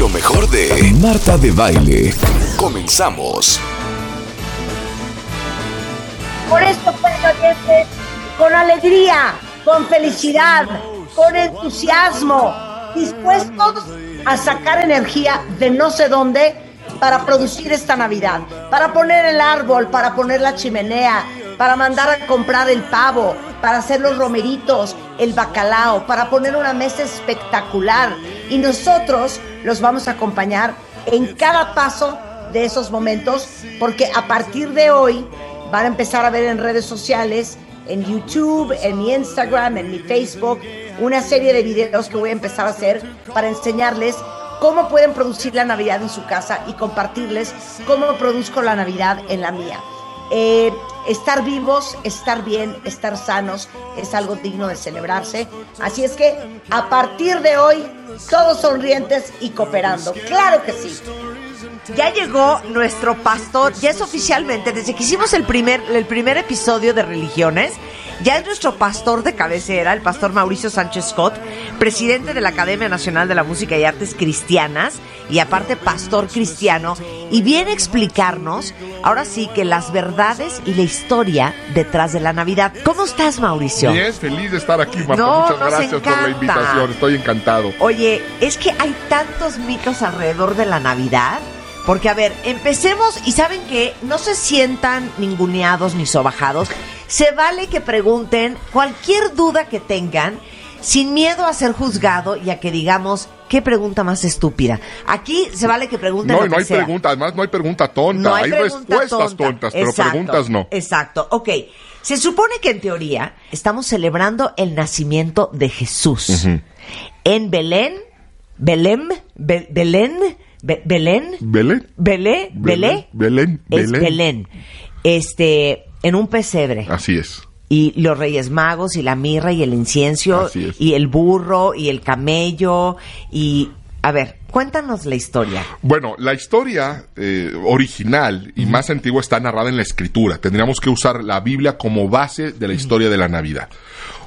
Lo 0.00 0.08
mejor 0.08 0.48
de 0.48 0.94
Marta 0.98 1.36
de 1.36 1.50
Baile. 1.50 2.14
Comenzamos. 2.56 3.60
Por 6.48 6.62
esto, 6.62 6.94
pues, 7.02 7.86
con 8.38 8.54
alegría, 8.54 9.34
con 9.62 9.86
felicidad, 9.88 10.64
con 11.14 11.36
entusiasmo, 11.36 12.54
dispuestos 12.94 13.84
a 14.24 14.38
sacar 14.38 14.82
energía 14.82 15.42
de 15.58 15.68
no 15.68 15.90
sé 15.90 16.08
dónde 16.08 16.54
para 16.98 17.26
producir 17.26 17.70
esta 17.70 17.94
Navidad, 17.94 18.40
para 18.70 18.94
poner 18.94 19.26
el 19.26 19.38
árbol, 19.38 19.88
para 19.88 20.14
poner 20.14 20.40
la 20.40 20.54
chimenea, 20.54 21.26
para 21.58 21.76
mandar 21.76 22.08
a 22.08 22.26
comprar 22.26 22.70
el 22.70 22.80
pavo, 22.84 23.36
para 23.60 23.80
hacer 23.80 24.00
los 24.00 24.16
romeritos, 24.16 24.96
el 25.18 25.34
bacalao, 25.34 26.06
para 26.06 26.30
poner 26.30 26.56
una 26.56 26.72
mesa 26.72 27.02
espectacular. 27.02 28.16
Y 28.50 28.58
nosotros 28.58 29.40
los 29.64 29.80
vamos 29.80 30.08
a 30.08 30.12
acompañar 30.12 30.74
en 31.06 31.34
cada 31.34 31.74
paso 31.74 32.18
de 32.52 32.64
esos 32.64 32.90
momentos, 32.90 33.48
porque 33.78 34.10
a 34.14 34.26
partir 34.26 34.70
de 34.70 34.90
hoy 34.90 35.24
van 35.70 35.84
a 35.84 35.88
empezar 35.88 36.24
a 36.24 36.30
ver 36.30 36.44
en 36.44 36.58
redes 36.58 36.84
sociales, 36.84 37.56
en 37.86 38.04
YouTube, 38.04 38.76
en 38.82 38.98
mi 38.98 39.14
Instagram, 39.14 39.78
en 39.78 39.90
mi 39.90 39.98
Facebook, 40.00 40.60
una 40.98 41.22
serie 41.22 41.52
de 41.52 41.62
videos 41.62 42.08
que 42.08 42.16
voy 42.16 42.30
a 42.30 42.32
empezar 42.32 42.66
a 42.66 42.70
hacer 42.70 43.02
para 43.32 43.48
enseñarles 43.48 44.16
cómo 44.60 44.88
pueden 44.88 45.12
producir 45.14 45.54
la 45.54 45.64
Navidad 45.64 46.02
en 46.02 46.08
su 46.10 46.24
casa 46.26 46.60
y 46.66 46.74
compartirles 46.74 47.54
cómo 47.86 48.14
produzco 48.18 48.62
la 48.62 48.76
Navidad 48.76 49.18
en 49.28 49.40
la 49.40 49.52
mía. 49.52 49.80
Eh, 50.30 50.72
estar 51.08 51.44
vivos, 51.44 51.96
estar 52.04 52.44
bien, 52.44 52.76
estar 52.84 53.16
sanos 53.16 53.68
es 53.96 54.14
algo 54.14 54.36
digno 54.36 54.68
de 54.68 54.76
celebrarse. 54.76 55.48
Así 55.80 56.04
es 56.04 56.12
que 56.12 56.36
a 56.70 56.88
partir 56.88 57.40
de 57.40 57.56
hoy, 57.56 57.86
todos 58.28 58.60
sonrientes 58.60 59.32
y 59.40 59.50
cooperando. 59.50 60.12
Claro 60.12 60.62
que 60.64 60.72
sí. 60.72 61.00
Ya 61.96 62.12
llegó 62.12 62.60
nuestro 62.70 63.16
pastor, 63.22 63.72
ya 63.74 63.90
es 63.90 64.00
oficialmente, 64.00 64.72
desde 64.72 64.94
que 64.94 65.02
hicimos 65.02 65.32
el 65.32 65.44
primer, 65.44 65.80
el 65.90 66.06
primer 66.06 66.36
episodio 66.36 66.94
de 66.94 67.02
religiones, 67.02 67.72
ya 68.22 68.36
es 68.36 68.44
nuestro 68.44 68.74
pastor 68.76 69.22
de 69.22 69.34
cabecera, 69.34 69.94
el 69.94 70.02
pastor 70.02 70.32
Mauricio 70.32 70.68
Sánchez 70.68 71.06
Scott, 71.06 71.34
presidente 71.78 72.34
de 72.34 72.40
la 72.42 72.50
Academia 72.50 72.88
Nacional 72.88 73.28
de 73.28 73.34
la 73.34 73.44
Música 73.44 73.78
y 73.78 73.84
Artes 73.84 74.14
Cristianas 74.14 74.94
y 75.30 75.38
aparte 75.38 75.76
pastor 75.76 76.26
cristiano, 76.26 76.96
y 77.30 77.42
viene 77.42 77.70
a 77.70 77.74
explicarnos, 77.74 78.74
ahora 79.02 79.24
sí, 79.24 79.48
que 79.54 79.64
las 79.64 79.92
verdades 79.92 80.60
y 80.66 80.74
la 80.74 80.82
historia 80.82 81.54
detrás 81.72 82.12
de 82.12 82.20
la 82.20 82.32
Navidad. 82.32 82.72
¿Cómo 82.84 83.04
estás, 83.04 83.38
Mauricio? 83.38 83.92
Bien, 83.92 84.12
feliz 84.12 84.50
de 84.50 84.58
estar 84.58 84.80
aquí, 84.80 84.98
Marta. 84.98 85.24
Muchas 85.24 85.58
gracias 85.58 86.02
por 86.02 86.22
la 86.22 86.30
invitación, 86.30 86.90
estoy 86.90 87.14
encantado. 87.14 87.72
Oye, 87.78 88.22
es 88.40 88.58
que 88.58 88.70
hay 88.78 88.94
tantos 89.08 89.58
mitos 89.58 90.02
alrededor 90.02 90.56
de 90.56 90.66
la 90.66 90.80
Navidad. 90.80 91.38
Porque, 91.86 92.08
a 92.08 92.14
ver, 92.14 92.32
empecemos 92.44 93.20
y 93.26 93.32
saben 93.32 93.60
que 93.62 93.94
no 94.02 94.18
se 94.18 94.34
sientan 94.34 95.10
ninguneados 95.18 95.94
ni 95.94 96.06
sobajados. 96.06 96.68
Se 97.06 97.32
vale 97.32 97.66
que 97.66 97.80
pregunten 97.80 98.56
cualquier 98.72 99.34
duda 99.34 99.66
que 99.68 99.80
tengan 99.80 100.38
sin 100.80 101.14
miedo 101.14 101.44
a 101.44 101.52
ser 101.52 101.72
juzgado 101.72 102.36
y 102.36 102.50
a 102.50 102.60
que 102.60 102.70
digamos, 102.70 103.28
¿qué 103.48 103.62
pregunta 103.62 104.04
más 104.04 104.24
estúpida? 104.24 104.80
Aquí 105.06 105.48
se 105.52 105.66
vale 105.66 105.88
que 105.88 105.98
pregunten. 105.98 106.36
No, 106.36 106.46
no 106.46 106.56
hay 106.56 106.64
pregunta, 106.64 107.10
además 107.10 107.34
no 107.34 107.42
hay 107.42 107.48
pregunta 107.48 107.88
tonta, 107.88 108.36
hay, 108.36 108.50
respuestas 108.50 109.36
tontas, 109.36 109.72
pero 109.72 109.92
preguntas 109.92 110.48
no. 110.48 110.68
Exacto, 110.70 111.26
ok. 111.30 111.48
Se 112.02 112.16
supone 112.16 112.54
que 112.62 112.70
en 112.70 112.80
teoría 112.80 113.34
estamos 113.52 113.86
celebrando 113.86 114.54
el 114.56 114.74
nacimiento 114.74 115.50
de 115.52 115.68
Jesús. 115.68 116.46
En 117.24 117.50
Belén, 117.50 117.94
Belén, 118.56 119.08
Belén, 120.62 121.36
Belén, 121.40 121.86
Belén, 121.96 122.50
Belén, 122.54 122.54
Belén, 122.54 123.08
Belén, 123.12 123.60
es 123.70 123.90
Belén. 123.90 124.48
Este, 125.02 125.84
en 126.02 126.14
un 126.14 126.28
pesebre. 126.28 126.86
Así 126.88 127.16
es. 127.16 127.42
Y 127.68 127.92
los 128.00 128.18
Reyes 128.18 128.50
Magos 128.50 128.96
y 128.96 129.02
la 129.02 129.14
mirra 129.14 129.52
y 129.52 129.62
el 129.62 129.72
incienso 129.72 130.50
y 130.54 130.94
el 130.94 131.06
burro 131.06 131.74
y 131.74 131.88
el 131.88 132.00
camello 132.00 132.96
y 133.30 133.70
a 134.02 134.12
ver, 134.12 134.38
cuéntanos 134.50 135.06
la 135.06 135.14
historia. 135.14 135.64
Bueno, 135.82 136.14
la 136.18 136.34
historia 136.34 137.04
eh, 137.16 137.52
original 137.64 138.52
y 138.56 138.66
más 138.66 138.90
antigua 138.90 139.20
está 139.20 139.38
narrada 139.38 139.68
en 139.68 139.76
la 139.76 139.82
escritura. 139.82 140.38
Tendríamos 140.38 140.80
que 140.80 140.90
usar 140.90 141.22
la 141.22 141.40
Biblia 141.40 141.76
como 141.76 142.08
base 142.08 142.52
de 142.52 142.66
la 142.66 142.74
historia 142.74 143.08
de 143.08 143.18
la 143.18 143.28
Navidad. 143.28 143.68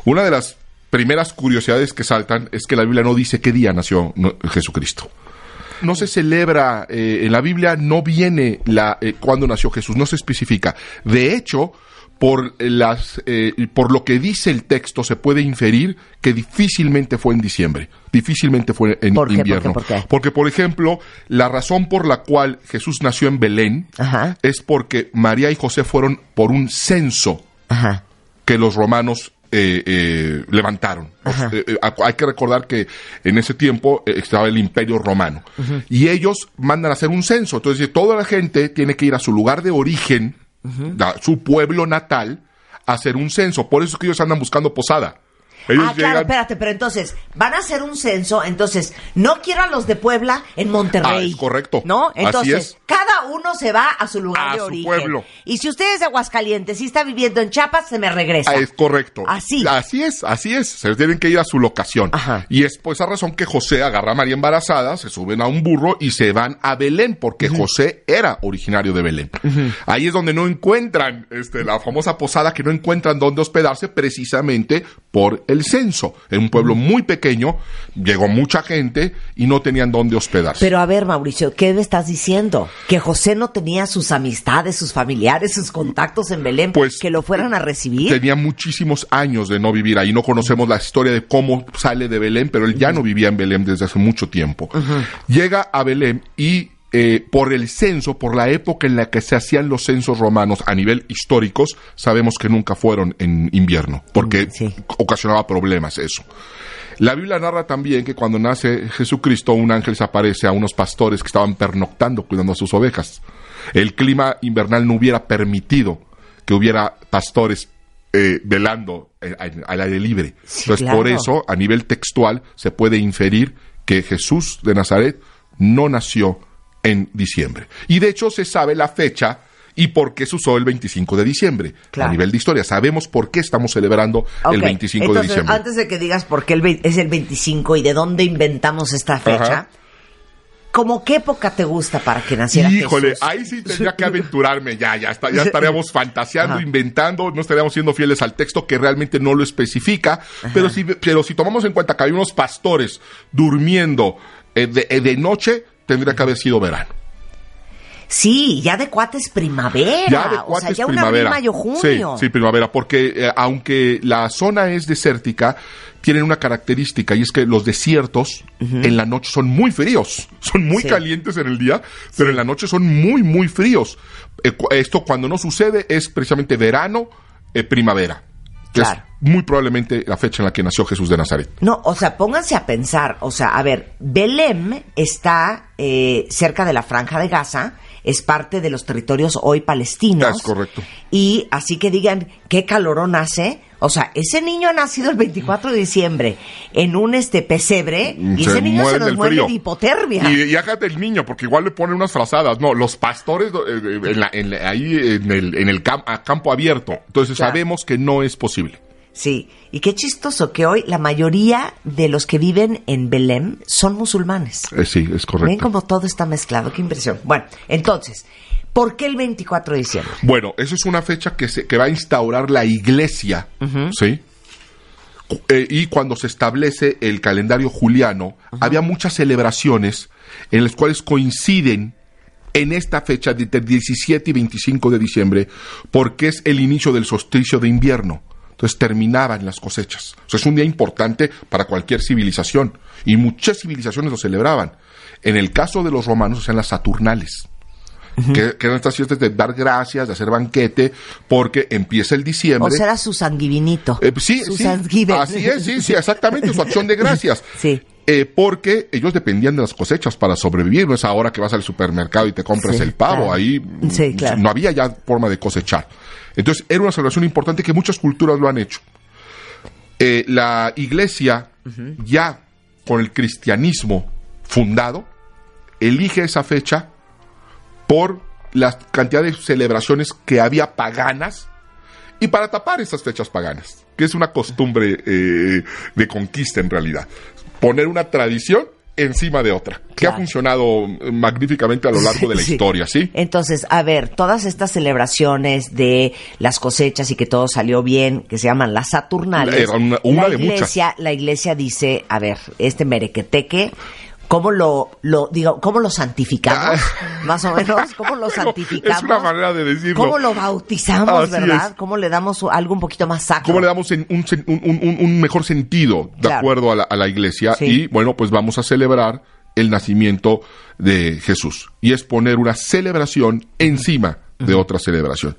Una 0.05 0.23
de 0.23 0.31
las 0.31 0.57
primeras 0.89 1.33
curiosidades 1.33 1.91
que 1.91 2.03
saltan 2.03 2.49
es 2.51 2.65
que 2.65 2.75
la 2.75 2.83
Biblia 2.83 3.03
no 3.03 3.15
dice 3.15 3.41
qué 3.41 3.51
día 3.51 3.73
nació 3.73 4.13
Jesucristo 4.49 5.09
no 5.83 5.95
se 5.95 6.07
celebra, 6.07 6.85
eh, 6.89 7.21
en 7.23 7.31
la 7.31 7.41
Biblia 7.41 7.75
no 7.75 8.01
viene 8.01 8.59
la, 8.65 8.97
eh, 9.01 9.15
cuando 9.19 9.47
nació 9.47 9.69
Jesús, 9.69 9.95
no 9.95 10.05
se 10.05 10.15
especifica. 10.15 10.75
De 11.03 11.35
hecho, 11.35 11.73
por, 12.19 12.55
las, 12.61 13.21
eh, 13.25 13.53
por 13.73 13.91
lo 13.91 14.03
que 14.03 14.19
dice 14.19 14.49
el 14.49 14.63
texto, 14.63 15.03
se 15.03 15.15
puede 15.15 15.41
inferir 15.41 15.97
que 16.21 16.33
difícilmente 16.33 17.17
fue 17.17 17.33
en 17.33 17.41
diciembre, 17.41 17.89
difícilmente 18.11 18.73
fue 18.73 18.97
en 19.01 19.15
invierno. 19.15 19.73
Porque, 20.07 20.31
por 20.31 20.47
ejemplo, 20.47 20.99
la 21.27 21.49
razón 21.49 21.89
por 21.89 22.07
la 22.07 22.21
cual 22.21 22.59
Jesús 22.67 22.99
nació 23.01 23.27
en 23.27 23.39
Belén 23.39 23.87
es 24.41 24.61
porque 24.61 25.09
María 25.13 25.51
y 25.51 25.55
José 25.55 25.83
fueron 25.83 26.19
por 26.33 26.51
un 26.51 26.69
censo 26.69 27.43
que 28.45 28.57
los 28.57 28.75
romanos 28.75 29.33
eh, 29.55 29.83
eh, 29.85 30.45
levantaron. 30.49 31.11
Eh, 31.51 31.77
hay 32.03 32.13
que 32.13 32.25
recordar 32.25 32.65
que 32.65 32.87
en 33.23 33.37
ese 33.37 33.53
tiempo 33.53 34.01
estaba 34.07 34.47
el 34.47 34.57
imperio 34.57 34.97
romano 34.97 35.43
y 35.89 36.07
ellos 36.07 36.49
mandan 36.57 36.89
a 36.89 36.93
hacer 36.93 37.09
un 37.09 37.21
censo. 37.21 37.57
Entonces 37.57 37.93
toda 37.93 38.15
la 38.15 38.25
gente 38.25 38.69
tiene 38.69 38.95
que 38.95 39.05
ir 39.05 39.13
a 39.13 39.19
su 39.19 39.31
lugar 39.31 39.61
de 39.61 39.69
origen, 39.69 40.33
a 40.99 41.21
su 41.21 41.43
pueblo 41.43 41.85
natal, 41.85 42.41
a 42.87 42.93
hacer 42.93 43.15
un 43.15 43.29
censo. 43.29 43.69
Por 43.69 43.83
eso 43.83 43.95
es 43.95 43.99
que 43.99 44.07
ellos 44.07 44.21
andan 44.21 44.39
buscando 44.39 44.73
posada 44.73 45.21
ah, 45.69 45.93
claro, 45.95 46.19
espérate, 46.21 46.55
pero 46.55 46.71
entonces, 46.71 47.15
van 47.35 47.53
a 47.53 47.59
hacer 47.59 47.83
un 47.83 47.95
censo, 47.95 48.43
entonces, 48.43 48.93
no 49.15 49.41
quiero 49.41 49.61
a 49.61 49.67
los 49.67 49.87
de 49.87 49.95
Puebla 49.95 50.43
en 50.55 50.69
Monterrey. 50.69 51.11
Ah, 51.11 51.21
es 51.21 51.35
correcto. 51.35 51.81
¿No? 51.85 52.11
Entonces, 52.15 52.77
cada 52.85 53.25
uno 53.31 53.55
se 53.55 53.71
va 53.71 53.89
a 53.89 54.07
su 54.07 54.21
lugar 54.21 54.49
a 54.49 54.53
de 54.53 54.59
su 54.59 54.65
origen. 54.65 54.85
pueblo. 54.85 55.25
Y 55.45 55.57
si 55.57 55.69
usted 55.69 55.93
es 55.93 55.99
de 55.99 56.05
Aguascalientes 56.05 56.79
y 56.81 56.85
está 56.85 57.03
viviendo 57.03 57.41
en 57.41 57.49
Chiapas, 57.49 57.89
se 57.89 57.99
me 57.99 58.11
regresa. 58.11 58.51
Ah, 58.51 58.55
es 58.55 58.71
correcto. 58.73 59.23
Así. 59.27 59.65
Así 59.67 60.03
es, 60.03 60.23
así 60.23 60.53
es. 60.53 60.67
Se 60.69 60.95
tienen 60.95 61.19
que 61.19 61.29
ir 61.29 61.39
a 61.39 61.43
su 61.43 61.59
locación. 61.59 62.09
Ajá. 62.13 62.45
Y 62.49 62.63
es 62.63 62.77
por 62.77 62.93
esa 62.93 63.05
razón 63.05 63.33
que 63.33 63.45
José 63.45 63.83
agarra 63.83 64.11
a 64.11 64.15
María 64.15 64.33
embarazada, 64.33 64.97
se 64.97 65.09
suben 65.09 65.41
a 65.41 65.47
un 65.47 65.63
burro 65.63 65.97
y 65.99 66.11
se 66.11 66.31
van 66.31 66.57
a 66.61 66.75
Belén, 66.75 67.15
porque 67.19 67.49
José 67.49 68.03
era 68.07 68.39
originario 68.41 68.93
de 68.93 69.01
Belén. 69.01 69.29
Ahí 69.85 70.07
es 70.07 70.13
donde 70.13 70.33
no 70.33 70.47
encuentran 70.47 71.27
este, 71.31 71.63
la 71.63 71.79
famosa 71.79 72.17
posada, 72.17 72.53
que 72.53 72.63
no 72.63 72.71
encuentran 72.71 73.19
dónde 73.19 73.41
hospedarse 73.41 73.87
precisamente 73.87 74.85
por 75.11 75.43
el 75.53 75.63
censo 75.63 76.15
en 76.29 76.41
un 76.41 76.49
pueblo 76.49 76.75
muy 76.75 77.03
pequeño, 77.03 77.57
llegó 77.95 78.27
mucha 78.27 78.61
gente 78.63 79.13
y 79.35 79.47
no 79.47 79.61
tenían 79.61 79.91
dónde 79.91 80.15
hospedarse. 80.15 80.59
Pero 80.63 80.79
a 80.79 80.85
ver, 80.85 81.05
Mauricio, 81.05 81.53
¿qué 81.53 81.73
me 81.73 81.81
estás 81.81 82.07
diciendo? 82.07 82.69
¿Que 82.87 82.99
José 82.99 83.35
no 83.35 83.49
tenía 83.49 83.85
sus 83.85 84.11
amistades, 84.11 84.75
sus 84.75 84.93
familiares, 84.93 85.53
sus 85.53 85.71
contactos 85.71 86.31
en 86.31 86.43
Belén 86.43 86.71
pues, 86.73 86.99
que 86.99 87.09
lo 87.09 87.21
fueran 87.21 87.53
a 87.53 87.59
recibir? 87.59 88.09
Tenía 88.09 88.35
muchísimos 88.35 89.07
años 89.09 89.47
de 89.47 89.59
no 89.59 89.71
vivir 89.71 89.97
ahí. 89.97 90.11
No 90.11 90.23
conocemos 90.23 90.67
la 90.67 90.77
historia 90.77 91.13
de 91.13 91.25
cómo 91.25 91.65
sale 91.77 92.07
de 92.07 92.19
Belén, 92.19 92.49
pero 92.49 92.65
él 92.65 92.77
ya 92.77 92.91
no 92.91 93.01
vivía 93.01 93.29
en 93.29 93.37
Belén 93.37 93.65
desde 93.65 93.85
hace 93.85 93.99
mucho 93.99 94.29
tiempo. 94.29 94.69
Llega 95.27 95.61
a 95.61 95.83
Belén 95.83 96.23
y 96.37 96.72
eh, 96.95 97.25
por 97.27 97.53
el 97.53 97.69
censo, 97.69 98.19
por 98.19 98.35
la 98.35 98.49
época 98.49 98.85
en 98.85 98.95
la 98.95 99.09
que 99.09 99.19
se 99.19 99.35
hacían 99.35 99.67
los 99.67 99.83
censos 99.83 100.19
romanos 100.19 100.63
a 100.67 100.75
nivel 100.75 101.05
históricos, 101.07 101.75
sabemos 101.95 102.35
que 102.39 102.49
nunca 102.49 102.75
fueron 102.75 103.15
en 103.17 103.49
invierno, 103.51 104.03
porque 104.13 104.47
ocasionaba 104.99 105.47
problemas 105.47 105.97
eso. 105.97 106.23
La 106.99 107.15
Biblia 107.15 107.39
narra 107.39 107.65
también 107.65 108.05
que 108.05 108.13
cuando 108.13 108.37
nace 108.37 108.89
Jesucristo, 108.89 109.53
un 109.53 109.71
ángel 109.71 109.95
se 109.95 110.03
aparece 110.03 110.45
a 110.45 110.51
unos 110.51 110.75
pastores 110.75 111.23
que 111.23 111.27
estaban 111.27 111.55
pernoctando 111.55 112.27
cuidando 112.27 112.51
a 112.51 112.55
sus 112.55 112.71
ovejas. 112.75 113.23
El 113.73 113.95
clima 113.95 114.37
invernal 114.41 114.85
no 114.85 114.93
hubiera 114.93 115.25
permitido 115.25 115.99
que 116.45 116.53
hubiera 116.53 116.93
pastores 117.09 117.69
eh, 118.11 118.39
velando 118.43 119.09
eh, 119.19 119.35
al 119.65 119.81
aire 119.81 119.99
libre. 119.99 120.35
Entonces, 120.59 120.87
por 120.87 121.07
eso, 121.07 121.43
a 121.47 121.55
nivel 121.55 121.85
textual, 121.85 122.43
se 122.53 122.69
puede 122.69 122.97
inferir 122.97 123.55
que 123.85 124.03
Jesús 124.03 124.59
de 124.61 124.75
Nazaret 124.75 125.19
no 125.57 125.89
nació 125.89 126.39
en 126.83 127.09
diciembre. 127.13 127.67
Y 127.87 127.99
de 127.99 128.09
hecho 128.09 128.29
se 128.29 128.45
sabe 128.45 128.75
la 128.75 128.89
fecha 128.89 129.39
y 129.75 129.87
por 129.87 130.13
qué 130.13 130.25
se 130.25 130.35
usó 130.35 130.57
el 130.57 130.65
25 130.65 131.17
de 131.17 131.23
diciembre. 131.23 131.73
A 131.99 132.09
nivel 132.09 132.29
de 132.29 132.37
historia, 132.37 132.63
sabemos 132.63 133.07
por 133.07 133.31
qué 133.31 133.39
estamos 133.39 133.71
celebrando 133.71 134.25
el 134.51 134.61
25 134.61 135.13
de 135.13 135.21
diciembre. 135.21 135.55
Antes 135.55 135.75
de 135.75 135.87
que 135.87 135.97
digas 135.97 136.25
por 136.25 136.45
qué 136.45 136.79
es 136.83 136.97
el 136.97 137.07
25 137.07 137.77
y 137.77 137.81
de 137.81 137.93
dónde 137.93 138.23
inventamos 138.23 138.93
esta 138.93 139.17
fecha. 139.19 139.67
¿Cómo 140.71 141.03
qué 141.03 141.17
época 141.17 141.51
te 141.51 141.65
gusta 141.65 141.99
para 141.99 142.19
que 142.23 142.35
naciera 142.35 142.67
Híjole, 142.67 143.13
ahí 143.21 143.45
sí 143.45 143.61
tendría 143.61 143.95
que 143.95 144.05
aventurarme 144.05 144.75
ya, 144.75 144.95
ya, 144.95 145.11
está, 145.11 145.29
ya 145.29 145.43
estaríamos 145.43 145.91
fantaseando, 145.93 146.59
inventando, 146.59 147.29
no 147.29 147.41
estaríamos 147.41 147.73
siendo 147.73 147.93
fieles 147.93 148.23
al 148.23 148.33
texto 148.33 148.65
que 148.65 148.79
realmente 148.79 149.19
no 149.19 149.35
lo 149.35 149.43
especifica, 149.43 150.19
pero 150.51 150.71
si, 150.71 150.83
pero 150.83 151.21
si 151.21 151.35
tomamos 151.35 151.63
en 151.65 151.73
cuenta 151.73 151.95
que 151.95 152.05
hay 152.05 152.11
unos 152.11 152.33
pastores 152.33 152.99
durmiendo 153.31 154.17
Eh, 154.55 154.67
de, 154.67 154.85
eh, 154.89 155.01
de 155.01 155.17
noche 155.17 155.65
tendría 155.85 156.15
que 156.15 156.23
haber 156.23 156.37
sido 156.37 156.59
verano. 156.59 156.89
Sí, 158.07 158.61
ya 158.61 158.77
de 158.77 158.89
cuates 158.89 159.29
primavera. 159.29 160.07
Ya 160.09 160.21
de 160.29 160.35
o 160.35 160.37
sea, 160.37 160.43
cuates 160.43 160.77
ya 160.77 160.85
un 160.85 160.91
primavera. 160.91 161.29
abril, 161.29 161.41
mayo, 161.41 161.53
junio. 161.53 162.15
Sí, 162.19 162.25
sí, 162.25 162.29
primavera, 162.29 162.71
porque 162.71 163.11
eh, 163.15 163.31
aunque 163.35 163.99
la 164.03 164.29
zona 164.29 164.69
es 164.71 164.85
desértica, 164.85 165.55
tienen 166.01 166.21
una 166.23 166.35
característica 166.35 167.15
y 167.15 167.21
es 167.21 167.31
que 167.31 167.45
los 167.45 167.65
desiertos 167.65 168.43
en 168.59 168.97
la 168.97 169.05
noche 169.05 169.31
son 169.31 169.47
muy 169.47 169.71
fríos. 169.71 170.27
Son 170.41 170.63
muy 170.67 170.81
Sí. 170.83 170.89
calientes 170.89 171.37
en 171.37 171.47
el 171.47 171.57
día, 171.57 171.81
pero 172.17 172.29
en 172.29 172.35
la 172.35 172.43
noche 172.43 172.67
son 172.67 172.83
muy, 172.85 173.23
muy 173.23 173.47
fríos. 173.47 173.97
Eh, 174.43 174.51
esto 174.71 175.03
cuando 175.05 175.27
no 175.29 175.37
sucede 175.37 175.85
es 175.89 176.09
precisamente 176.09 176.55
verano, 176.57 177.09
eh, 177.53 177.63
primavera. 177.63 178.21
Que 178.73 178.81
Claro. 178.81 179.01
es 179.21 179.29
muy 179.29 179.43
probablemente 179.43 180.03
la 180.07 180.17
fecha 180.17 180.41
en 180.41 180.45
la 180.45 180.51
que 180.53 180.63
nació 180.63 180.83
Jesús 180.85 181.07
de 181.07 181.15
Nazaret. 181.17 181.49
No, 181.61 181.79
o 181.85 181.95
sea, 181.95 182.17
pónganse 182.17 182.55
a 182.55 182.65
pensar, 182.65 183.17
o 183.21 183.29
sea, 183.31 183.49
a 183.49 183.61
ver, 183.63 183.93
Belém 183.99 184.83
está 184.95 185.67
eh, 185.77 186.25
cerca 186.29 186.65
de 186.65 186.73
la 186.73 186.83
franja 186.83 187.19
de 187.19 187.27
Gaza, 187.27 187.73
es 188.03 188.21
parte 188.21 188.61
de 188.61 188.69
los 188.69 188.85
territorios 188.85 189.37
hoy 189.41 189.61
palestinos. 189.61 190.37
Es 190.37 190.41
correcto. 190.43 190.81
Y 191.11 191.47
así 191.51 191.77
que 191.77 191.91
digan, 191.91 192.27
¿qué 192.49 192.65
calorón 192.65 193.15
hace? 193.15 193.61
O 193.79 193.89
sea, 193.89 194.11
ese 194.15 194.41
niño 194.41 194.69
ha 194.69 194.73
nacido 194.73 195.09
el 195.09 195.17
24 195.17 195.71
de 195.71 195.77
diciembre 195.77 196.37
en 196.71 196.95
un 196.95 197.15
este 197.15 197.41
pesebre 197.41 198.15
y 198.17 198.43
Se 198.45 198.51
ese 198.51 198.61
niño 198.61 198.85
se 198.89 198.97
nos 198.99 199.05
del 199.07 199.17
muere 199.17 199.35
frío. 199.35 199.47
de 199.47 199.53
hipotermia. 199.53 200.31
Y, 200.31 200.43
y 200.43 200.55
hágate 200.55 200.85
el 200.85 200.97
niño, 200.99 201.25
porque 201.25 201.45
igual 201.45 201.65
le 201.65 201.71
ponen 201.71 201.95
unas 201.97 202.11
frazadas. 202.11 202.61
No, 202.61 202.73
los 202.73 202.95
pastores 202.95 203.51
eh, 203.53 203.99
en 204.05 204.19
la- 204.21 204.29
en 204.31 204.49
la- 204.51 204.69
ahí 204.69 204.95
en 204.95 205.29
el, 205.31 205.55
en 205.57 205.67
el 205.67 205.83
a 206.05 206.23
campo 206.23 206.53
abierto. 206.53 206.93
Entonces 207.07 207.35
Claro. 207.35 207.51
sabemos 207.51 207.83
que 207.83 207.97
no 207.97 208.23
es 208.23 208.37
posible. 208.37 208.79
Sí, 209.13 209.47
y 209.71 209.79
qué 209.79 209.93
chistoso 209.93 210.51
que 210.51 210.65
hoy 210.65 210.83
la 210.87 210.97
mayoría 210.97 211.75
de 211.83 212.09
los 212.09 212.25
que 212.25 212.39
viven 212.39 212.83
en 212.87 213.11
Belém 213.11 213.57
son 213.67 213.93
musulmanes. 213.93 214.63
Eh, 214.75 214.85
sí, 214.85 215.01
es 215.01 215.07
Ven 215.09 215.19
correcto. 215.25 215.63
cómo 215.63 215.81
todo 215.83 216.07
está 216.07 216.25
mezclado, 216.25 216.73
qué 216.73 216.81
impresión. 216.81 217.19
Bueno, 217.23 217.45
entonces, 217.67 218.25
¿por 218.73 218.95
qué 218.95 219.05
el 219.05 219.15
24 219.15 219.73
de 219.73 219.77
diciembre? 219.77 220.13
Bueno, 220.23 220.55
eso 220.57 220.73
es 220.73 220.85
una 220.85 221.03
fecha 221.03 221.35
que, 221.35 221.47
se, 221.47 221.67
que 221.67 221.77
va 221.77 221.85
a 221.85 221.89
instaurar 221.89 222.49
la 222.49 222.65
iglesia, 222.65 223.47
¿sí? 223.97 224.19
Eh, 225.47 225.67
y 225.69 225.87
cuando 225.87 226.15
se 226.15 226.27
establece 226.27 226.97
el 227.01 227.21
calendario 227.21 227.69
juliano, 227.69 228.35
había 228.59 228.81
muchas 228.81 229.13
celebraciones 229.13 230.09
en 230.51 230.63
las 230.63 230.75
cuales 230.75 231.01
coinciden 231.01 231.93
en 232.53 232.71
esta 232.71 233.01
fecha 233.01 233.33
de 233.33 233.43
entre 233.43 233.61
17 233.61 234.29
y 234.29 234.33
25 234.33 234.89
de 234.89 234.99
diciembre, 234.99 235.47
porque 235.91 236.27
es 236.27 236.41
el 236.45 236.59
inicio 236.59 236.91
del 236.91 237.05
solsticio 237.05 237.59
de 237.59 237.67
invierno. 237.67 238.21
Entonces 238.63 238.79
terminaban 238.79 239.45
las 239.45 239.59
cosechas. 239.59 240.15
O 240.25 240.29
sea, 240.29 240.39
es 240.39 240.45
un 240.45 240.55
día 240.55 240.63
importante 240.63 241.29
para 241.49 241.65
cualquier 241.65 242.01
civilización. 242.01 242.77
Y 243.03 243.17
muchas 243.17 243.59
civilizaciones 243.59 244.09
lo 244.09 244.17
celebraban. 244.17 244.77
En 245.21 245.35
el 245.35 245.51
caso 245.51 245.83
de 245.83 245.91
los 245.91 246.05
romanos, 246.05 246.39
o 246.39 246.41
sea, 246.41 246.53
las 246.53 246.67
saturnales 246.67 247.49
que, 248.33 248.55
que 248.57 248.67
eran 248.67 248.77
estas 248.77 248.95
fiestas 248.95 249.19
de 249.19 249.31
dar 249.31 249.53
gracias, 249.53 250.07
de 250.07 250.13
hacer 250.13 250.29
banquete, 250.29 250.93
porque 251.27 251.67
empieza 251.69 252.15
el 252.15 252.23
diciembre. 252.23 252.73
O 252.73 252.75
sea, 252.75 252.85
era 252.85 252.97
su 252.97 253.13
sanguivinito. 253.13 253.99
Eh, 254.01 254.13
sí, 254.17 254.43
su 254.45 254.55
sí, 254.55 254.65
así 254.65 255.45
es, 255.45 255.63
sí, 255.65 255.81
sí, 255.81 255.93
exactamente, 255.93 256.53
su 256.53 256.61
acción 256.61 256.87
de 256.87 256.95
gracias. 256.97 257.43
Sí. 257.57 257.81
Eh, 258.05 258.25
porque 258.25 258.89
ellos 258.91 259.13
dependían 259.13 259.55
de 259.55 259.61
las 259.61 259.73
cosechas 259.73 260.17
para 260.17 260.35
sobrevivir, 260.35 260.85
no 260.87 260.93
es 260.95 261.05
ahora 261.05 261.31
que 261.31 261.39
vas 261.39 261.53
al 261.53 261.63
supermercado 261.63 262.27
y 262.27 262.33
te 262.33 262.43
compras 262.43 262.75
Sí, 262.75 262.83
el 262.83 262.91
pavo, 262.93 263.15
claro. 263.27 263.33
ahí 263.33 263.59
mm, 263.59 263.89
Sí, 263.89 264.13
claro. 264.15 264.37
no 264.37 264.49
había 264.49 264.71
ya 264.71 264.89
forma 264.89 265.29
de 265.29 265.39
cosechar. 265.39 265.87
Entonces 266.35 266.65
era 266.67 266.81
una 266.81 266.91
celebración 266.91 267.23
importante 267.23 267.63
que 267.63 267.71
muchas 267.71 267.97
culturas 267.99 268.39
lo 268.39 268.49
han 268.49 268.57
hecho. 268.57 268.79
Eh, 269.99 270.25
la 270.27 270.73
iglesia, 270.75 271.49
ya 272.03 272.41
con 272.85 272.99
el 272.99 273.13
cristianismo 273.13 274.11
fundado, 274.43 275.05
elige 275.79 276.23
esa 276.23 276.43
fecha 276.43 276.89
por 277.87 278.19
la 278.51 278.77
cantidad 278.91 279.23
de 279.23 279.33
celebraciones 279.33 280.11
que 280.25 280.41
había 280.41 280.75
paganas 280.75 281.47
y 282.19 282.27
para 282.27 282.49
tapar 282.49 282.81
esas 282.81 283.01
fechas 283.03 283.29
paganas, 283.29 283.85
que 283.95 284.05
es 284.05 284.13
una 284.15 284.31
costumbre 284.31 284.97
eh, 285.05 285.63
de 285.95 286.07
conquista 286.07 286.59
en 286.59 286.69
realidad. 286.69 287.07
Poner 287.67 287.87
una 287.87 288.05
tradición 288.11 288.67
encima 288.95 289.41
de 289.41 289.51
otra, 289.51 289.81
que 289.95 290.05
ha 290.05 290.11
funcionado 290.13 290.85
magníficamente 291.11 291.87
a 291.87 291.91
lo 291.91 291.99
largo 291.99 292.27
de 292.29 292.35
la 292.35 292.41
Sí. 292.43 292.51
historia, 292.53 292.85
¿sí? 292.85 293.09
Entonces, 293.15 293.65
a 293.71 293.81
ver, 293.81 294.09
todas 294.09 294.45
estas 294.45 294.69
celebraciones 294.71 295.73
de 295.75 296.13
las 296.37 296.59
cosechas 296.59 297.09
y 297.09 297.15
que 297.15 297.25
todo 297.25 297.47
salió 297.47 297.81
bien, 297.81 298.21
que 298.21 298.37
se 298.37 298.45
llaman 298.45 298.71
las 298.75 298.89
Saturnales. 298.89 299.55
Era 299.55 299.71
una- 299.77 299.99
una 300.03 300.23
la 300.23 300.29
de 300.29 300.37
muchas. 300.37 300.53
iglesia, 300.57 300.95
La 300.99 301.11
iglesia 301.11 301.55
dice, 301.55 302.05
a 302.07 302.19
ver, 302.19 302.37
este 302.59 302.85
merequeteque, 302.85 303.71
¿cómo 304.33 304.49
lo, 304.51 304.89
lo 305.03 305.29
digo, 305.31 305.61
cómo 305.61 305.79
lo 305.79 305.91
santificamos? 305.91 306.79
Más 307.25 307.45
o 307.45 307.53
menos, 307.53 307.93
¿cómo 307.95 308.15
lo 308.15 308.25
Ah. 308.25 308.29
Santificamos? 308.31 308.97
es 308.97 309.03
una 309.03 309.19
manera 309.19 309.53
de 309.53 309.63
decirlo. 309.63 309.95
¿Cómo 310.03 310.17
lo 310.17 310.33
bautizamos, 310.33 311.23
Así 311.23 311.31
verdad? 311.31 311.67
es. 311.69 311.73
¿Cómo 311.75 311.97
le 311.97 312.09
damos 312.09 312.43
algo 312.51 312.73
un 312.73 312.79
poquito 312.79 313.05
más 313.05 313.23
sacro? 313.23 313.45
¿Cómo 313.45 313.59
le 313.59 313.67
damos 313.67 313.91
en 313.91 314.07
un, 314.09 314.25
un- 314.47 314.79
un- 314.81 314.97
un 314.99 315.21
mejor 315.21 315.43
sentido 315.43 316.09
de 316.15 316.21
Claro. 316.21 316.37
acuerdo 316.37 316.71
a 316.71 316.75
la, 316.77 316.83
a 316.83 316.95
la 316.95 317.07
iglesia? 317.07 317.53
Sí. 317.53 317.65
Y 317.65 317.87
bueno, 317.87 318.15
pues 318.17 318.31
vamos 318.31 318.57
a 318.57 318.63
celebrar 318.63 319.21
el 319.55 319.69
nacimiento 319.69 320.41
de 320.79 321.19
Jesús. 321.23 321.69
Y 321.79 321.93
es 321.93 322.03
poner 322.03 322.37
una 322.37 322.55
celebración 322.55 323.45
encima 323.59 324.17
de 324.39 324.55
otra 324.55 324.79
celebración. 324.79 325.37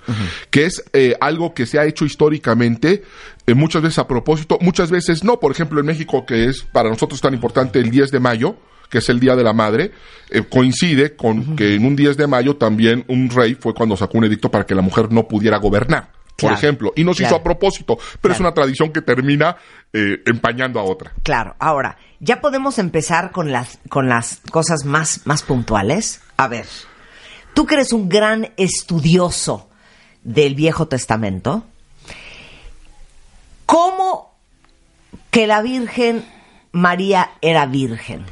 Que 0.51 0.67
es 0.67 0.85
eh, 0.93 1.17
algo 1.21 1.53
que 1.53 1.67
se 1.67 1.79
ha 1.81 1.85
hecho 1.85 2.05
históricamente, 2.05 3.03
eh, 3.47 3.55
muchas 3.55 3.83
veces 3.83 3.99
a 3.99 4.07
propósito, 4.07 4.57
muchas 4.61 4.91
veces 4.91 5.25
no. 5.25 5.41
Por 5.41 5.51
ejemplo, 5.53 5.81
en 5.81 5.87
México, 5.87 6.25
que 6.25 6.45
es 6.47 6.63
para 6.63 6.89
nosotros 6.89 7.21
tan 7.21 7.35
importante 7.35 7.81
el 7.81 7.91
10 7.91 8.13
de 8.13 8.21
mayo, 8.21 8.57
que 8.95 8.99
es 8.99 9.09
el 9.09 9.19
Día 9.19 9.35
de 9.35 9.43
la 9.43 9.53
Madre, 9.53 9.91
eh, 10.31 10.45
coincide 10.49 11.17
con 11.17 11.57
que 11.57 11.75
en 11.75 11.85
un 11.85 11.97
10 11.97 12.17
de 12.17 12.29
mayo 12.29 12.55
también 12.55 13.05
un 13.09 13.29
rey 13.29 13.57
fue 13.57 13.75
cuando 13.75 13.97
sacó 13.97 14.19
un 14.19 14.25
edicto 14.27 14.53
para 14.53 14.65
que 14.65 14.73
la 14.77 14.83
mujer 14.83 15.11
no 15.11 15.27
pudiera 15.27 15.57
gobernar, 15.57 16.13
por 16.37 16.53
ejemplo. 16.53 16.93
Y 16.95 17.03
no 17.03 17.13
se 17.13 17.25
claro. 17.25 17.35
hizo 17.35 17.41
a 17.41 17.43
propósito, 17.43 17.99
pero 18.21 18.35
es 18.35 18.39
una 18.39 18.55
tradición 18.55 18.93
que 18.93 19.03
termina 19.03 19.57
eh, 19.93 20.23
empañando 20.27 20.79
a 20.79 20.85
otra. 20.85 21.11
Claro, 21.25 21.57
ahora, 21.59 21.99
ya 22.21 22.41
podemos 22.41 22.79
empezar 22.79 23.33
con 23.33 23.51
las, 23.51 23.81
con 23.89 24.09
las 24.09 24.41
cosas 24.53 24.85
más, 24.85 25.23
más 25.25 25.43
puntuales. 25.43 26.21
A 26.37 26.47
ver, 26.47 26.67
tú 27.53 27.67
que 27.67 27.75
eres 27.75 27.93
un 27.93 28.09
gran 28.09 28.53
estudioso 28.57 29.69
del 30.23 30.55
Viejo 30.55 30.87
Testamento, 30.87 31.65
¿cómo 33.67 34.37
que 35.33 35.49
la 35.49 35.63
Virgen 35.63 36.25
María 36.71 37.33
era 37.41 37.67
virgen? 37.67 38.25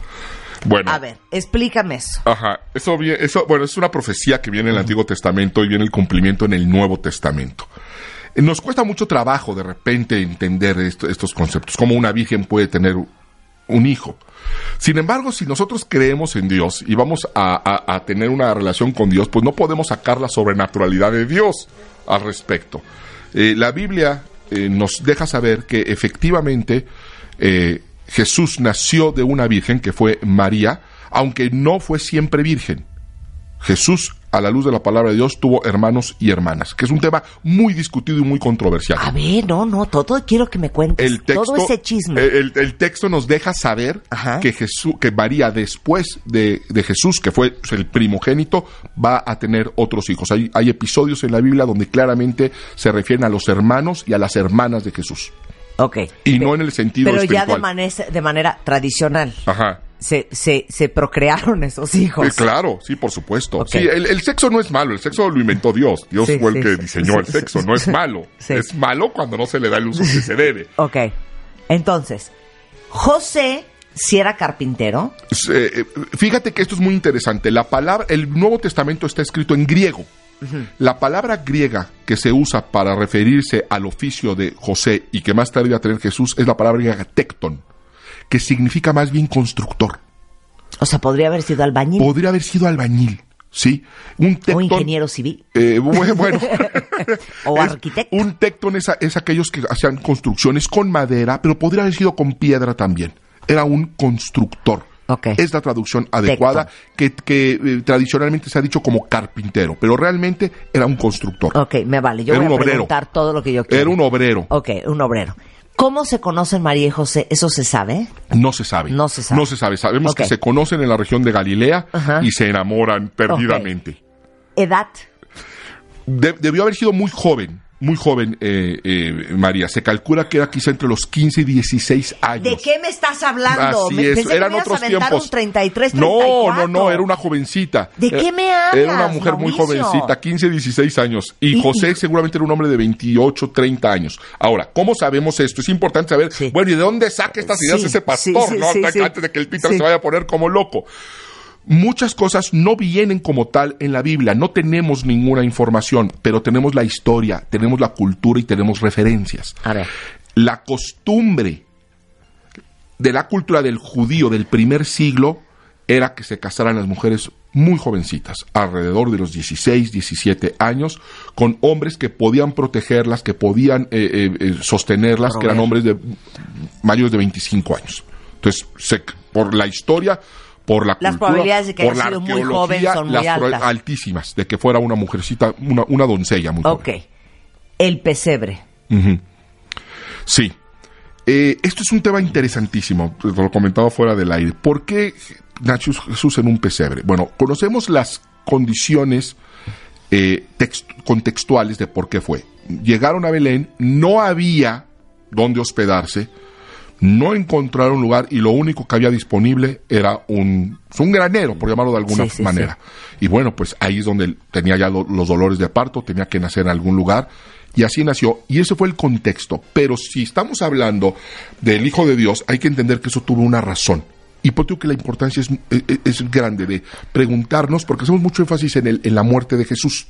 Bueno. 0.65 0.91
A 0.91 0.99
ver, 0.99 1.17
explícame 1.31 1.97
eso. 1.97 2.21
Ajá, 2.25 2.61
eso, 2.75 2.97
eso, 3.03 3.47
bueno, 3.49 3.65
es 3.65 3.77
una 3.77 3.91
profecía 3.91 4.41
que 4.41 4.51
viene 4.51 4.71
en 4.71 4.77
el 4.77 4.81
Antiguo 4.81 5.05
Testamento 5.05 5.65
y 5.65 5.69
viene 5.69 5.85
el 5.85 5.91
cumplimiento 5.91 6.45
en 6.45 6.53
el 6.53 6.69
Nuevo 6.69 7.01
Testamento. 7.01 7.67
Nos 8.37 8.61
cuesta 8.61 8.85
mucho 8.85 9.07
trabajo 9.07 9.55
de 9.55 9.63
repente 9.63 10.19
entender 10.23 10.79
esto- 10.81 11.09
estos 11.09 11.35
conceptos, 11.35 11.77
cómo 11.77 11.95
una 11.95 12.13
virgen 12.13 12.45
puede 12.45 12.67
tener 12.69 12.97
un 13.69 13.87
hijo. 13.87 14.17
Sin 14.79 14.99
embargo, 14.99 15.33
si 15.33 15.47
nosotros 15.47 15.87
creemos 15.89 16.35
en 16.37 16.49
Dios 16.49 16.83
y 16.87 16.95
vamos 16.95 17.29
a, 17.35 17.55
a- 17.87 17.95
a 17.97 18.05
tener 18.05 18.29
una 18.31 18.53
relación 18.55 18.93
con 18.93 19.11
Dios, 19.11 19.29
pues 19.29 19.45
no 19.45 19.53
podemos 19.53 19.89
sacar 19.89 20.21
la 20.21 20.29
sobrenaturalidad 20.29 21.13
de 21.13 21.27
Dios 21.27 21.69
al 22.07 22.23
respecto. 22.23 22.81
Eh, 23.35 23.55
la 23.57 23.71
Biblia 23.73 24.23
eh, 24.51 24.69
nos 24.69 25.03
deja 25.05 25.27
saber 25.27 25.65
que 25.67 25.83
efectivamente 25.83 26.87
eh, 27.39 27.83
Jesús 28.07 28.61
nació 28.61 29.13
de 29.13 29.23
una 29.23 29.47
virgen 29.47 29.81
que 29.81 29.93
fue 29.93 30.19
María, 30.23 30.83
aunque 31.11 31.51
no 31.51 31.81
fue 31.81 31.99
siempre 31.99 32.43
virgen. 32.43 32.87
Jesús, 33.63 34.17
a 34.33 34.41
la 34.41 34.51
luz 34.51 34.65
de 34.65 34.73
la 34.73 34.83
palabra 34.83 35.11
de 35.11 35.17
Dios, 35.17 35.39
tuvo 35.39 35.65
hermanos 35.65 36.17
y 36.19 36.31
hermanas, 36.31 36.75
que 36.75 36.85
es 36.85 36.91
un 36.91 36.99
tema 36.99 37.23
muy 37.45 37.75
discutido 37.75 38.19
y 38.19 38.23
muy 38.23 38.41
controversial. 38.41 38.99
A 39.01 39.13
ver, 39.13 39.47
no, 39.47 39.65
no, 39.65 39.87
todo 39.87 40.21
quiero 40.27 40.49
que 40.51 40.59
me 40.59 40.71
cuentes. 40.71 41.07
El 41.07 41.23
texto, 41.23 41.45
todo 41.45 41.57
ese 41.57 41.81
chisme. 41.81 42.21
El, 42.21 42.53
el 42.57 42.75
texto 42.75 43.09
nos 43.09 43.29
deja 43.29 43.55
saber 43.55 44.03
Ajá. 44.11 44.41
que 44.41 44.53
Jesús, 44.53 44.95
que 45.01 45.13
María 45.13 45.51
después 45.53 46.19
de, 46.25 46.63
de 46.69 46.83
Jesús, 46.83 47.21
que 47.21 47.31
fue 47.31 47.57
el 47.71 47.87
primogénito, 47.87 48.67
va 49.03 49.23
a 49.25 49.39
tener 49.39 49.71
otros 49.77 50.11
hijos. 50.11 50.33
Hay, 50.33 50.51
hay 50.55 50.69
episodios 50.69 51.23
en 51.23 51.31
la 51.31 51.41
Biblia 51.41 51.65
donde 51.65 51.87
claramente 51.87 52.51
se 52.75 52.91
refieren 52.91 53.25
a 53.25 53.29
los 53.29 53.49
hermanos 53.49 54.05
y 54.09 54.13
a 54.13 54.19
las 54.19 54.35
hermanas 54.35 54.83
de 54.83 54.91
Jesús. 54.91 55.33
Ok. 55.77 55.99
Y 56.25 56.39
no 56.39 56.55
en 56.55 56.61
el 56.63 56.73
sentido 56.73 57.11
Pero 57.11 57.25
ya 57.25 57.47
de, 57.47 57.59
manera- 57.59 58.07
de 58.11 58.21
manera 58.21 58.59
tradicional. 58.65 59.35
Ajá. 59.47 59.81
Se, 59.99 60.27
se, 60.33 60.67
se 60.69 60.89
procrearon 60.89 61.63
esos 61.65 61.95
hijos. 61.95 62.27
Eh, 62.27 62.33
claro, 62.35 62.79
sí, 62.83 62.97
por 62.97 63.11
supuesto. 63.13 63.59
Ok. 63.59 63.69
Sí, 63.71 63.79
el, 63.79 64.07
el 64.07 64.21
sexo 64.23 64.51
no 64.51 64.59
es 64.61 64.71
malo, 64.73 64.93
el 64.95 64.99
sexo 64.99 65.31
lo 65.31 65.41
inventó 65.41 65.73
Dios. 65.73 66.07
Dios 66.11 66.27
Sí, 66.27 66.39
fue 66.41 66.51
el 66.51 66.57
sí, 66.57 66.63
que 66.63 66.75
sí, 66.75 66.81
diseñó 66.83 67.21
el 67.21 67.27
sexo, 67.27 67.63
no 67.63 67.75
es 67.75 67.87
malo. 67.89 68.27
Es 68.49 68.75
malo 68.75 69.13
cuando 69.13 69.37
no 69.39 69.47
se 69.47 69.61
le 69.61 69.69
da 69.71 69.79
el 69.79 69.87
uso 69.87 70.03
que 70.03 70.09
se 70.21 70.35
debe. 70.35 70.67
Ok. 70.77 70.97
Entonces, 71.69 72.33
José, 72.89 73.65
si 73.95 74.19
era 74.19 74.37
carpintero, 74.37 75.15
eh, 75.53 75.71
eh, 75.75 75.85
fíjate 76.17 76.53
que 76.53 76.63
esto 76.63 76.75
es 76.75 76.81
muy 76.81 76.95
interesante. 76.95 77.51
La 77.51 77.69
palabra, 77.69 78.07
el 78.09 78.29
Nuevo 78.31 78.59
Testamento 78.59 79.07
está 79.07 79.23
escrito 79.23 79.55
en 79.55 79.67
griego. 79.67 80.05
La 80.79 80.99
palabra 80.99 81.39
griega 81.45 81.89
que 82.05 82.17
se 82.17 82.33
usa 82.33 82.67
para 82.71 82.95
referirse 82.95 83.65
al 83.71 83.87
oficio 83.87 84.35
de 84.35 84.53
José 84.57 85.05
y 85.13 85.21
que 85.23 85.35
más 85.35 85.51
tarde 85.53 85.69
iba 85.69 85.77
a 85.77 85.81
tener 85.81 85.99
Jesús 85.99 86.35
es 86.39 86.47
la 86.47 86.57
palabra 86.57 86.81
griega 86.83 87.05
tecton, 87.05 87.61
que 88.29 88.39
significa 88.41 88.93
más 88.93 89.11
bien 89.11 89.27
constructor. 89.27 89.99
O 90.81 90.87
sea, 90.87 90.99
podría 90.99 91.29
haber 91.29 91.43
sido 91.43 91.63
albañil 91.65 92.01
Podría 92.03 92.31
haber 92.31 92.43
sido 92.43 92.67
albañil, 92.67 93.21
¿sí? 93.51 93.85
Un 94.19 94.35
o 94.35 94.39
tectón- 94.39 94.63
ingeniero 94.65 95.07
civil 95.07 95.45
eh, 95.55 95.79
bu- 95.81 96.15
bueno, 96.17 96.41
o 97.45 97.57
es- 97.63 97.71
arquitecto. 97.73 98.17
Un 98.17 98.35
tectón 98.35 98.77
es, 98.77 98.91
es 99.01 99.17
aquellos 99.17 99.51
que 99.51 99.63
hacían 99.69 99.99
construcciones 99.99 100.67
con 100.69 100.91
madera, 100.91 101.41
pero 101.43 101.59
podría 101.59 101.83
haber 101.83 101.95
sido 101.95 102.17
con 102.17 102.33
piedra 102.33 102.75
también. 102.75 103.13
Era 103.47 103.65
un 103.65 103.87
constructor. 103.97 104.85
Ok. 105.13 105.29
Es 105.37 105.53
la 105.53 105.61
traducción 105.61 106.09
adecuada 106.11 106.69
que, 106.97 107.13
que, 107.13 107.53
eh, 107.53 107.83
tradicionalmente 107.85 108.49
se 108.51 108.59
ha 108.59 108.63
dicho 108.63 108.81
como 108.81 109.09
carpintero, 109.09 109.77
pero 109.81 109.97
realmente 109.97 110.51
era 110.73 110.87
un 110.87 110.97
constructor. 110.97 111.57
Ok, 111.57 111.77
me 111.87 112.01
vale. 112.01 112.25
Yo 112.25 112.35
Era 112.35 112.43
voy 112.45 112.53
a 112.53 112.57
obrero. 112.57 112.71
preguntar 112.73 113.13
todo 113.13 113.33
lo 113.33 113.43
que 113.43 113.53
yo 113.53 113.65
quiero. 113.65 113.83
Era 113.83 113.91
un 113.91 114.01
obrero. 114.01 114.47
Ok, 114.49 114.71
un 114.87 115.01
obrero. 115.01 115.37
¿Cómo 115.75 116.05
se 116.05 116.21
conocen 116.21 116.63
María 116.63 116.87
y 116.87 116.91
José? 116.91 117.27
¿Eso 117.31 117.49
se 117.49 117.65
sabe? 117.65 118.07
No 118.35 118.53
se 118.53 118.63
sabe. 118.63 118.91
No 118.91 119.09
se 119.09 119.23
sabe. 119.23 119.41
No 119.41 119.47
se 119.47 119.57
sabe. 119.57 119.77
Sabemos 119.79 120.15
que 120.15 120.27
se 120.27 120.39
conocen 120.39 120.83
en 120.83 120.89
la 120.89 120.97
región 120.99 121.23
de 121.23 121.33
Galilea 121.33 121.87
Ajá. 121.93 122.21
y 122.23 122.31
se 122.31 122.49
enamoran 122.51 123.09
perdidamente. 123.09 124.03
¿Edad? 124.55 124.89
De- 126.07 126.35
debió 126.35 126.63
haber 126.63 126.75
sido 126.75 126.93
muy 126.93 127.11
joven, 127.11 127.62
muy 127.83 127.97
joven 127.97 128.37
eh, 128.41 128.79
eh, 128.85 129.13
María. 129.37 129.69
Se 129.69 129.83
calcula 129.83 130.29
que 130.29 130.37
era 130.39 130.49
quizá 130.49 130.71
entre 130.71 130.89
los 130.89 131.05
15 131.07 131.41
y 131.41 131.45
16 131.45 132.15
años. 132.21 132.45
¿De 132.45 132.57
qué 132.57 132.79
me 132.81 132.89
estás 132.89 133.23
hablando? 133.23 133.87
Así 133.87 133.95
Me- 133.95 134.03
es, 134.03 134.15
pensé 134.15 134.29
que 134.31 134.37
eran 134.37 134.53
me 134.53 134.57
ibas 134.59 134.67
a 134.69 134.73
otros 134.75 134.89
tiempos. 134.89 135.25
un 135.25 135.31
33, 135.31 135.95
no, 135.95 136.19
34. 136.19 136.69
no, 136.69 136.69
no, 136.69 136.91
era 136.93 137.03
una 137.03 137.17
jovencita. 137.17 137.91
¿De 137.97 138.07
Era- 138.07 138.19
qué 138.21 138.31
me 138.33 138.53
hablas, 138.53 138.75
Era 138.85 138.95
una 138.95 139.09
mujer 139.09 139.33
muy 139.35 139.53
Mauricio? 139.53 139.85
jovencita, 139.85 140.21
15, 140.21 140.49
16 140.49 140.99
años. 140.99 141.35
Y, 141.41 141.57
Y- 141.59 141.63
José 141.63 141.91
y- 141.91 141.95
seguramente 141.97 142.39
era 142.39 142.45
un 142.45 142.51
hombre 142.53 142.69
de 142.69 142.77
28, 142.77 143.51
30 143.51 143.91
años. 143.93 144.19
Ahora, 144.39 144.71
¿cómo 144.73 144.95
sabemos 144.95 145.41
esto? 145.41 145.61
Es 145.61 145.69
importante 145.69 146.11
saber, 146.11 146.33
Sí. 146.33 146.51
bueno, 146.53 146.71
¿y 146.71 146.75
de 146.75 146.81
dónde 146.81 147.11
saca 147.11 147.41
estas 147.41 147.61
ideas 147.63 147.81
Sí, 147.81 147.87
ese 147.87 148.01
pastor? 148.01 148.49
sí, 148.49 148.59
no? 148.59 148.69
Antes 149.05 149.23
de 149.23 149.31
que 149.33 149.39
el 149.41 149.49
Peter 149.49 149.73
se 149.73 149.83
vaya 149.83 149.97
a 149.97 150.01
poner 150.01 150.25
como 150.27 150.49
loco. 150.49 150.85
Muchas 151.65 152.15
cosas 152.15 152.53
no 152.53 152.77
vienen 152.77 153.19
como 153.21 153.47
tal 153.47 153.77
en 153.79 153.93
la 153.93 154.03
Biblia, 154.03 154.35
no 154.35 154.51
tenemos 154.51 155.05
ninguna 155.05 155.45
información, 155.45 156.13
pero 156.23 156.43
tenemos 156.43 156.75
la 156.75 156.83
historia, 156.85 157.45
tenemos 157.51 157.79
la 157.81 157.91
cultura 157.91 158.41
y 158.41 158.43
tenemos 158.43 158.81
referencias. 158.81 159.55
A 159.63 159.73
ver. 159.73 159.87
La 160.35 160.65
costumbre 160.65 161.65
de 162.99 163.13
la 163.13 163.29
cultura 163.29 163.63
del 163.63 163.79
judío 163.79 164.29
del 164.29 164.47
primer 164.47 164.85
siglo 164.85 165.41
era 165.89 166.15
que 166.15 166.25
se 166.25 166.39
casaran 166.39 166.77
las 166.77 166.87
mujeres 166.87 167.31
muy 167.53 167.77
jovencitas, 167.77 168.39
alrededor 168.55 169.11
de 169.11 169.19
los 169.19 169.33
16, 169.33 169.93
17 169.93 170.55
años, 170.59 171.01
con 171.35 171.59
hombres 171.61 171.99
que 171.99 172.09
podían 172.09 172.53
protegerlas, 172.53 173.23
que 173.23 173.35
podían 173.35 173.89
eh, 173.91 174.09
eh, 174.13 174.37
eh, 174.41 174.55
sostenerlas, 174.63 175.35
que 175.37 175.47
eran 175.47 175.59
hombres 175.59 175.85
de 175.85 175.97
mayores 176.83 177.13
de 177.13 177.19
25 177.19 177.77
años. 177.77 178.05
Entonces, 178.37 178.67
se- 178.79 179.03
por 179.33 179.55
la 179.55 179.67
historia, 179.67 180.19
por 180.65 180.87
la 180.87 180.97
Las 181.01 181.13
cultura, 181.13 181.29
probabilidades 181.31 181.67
de 181.69 181.75
que 181.75 181.85
por 181.85 181.93
haya 181.95 182.05
sido 182.07 182.21
muy 182.21 182.43
joven 182.43 182.85
son 182.93 183.09
muy 183.09 183.27
altas. 183.27 183.63
altísimas, 183.63 184.35
de 184.37 184.47
que 184.47 184.59
fuera 184.59 184.79
una 184.79 184.95
mujercita, 184.95 185.55
una, 185.61 185.85
una 185.89 186.07
doncella 186.07 186.53
muy 186.53 186.63
Ok. 186.65 186.85
joven. 186.87 187.03
El 187.79 188.01
pesebre. 188.01 188.61
Sí. 190.25 190.53
Eh, 191.27 191.57
esto 191.63 191.83
es 191.83 191.93
un 191.93 192.01
tema 192.03 192.21
interesantísimo, 192.21 193.15
te 193.21 193.29
lo 193.29 193.51
comentaba 193.51 193.91
fuera 193.91 194.15
del 194.17 194.33
aire. 194.33 194.53
¿Por 194.61 194.85
qué 194.85 195.15
nació 195.61 195.93
Jesús 195.93 196.39
en 196.39 196.49
un 196.49 196.59
pesebre? 196.59 197.03
Bueno, 197.05 197.31
conocemos 197.39 197.89
las 197.89 198.21
condiciones 198.45 199.37
eh, 200.11 200.45
text- 200.59 200.85
contextuales 201.05 201.79
de 201.79 201.87
por 201.87 202.09
qué 202.09 202.21
fue. 202.21 202.45
Llegaron 202.83 203.25
a 203.25 203.31
Belén, 203.31 203.71
no 203.79 204.21
había 204.21 204.87
dónde 205.31 205.61
hospedarse, 205.61 206.29
no 207.03 207.35
encontraron 207.35 208.01
lugar 208.01 208.27
y 208.31 208.37
lo 208.39 208.51
único 208.53 208.87
que 208.87 208.95
había 208.97 209.11
disponible 209.11 209.83
era 209.89 210.23
un, 210.29 210.79
un 210.99 211.13
granero, 211.13 211.59
por 211.59 211.69
llamarlo 211.69 211.93
de 211.93 211.99
alguna 211.99 212.25
Sí, 212.25 212.31
sí, 212.39 212.43
manera. 212.43 212.79
Y 213.21 213.27
bueno, 213.29 213.55
pues 213.55 213.77
ahí 213.81 213.99
es 213.99 214.05
donde 214.07 214.35
tenía 214.51 214.77
ya 214.77 214.89
lo- 214.89 215.05
los 215.09 215.29
dolores 215.29 215.59
de 215.59 215.69
parto, 215.69 216.03
tenía 216.03 216.27
que 216.27 216.41
nacer 216.41 216.65
en 216.65 216.71
algún 216.71 216.97
lugar. 216.97 217.29
Y 217.75 217.85
así 217.85 218.05
nació. 218.05 218.41
Y 218.49 218.61
ese 218.61 218.75
fue 218.75 218.87
el 218.89 218.95
contexto. 218.97 219.63
Pero 219.73 219.97
si 219.97 220.23
estamos 220.23 220.63
hablando 220.63 221.17
del 221.61 221.87
Hijo 221.87 222.07
de 222.07 222.17
Dios, 222.17 222.45
hay 222.47 222.59
que 222.59 222.69
entender 222.69 223.01
que 223.01 223.09
eso 223.09 223.23
tuvo 223.23 223.43
una 223.43 223.61
razón. 223.61 224.05
Y 224.43 224.51
por 224.53 224.67
que 224.79 224.87
la 224.89 224.95
importancia 224.95 225.41
es, 225.41 225.51
es- 225.71 225.99
es 226.05 226.31
grande 226.31 226.67
de 226.67 226.83
preguntarnos, 227.13 227.85
porque 227.85 228.05
hacemos 228.05 228.21
mucho 228.21 228.43
énfasis 228.43 228.77
en, 228.77 228.87
el, 228.87 229.01
en 229.05 229.15
la 229.15 229.23
muerte 229.23 229.57
de 229.57 229.65
Jesús. 229.65 230.07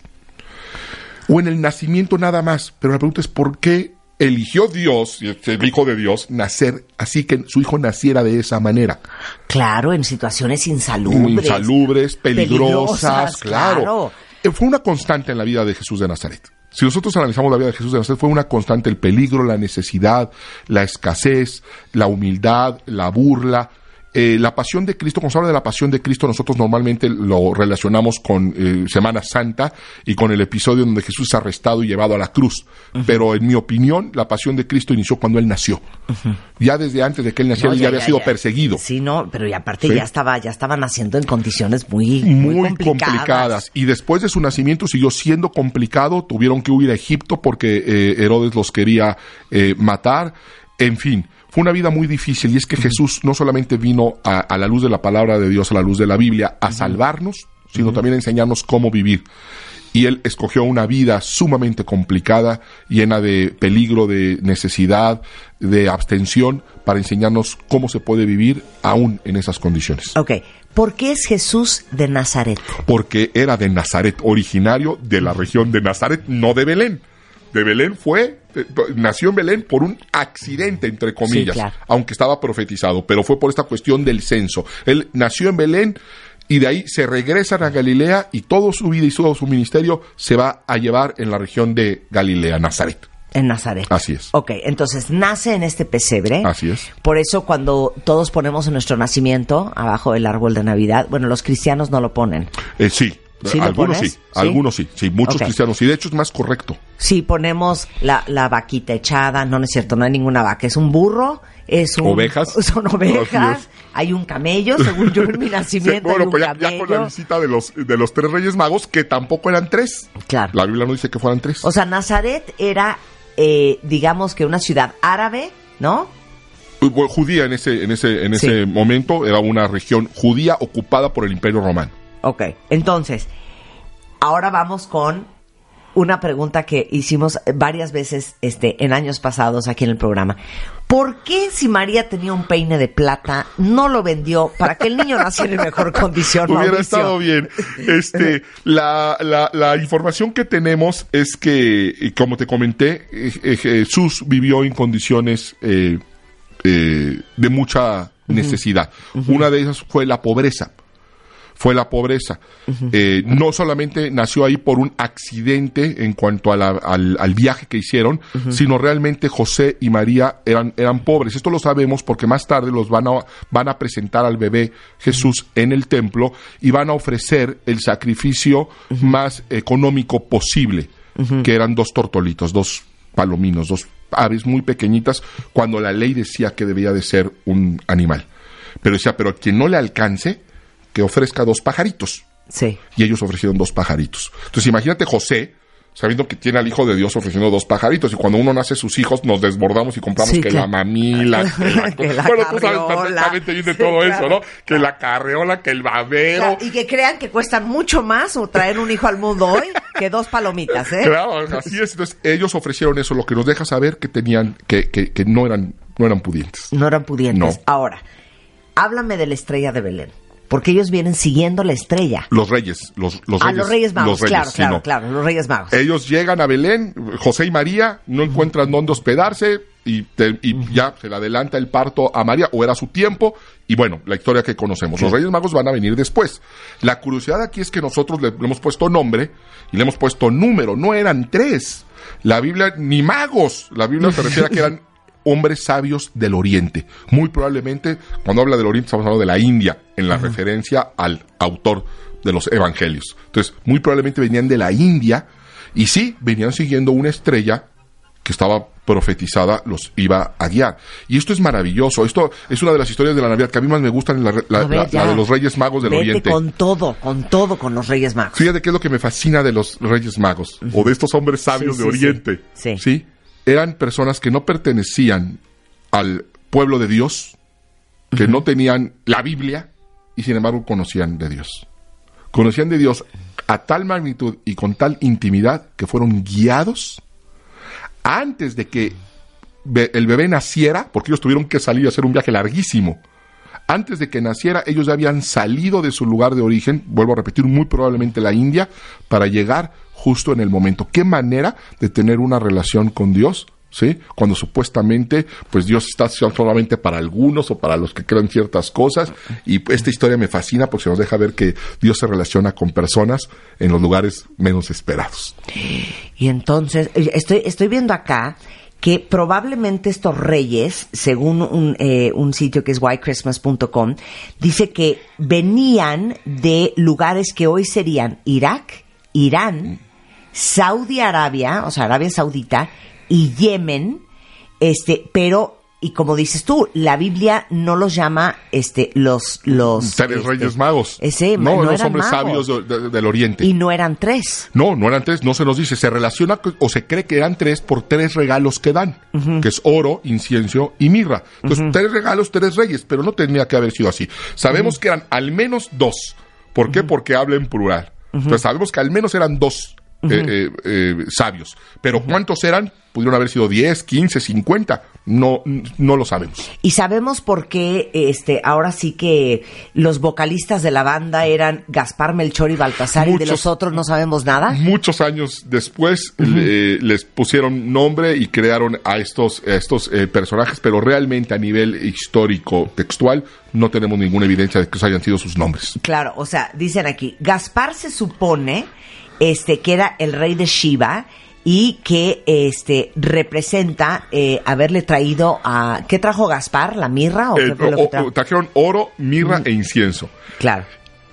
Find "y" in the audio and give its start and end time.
30.04-30.14, 31.82-31.86, 39.48-39.54, 43.72-43.84, 52.50-52.56, 59.92-60.06, 86.48-86.58, 88.32-88.42, 89.06-89.10, 105.82-105.86, 169.80-169.88, 176.60-176.72, 192.96-193.04, 198.12-198.16, 199.96-200.00, 206.60-206.70, 227.46-227.50, 229.84-230.02, 230.42-230.72, 233.66-233.74, 239.72-239.76, 255.74-255.86, 261.08-261.16, 280.16-280.22, 284.44-284.54, 309.46-309.62, 316.18-316.28, 333.08-333.34, 335.80-335.90, 343.44-343.52, 350.78-350.88, 366.60-366.72, 372.52-372.56, 373.08-373.16, 378.16-378.26, 391.44-391.80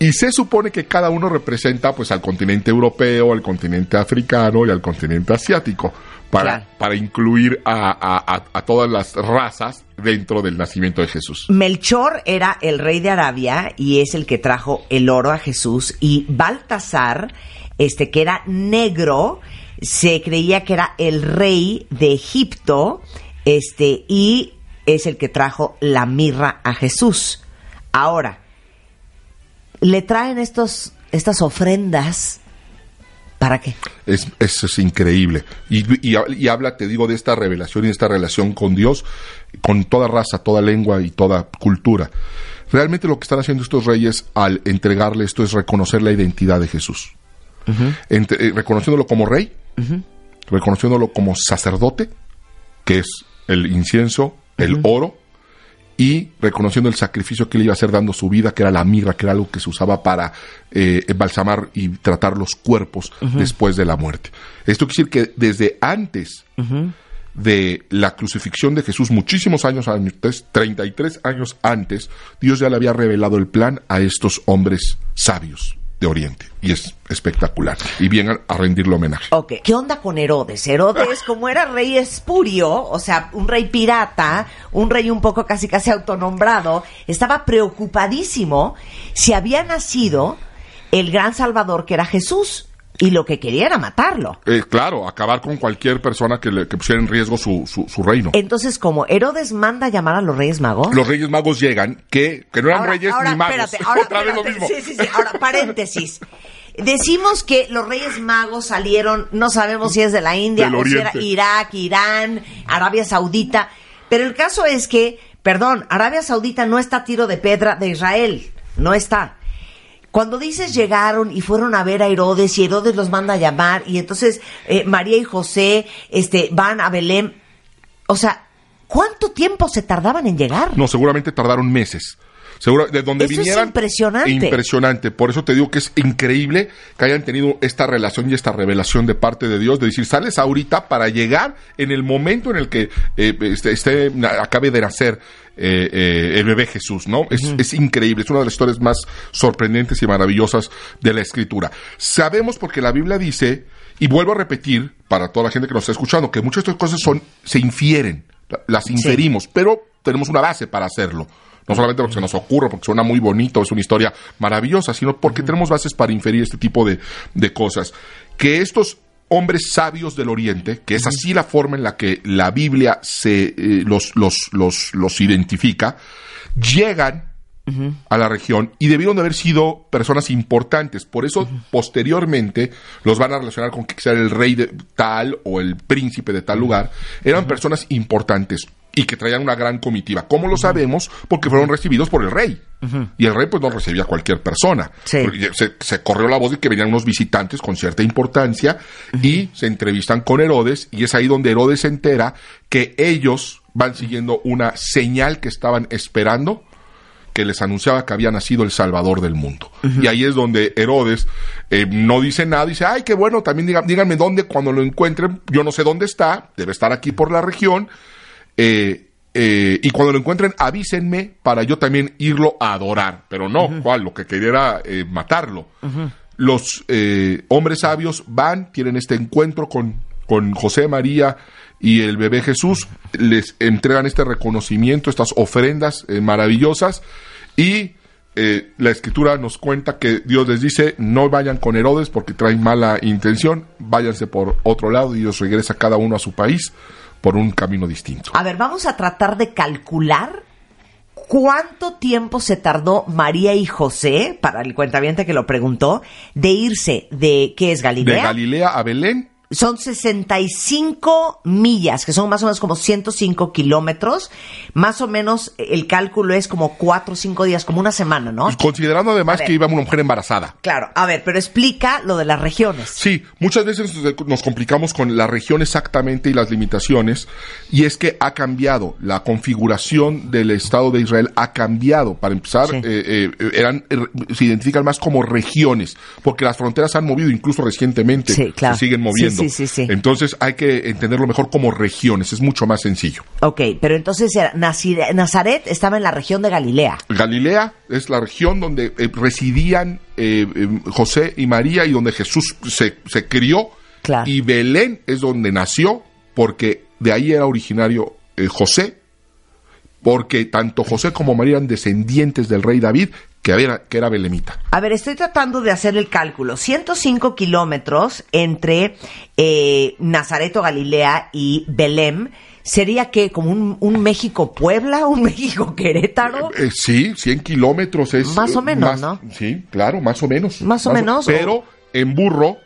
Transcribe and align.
Y 0.01 0.13
se 0.13 0.31
supone 0.31 0.71
que 0.71 0.85
cada 0.85 1.09
uno 1.09 1.27
representa 1.29 1.93
pues 1.93 2.11
al 2.11 2.21
continente 2.21 2.71
europeo, 2.71 3.33
al 3.33 3.41
continente 3.41 3.97
africano 3.97 4.65
y 4.65 4.69
al 4.69 4.81
continente 4.81 5.33
asiático, 5.33 5.91
para, 6.29 6.43
Claro. 6.59 6.65
para 6.77 6.95
incluir 6.95 7.59
a, 7.65 7.89
a- 7.89 8.35
a- 8.35 8.43
a 8.53 8.61
todas 8.61 8.89
las 8.89 9.15
razas 9.15 9.83
dentro 10.01 10.41
del 10.41 10.57
nacimiento 10.57 11.01
de 11.01 11.07
Jesús. 11.07 11.47
Melchor 11.49 12.21
era 12.25 12.57
el 12.61 12.79
rey 12.79 12.99
de 13.01 13.09
Arabia 13.09 13.73
y 13.75 13.99
es 13.99 14.13
el 14.13 14.25
que 14.25 14.37
trajo 14.37 14.85
el 14.89 15.09
oro 15.09 15.31
a 15.31 15.37
Jesús 15.39 15.95
y 15.99 16.25
Baltasar, 16.29 17.33
este 17.79 18.11
que 18.11 18.21
era 18.21 18.43
negro, 18.45 19.39
se 19.81 20.21
creía 20.21 20.63
que 20.63 20.73
era 20.73 20.93
el 20.99 21.23
rey 21.23 21.87
de 21.89 22.13
Egipto, 22.13 23.01
este 23.45 24.05
y 24.07 24.53
es 24.85 25.07
el 25.07 25.17
que 25.17 25.29
trajo 25.29 25.75
la 25.79 26.05
mirra 26.05 26.61
a 26.63 26.73
Jesús. 26.75 27.41
Ahora, 27.91 28.39
le 29.81 30.01
traen 30.01 30.37
estos 30.37 30.93
estas 31.11 31.41
ofrendas 31.41 32.39
¿para 33.39 33.59
qué? 33.61 33.73
Es, 34.05 34.27
eso 34.39 34.65
es 34.65 34.77
increíble. 34.79 35.45
Y, 35.69 35.79
y- 36.07 36.17
y 36.37 36.47
habla, 36.49 36.75
te 36.75 36.87
digo, 36.87 37.07
de 37.07 37.15
esta 37.15 37.35
revelación 37.35 37.85
y 37.85 37.87
de 37.87 37.91
esta 37.93 38.09
relación 38.09 38.51
con 38.53 38.75
Dios, 38.75 39.05
con 39.61 39.85
toda 39.85 40.09
raza, 40.09 40.39
toda 40.39 40.61
lengua 40.61 41.01
y 41.01 41.09
toda 41.09 41.43
cultura. 41.57 42.11
Realmente 42.71 43.07
lo 43.07 43.17
que 43.17 43.23
están 43.23 43.39
haciendo 43.39 43.63
estos 43.63 43.85
reyes 43.85 44.25
al 44.33 44.61
entregarle 44.65 45.23
esto 45.23 45.41
es 45.43 45.53
reconocer 45.53 46.01
la 46.01 46.11
identidad 46.11 46.59
de 46.59 46.67
Jesús. 46.67 47.13
Entre- 48.09 48.47
eh, 48.47 48.51
reconociéndolo 48.55 49.05
como 49.07 49.25
rey, 49.25 49.51
reconociéndolo 50.49 51.11
como 51.13 51.35
sacerdote, 51.35 52.09
que 52.85 52.99
es 52.99 53.07
el 53.47 53.67
incienso, 53.71 54.35
el 54.57 54.79
oro, 54.83 55.17
y 55.97 56.29
reconociendo 56.39 56.87
el 56.87 56.95
sacrificio 56.95 57.49
que 57.49 57.57
él 57.57 57.65
iba 57.65 57.73
a 57.73 57.73
hacer 57.73 57.91
dando 57.91 58.13
su 58.13 58.29
vida, 58.29 58.53
que 58.53 58.63
era 58.63 58.71
la 58.71 58.85
mirra, 58.85 59.15
que 59.17 59.25
era 59.25 59.33
algo 59.33 59.49
que 59.51 59.59
se 59.59 59.69
usaba 59.69 60.01
para 60.01 60.31
eh, 60.71 61.03
embalsamar 61.07 61.69
y 61.73 61.89
tratar 61.89 62.37
los 62.37 62.55
cuerpos 62.55 63.11
después 63.37 63.75
de 63.75 63.83
la 63.85 63.97
muerte. 63.97 64.29
Esto 64.65 64.87
quiere 64.87 65.09
decir 65.09 65.09
que 65.09 65.33
desde 65.35 65.77
antes 65.81 66.45
de 67.33 67.83
la 67.89 68.15
crucifixión 68.15 68.75
de 68.75 68.81
Jesús, 68.83 69.11
muchísimos 69.11 69.65
años 69.65 69.87
antes, 69.89 70.45
33 70.51 71.19
años 71.23 71.57
antes, 71.61 72.09
Dios 72.41 72.59
ya 72.59 72.69
le 72.69 72.75
había 72.77 72.93
revelado 72.93 73.37
el 73.37 73.47
plan 73.47 73.81
a 73.89 73.99
estos 73.99 74.41
hombres 74.45 74.97
sabios 75.15 75.75
de 75.99 76.07
Oriente. 76.07 76.45
Y 76.61 76.71
es 76.71 76.95
espectacular. 77.09 77.77
Y 77.99 78.07
vienen 78.07 78.39
a 78.47 78.57
rendirle 78.57 78.95
homenaje. 78.95 79.27
Ok, 79.31 79.53
¿qué 79.63 79.75
onda 79.75 79.99
con 80.01 80.17
Herodes? 80.17 80.65
Herodes, 80.67 81.23
como 81.23 81.49
era 81.49 81.65
rey 81.65 81.97
espurio, 81.97 82.83
o 82.83 82.99
sea, 82.99 83.29
un 83.33 83.47
rey 83.47 83.65
pirata, 83.65 84.47
un 84.71 84.89
rey 84.89 85.09
un 85.09 85.21
poco 85.21 85.45
casi 85.45 85.67
casi 85.67 85.91
autonombrado, 85.91 86.83
estaba 87.07 87.45
preocupadísimo 87.45 88.75
si 89.13 89.33
había 89.33 89.63
nacido 89.63 90.37
el 90.91 91.11
gran 91.11 91.33
salvador 91.33 91.85
que 91.85 91.95
era 91.95 92.05
Jesús. 92.05 92.68
Y 93.01 93.11
lo 93.11 93.23
que 93.25 93.39
quería 93.39 93.65
era 93.67 93.77
matarlo. 93.77 94.41
Eh, 94.45 94.63
claro, 94.69 95.07
acabar 95.07 95.39
con 95.41 95.55
cualquier 95.57 96.01
persona 96.01 96.39
que, 96.39 96.51
le, 96.51 96.67
que 96.67 96.75
pusiera 96.77 97.01
en 97.01 97.07
riesgo 97.07 97.37
su, 97.37 97.63
su, 97.65 97.87
su 97.87 98.03
reino. 98.03 98.31
Entonces, 98.33 98.77
como 98.77 99.05
Herodes 99.07 99.53
manda 99.53 99.87
llamar 99.87 100.15
a 100.15 100.21
los 100.21 100.35
Reyes 100.37 100.59
Magos. 100.59 100.93
Los 100.93 101.07
Reyes 101.07 101.29
Magos 101.29 101.59
llegan, 101.61 102.03
que, 102.09 102.45
que 102.51 102.61
no 102.61 102.67
eran 102.69 102.81
Ahora- 102.81 102.91
reyes 102.91 103.13
ahora, 103.13 103.29
ni 103.31 103.35
magos. 103.37 103.55
espérate, 103.55 103.77
ahora, 103.87 104.01
Otra 104.01 104.23
vez 104.23 104.35
lo 104.35 104.41
espérate. 104.45 104.59
mismo. 104.65 104.81
Sí, 104.81 104.95
sí, 104.95 104.97
sí. 105.01 105.09
Ahora, 105.13 105.31
paréntesis. 105.39 106.19
Decimos 106.77 107.43
que 107.43 107.67
los 107.69 107.87
Reyes 107.87 108.19
Magos 108.19 108.67
salieron, 108.67 109.27
no 109.31 109.49
sabemos 109.49 109.93
si 109.93 110.01
es 110.01 110.11
de 110.11 110.21
la 110.21 110.37
India 110.37 110.71
o 110.73 110.85
si 110.85 110.97
era. 110.97 111.11
Irak, 111.15 111.73
Irán, 111.73 112.41
Arabia 112.67 113.03
Saudita, 113.03 113.69
pero 114.07 114.25
el 114.25 114.33
caso 114.33 114.65
es 114.65 114.87
que, 114.87 115.19
perdón, 115.43 115.85
Arabia 115.89 116.21
Saudita 116.21 116.65
no 116.65 116.79
está 116.79 116.97
a 116.97 117.03
tiro 117.03 117.27
de 117.27 117.37
pedra 117.37 117.75
de 117.75 117.89
Israel, 117.89 118.51
no 118.77 118.93
está. 118.93 119.35
Cuando 120.11 120.39
dices 120.39 120.73
llegaron 120.73 121.31
y 121.31 121.41
fueron 121.41 121.75
a 121.75 121.83
ver 121.83 122.01
a 122.01 122.07
Herodes 122.07 122.57
y 122.57 122.65
Herodes 122.65 122.95
los 122.95 123.09
manda 123.09 123.35
a 123.35 123.37
llamar 123.37 123.83
y 123.85 123.99
entonces 123.99 124.41
eh, 124.67 124.83
María 124.85 125.17
y 125.17 125.23
José 125.23 125.85
este, 126.09 126.49
van 126.51 126.81
a 126.81 126.89
Belén, 126.89 127.39
o 128.07 128.15
sea, 128.15 128.47
¿cuánto 128.87 129.31
tiempo 129.31 129.69
se 129.69 129.83
tardaban 129.83 130.25
en 130.25 130.37
llegar? 130.37 130.77
No, 130.77 130.87
seguramente 130.87 131.31
tardaron 131.31 131.71
meses. 131.71 132.17
Seguro, 132.59 132.87
de 132.87 133.01
donde 133.01 133.25
Eso 133.25 133.33
es 133.35 133.39
vinieran. 133.39 133.67
impresionante. 133.69 134.29
Impresionante. 134.29 135.11
Por 135.11 135.29
eso 135.29 135.43
te 135.43 135.53
digo 135.55 135.71
que 135.71 135.79
es 135.79 135.91
increíble 135.95 136.69
que 136.97 137.05
hayan 137.05 137.23
tenido 137.23 137.57
esta 137.61 137.87
relación 137.87 138.29
y 138.29 138.33
esta 138.33 138.51
revelación 138.51 139.05
de 139.05 139.15
parte 139.15 139.47
de 139.47 139.57
Dios, 139.59 139.79
de 139.79 139.87
decir, 139.87 140.05
sales 140.05 140.37
ahorita 140.37 140.87
para 140.89 141.07
llegar 141.07 141.55
en 141.77 141.91
el 141.91 142.03
momento 142.03 142.51
en 142.51 142.57
el 142.57 142.67
que 142.69 142.89
eh, 143.17 143.37
este, 143.41 143.71
este, 143.71 144.11
acabe 144.39 144.71
de 144.71 144.81
nacer 144.81 145.19
eh, 145.55 145.89
eh, 145.91 146.33
el 146.39 146.45
bebé 146.45 146.65
Jesús, 146.67 147.07
¿no? 147.07 147.27
Es, 147.29 147.41
es 147.57 147.73
increíble, 147.73 148.23
es 148.23 148.29
una 148.29 148.39
de 148.39 148.45
las 148.45 148.53
historias 148.53 148.79
más 148.79 148.97
sorprendentes 149.31 150.01
y 150.01 150.07
maravillosas 150.07 150.69
de 151.01 151.13
la 151.13 151.21
Escritura. 151.21 151.71
Sabemos 151.97 152.57
porque 152.57 152.81
la 152.81 152.91
Biblia 152.91 153.17
dice, 153.17 153.65
y 153.99 154.07
vuelvo 154.07 154.33
a 154.33 154.35
repetir 154.35 154.93
para 155.07 155.29
toda 155.31 155.45
la 155.45 155.51
gente 155.51 155.67
que 155.67 155.73
nos 155.73 155.83
está 155.83 155.93
escuchando, 155.93 156.29
que 156.31 156.41
muchas 156.41 156.63
de 156.63 156.71
estas 156.71 156.79
cosas 156.79 156.99
son, 157.01 157.21
se 157.43 157.59
infieren, 157.59 158.25
la- 158.49 158.59
las 158.67 158.89
inferimos, 158.89 159.47
pero 159.47 159.81
tenemos 160.03 160.27
una 160.29 160.41
base 160.41 160.67
para 160.67 160.85
hacerlo. 160.85 161.27
No 161.69 161.75
solamente 161.75 162.01
porque 162.01 162.15
se 162.15 162.21
nos 162.21 162.33
ocurre, 162.33 162.67
porque 162.69 162.85
suena 162.85 163.03
muy 163.03 163.19
bonito, 163.19 163.61
es 163.61 163.71
una 163.71 163.79
historia 163.79 164.11
maravillosa, 164.39 164.93
sino 164.93 165.15
porque 165.17 165.43
tenemos 165.43 165.69
bases 165.69 165.93
para 165.93 166.11
inferir 166.11 166.43
este 166.43 166.57
tipo 166.57 166.83
de, 166.83 166.99
de 167.35 167.53
cosas. 167.53 167.93
Que 168.37 168.61
estos 168.61 168.97
hombres 169.27 169.71
sabios 169.71 170.15
del 170.15 170.29
Oriente, 170.29 170.81
que 170.83 170.95
es 170.95 171.05
así 171.05 171.33
la 171.33 171.43
forma 171.43 171.77
en 171.77 171.83
la 171.83 171.95
que 171.95 172.21
la 172.25 172.51
Biblia 172.51 172.99
se, 173.03 173.53
eh, 173.55 173.83
los, 173.85 174.15
los, 174.15 174.49
los, 174.51 174.93
los 174.95 175.21
identifica, 175.21 175.97
llegan 176.55 177.29
a 178.09 178.17
la 178.17 178.27
región 178.27 178.71
y 178.79 178.87
debieron 178.87 179.15
de 179.15 179.21
haber 179.21 179.35
sido 179.35 179.85
personas 179.91 180.31
importantes. 180.31 181.05
Por 181.05 181.25
eso, 181.25 181.47
posteriormente, 181.69 182.71
los 183.03 183.19
van 183.19 183.31
a 183.31 183.37
relacionar 183.37 183.69
con 183.69 183.85
que 183.85 183.95
era 184.09 184.19
el 184.19 184.31
rey 184.31 184.55
de 184.55 184.71
tal 184.95 185.37
o 185.43 185.61
el 185.61 185.75
príncipe 185.75 186.33
de 186.33 186.41
tal 186.41 186.59
lugar. 186.59 186.91
Eran 187.23 187.45
personas 187.45 187.85
importantes 187.89 188.67
y 188.99 189.05
que 189.05 189.15
traían 189.15 189.41
una 189.41 189.55
gran 189.55 189.77
comitiva. 189.79 190.27
¿Cómo 190.27 190.47
lo 190.49 190.57
sabemos? 190.57 191.09
Porque 191.29 191.49
fueron 191.49 191.69
recibidos 191.69 192.09
por 192.09 192.21
el 192.21 192.31
rey. 192.31 192.61
Y 193.17 193.25
el 193.25 193.33
rey 193.33 193.47
pues 193.47 193.61
no 193.61 193.69
recibía 193.69 194.03
a 194.03 194.05
cualquier 194.05 194.41
persona. 194.41 194.91
Sí. 195.05 195.25
Se, 195.53 195.75
se 195.79 196.03
corrió 196.03 196.27
la 196.27 196.37
voz 196.37 196.51
de 196.51 196.59
que 196.59 196.67
venían 196.67 196.89
unos 196.89 197.05
visitantes 197.05 197.61
con 197.61 197.77
cierta 197.77 198.03
importancia 198.03 198.77
y 199.21 199.49
se 199.53 199.67
entrevistan 199.67 200.21
con 200.21 200.41
Herodes 200.41 200.89
y 200.91 201.05
es 201.05 201.15
ahí 201.15 201.27
donde 201.27 201.51
Herodes 201.51 201.81
se 201.81 201.87
entera 201.87 202.33
que 202.67 202.93
ellos 202.97 203.61
van 203.73 203.95
siguiendo 203.95 204.41
una 204.43 204.75
señal 204.75 205.39
que 205.39 205.47
estaban 205.47 205.87
esperando 205.89 206.63
que 207.33 207.45
les 207.45 207.61
anunciaba 207.61 208.05
que 208.05 208.13
había 208.13 208.31
nacido 208.31 208.63
el 208.63 208.71
Salvador 208.71 209.21
del 209.21 209.35
mundo. 209.35 209.71
Y 210.01 210.07
ahí 210.07 210.25
es 210.25 210.35
donde 210.35 210.73
Herodes 210.75 211.27
eh, 211.69 211.85
no 211.89 212.19
dice 212.19 212.45
nada, 212.45 212.65
dice, 212.65 212.83
ay, 212.85 213.03
qué 213.03 213.13
bueno, 213.13 213.43
también 213.43 213.85
díganme 213.85 214.17
dónde 214.17 214.43
cuando 214.43 214.73
lo 214.73 214.81
encuentren, 214.81 215.41
yo 215.49 215.63
no 215.63 215.71
sé 215.71 215.83
dónde 215.83 216.05
está, 216.05 216.49
debe 216.57 216.73
estar 216.73 216.91
aquí 216.91 217.13
por 217.13 217.31
la 217.31 217.41
región, 217.41 217.87
eh, 218.61 219.05
eh, 219.33 219.79
y 219.81 219.89
cuando 219.91 220.11
lo 220.11 220.19
encuentren 220.19 220.53
avísenme 220.57 221.31
para 221.41 221.63
yo 221.63 221.77
también 221.77 222.13
irlo 222.17 222.57
a 222.59 222.73
adorar, 222.73 223.23
pero 223.29 223.47
no, 223.47 223.81
¿cuál? 223.81 224.01
Lo 224.01 224.13
que 224.13 224.25
quería 224.25 224.49
era 224.49 224.81
eh, 224.83 225.05
matarlo. 225.09 225.67
Los 226.35 226.83
eh, 226.89 227.45
hombres 227.47 227.79
sabios 227.79 228.25
van, 228.27 228.73
tienen 228.73 228.97
este 228.97 229.15
encuentro 229.15 229.69
con, 229.69 230.01
con 230.25 230.53
José 230.53 230.89
María 230.89 231.37
y 231.79 232.01
el 232.01 232.17
bebé 232.17 232.41
Jesús, 232.41 232.89
les 233.17 233.55
entregan 233.59 234.05
este 234.05 234.25
reconocimiento, 234.25 235.09
estas 235.09 235.29
ofrendas 235.37 236.05
maravillosas 236.09 237.01
y 237.55 237.93
eh, 238.35 238.73
la 238.77 238.91
escritura 238.91 239.37
nos 239.37 239.57
cuenta 239.57 239.97
que 239.97 240.19
Dios 240.19 240.47
les 240.47 240.61
dice 240.61 240.95
no 240.97 241.29
vayan 241.29 241.57
con 241.57 241.75
Herodes 241.75 242.09
porque 242.09 242.33
traen 242.33 242.61
mala 242.61 242.99
intención, 243.01 243.65
váyanse 243.79 244.27
por 244.27 244.57
otro 244.63 244.91
lado 244.91 245.15
y 245.15 245.19
Dios 245.19 245.39
regresa 245.39 245.73
cada 245.73 245.97
uno 245.97 246.15
a 246.15 246.19
su 246.19 246.33
país 246.33 246.71
por 247.21 247.35
un 247.35 247.51
camino 247.51 247.87
distinto. 247.87 248.31
A 248.33 248.43
ver, 248.43 248.57
vamos 248.57 248.85
a 248.85 248.95
tratar 248.95 249.37
de 249.37 249.53
calcular 249.53 250.43
cuánto 251.13 251.93
tiempo 251.93 252.39
se 252.39 252.55
tardó 252.55 253.05
María 253.07 253.53
y 253.53 253.65
José, 253.65 254.37
para 254.41 254.61
el 254.61 254.73
cuentaviente 254.73 255.25
que 255.25 255.33
lo 255.33 255.45
preguntó, 255.45 256.01
de 256.33 256.49
irse 256.49 257.07
de, 257.11 257.53
¿qué 257.55 257.71
es 257.71 257.79
De 257.79 257.83
Galilea? 257.83 258.23
Galilea 258.23 258.69
a 258.69 258.83
Belén, 258.83 259.29
son 259.51 259.77
65 259.77 261.41
millas, 261.43 262.05
que 262.05 262.13
son 262.13 262.29
más 262.29 262.43
o 262.43 262.45
menos 262.45 262.59
como 262.59 262.75
105 262.75 263.51
kilómetros. 263.51 264.29
Más 264.73 265.01
o 265.01 265.07
menos 265.07 265.53
eh, 265.57 265.69
el 265.71 265.87
cálculo 265.87 266.33
es 266.35 266.47
como 266.47 266.77
4 266.77 267.13
o 267.13 267.15
5 267.15 267.43
días, 267.45 267.65
como 267.65 267.79
una 267.79 267.91
semana, 267.91 268.31
¿no? 268.31 268.49
considerando 268.61 269.11
además 269.11 269.39
ver. 269.39 269.47
que 269.47 269.53
iba 269.53 269.65
una 269.67 269.81
mujer 269.81 269.99
embarazada. 270.01 270.55
Claro, 270.61 270.89
a 270.93 271.05
ver, 271.05 271.23
pero 271.23 271.37
explica 271.37 272.01
lo 272.05 272.17
de 272.17 272.25
las 272.25 272.39
regiones. 272.39 272.89
Sí, 272.89 273.23
muchas 273.39 273.65
veces 273.65 273.91
nos 274.25 274.43
complicamos 274.43 274.93
con 274.93 275.17
la 275.17 275.27
región 275.27 275.61
exactamente 275.61 276.29
y 276.29 276.33
las 276.33 276.51
limitaciones, 276.51 277.27
y 277.71 277.85
es 277.85 277.97
que 277.97 278.17
ha 278.19 278.33
cambiado, 278.33 278.95
la 279.01 279.23
configuración 279.23 280.31
del 280.31 280.51
Estado 280.51 280.91
de 280.91 281.01
Israel 281.01 281.31
ha 281.35 281.53
cambiado. 281.53 282.13
Para 282.15 282.33
empezar, 282.33 282.67
Sí. 282.69 282.75
eh, 282.83 283.31
eh, 283.39 283.49
eran, 283.53 283.85
eh, 283.89 283.97
se 284.35 284.45
identifican 284.45 284.83
más 284.83 284.99
como 284.99 285.23
regiones, 285.23 285.97
porque 286.21 286.45
las 286.45 286.57
fronteras 286.57 286.91
se 286.91 286.97
han 286.97 287.05
movido 287.05 287.29
incluso 287.29 287.63
recientemente, 287.63 288.33
Sí, 288.33 288.51
claro. 288.51 288.75
se 288.75 288.85
siguen 288.85 288.99
Sí, 288.99 289.38
sí, 289.39 289.49
sí, 289.49 289.67
sí. 289.67 289.87
Entonces 289.89 290.35
hay 290.39 290.53
que 290.53 290.89
entenderlo 290.89 291.27
mejor 291.27 291.49
como 291.49 291.71
regiones, 291.71 292.33
es 292.33 292.41
mucho 292.41 292.65
más 292.67 292.81
sencillo. 292.81 293.23
Ok, 293.41 293.61
pero 293.81 293.95
entonces 293.95 294.31
Nazire- 294.55 295.13
Nazaret 295.13 295.63
estaba 295.65 295.97
en 295.97 296.03
la 296.03 296.11
región 296.11 296.41
de 296.41 296.49
Galilea. 296.49 296.97
Galilea 297.09 297.73
es 297.89 298.09
la 298.09 298.19
región 298.19 298.59
donde 298.59 298.93
eh, 298.97 299.09
residían 299.13 299.99
eh, 300.17 300.45
eh, 300.55 300.67
José 300.91 301.33
y 301.37 301.47
María 301.47 301.85
y 301.85 301.91
donde 301.91 302.11
Jesús 302.11 302.55
se, 302.67 302.97
se 303.05 303.27
crió. 303.27 303.69
Claro. 304.01 304.29
Y 304.29 304.41
Belén 304.41 305.01
es 305.07 305.19
donde 305.19 305.51
nació, 305.51 306.03
porque 306.33 306.85
de 306.99 307.11
ahí 307.11 307.31
era 307.33 307.45
originario 307.45 308.15
eh, 308.37 308.47
José, 308.47 308.97
porque 310.01 310.45
tanto 310.45 310.83
José 310.83 311.11
como 311.11 311.35
María 311.35 311.57
eran 311.57 311.67
descendientes 311.67 312.47
del 312.47 312.63
rey 312.63 312.79
David, 312.79 313.09
que 313.41 313.51
era, 313.53 313.83
que 313.87 313.97
era 313.97 314.09
belemita. 314.09 314.59
A 314.71 314.79
ver, 314.79 314.91
estoy 314.91 315.15
tratando 315.15 315.61
de 315.61 315.71
hacer 315.71 315.95
el 315.97 316.09
cálculo. 316.09 316.57
105 316.57 317.35
kilómetros 317.35 318.23
entre 318.31 318.95
eh, 319.37 319.95
Nazaret 319.99 320.55
o 320.57 320.61
Galilea 320.61 321.29
y 321.31 321.65
Belém. 321.67 322.29
¿Sería 322.61 323.09
que 323.09 323.31
como 323.31 323.49
un, 323.51 323.77
un 323.79 324.01
México-Puebla, 324.03 325.07
un 325.07 325.23
México-Querétaro? 325.79 326.51
Eh, 326.55 326.69
sí, 326.73 327.13
100 327.15 327.39
kilómetros 327.39 328.13
es... 328.13 328.35
Más 328.35 328.55
o 328.55 328.59
eh, 328.59 328.63
menos, 328.63 328.89
más- 328.91 329.01
¿no? 329.01 329.19
Sí, 329.31 329.63
claro, 329.71 330.01
más 330.01 330.21
o 330.21 330.27
menos. 330.27 330.61
Más 330.61 330.85
o 330.85 330.93
menos, 330.93 331.25
Pero 331.25 331.63
en 331.93 332.13
burro, 332.13 332.57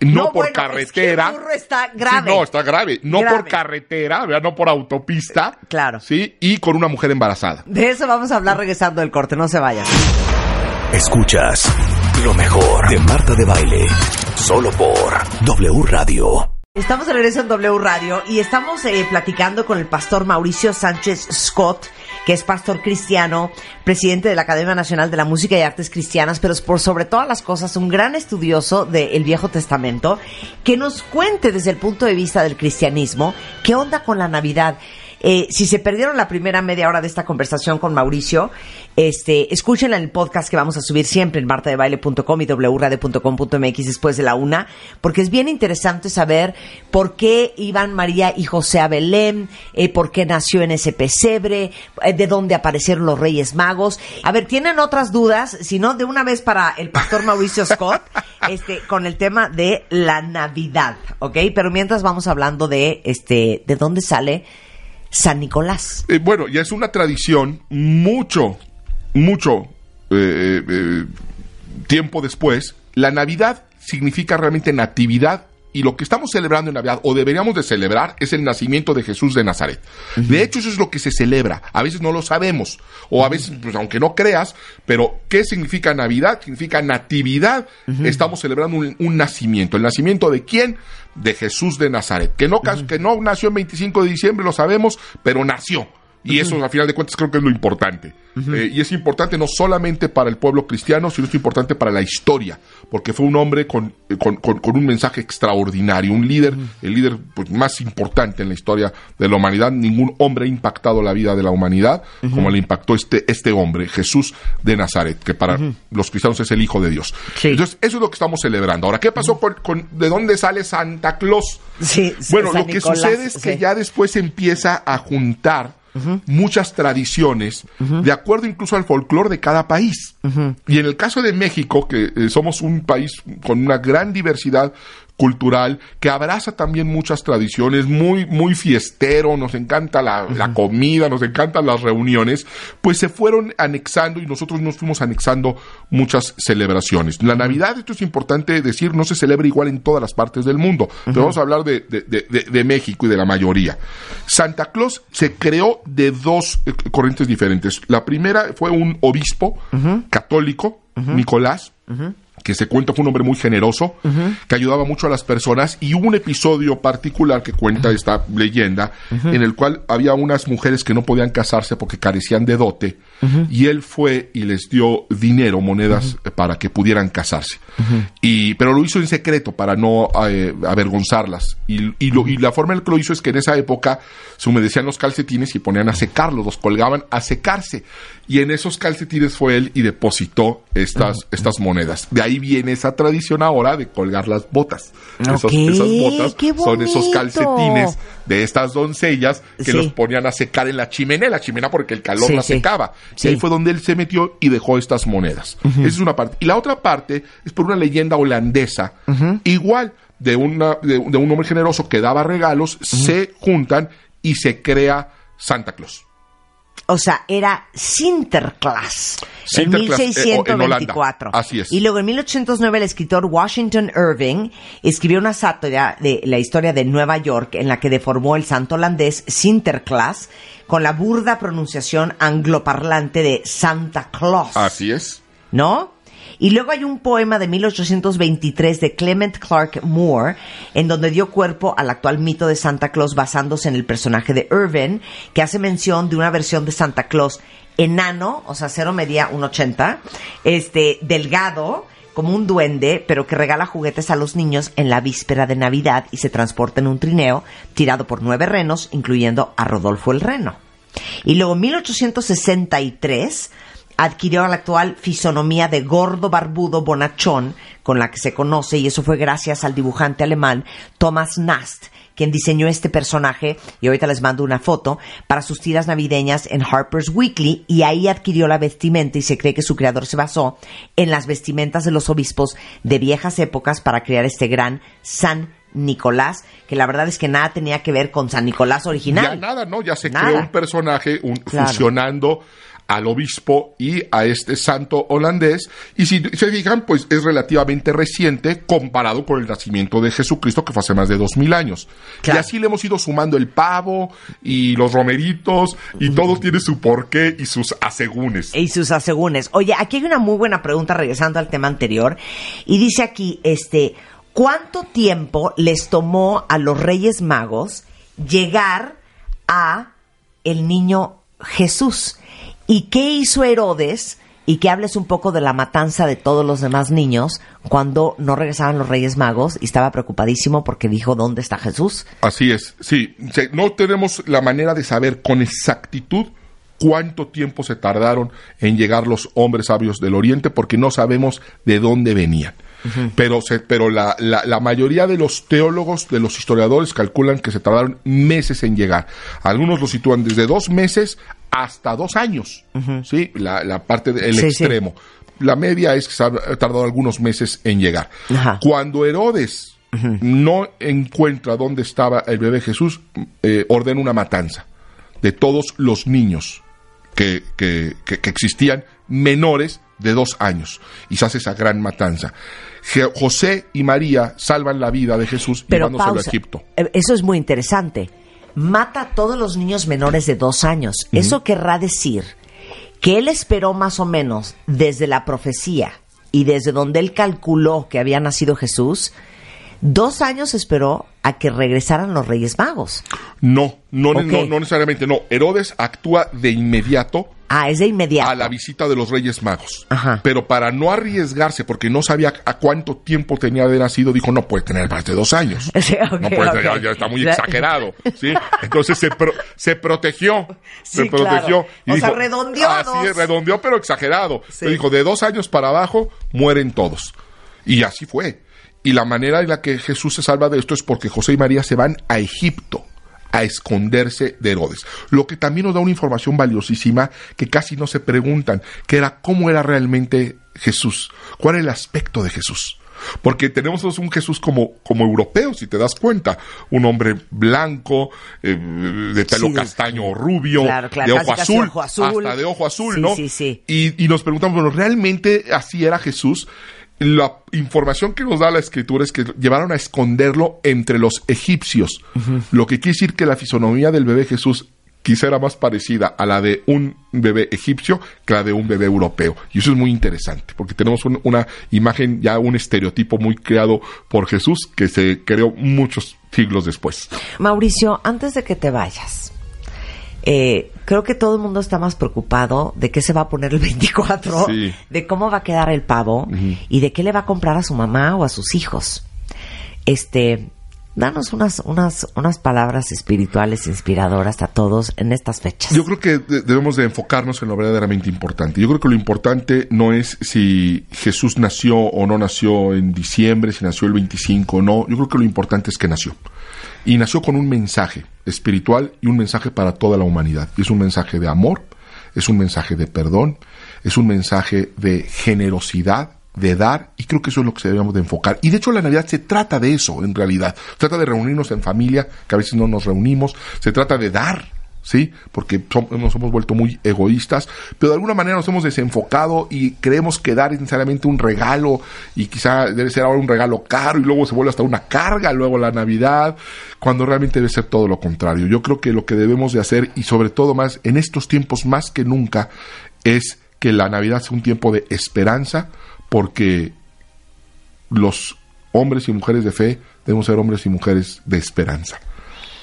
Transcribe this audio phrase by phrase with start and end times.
[0.00, 0.82] no, por bueno, carretera.
[0.82, 2.30] Es que el burro está grave.
[2.30, 3.00] Sí, no, está grave.
[3.02, 3.36] No Grave.
[3.38, 4.42] por carretera, ¿verdad?
[4.42, 5.58] no por autopista.
[5.68, 6.00] Claro.
[6.00, 7.62] Sí, y con una mujer embarazada.
[7.66, 9.84] De eso vamos a hablar regresando del corte, no se vayan.
[10.92, 11.70] Escuchas
[12.24, 13.86] lo mejor de Marta de Baile.
[14.34, 16.56] Solo por W Radio.
[16.74, 21.26] Estamos de regreso en W Radio y estamos eh, platicando con el pastor Mauricio Sánchez
[21.32, 21.86] Scott,
[22.30, 23.50] que es pastor cristiano,
[23.82, 27.04] presidente de la Academia Nacional de la Música y Artes Cristianas, pero es por sobre
[27.04, 30.16] todas las cosas un gran estudioso del Viejo Testamento,
[30.62, 34.78] que nos cuente desde el punto de vista del cristianismo qué onda con la Navidad.
[35.22, 38.50] Eh, si se perdieron la primera media hora de esta conversación con Mauricio,
[38.96, 44.16] este, escúchenla en el podcast que vamos a subir siempre en martadebaile.com y wradio.com.mx después
[44.16, 44.66] de la una,
[45.00, 46.54] porque es bien interesante saber
[46.90, 51.72] por qué iban María y José a Belén, eh, por qué nació en ese pesebre,
[52.02, 54.00] eh, de dónde aparecieron los Reyes Magos.
[54.22, 55.56] A ver, ¿tienen otras dudas?
[55.60, 58.02] Si no, de una vez para el pastor Mauricio Scott,
[58.48, 61.36] este, con el tema de la Navidad, ¿ok?
[61.54, 64.44] Pero mientras vamos hablando de, este, de dónde sale
[65.10, 66.04] San Nicolás.
[66.08, 68.58] Eh, bueno, ya es una tradición mucho,
[69.12, 69.68] mucho
[70.10, 71.06] eh, eh,
[71.86, 72.74] tiempo después.
[72.94, 77.62] La Navidad significa realmente natividad y lo que estamos celebrando en Navidad, o deberíamos de
[77.62, 79.80] celebrar, es el nacimiento de Jesús de Nazaret.
[80.16, 81.62] De hecho, eso es lo que se celebra.
[81.72, 82.78] A veces no lo sabemos,
[83.08, 84.54] o a veces, pues aunque no creas,
[84.86, 86.40] pero ¿qué significa Navidad?
[86.42, 87.68] Significa natividad.
[88.04, 89.76] Estamos celebrando un, nacimiento.
[89.76, 90.76] ¿El nacimiento de quién?
[91.14, 92.34] De Jesús de Nazaret.
[92.36, 95.88] Que no, que no nació el 25 de diciembre, lo sabemos, pero nació.
[96.22, 98.12] Y eso, a final de cuentas, creo que es lo importante.
[98.36, 102.00] Eh, y es importante no solamente para el pueblo cristiano, sino es importante para la
[102.00, 102.58] historia,
[102.90, 107.16] porque fue un hombre con, eh, con, con, un mensaje extraordinario, un líder, el líder
[107.34, 109.72] pues, más importante en la historia de la humanidad.
[109.72, 112.02] Ningún hombre ha impactado la vida de la humanidad
[112.32, 115.58] como le impactó este, este hombre, Jesús de Nazaret, que para
[115.90, 117.14] los cristianos es el Hijo de Dios.
[117.42, 118.86] Entonces, eso es lo que estamos celebrando.
[118.86, 121.60] Ahora, ¿qué pasó con, de dónde sale Santa Claus?
[122.30, 125.79] bueno, lo que sucede es que ya después se empieza a juntar
[126.26, 130.14] muchas tradiciones, de acuerdo incluso al folclore de cada país.
[130.66, 133.12] Y en el caso de México, que eh, somos un país
[133.44, 134.72] con una gran diversidad
[135.20, 141.66] cultural que abraza también muchas tradiciones, muy, muy fiestero, nos encanta la, comida, nos encantan
[141.66, 142.46] las reuniones,
[142.80, 145.56] pues se fueron anexando y nosotros nos fuimos anexando
[145.90, 147.22] muchas celebraciones.
[147.22, 150.56] La Navidad, esto es importante decir, no se celebra igual en todas las partes del
[150.56, 153.76] mundo, pero vamos a hablar de, de, México y de la mayoría.
[154.24, 157.82] Santa Claus se creó de dos eh, corrientes diferentes.
[157.88, 159.58] La primera fue un obispo
[160.08, 161.72] católico, Nicolás,
[162.42, 163.96] que se cuenta fue un hombre muy generoso,
[164.48, 168.92] que ayudaba mucho a las personas, y hubo un episodio particular que cuenta esta leyenda,
[169.10, 172.98] en el cual había unas mujeres que no podían casarse porque carecían de dote,
[173.50, 177.58] y él fue y les dio dinero, monedas, para que pudieran casarse.
[178.20, 181.56] y, pero lo hizo en secreto para no eh, avergonzarlas.
[181.66, 184.00] Y, y, la forma en la que lo hizo es que en esa época
[184.36, 187.84] se humedecían los calcetines y ponían a secarlos, los colgaban a secarse.
[188.30, 192.06] Y en esos calcetines fue él y depositó estas, estas monedas.
[192.12, 194.92] De ahí viene esa tradición ahora de colgar las botas.
[195.18, 200.88] esas botas son esos calcetines de estas doncellas que los ponían a secar en la
[200.88, 202.92] chimenea, la chimenea porque el calor la secaba.
[203.20, 205.58] Y ahí fue donde él se metió y dejó estas monedas.
[205.64, 206.36] Esa es una parte.
[206.38, 208.92] Y la otra parte es por una leyenda holandesa,
[209.42, 213.88] igual de, una, de, un hombre generoso que daba regalos, se juntan
[214.22, 216.04] y se crea Santa Claus.
[216.86, 219.18] O sea, era Sinterklaas.
[219.56, 221.30] en 1624.
[221.30, 221.70] Eh, Así es.
[221.70, 224.50] Y luego en 1809 el escritor Washington Irving
[224.82, 228.74] escribió una sátira de la historia de Nueva York en la que deformó el santo
[228.74, 230.30] holandés Sinterklaas
[230.66, 234.56] con la burda pronunciación angloparlante de Santa Claus.
[234.56, 235.22] Así es.
[235.52, 235.92] ¿No?
[236.40, 240.36] Y luego hay un poema de 1823 de Clement Clark Moore,
[240.72, 244.48] en donde dio cuerpo al actual mito de Santa Claus basándose en el personaje de
[244.50, 245.00] Irving,
[245.34, 247.40] que hace mención de una versión de Santa Claus
[247.76, 250.00] enano, o sea, cero medía un ochenta,
[250.42, 255.46] este, delgado, como un duende, pero que regala juguetes a los niños en la víspera
[255.46, 260.10] de Navidad y se transporta en un trineo tirado por nueve renos, incluyendo a Rodolfo
[260.10, 260.56] el Reno.
[261.24, 263.50] Y luego en 1863
[264.00, 269.02] adquirió la actual fisonomía de gordo barbudo bonachón con la que se conoce y eso
[269.02, 270.64] fue gracias al dibujante alemán
[270.96, 275.86] Thomas Nast, quien diseñó este personaje, y ahorita les mando una foto, para sus tiras
[275.86, 280.06] navideñas en Harper's Weekly, y ahí adquirió la vestimenta y se cree que su creador
[280.06, 280.56] se basó
[280.96, 286.44] en las vestimentas de los obispos de viejas épocas para crear este gran San Nicolás,
[286.66, 289.24] que la verdad es que nada tenía que ver con San Nicolás original.
[289.24, 289.82] Ya nada, ¿no?
[289.82, 292.40] Ya se creó un personaje un, fusionando
[292.90, 295.70] al obispo y a este santo holandés.
[295.96, 300.72] Y si se fijan, pues es relativamente reciente comparado con el nacimiento de Jesucristo, que
[300.72, 301.86] fue hace más de dos mil años.
[302.24, 304.10] Y así le hemos ido sumando el pavo
[304.42, 308.56] y los romeritos, y todo tiene su porqué y sus asegúnes.
[308.56, 309.50] Y sus asegúnes.
[309.52, 312.16] Oye, aquí hay una muy buena pregunta regresando al tema anterior.
[312.66, 313.94] Y dice aquí, este,
[314.32, 317.84] ¿cuánto tiempo les tomó a los Reyes Magos
[318.16, 318.96] llegar
[319.46, 319.92] a
[320.42, 322.18] el niño Jesús.
[322.72, 324.18] ¿Y qué hizo Herodes?
[324.46, 328.36] Y que hables un poco de la matanza de todos los demás niños cuando no
[328.36, 332.06] regresaban los Reyes Magos y estaba preocupadísimo porque dijo, ¿dónde está Jesús?
[332.20, 333.16] Así es, sí.
[333.52, 336.26] No tenemos la manera de saber con exactitud
[336.78, 338.30] cuánto tiempo se tardaron
[338.60, 342.54] en llegar los hombres sabios del Oriente porque no sabemos de dónde venían.
[343.14, 347.50] Pero, se- pero la, la- la mayoría de los teólogos, de los historiadores, calculan que
[347.50, 349.06] se tardaron meses en llegar.
[349.42, 351.18] Algunos lo sitúan desde dos meses
[351.50, 352.64] hasta dos años.
[353.04, 353.30] ¿sí?
[353.34, 354.46] La, la parte del sí.
[354.46, 354.94] extremo.
[355.40, 358.10] La media es que se ha tardado algunos meses en llegar.
[358.28, 358.58] Ajá.
[358.62, 359.76] Cuando Herodes
[360.20, 363.00] no encuentra dónde estaba el bebé Jesús,
[363.42, 364.66] eh, ordena una matanza
[365.22, 366.62] de todos los niños
[367.14, 370.80] que, que- que- que existían menores de dos años.
[371.08, 372.32] Y se hace esa gran matanza.
[373.14, 376.28] José y María salvan la vida de Jesús Pero llevándoselo pausa.
[376.28, 376.62] a Egipto.
[376.76, 378.08] Eh, Eso es muy interesante.
[378.54, 380.96] Mata a todos los niños menores de dos años.
[381.12, 382.24] Eso querrá decir
[383.00, 385.92] que él esperó más o menos desde la profecía
[386.32, 389.12] y desde donde él calculó que había nacido Jesús,
[389.80, 393.04] dos años esperó a que regresaran los Reyes Magos.
[393.40, 395.20] No, no, no, no necesariamente, no.
[395.30, 398.30] Herodes actúa de inmediato Ah, es de inmediato.
[398.30, 399.84] a la visita de los Reyes Magos.
[399.88, 400.20] Ajá.
[400.22, 404.46] Pero para no arriesgarse, porque no sabía a cuánto tiempo tenía de nacido, dijo, no
[404.46, 405.68] puede tener más de dos años.
[405.80, 407.92] Sí, no puede, ya- está muy exagerado.
[408.14, 408.32] ¿sí?
[408.62, 410.46] Entonces se, pro- se protegió.
[410.84, 411.66] Sí, se protegió.
[411.84, 411.96] claro.
[411.96, 414.42] O sea, redondeó Así es, redondeó, pero exagerado.
[414.48, 414.66] Sí.
[414.66, 417.12] Le dijo, de dos años para abajo, mueren todos.
[417.66, 418.42] Y así fue.
[418.84, 421.36] Y la manera en la que Jesús se salva de esto es porque José y
[421.36, 422.84] María se van a Egipto
[423.32, 424.84] a esconderse de Herodes.
[425.10, 429.20] Lo que también nos da una información valiosísima que casi no se preguntan, que era
[429.20, 432.76] cómo era realmente Jesús, cuál era el aspecto de Jesús.
[433.22, 436.36] Porque tenemos un Jesús como, como europeo, si te das cuenta.
[436.68, 438.10] Un hombre blanco,
[438.42, 438.54] eh,
[439.14, 442.26] de pelo Sí, castaño o rubio, Claro, claro, de ojo azul, ojo azul.
[442.26, 443.16] hasta de ojo azul, Sí, ¿no?
[443.28, 443.62] sí.
[443.66, 446.46] Y, y nos preguntamos, bueno, ¿realmente así era Jesús?
[447.00, 452.02] La información que nos da la escritura es que llevaron a esconderlo entre los egipcios,
[452.52, 454.68] lo que quiere decir que la fisonomía del bebé Jesús
[455.02, 458.68] quizá era más parecida a la de un bebé egipcio que a la de un
[458.68, 459.34] bebé europeo.
[459.50, 463.80] Y eso es muy interesante, porque tenemos un- una imagen, ya un estereotipo muy creado
[464.08, 467.08] por Jesús que se creó muchos siglos después.
[467.38, 469.32] Mauricio, antes de que te vayas,
[470.22, 473.54] eh, creo que todo el mundo está más preocupado de qué se va a poner
[473.54, 474.74] el 24, Sí.
[474.90, 476.26] de cómo va a quedar el pavo
[476.68, 479.04] y de qué le va a comprar a su mamá o a sus hijos.
[479.86, 480.50] Este,
[480.96, 485.72] danos unas, unas, unas palabras espirituales inspiradoras a todos en estas fechas.
[485.74, 488.60] Yo creo que de- debemos de enfocarnos en lo verdaderamente importante.
[488.60, 493.52] Yo creo que lo importante no es si Jesús nació o no nació en diciembre,
[493.52, 494.86] si nació el 25 o no.
[494.88, 496.14] Yo creo que lo importante es que nació.
[496.84, 500.48] Y nació con un mensaje espiritual y un mensaje para toda la humanidad.
[500.56, 501.62] Y es un mensaje de amor,
[502.14, 503.38] es un mensaje de perdón,
[503.84, 507.94] es un mensaje de generosidad, de dar, y creo que eso es lo que debemos
[507.94, 508.38] de enfocar.
[508.42, 510.56] Y de hecho la Navidad se trata de eso, en realidad.
[510.72, 514.10] Se trata de reunirnos en familia, que a veces no nos reunimos, se trata de
[514.10, 514.48] dar,
[514.82, 515.12] ¿sí?
[515.30, 517.48] Porque nos hemos vuelto muy egoístas,
[517.78, 521.80] pero de alguna manera nos hemos desenfocado y creemos que dar es necesariamente un regalo,
[522.16, 525.32] y quizá debe ser ahora un regalo caro, y luego se vuelve hasta una carga,
[525.32, 526.36] luego la Navidad,
[526.78, 528.46] cuando realmente debe ser todo lo contrario.
[528.46, 531.66] Yo creo que lo que debemos de hacer, y sobre todo más en estos tiempos
[531.66, 532.48] más que nunca,
[533.04, 535.68] es que la Navidad sea un tiempo de esperanza,
[536.10, 536.74] porque
[537.88, 538.36] los
[538.72, 541.98] hombres y mujeres de fe debemos ser hombres y mujeres de esperanza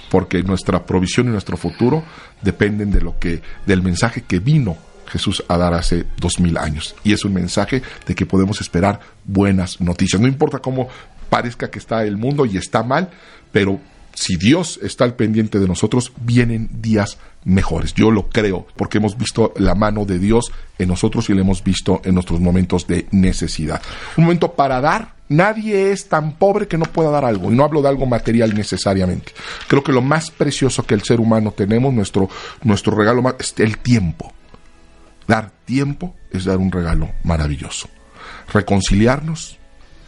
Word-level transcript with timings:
porque 0.09 0.41
nuestra 0.43 0.85
provisión 0.85 1.27
y 1.27 1.31
nuestro 1.31 1.57
futuro 1.57 2.03
dependen 2.41 2.91
de 2.91 3.01
lo 3.01 3.19
que 3.19 3.41
del 3.65 3.81
mensaje 3.81 4.21
que 4.21 4.39
vino 4.39 4.77
Jesús 5.07 5.43
a 5.47 5.57
dar 5.57 5.73
hace 5.73 6.05
dos 6.17 6.39
mil 6.39 6.57
años. 6.57 6.95
Y 7.03 7.13
es 7.13 7.23
un 7.25 7.33
mensaje 7.33 7.81
de 8.05 8.15
que 8.15 8.25
podemos 8.25 8.61
esperar 8.61 8.99
buenas 9.25 9.79
noticias. 9.79 10.21
No 10.21 10.27
importa 10.27 10.59
cómo 10.59 10.87
parezca 11.29 11.69
que 11.69 11.79
está 11.79 12.03
el 12.03 12.17
mundo 12.17 12.45
y 12.45 12.57
está 12.57 12.83
mal 12.83 13.09
pero 13.51 13.79
si 14.17 14.35
Dios 14.35 14.79
está 14.81 15.03
al 15.03 15.13
pendiente 15.13 15.59
de 15.59 15.67
nosotros, 15.67 16.11
vienen 16.19 16.69
días 16.81 17.19
mejores. 17.45 17.93
Yo 17.93 18.09
lo 18.09 18.29
creo, 18.29 18.65
porque 18.75 18.97
hemos 18.97 19.15
visto 19.15 19.53
la 19.57 19.75
mano 19.75 20.05
de 20.05 20.17
Dios 20.17 20.51
en 20.79 20.87
nosotros 20.87 21.29
y 21.29 21.35
la 21.35 21.41
hemos 21.41 21.63
visto 21.63 22.01
en 22.03 22.15
nuestros 22.15 22.39
momentos 22.39 22.87
de 22.87 23.05
necesidad. 23.11 23.79
Un 24.17 24.23
momento 24.23 24.53
para 24.53 24.81
dar. 24.81 25.13
Nadie 25.29 25.91
es 25.91 26.09
tan 26.09 26.33
pobre 26.33 26.67
que 26.67 26.79
no 26.79 26.85
pueda 26.85 27.11
dar 27.11 27.25
algo. 27.25 27.51
Y 27.51 27.55
no 27.55 27.63
hablo 27.63 27.83
de 27.83 27.89
algo 27.89 28.07
material 28.07 28.55
necesariamente. 28.55 29.33
Creo 29.67 29.83
que 29.83 29.91
lo 29.91 30.01
más 30.01 30.31
precioso 30.31 30.81
que 30.81 30.95
el 30.95 31.03
ser 31.03 31.19
humano 31.19 31.51
tenemos, 31.51 31.93
nuestro, 31.93 32.27
nuestro 32.63 32.95
regalo 32.95 33.21
es 33.37 33.53
el 33.59 33.77
tiempo. 33.77 34.33
Dar 35.27 35.51
tiempo 35.65 36.15
es 36.31 36.45
dar 36.45 36.57
un 36.57 36.71
regalo 36.71 37.11
maravilloso. 37.23 37.87
Reconciliarnos, 38.51 39.59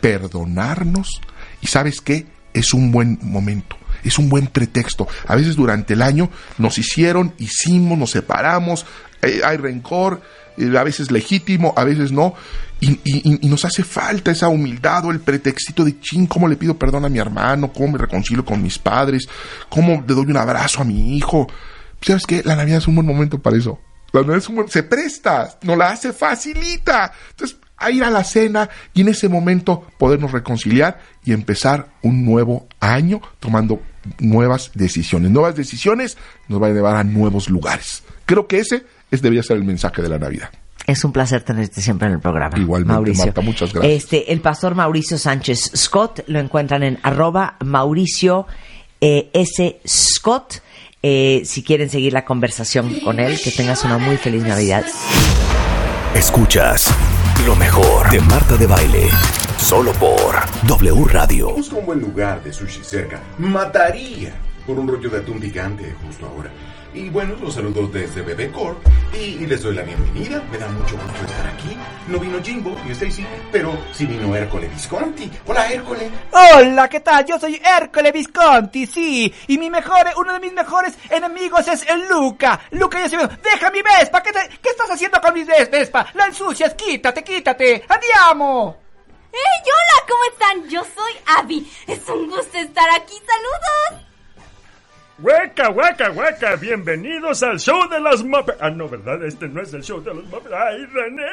perdonarnos 0.02 1.22
y 1.62 1.68
sabes 1.68 2.02
qué, 2.02 2.26
es 2.54 2.74
un 2.74 2.92
buen 2.92 3.20
momento, 3.22 3.78
es 4.04 4.18
un 4.20 4.30
buen 4.30 4.48
pretexto. 4.48 5.08
A 5.28 5.36
veces 5.36 5.56
durante 5.56 5.94
el 5.94 6.02
año 6.02 6.30
nos 6.58 6.78
hicieron, 6.78 7.34
hicimos, 7.38 7.98
nos 7.98 8.12
separamos, 8.12 8.86
eh, 9.22 9.42
hay 9.44 9.58
rencor, 9.58 10.22
eh, 10.58 10.78
a 10.78 10.84
veces 10.84 11.12
legítimo, 11.12 11.74
a 11.78 11.84
veces 11.84 12.12
no, 12.12 12.34
y, 12.82 13.00
nos 13.48 13.66
hace 13.66 13.84
falta 13.84 14.32
esa 14.32 14.48
humildad 14.48 15.06
o 15.06 15.12
el 15.12 15.20
pretextito 15.20 15.84
de 15.84 16.00
ching, 16.00 16.28
¿cómo 16.28 16.48
le 16.48 16.56
pido 16.56 16.78
perdón 16.78 17.06
a 17.06 17.10
mi 17.10 17.20
hermano? 17.20 17.74
¿Cómo 17.74 17.94
me 17.94 17.98
reconcilio 17.98 18.46
con 18.46 18.62
mis 18.62 18.78
padres? 18.80 19.28
¿Cómo 19.70 20.04
le 20.08 20.14
doy 20.14 20.26
un 20.28 20.38
abrazo 20.38 20.82
a 20.82 20.86
mi 20.86 21.18
hijo? 21.18 21.48
¿Sabes 22.02 22.26
qué? 22.26 22.42
La 22.46 22.56
Navidad 22.56 22.78
es 22.78 22.88
un 22.88 22.96
buen 22.96 23.08
momento 23.08 23.40
para 23.40 23.58
eso. 23.58 23.80
La 24.14 24.22
Navidad 24.22 24.38
es 24.38 24.50
un 24.50 24.56
buen- 24.56 24.70
se 24.70 24.84
presta, 24.84 25.58
nos 25.64 25.78
la 25.78 25.90
hace 25.90 26.14
facilita. 26.14 27.12
Entonces, 27.32 27.58
a 27.80 27.92
ir 27.92 28.04
a 28.04 28.10
la 28.10 28.24
cena 28.24 28.70
y 28.94 29.02
en 29.02 29.10
ese 29.10 29.30
momento 29.30 29.84
podernos 29.98 30.32
reconciliar 30.32 31.00
y 31.24 31.34
empezar 31.34 31.88
un 32.02 32.26
nuevo 32.26 32.68
año 32.80 33.22
tomando 33.40 33.82
nuevas 34.20 34.72
decisiones. 34.74 35.32
Nuevas 35.32 35.56
decisiones 35.56 36.18
nos 36.48 36.60
van 36.60 36.72
a 36.72 36.74
llevar 36.76 36.96
a 36.96 37.04
nuevos 37.04 37.50
lugares. 37.50 38.04
Creo 38.26 38.48
que 38.48 38.60
ese 38.60 38.84
es, 39.12 39.22
debería 39.22 39.44
ser 39.44 39.58
el 39.58 39.64
mensaje 39.64 40.02
de 40.02 40.10
la 40.10 40.20
Navidad. 40.20 40.50
Es 40.88 41.04
un 41.04 41.12
placer 41.12 41.44
tenerte 41.44 41.82
siempre 41.82 42.08
en 42.08 42.16
el 42.16 42.20
programa. 42.20 42.58
Igualmente, 42.58 42.94
Mauricio. 42.94 43.26
Marta, 43.26 43.42
muchas 43.42 43.74
gracias. 43.74 43.94
Este, 43.94 44.34
el 44.34 44.42
pastor 44.42 44.74
Mauricio 44.76 45.18
Sánchez 45.18 45.72
Scott 45.76 46.22
lo 46.28 46.40
encuentran 46.40 46.82
en 46.84 47.00
arroba 47.04 47.58
Mauricio 47.64 48.48
eh, 49.00 49.30
S. 49.34 49.80
Scott. 49.88 50.62
Eh, 51.02 51.44
si 51.46 51.64
quieren 51.64 51.90
seguir 51.90 52.12
la 52.12 52.26
conversación 52.26 53.00
con 53.02 53.20
él, 53.20 53.40
que 53.42 53.52
tengas 53.52 53.86
una 53.86 53.98
muy 53.98 54.18
feliz 54.18 54.44
Navidad. 54.44 54.84
Escuchas 56.16 56.94
lo 57.46 57.56
mejor 57.56 58.10
de 58.10 58.20
Marta 58.22 58.58
de 58.58 58.68
Baile. 58.68 59.10
Solo 59.58 59.92
por 59.94 60.36
W 60.68 61.06
Radio. 61.06 61.52
Busco 61.56 61.78
un 61.78 61.86
buen 61.86 62.00
lugar 62.00 62.44
de 62.44 62.52
sushi 62.52 62.84
cerca. 62.84 63.22
Mataría 63.38 64.34
por 64.66 64.80
un 64.80 64.88
rollo 64.88 65.10
de 65.10 65.18
atún 65.18 65.40
picante 65.40 65.96
justo 66.06 66.26
ahora. 66.26 66.52
Y 66.92 67.08
bueno, 67.10 67.36
los 67.40 67.54
saludo 67.54 67.86
desde 67.88 68.22
Bebé 68.24 68.52
Corp 68.52 68.80
y, 69.14 69.18
y 69.18 69.46
les 69.46 69.62
doy 69.62 69.76
la 69.76 69.84
bienvenida. 69.84 70.42
Me 70.52 70.58
da 70.58 70.68
mucho 70.70 70.96
gusto 70.98 71.24
estar 71.26 71.48
aquí. 71.48 71.78
No 72.08 72.18
vino 72.20 72.42
Jimbo 72.44 72.76
y 72.88 72.92
Stacy, 72.92 73.26
pero 73.52 73.78
sí 73.94 74.08
vino 74.08 74.36
Hércole 74.36 74.68
Visconti. 74.68 75.30
Hola, 75.46 75.68
Hércole. 75.72 76.10
Hola, 76.32 76.88
¿qué 76.90 77.00
tal? 77.02 77.24
Yo 77.26 77.38
soy 77.40 77.62
Hércole 77.64 78.12
Visconti, 78.12 78.88
sí. 78.88 79.32
Y 79.48 79.58
mi 79.60 79.70
mejor, 79.70 80.08
uno 80.18 80.34
de 80.34 80.40
mis 80.40 80.52
mejores 80.54 80.96
enemigos 81.12 81.68
es 81.68 81.88
el 81.88 82.08
Luca. 82.10 82.60
Luca 82.72 83.00
ya 83.00 83.08
se 83.10 83.18
me... 83.18 83.28
¡Deja 83.28 83.70
mi 83.70 83.82
Vespa! 83.84 84.24
¿Qué, 84.24 84.32
te- 84.32 84.50
¿Qué 84.62 84.70
estás 84.70 84.90
haciendo 84.90 85.22
con 85.22 85.34
mi 85.36 85.44
ves- 85.44 85.70
Vespa? 85.70 86.08
¡La 86.16 86.26
ensucias! 86.26 86.74
¡Quítate, 86.74 87.24
quítate! 87.24 87.86
¡Andiamo! 87.88 88.78
¡Hey, 89.32 89.62
hola! 89.64 90.08
¿Cómo 90.10 90.24
están? 90.32 90.70
Yo 90.70 90.82
soy 90.84 91.14
Abby. 91.38 91.72
Es 91.86 92.00
un 92.10 92.28
gusto 92.30 92.58
estar 92.58 92.90
aquí. 92.96 93.14
¡Saludos! 93.14 94.09
Hueca, 95.22 95.70
hueca, 95.72 96.12
hueca, 96.12 96.56
bienvenidos 96.56 97.44
al 97.44 97.60
show 97.60 97.90
de 97.90 98.00
las 98.00 98.24
Muppets. 98.24 98.58
Ah, 98.62 98.70
no, 98.70 98.88
¿verdad? 98.88 99.22
Este 99.26 99.50
no 99.50 99.62
es 99.62 99.74
el 99.74 99.84
show 99.84 100.02
de 100.02 100.14
los 100.14 100.24
Muppets. 100.26 100.54
¡Ay, 100.56 100.86
René! 100.86 101.26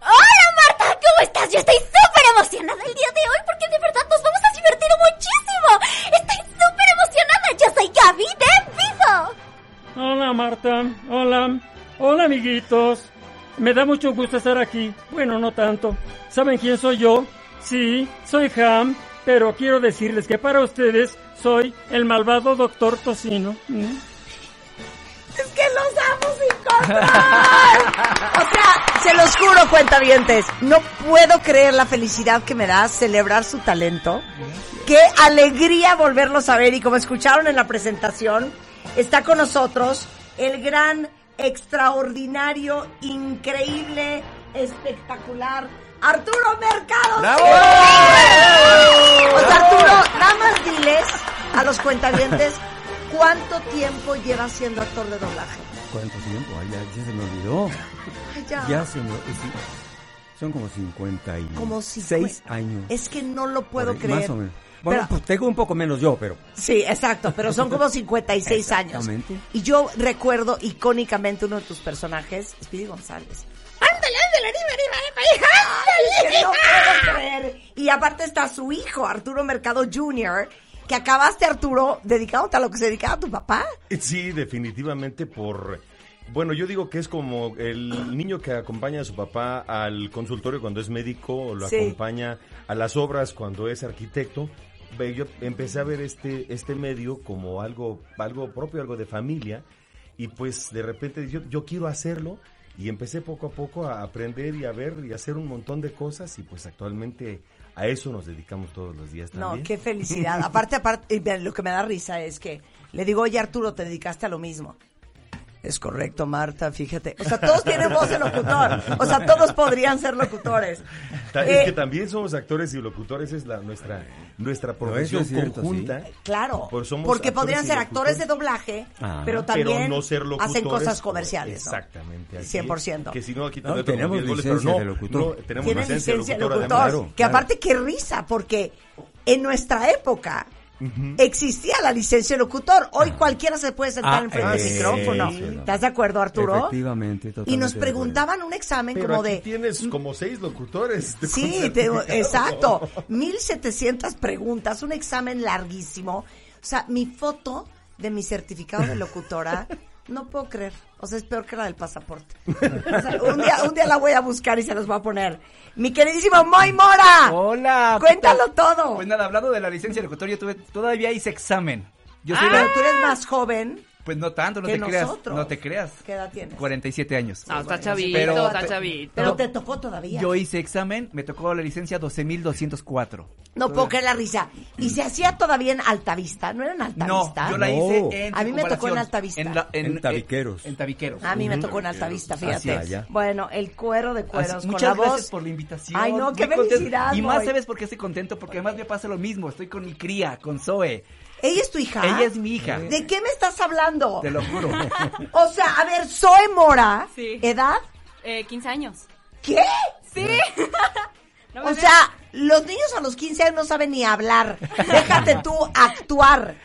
¡Hola, 0.00 0.46
Marta! 0.56 0.84
¿Cómo 0.86 1.22
estás? 1.22 1.52
Yo 1.52 1.58
estoy 1.58 1.74
súper 1.76 2.24
emocionada 2.34 2.82
el 2.82 2.94
día 2.94 3.08
de 3.14 3.20
hoy 3.20 3.42
porque 3.44 3.68
de 3.70 3.78
verdad 3.78 4.00
nos 4.08 4.22
vamos 4.22 4.40
a 4.42 4.56
divertir 4.56 4.88
muchísimo. 5.04 5.68
Estoy 6.12 6.36
súper 6.52 6.86
emocionada. 6.96 7.46
Yo 7.60 7.66
soy 7.74 7.90
Gaby 7.94 8.24
de 8.40 8.52
Vivo. 8.72 10.10
Hola 10.10 10.32
Marta, 10.32 10.84
hola, 11.10 11.60
hola 11.98 12.24
amiguitos. 12.24 13.10
Me 13.58 13.74
da 13.74 13.84
mucho 13.84 14.14
gusto 14.14 14.38
estar 14.38 14.56
aquí. 14.56 14.94
Bueno, 15.10 15.38
no 15.38 15.52
tanto. 15.52 15.94
¿Saben 16.30 16.56
quién 16.56 16.78
soy 16.78 16.96
yo? 16.96 17.26
Sí, 17.60 18.08
soy 18.24 18.50
Ham, 18.56 18.96
pero 19.24 19.54
quiero 19.54 19.80
decirles 19.80 20.26
que 20.26 20.38
para 20.38 20.60
ustedes 20.60 21.16
soy 21.42 21.74
el 21.90 22.04
malvado 22.04 22.56
doctor 22.56 22.98
Tocino. 22.98 23.56
Es 25.36 25.46
que 25.46 25.62
los 25.74 25.92
amo 26.10 26.34
sin 26.38 26.56
control. 26.64 26.98
O 28.34 28.52
sea, 28.52 29.02
se 29.02 29.14
los 29.14 29.36
juro, 29.36 29.68
cuentavientes, 29.70 30.46
no 30.60 30.78
puedo 31.06 31.40
creer 31.40 31.74
la 31.74 31.86
felicidad 31.86 32.42
que 32.42 32.54
me 32.54 32.66
da 32.66 32.88
celebrar 32.88 33.44
su 33.44 33.58
talento. 33.58 34.22
Qué 34.86 34.98
alegría 35.22 35.96
volverlos 35.96 36.48
a 36.48 36.56
ver 36.56 36.74
y 36.74 36.80
como 36.80 36.96
escucharon 36.96 37.46
en 37.46 37.56
la 37.56 37.66
presentación, 37.66 38.52
está 38.96 39.22
con 39.22 39.38
nosotros 39.38 40.06
el 40.36 40.62
gran, 40.62 41.08
extraordinario, 41.38 42.86
increíble, 43.00 44.22
espectacular 44.54 45.68
Arturo 46.08 46.58
Mercado. 46.60 47.22
Pues 49.32 49.44
Arturo, 49.50 50.18
nada 50.18 50.34
más 50.38 50.64
diles 50.64 51.04
a 51.54 51.64
los 51.64 51.78
cuentavientes 51.80 52.54
cuánto 53.16 53.58
tiempo 53.72 54.14
llevas 54.16 54.52
siendo 54.52 54.82
actor 54.82 55.06
de 55.06 55.18
doblaje. 55.18 55.60
¿Cuánto 55.92 56.18
tiempo? 56.18 56.50
Ay, 56.60 56.68
ya, 56.70 56.78
ya 56.96 57.04
se 57.06 57.12
me 57.12 57.24
olvidó. 57.24 57.70
Ay, 58.36 58.44
ya. 58.48 58.66
Ya 58.68 58.84
se 58.86 58.98
me 58.98 59.10
sí, 59.10 59.50
Son 60.38 60.52
como 60.52 60.68
50 60.68 61.38
y 61.38 61.44
Como 61.54 61.80
si 61.80 62.00
seis 62.02 62.42
fue- 62.46 62.56
años. 62.56 62.84
Es 62.90 63.08
que 63.08 63.22
no 63.22 63.46
lo 63.46 63.62
puedo 63.62 63.94
creer. 63.96 64.20
Más 64.20 64.30
o 64.30 64.36
menos. 64.36 64.52
Bueno, 64.82 65.00
Pero- 65.02 65.08
pues 65.08 65.22
tengo 65.22 65.46
un 65.48 65.54
poco 65.54 65.74
menos 65.74 65.98
yo, 66.00 66.16
pero 66.20 66.36
Sí, 66.52 66.84
exacto, 66.86 67.32
pero 67.34 67.50
son 67.54 67.70
como 67.70 67.88
56 67.88 68.70
años. 68.72 68.96
Exactamente. 69.06 69.34
Y 69.54 69.62
yo 69.62 69.88
recuerdo 69.96 70.58
icónicamente 70.60 71.46
uno 71.46 71.56
de 71.56 71.62
tus 71.62 71.78
personajes, 71.78 72.54
Speedy 72.62 72.84
González. 72.86 73.46
Y 77.76 77.88
aparte 77.88 78.24
está 78.24 78.48
su 78.48 78.72
hijo, 78.72 79.06
Arturo 79.06 79.44
Mercado 79.44 79.82
Jr., 79.92 80.48
que 80.88 80.94
acabaste, 80.94 81.44
Arturo, 81.46 82.00
dedicándote 82.04 82.56
a 82.56 82.60
lo 82.60 82.70
que 82.70 82.78
se 82.78 82.86
dedicaba 82.86 83.18
tu 83.18 83.30
papá. 83.30 83.64
Sí, 84.00 84.32
definitivamente 84.32 85.26
por... 85.26 85.80
Bueno, 86.28 86.52
yo 86.54 86.66
digo 86.66 86.88
que 86.88 86.98
es 86.98 87.08
como 87.08 87.54
el 87.58 88.16
niño 88.16 88.38
que 88.40 88.52
acompaña 88.52 89.00
a 89.02 89.04
su 89.04 89.14
papá 89.14 89.60
al 89.66 90.10
consultorio 90.10 90.60
cuando 90.60 90.80
es 90.80 90.88
médico, 90.88 91.34
o 91.36 91.54
lo 91.54 91.68
Sí. 91.68 91.76
acompaña 91.76 92.38
a 92.66 92.74
las 92.74 92.96
obras 92.96 93.32
cuando 93.34 93.68
es 93.68 93.82
arquitecto. 93.82 94.48
Yo 95.14 95.24
empecé 95.40 95.80
a 95.80 95.84
ver 95.84 96.00
este, 96.00 96.46
este 96.52 96.74
medio 96.74 97.20
como 97.22 97.60
algo, 97.60 98.02
algo 98.18 98.50
propio, 98.52 98.80
algo 98.80 98.96
de 98.96 99.04
familia, 99.06 99.64
y 100.16 100.28
pues 100.28 100.70
de 100.72 100.82
repente 100.82 101.28
yo, 101.28 101.40
yo 101.50 101.64
quiero 101.64 101.88
hacerlo, 101.88 102.38
y 102.78 102.88
empecé 102.88 103.20
poco 103.20 103.46
a 103.46 103.50
poco 103.50 103.86
a 103.86 104.02
aprender 104.02 104.54
y 104.54 104.64
a 104.64 104.72
ver 104.72 104.94
y 105.04 105.12
a 105.12 105.16
hacer 105.16 105.36
un 105.36 105.46
montón 105.46 105.80
de 105.80 105.92
cosas, 105.92 106.38
y 106.38 106.42
pues 106.42 106.66
actualmente 106.66 107.40
a 107.76 107.86
eso 107.86 108.10
nos 108.12 108.26
dedicamos 108.26 108.72
todos 108.72 108.94
los 108.94 109.12
días 109.12 109.32
No, 109.34 109.46
también. 109.48 109.64
qué 109.64 109.78
felicidad. 109.78 110.40
Aparte, 110.42 110.80
lo 111.40 111.52
que 111.52 111.62
me 111.62 111.70
da 111.70 111.82
risa 111.84 112.20
es 112.22 112.38
que 112.38 112.60
le 112.92 113.04
digo, 113.04 113.22
oye 113.22 113.38
Arturo, 113.38 113.74
te 113.74 113.84
dedicaste 113.84 114.26
a 114.26 114.28
lo 114.28 114.38
mismo. 114.38 114.76
Es 115.64 115.78
correcto, 115.80 116.26
Marta, 116.26 116.70
fíjate. 116.72 117.16
O 117.18 117.24
sea, 117.24 117.40
todos 117.40 117.64
tienen 117.64 117.92
voz 117.92 118.08
de 118.10 118.18
locutor. 118.18 118.82
O 118.98 119.06
sea, 119.06 119.24
todos 119.24 119.52
podrían 119.54 119.98
ser 119.98 120.14
locutores. 120.14 120.82
Ta- 121.32 121.44
Eh, 121.46 121.60
es 121.60 121.64
que 121.64 121.72
también 121.72 122.08
somos 122.08 122.34
actores 122.34 122.72
y 122.74 122.80
locutores, 122.82 123.32
es 123.32 123.46
la 123.46 123.58
nuestra 123.58 124.04
nuestra 124.36 124.74
profesión 124.74 125.22
es 125.22 125.28
cierto, 125.28 125.62
conjunta. 125.62 126.02
Claro, 126.22 126.68
Por- 126.70 126.84
somos 126.84 127.06
porque 127.06 127.32
podrían 127.32 127.64
ser 127.64 127.78
actores 127.78 128.18
de 128.18 128.26
doblaje, 128.26 128.86
Ah, 129.00 129.22
pero 129.24 129.44
también 129.44 129.66
pero 129.68 129.88
no 129.88 130.02
ser 130.02 130.22
hacen 130.40 130.64
cosas 130.64 131.00
comerciales. 131.00 131.64
¿no? 131.66 131.72
Exactamente. 131.72 132.38
aquí, 132.38 132.46
100%. 132.46 133.10
Que 133.12 133.22
si 133.22 133.34
no, 133.34 133.46
aquí 133.46 133.60
No, 133.60 133.82
tenemos 133.84 134.18
como 134.18 134.20
10 134.20 134.28
goles, 134.28 134.44
licencia 134.44 134.72
de 134.72 134.78
no, 134.84 134.84
locutor. 134.92 135.20
no, 135.38 135.44
tenemos 135.44 135.64
Tienen 135.66 135.88
licencia 135.88 136.34
de 136.34 136.40
locutor. 136.40 136.40
locutor, 136.40 136.58
además. 136.76 136.90
Claro, 136.92 137.08
que 137.08 137.14
claro. 137.14 137.30
aparte, 137.30 137.58
qué 137.58 137.74
risa, 137.74 138.26
porque 138.26 138.72
en 139.26 139.42
nuestra 139.42 139.90
época 139.90 140.46
existía 141.18 141.74
la 141.82 141.92
licencia 141.92 142.36
de 142.36 142.40
locutor. 142.40 142.88
Hoy 142.92 143.12
cualquiera 143.12 143.56
se 143.58 143.72
puede 143.72 143.92
sentar 143.92 144.14
Ah, 144.22 144.24
enfrente 144.24 144.58
del 144.58 144.66
eh, 144.66 144.74
micrófono. 144.74 145.30
sí. 145.30 145.44
¿Estás 145.58 145.80
de 145.80 145.86
acuerdo, 145.86 146.20
Arturo? 146.20 146.56
Efectivamente, 146.58 147.32
Y 147.46 147.56
nos 147.56 147.74
preguntaban 147.74 148.42
un 148.42 148.52
examen 148.52 148.94
Pero 148.94 149.08
como 149.08 149.20
aquí 149.20 149.30
de... 149.30 149.38
tienes 149.40 149.86
como 149.88 150.14
seis 150.14 150.40
locutores. 150.40 151.18
de 151.20 151.28
Sí, 151.28 151.70
te- 151.72 151.86
exacto. 152.18 152.88
1700 153.08 154.14
preguntas, 154.14 154.82
un 154.82 154.92
examen 154.92 155.42
larguísimo. 155.42 156.18
O 156.18 156.24
sea, 156.66 156.84
mi 156.88 157.06
foto 157.06 157.68
de 157.98 158.10
mi 158.10 158.22
certificado 158.22 158.84
de 158.86 158.96
locutora, 158.96 159.66
no 160.08 160.24
puedo 160.26 160.48
creer. 160.48 160.72
O 161.00 161.06
sea, 161.06 161.18
es 161.18 161.24
peor 161.24 161.44
que 161.44 161.56
la 161.56 161.64
del 161.64 161.74
pasaporte. 161.74 162.34
O 162.46 163.00
sea, 163.00 163.18
un, 163.22 163.40
día, 163.42 163.56
un 163.64 163.74
día 163.74 163.86
la 163.86 163.96
voy 163.96 164.12
a 164.12 164.20
buscar 164.20 164.58
y 164.58 164.62
se 164.62 164.74
los 164.74 164.86
voy 164.86 164.96
a 164.96 165.02
poner. 165.02 165.40
Mi 165.76 165.92
queridísimo 165.92 166.44
Moy 166.44 166.72
Mora. 166.72 167.30
Hola. 167.32 167.96
¿qué 168.00 168.06
Cuéntalo 168.06 168.50
tal? 168.52 168.76
todo. 168.76 168.94
Pues 168.96 169.06
nada, 169.06 169.24
hablando 169.26 169.50
de 169.50 169.60
la 169.60 169.70
licencia 169.70 170.00
de 170.02 170.08
locutor, 170.08 170.28
yo 170.28 170.38
tuve, 170.38 170.54
todavía 170.54 171.10
hice 171.12 171.30
examen. 171.30 171.86
Yo 172.22 172.36
soy 172.36 172.48
Ah, 172.50 172.52
la- 172.52 172.72
tú 172.72 172.80
eres 172.80 173.00
más 173.02 173.26
joven 173.26 173.84
Pues 174.04 174.18
no 174.18 174.32
tanto, 174.32 174.60
no 174.60 174.66
que 174.68 174.74
te 174.78 174.80
creas. 174.84 175.06
nosotros. 175.06 175.34
No 175.36 175.46
te 175.46 175.58
creas. 175.58 175.90
¿Qué 176.04 176.12
edad 176.12 176.30
tienes? 176.30 176.54
47 176.56 177.16
años. 177.16 177.46
No, 177.48 177.60
está 177.60 177.80
chavito, 177.80 178.18
Pero- 178.18 178.46
está 178.48 178.66
chavito. 178.66 179.12
Pero 179.14 179.34
te 179.34 179.48
tocó 179.48 179.80
todavía. 179.80 180.20
Yo 180.20 180.34
hice 180.34 180.58
examen, 180.58 181.08
me 181.12 181.22
tocó 181.22 181.54
la 181.54 181.62
licencia 181.62 181.98
12204. 181.98 183.26
no 183.54 183.72
puedo 183.72 183.88
creer 183.88 184.04
la 184.04 184.14
risa. 184.14 184.48
Y 184.78 184.90
se 184.90 185.02
hacía 185.02 185.38
todavía 185.38 185.72
en 185.72 185.80
Altavista, 185.80 186.52
¿no 186.52 186.64
era 186.64 186.72
en 186.72 186.78
No, 186.78 186.84
Altavista? 186.86 187.50
yo 187.50 187.56
la 187.58 187.68
No. 187.68 187.72
hice 188.08 188.26
en 188.26 188.34
A 188.36 188.42
mí 188.44 188.52
me 188.52 188.64
tocó 188.64 188.88
en. 188.88 188.98
Altavista. 188.98 189.40
En, 189.40 189.54
la- 189.54 189.68
En 189.72 190.00
Tabiqueros. 190.00 190.66
En, 190.66 190.76
Tabiqueros. 190.76 191.22
A 191.24 191.36
mí 191.36 191.48
me 191.48 191.58
tocó 191.58 191.78
en 191.78 191.86
Altavista, 191.86 192.36
fíjate. 192.36 192.72
Ah, 192.72 192.82
ya. 192.84 193.06
Bueno, 193.08 193.48
el 193.52 193.70
cuero 193.72 194.12
de 194.12 194.24
cueros 194.24 194.50
Así- 194.54 194.66
con 194.66 194.72
muchas 194.72 194.88
la 194.90 194.94
voz. 194.94 195.06
gracias 195.06 195.30
por 195.30 195.42
la 195.44 195.48
invitación. 195.50 196.00
Ay, 196.02 196.12
no, 196.12 196.32
qué 196.32 196.46
felicidad, 196.48 197.14
Y 197.14 197.22
más 197.22 197.44
sabes 197.44 197.64
por 197.64 197.76
qué 197.78 197.84
estoy 197.84 197.96
contento, 197.98 198.38
porque 198.38 198.58
además 198.58 198.76
me 198.76 198.84
pasa 198.84 199.06
lo 199.08 199.16
mismo. 199.18 199.48
Estoy 199.48 199.68
con 199.68 199.84
mi 199.86 199.94
cría, 199.94 200.36
con 200.42 200.58
Zoe. 200.58 201.04
¿Ella 201.44 201.60
es 201.60 201.70
tu 201.70 201.76
hija? 201.78 202.02
Ella 202.06 202.22
es 202.24 202.36
mi 202.38 202.52
hija. 202.56 202.78
¿De 202.78 203.06
qué 203.06 203.20
me 203.20 203.28
estás 203.28 203.60
hablando? 203.60 204.20
Te 204.22 204.30
lo 204.30 204.42
juro. 204.42 204.70
O 205.32 205.48
sea, 205.48 205.74
a 205.78 205.84
ver, 205.84 206.06
Zoe 206.08 206.48
Mora, 206.54 207.06
Sí. 207.14 207.38
¿edad? 207.42 207.76
Eh, 208.22 208.44
15 208.44 208.68
años. 208.68 209.00
¿Qué? 209.42 209.58
Sí. 210.14 210.26
No 211.54 211.64
O 211.64 211.74
sea, 211.74 211.92
Los 212.32 212.66
niños 212.66 212.92
a 212.98 213.00
los 213.00 213.14
15 213.14 213.44
años 213.44 213.54
no 213.54 213.64
saben 213.64 213.92
ni 213.92 214.02
hablar. 214.04 214.58
Déjate 214.90 215.36
tú 215.44 215.52
actuar. 215.72 216.56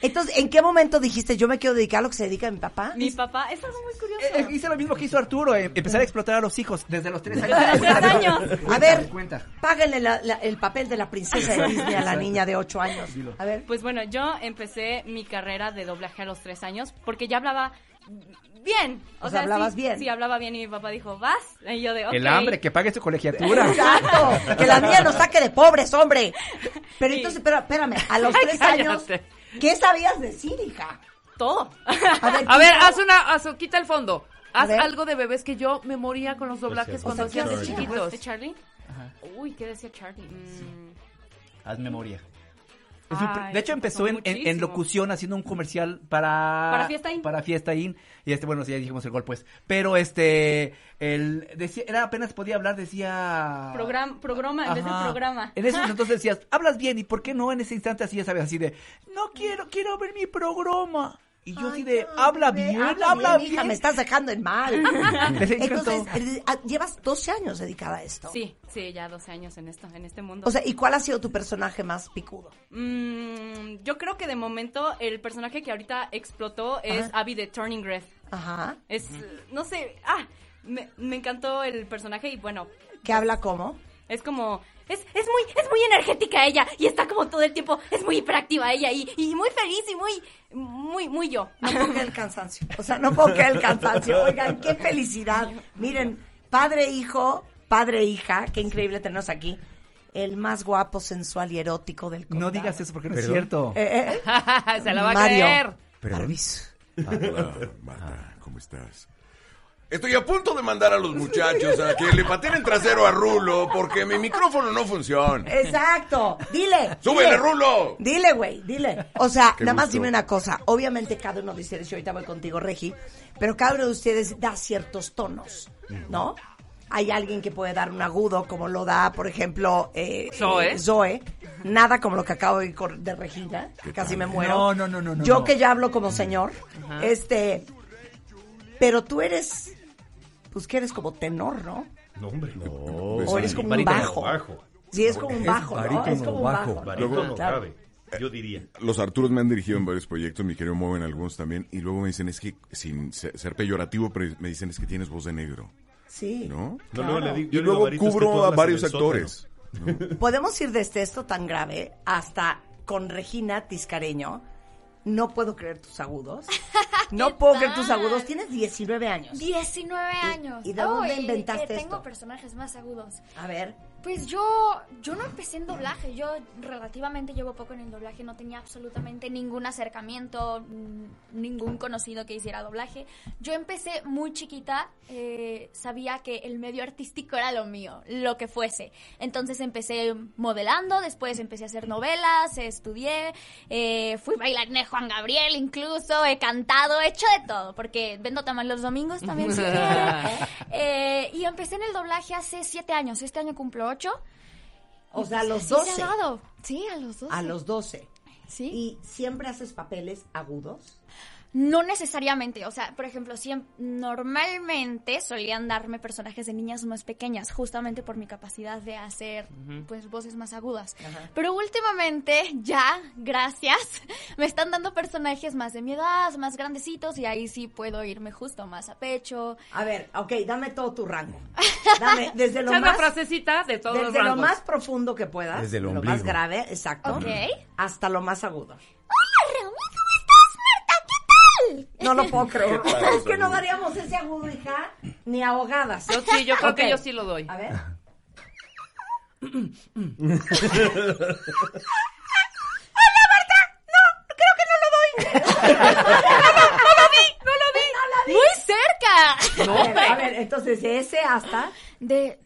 Entonces, 0.00 0.38
¿en 0.38 0.48
qué 0.48 0.62
momento 0.62 1.00
dijiste 1.00 1.36
yo 1.36 1.48
me 1.48 1.58
quiero 1.58 1.74
dedicar 1.74 1.98
a 1.98 2.02
lo 2.02 2.08
que 2.10 2.14
se 2.16 2.24
dedica 2.24 2.48
mi 2.52 2.58
papá? 2.58 2.92
Mi 2.96 3.10
papá, 3.10 3.48
es 3.52 3.62
algo 3.64 3.76
muy 3.82 3.98
curioso. 3.98 4.26
Eh, 4.36 4.40
eh, 4.42 4.46
hice 4.54 4.68
lo 4.68 4.76
mismo 4.76 4.94
que 4.94 5.06
hizo 5.06 5.18
Arturo, 5.18 5.56
eh, 5.56 5.72
empezar 5.74 6.00
a 6.00 6.04
explotar 6.04 6.36
a 6.36 6.40
los 6.40 6.56
hijos 6.60 6.84
desde 6.88 7.10
los 7.10 7.20
tres 7.22 7.42
años. 7.42 7.58
Desde 7.58 7.72
los 7.72 8.00
tres 8.00 8.12
años. 8.14 8.42
A 8.72 8.78
ver, 8.78 9.08
Cuenta. 9.08 9.44
páguenle 9.60 9.98
la- 9.98 10.20
la- 10.22 10.34
el 10.36 10.56
papel 10.56 10.88
de 10.88 10.96
la 10.96 11.10
princesa 11.10 11.52
de 11.56 11.66
Disney 11.66 11.94
a 11.94 12.02
la 12.02 12.14
niña 12.14 12.46
de 12.46 12.54
8 12.54 12.80
años. 12.80 13.10
A 13.38 13.44
ver. 13.44 13.64
Pues 13.66 13.82
bueno, 13.82 14.04
yo 14.04 14.34
empecé 14.40 15.02
mi 15.06 15.24
carrera 15.24 15.72
de 15.72 15.84
doblaje 15.84 16.22
a 16.22 16.26
los 16.26 16.38
tres 16.40 16.62
años 16.62 16.94
porque 17.04 17.26
ya 17.26 17.38
hablaba 17.38 17.72
bien. 18.62 19.02
O 19.20 19.30
sea, 19.30 19.42
hablabas 19.42 19.74
sí, 19.74 19.80
bien. 19.82 19.98
Sí, 19.98 20.08
hablaba 20.08 20.38
bien 20.38 20.54
y 20.54 20.60
mi 20.60 20.68
papá 20.68 20.90
dijo, 20.90 21.18
vas. 21.18 21.36
Y 21.66 21.80
yo 21.80 21.94
de, 21.94 22.06
ok. 22.06 22.12
El 22.14 22.26
hambre, 22.26 22.60
que 22.60 22.70
pague 22.70 22.92
su 22.92 23.00
colegiatura. 23.00 23.68
Exacto, 23.68 24.56
que 24.56 24.66
la 24.66 24.80
niña 24.80 25.00
nos 25.00 25.14
saque 25.14 25.40
de 25.40 25.50
pobres, 25.50 25.92
hombre. 25.94 26.32
Pero 26.98 27.14
entonces, 27.14 27.40
pero 27.42 27.58
espérame, 27.58 27.94
a 28.08 28.18
los 28.18 28.34
Ay, 28.34 28.40
tres 28.42 28.60
años. 28.60 29.04
¿qué 29.60 29.76
sabías 29.76 30.20
decir, 30.20 30.52
hija? 30.66 31.00
Todo. 31.36 31.70
A 31.86 32.30
ver, 32.30 32.44
A 32.48 32.58
ver, 32.58 32.72
quita- 32.74 32.88
haz 32.88 32.98
una, 32.98 33.34
haz- 33.34 33.56
quita 33.56 33.78
el 33.78 33.86
fondo. 33.86 34.26
Haz 34.52 34.70
algo 34.70 35.04
de 35.04 35.14
bebés 35.14 35.44
que 35.44 35.56
yo 35.56 35.80
me 35.84 35.96
moría 35.96 36.36
con 36.36 36.48
los 36.48 36.60
doblajes 36.60 36.94
Pues, 36.94 37.02
cuando 37.04 37.24
hacían 37.24 37.48
¿qué 37.48 37.54
de 37.54 37.60
decía? 37.60 37.76
chiquitos. 37.76 38.10
¿De 38.10 38.18
Charlie? 38.18 38.54
Uy, 39.36 39.52
¿qué 39.52 39.66
decía 39.66 39.90
Charlie? 39.92 40.24
Mm, 40.26 40.90
Haz 41.64 41.78
memoria. 41.78 42.20
Ay, 43.10 43.52
de 43.54 43.60
hecho 43.60 43.72
empezó 43.72 44.06
en, 44.06 44.16
en- 44.16 44.22
en 44.26 44.34
muchísimo. 44.34 44.60
locución 44.60 45.10
haciendo 45.10 45.36
un 45.36 45.42
comercial 45.42 46.00
para 46.08 46.68
Para 46.72 46.86
Fiesta 46.86 47.12
In. 47.12 47.22
para 47.22 47.42
Fiesta 47.42 47.74
In. 47.74 47.96
y 48.24 48.32
este 48.32 48.46
bueno 48.46 48.64
sí, 48.64 48.72
ya 48.72 48.78
dijimos 48.78 49.04
el 49.04 49.10
gol 49.10 49.24
pues 49.24 49.46
pero 49.66 49.96
este 49.96 50.74
el 50.98 51.48
decía 51.56 51.84
era 51.86 52.02
apenas 52.02 52.32
podía 52.32 52.56
hablar 52.56 52.76
decía 52.76 53.72
program- 53.74 54.20
programa 54.20 54.66
en 54.66 54.74
vez 54.74 54.84
de 54.84 54.90
programa. 55.04 55.52
en 55.54 55.66
ese 55.66 55.78
entonces 55.88 56.16
decías 56.16 56.40
hablas 56.50 56.76
bien 56.76 56.98
y 56.98 57.04
por 57.04 57.22
qué 57.22 57.34
no 57.34 57.50
en 57.52 57.60
ese 57.60 57.74
instante 57.74 58.04
así 58.04 58.16
ya 58.16 58.24
sabes 58.24 58.42
así 58.44 58.58
de 58.58 58.74
no 59.14 59.30
quiero 59.34 59.68
quiero 59.70 59.96
ver 59.98 60.12
mi 60.14 60.26
programa 60.26 61.18
y 61.48 61.54
yo 61.54 61.68
así 61.68 61.82
de 61.82 62.06
habla 62.16 62.50
bien 62.50 62.82
habla 62.82 63.10
habla 63.10 63.36
bien, 63.36 63.40
bien, 63.40 63.52
hija, 63.54 63.64
me 63.64 63.74
estás 63.74 63.96
dejando 63.96 64.32
en 64.32 64.42
mal. 64.42 64.74
Entonces, 65.40 66.02
eh, 66.14 66.42
ah, 66.46 66.58
llevas 66.64 67.00
12 67.02 67.30
años 67.30 67.58
dedicada 67.58 67.96
a 67.96 68.02
esto. 68.02 68.30
Sí, 68.32 68.56
sí, 68.68 68.92
ya 68.92 69.08
12 69.08 69.32
años 69.32 69.56
en 69.56 69.68
esto, 69.68 69.88
en 69.94 70.04
este 70.04 70.20
mundo. 70.20 70.46
O 70.46 70.50
sea, 70.50 70.62
¿y 70.64 70.74
cuál 70.74 70.94
ha 70.94 71.00
sido 71.00 71.20
tu 71.20 71.32
personaje 71.32 71.82
más 71.82 72.10
picudo? 72.10 72.50
Mm, 72.70 73.82
yo 73.82 73.96
creo 73.96 74.16
que 74.18 74.26
de 74.26 74.36
momento 74.36 74.94
el 75.00 75.20
personaje 75.20 75.62
que 75.62 75.70
ahorita 75.70 76.08
explotó 76.12 76.82
es 76.82 77.06
Ajá. 77.06 77.20
Abby 77.20 77.34
de 77.34 77.46
Turning 77.46 77.82
Red. 77.82 78.02
Ajá. 78.30 78.76
Es, 78.88 79.08
no 79.50 79.64
sé, 79.64 79.96
ah, 80.04 80.26
me, 80.64 80.90
me 80.98 81.16
encantó 81.16 81.62
el 81.64 81.86
personaje 81.86 82.28
y 82.28 82.36
bueno, 82.36 82.66
¿Que 83.02 83.12
habla 83.14 83.40
cómo? 83.40 83.78
es 84.08 84.22
como, 84.22 84.60
es, 84.88 85.00
es 85.14 85.26
muy, 85.26 85.42
es 85.62 85.70
muy 85.70 85.80
energética 85.90 86.46
ella 86.46 86.66
y 86.78 86.86
está 86.86 87.06
como 87.06 87.26
todo 87.28 87.42
el 87.42 87.52
tiempo, 87.52 87.78
es 87.90 88.04
muy 88.04 88.18
hiperactiva 88.18 88.72
ella 88.72 88.90
y, 88.92 89.08
y 89.16 89.34
muy 89.34 89.48
feliz 89.50 89.84
y 89.90 89.94
muy, 89.96 90.12
muy, 90.52 91.08
muy 91.08 91.28
yo. 91.28 91.48
No 91.60 91.70
puedo 91.70 91.88
creer 91.88 92.06
el 92.06 92.12
cansancio. 92.12 92.66
O 92.78 92.82
sea, 92.82 92.98
no 92.98 93.12
puedo 93.14 93.32
creer 93.34 93.52
el 93.52 93.60
cansancio. 93.60 94.22
Oigan, 94.24 94.60
qué 94.60 94.74
felicidad. 94.74 95.50
Miren, 95.76 96.18
padre, 96.50 96.86
hijo, 96.90 97.44
padre, 97.68 98.04
hija, 98.04 98.46
qué 98.52 98.60
increíble 98.60 99.00
tenernos 99.00 99.28
aquí. 99.28 99.58
El 100.14 100.36
más 100.38 100.64
guapo, 100.64 101.00
sensual 101.00 101.52
y 101.52 101.58
erótico 101.58 102.08
del 102.10 102.26
condado. 102.26 102.50
no 102.50 102.50
digas 102.50 102.80
eso 102.80 102.92
porque 102.94 103.10
no 103.10 103.16
es 103.18 103.26
cierto 103.26 103.72
Eh, 103.76 104.18
eh, 104.26 104.80
Se 104.82 104.92
la 104.94 105.02
va 105.02 105.10
a 105.10 105.14
Mario. 105.14 105.44
creer. 105.44 105.72
Permiso. 106.00 106.64
Hola, 106.96 107.54
Marta, 107.82 108.34
¿cómo 108.40 108.58
estás? 108.58 109.06
Estoy 109.90 110.14
a 110.14 110.22
punto 110.24 110.54
de 110.54 110.62
mandar 110.62 110.92
a 110.92 110.98
los 110.98 111.14
muchachos 111.14 111.80
a 111.80 111.94
que 111.96 112.12
le 112.14 112.22
pateen 112.22 112.54
el 112.54 112.62
trasero 112.62 113.06
a 113.06 113.10
Rulo 113.10 113.70
porque 113.72 114.04
mi 114.04 114.18
micrófono 114.18 114.70
no 114.70 114.84
funciona. 114.84 115.50
Exacto. 115.50 116.36
Dile. 116.52 116.98
¡Súbele, 117.00 117.30
dile. 117.30 117.36
Rulo! 117.38 117.96
Dile, 117.98 118.32
güey, 118.34 118.60
dile. 118.66 119.06
O 119.18 119.30
sea, 119.30 119.54
Qué 119.56 119.64
nada 119.64 119.74
más 119.74 119.86
gusto. 119.86 119.94
dime 119.94 120.08
una 120.08 120.26
cosa. 120.26 120.60
Obviamente 120.66 121.16
cada 121.16 121.40
uno 121.40 121.54
de 121.54 121.62
ustedes, 121.62 121.88
yo 121.88 121.96
ahorita 121.96 122.12
voy 122.12 122.24
contigo, 122.24 122.60
Regi, 122.60 122.92
pero 123.40 123.56
cada 123.56 123.76
uno 123.76 123.86
de 123.86 123.92
ustedes 123.92 124.38
da 124.38 124.54
ciertos 124.56 125.14
tonos, 125.14 125.70
¿no? 126.10 126.34
Hay 126.90 127.10
alguien 127.10 127.40
que 127.40 127.50
puede 127.50 127.72
dar 127.72 127.90
un 127.90 128.02
agudo, 128.02 128.46
como 128.46 128.68
lo 128.68 128.84
da, 128.84 129.10
por 129.12 129.26
ejemplo, 129.26 129.90
eh, 129.94 130.28
Zoe. 130.34 130.72
eh, 130.72 130.78
Zoe. 130.78 131.22
Nada 131.64 131.98
como 132.00 132.14
lo 132.16 132.24
que 132.26 132.34
acabo 132.34 132.58
de 132.58 132.74
de 132.98 133.14
Regina, 133.14 133.70
que 133.82 133.92
casi 133.94 134.18
me 134.18 134.26
muero. 134.26 134.52
No, 134.54 134.74
no, 134.74 134.86
no, 134.88 135.00
no, 135.00 135.14
no, 135.14 135.24
Yo 135.24 135.34
no. 135.38 135.44
que 135.44 135.56
ya 135.56 135.70
hablo 135.70 135.90
como 135.90 136.10
señor. 136.12 136.52
Este, 137.02 137.64
pero 138.78 139.04
tú 139.04 139.20
eres, 139.20 139.74
pues 140.50 140.66
que 140.66 140.76
eres 140.78 140.92
como 140.92 141.12
tenor, 141.12 141.64
¿no? 141.64 141.86
No, 142.20 142.28
hombre, 142.28 142.52
no. 142.56 142.64
O 142.72 143.38
eres 143.38 143.54
como 143.54 143.74
un 143.74 143.84
bajo. 143.84 144.22
Bajo. 144.22 144.58
Sí, 144.90 145.04
es 145.04 145.16
como 145.18 145.36
un 145.36 145.44
bajo, 145.44 145.76
¿no? 145.80 146.06
Es 146.06 146.22
como 146.22 146.38
un 146.38 146.44
bajo. 146.44 146.74
bajo. 146.74 146.80
¿no? 146.80 146.86
Barítono 146.86 147.34
Claro. 147.34 147.60
grave, 147.60 147.74
yo 148.18 148.30
diría. 148.30 148.66
Los 148.80 148.98
Arturos 148.98 149.30
me 149.30 149.40
han 149.40 149.48
dirigido 149.48 149.76
en 149.78 149.84
varios 149.84 150.06
proyectos, 150.06 150.44
mi 150.44 150.54
querido 150.56 150.74
Moe 150.74 150.96
en 150.96 151.02
algunos 151.02 151.36
también, 151.36 151.68
y 151.70 151.80
luego 151.80 152.00
me 152.00 152.06
dicen, 152.08 152.28
es 152.28 152.40
que, 152.40 152.54
sin 152.72 153.12
se- 153.12 153.36
ser 153.36 153.54
peyorativo, 153.54 154.10
pero 154.10 154.34
me 154.40 154.48
dicen, 154.48 154.70
es 154.70 154.78
que 154.80 154.86
tienes 154.86 155.08
voz 155.10 155.24
de 155.24 155.32
negro, 155.34 155.70
Sí. 156.06 156.46
¿no? 156.48 156.78
No, 156.92 157.02
luego 157.02 157.20
le 157.20 157.32
digo- 157.34 157.48
Y 157.50 157.54
yo 157.54 157.60
digo 157.60 157.74
luego 157.88 157.98
cubro 157.98 158.44
a 158.46 158.50
varios 158.50 158.82
actores. 158.82 159.46
Podemos 160.18 160.58
ir 160.62 160.72
desde 160.72 161.02
esto 161.02 161.26
tan 161.26 161.46
grave 161.46 161.92
hasta 162.06 162.62
con 162.86 163.10
Regina 163.10 163.68
Tiscareño. 163.68 164.42
No 165.08 165.32
puedo 165.34 165.56
creer 165.56 165.78
tus 165.78 165.98
agudos. 166.00 166.46
No 167.10 167.38
puedo 167.38 167.54
creer 167.54 167.74
tus 167.74 167.88
agudos. 167.88 168.26
Tienes 168.26 168.50
19 168.50 169.08
años. 169.08 169.38
19 169.38 170.04
años. 170.12 170.60
y 170.66 170.74
de 170.74 170.82
dónde 170.82 171.14
inventaste 171.14 171.62
eh, 171.64 171.66
Tengo 171.78 171.80
esto? 171.94 172.02
personajes 172.02 172.54
más 172.54 172.76
agudos. 172.76 173.22
A 173.38 173.46
ver. 173.46 173.74
Pues 174.02 174.26
yo, 174.26 174.40
yo 175.02 175.16
no 175.16 175.24
empecé 175.24 175.56
en 175.56 175.66
doblaje, 175.66 176.14
yo 176.14 176.28
relativamente 176.60 177.34
llevo 177.34 177.54
poco 177.54 177.74
en 177.74 177.80
el 177.80 177.90
doblaje, 177.90 178.22
no 178.22 178.36
tenía 178.36 178.58
absolutamente 178.58 179.28
ningún 179.28 179.66
acercamiento, 179.66 180.60
mm, 180.60 181.40
ningún 181.40 181.78
conocido 181.78 182.24
que 182.24 182.34
hiciera 182.34 182.62
doblaje. 182.62 183.06
Yo 183.40 183.54
empecé 183.54 184.02
muy 184.04 184.32
chiquita, 184.32 184.88
eh, 185.08 185.68
sabía 185.72 186.20
que 186.20 186.36
el 186.38 186.60
medio 186.60 186.84
artístico 186.84 187.36
era 187.36 187.50
lo 187.50 187.66
mío, 187.66 188.02
lo 188.08 188.36
que 188.36 188.46
fuese. 188.46 188.92
Entonces 189.18 189.60
empecé 189.60 190.14
modelando, 190.36 191.00
después 191.00 191.40
empecé 191.40 191.64
a 191.64 191.66
hacer 191.66 191.88
novelas, 191.88 192.56
estudié, 192.56 193.34
eh, 193.68 194.18
fui 194.18 194.36
bailarina 194.36 194.80
de 194.80 194.86
Juan 194.86 195.08
Gabriel 195.08 195.56
incluso, 195.56 196.24
he 196.24 196.38
cantado, 196.38 197.00
he 197.00 197.08
hecho 197.08 197.26
de 197.40 197.46
todo, 197.48 197.74
porque 197.74 198.18
vendo 198.20 198.44
tamal 198.44 198.68
los 198.68 198.80
domingos 198.80 199.22
también. 199.22 199.52
si. 199.52 199.62
Eh, 200.70 201.30
y 201.32 201.44
empecé 201.44 201.76
en 201.76 201.82
el 201.82 201.92
doblaje 201.92 202.34
hace 202.34 202.62
siete 202.62 202.92
años. 202.92 203.22
Este 203.22 203.40
año 203.40 203.54
cumplo 203.54 203.87
ocho. 203.88 204.10
O 205.12 205.24
sea, 205.24 205.38
a 205.38 205.40
pues 205.40 205.48
los 205.48 205.62
así 205.64 205.74
12. 205.74 205.92
se 205.92 206.02
ha 206.02 206.06
dado. 206.06 206.40
Sí, 206.62 206.86
a 206.92 206.96
los 206.96 207.20
12. 207.20 207.34
A 207.34 207.42
los 207.42 207.66
12. 207.66 208.08
Sí. 208.46 208.70
¿Y 208.72 208.98
siempre 209.02 209.48
haces 209.48 209.72
papeles 209.72 210.24
agudos? 210.32 210.97
No 211.54 211.82
necesariamente, 211.82 212.66
o 212.66 212.70
sea, 212.70 212.94
por 212.94 213.04
ejemplo, 213.06 213.34
siem- 213.34 213.64
normalmente 213.78 215.20
solían 215.20 215.66
darme 215.68 215.98
personajes 215.98 216.46
de 216.46 216.52
niñas 216.52 216.84
más 216.84 217.04
pequeñas, 217.04 217.52
justamente 217.52 218.02
por 218.02 218.16
mi 218.16 218.26
capacidad 218.26 218.80
de 218.82 218.96
hacer, 218.96 219.48
pues, 219.86 220.10
voces 220.10 220.36
más 220.36 220.52
agudas. 220.52 220.94
Pero 221.34 221.54
últimamente, 221.54 222.50
ya, 222.54 223.00
gracias, 223.16 223.78
me 224.36 224.44
están 224.46 224.70
dando 224.70 224.92
personajes 224.94 225.54
más 225.54 225.72
de 225.72 225.82
mi 225.82 225.92
edad, 225.94 226.34
más 226.36 226.56
grandecitos, 226.56 227.16
y 227.18 227.26
ahí 227.26 227.48
sí 227.48 227.66
puedo 227.66 228.04
irme 228.04 228.30
justo 228.30 228.66
más 228.66 228.88
a 228.88 228.98
pecho. 228.98 229.56
A 229.72 229.84
ver, 229.84 230.10
ok, 230.14 230.32
dame 230.46 230.70
todo 230.70 230.92
tu 230.92 231.06
rango. 231.06 231.40
Dame 232.00 232.30
desde 232.34 232.62
lo 232.62 232.72
más... 232.78 232.96
frasecita 232.96 233.64
de 233.64 233.78
todos 233.78 233.96
los 233.96 234.12
Desde 234.12 234.22
lo 234.24 234.36
más 234.36 234.60
profundo 234.60 235.14
que 235.14 235.26
puedas, 235.26 235.62
Desde 235.62 235.80
lo 235.80 236.00
más 236.02 236.22
grave, 236.22 236.60
exacto, 236.68 237.14
Ok. 237.16 237.26
hasta 237.76 238.08
lo 238.08 238.20
más 238.20 238.44
agudo. 238.44 238.76
No 242.02 242.14
lo 242.14 242.28
puedo 242.28 242.46
creer. 242.46 242.80
¿Qué 242.82 242.92
tal, 242.92 243.14
Es 243.14 243.22
que 243.24 243.36
no 243.36 243.50
daríamos 243.50 243.96
ese 243.96 244.16
agudo, 244.16 244.48
hija, 244.48 244.92
ni 245.24 245.42
ahogadas. 245.42 246.06
Yo 246.08 246.20
sí, 246.22 246.44
yo 246.44 246.56
creo 246.56 246.74
que 246.74 246.90
yo 246.90 246.98
sí 246.98 247.12
lo 247.12 247.24
doy. 247.24 247.46
A 247.48 247.56
ver. 247.56 247.74
¡Muy 258.26 258.48
cerca! 258.64 259.72
A 259.72 259.92
ver, 259.92 259.98
a 259.98 260.14
ver, 260.16 260.34
entonces 260.34 260.82
de 260.82 260.98
ese 260.98 261.18
hasta... 261.20 261.70
De, 261.98 262.38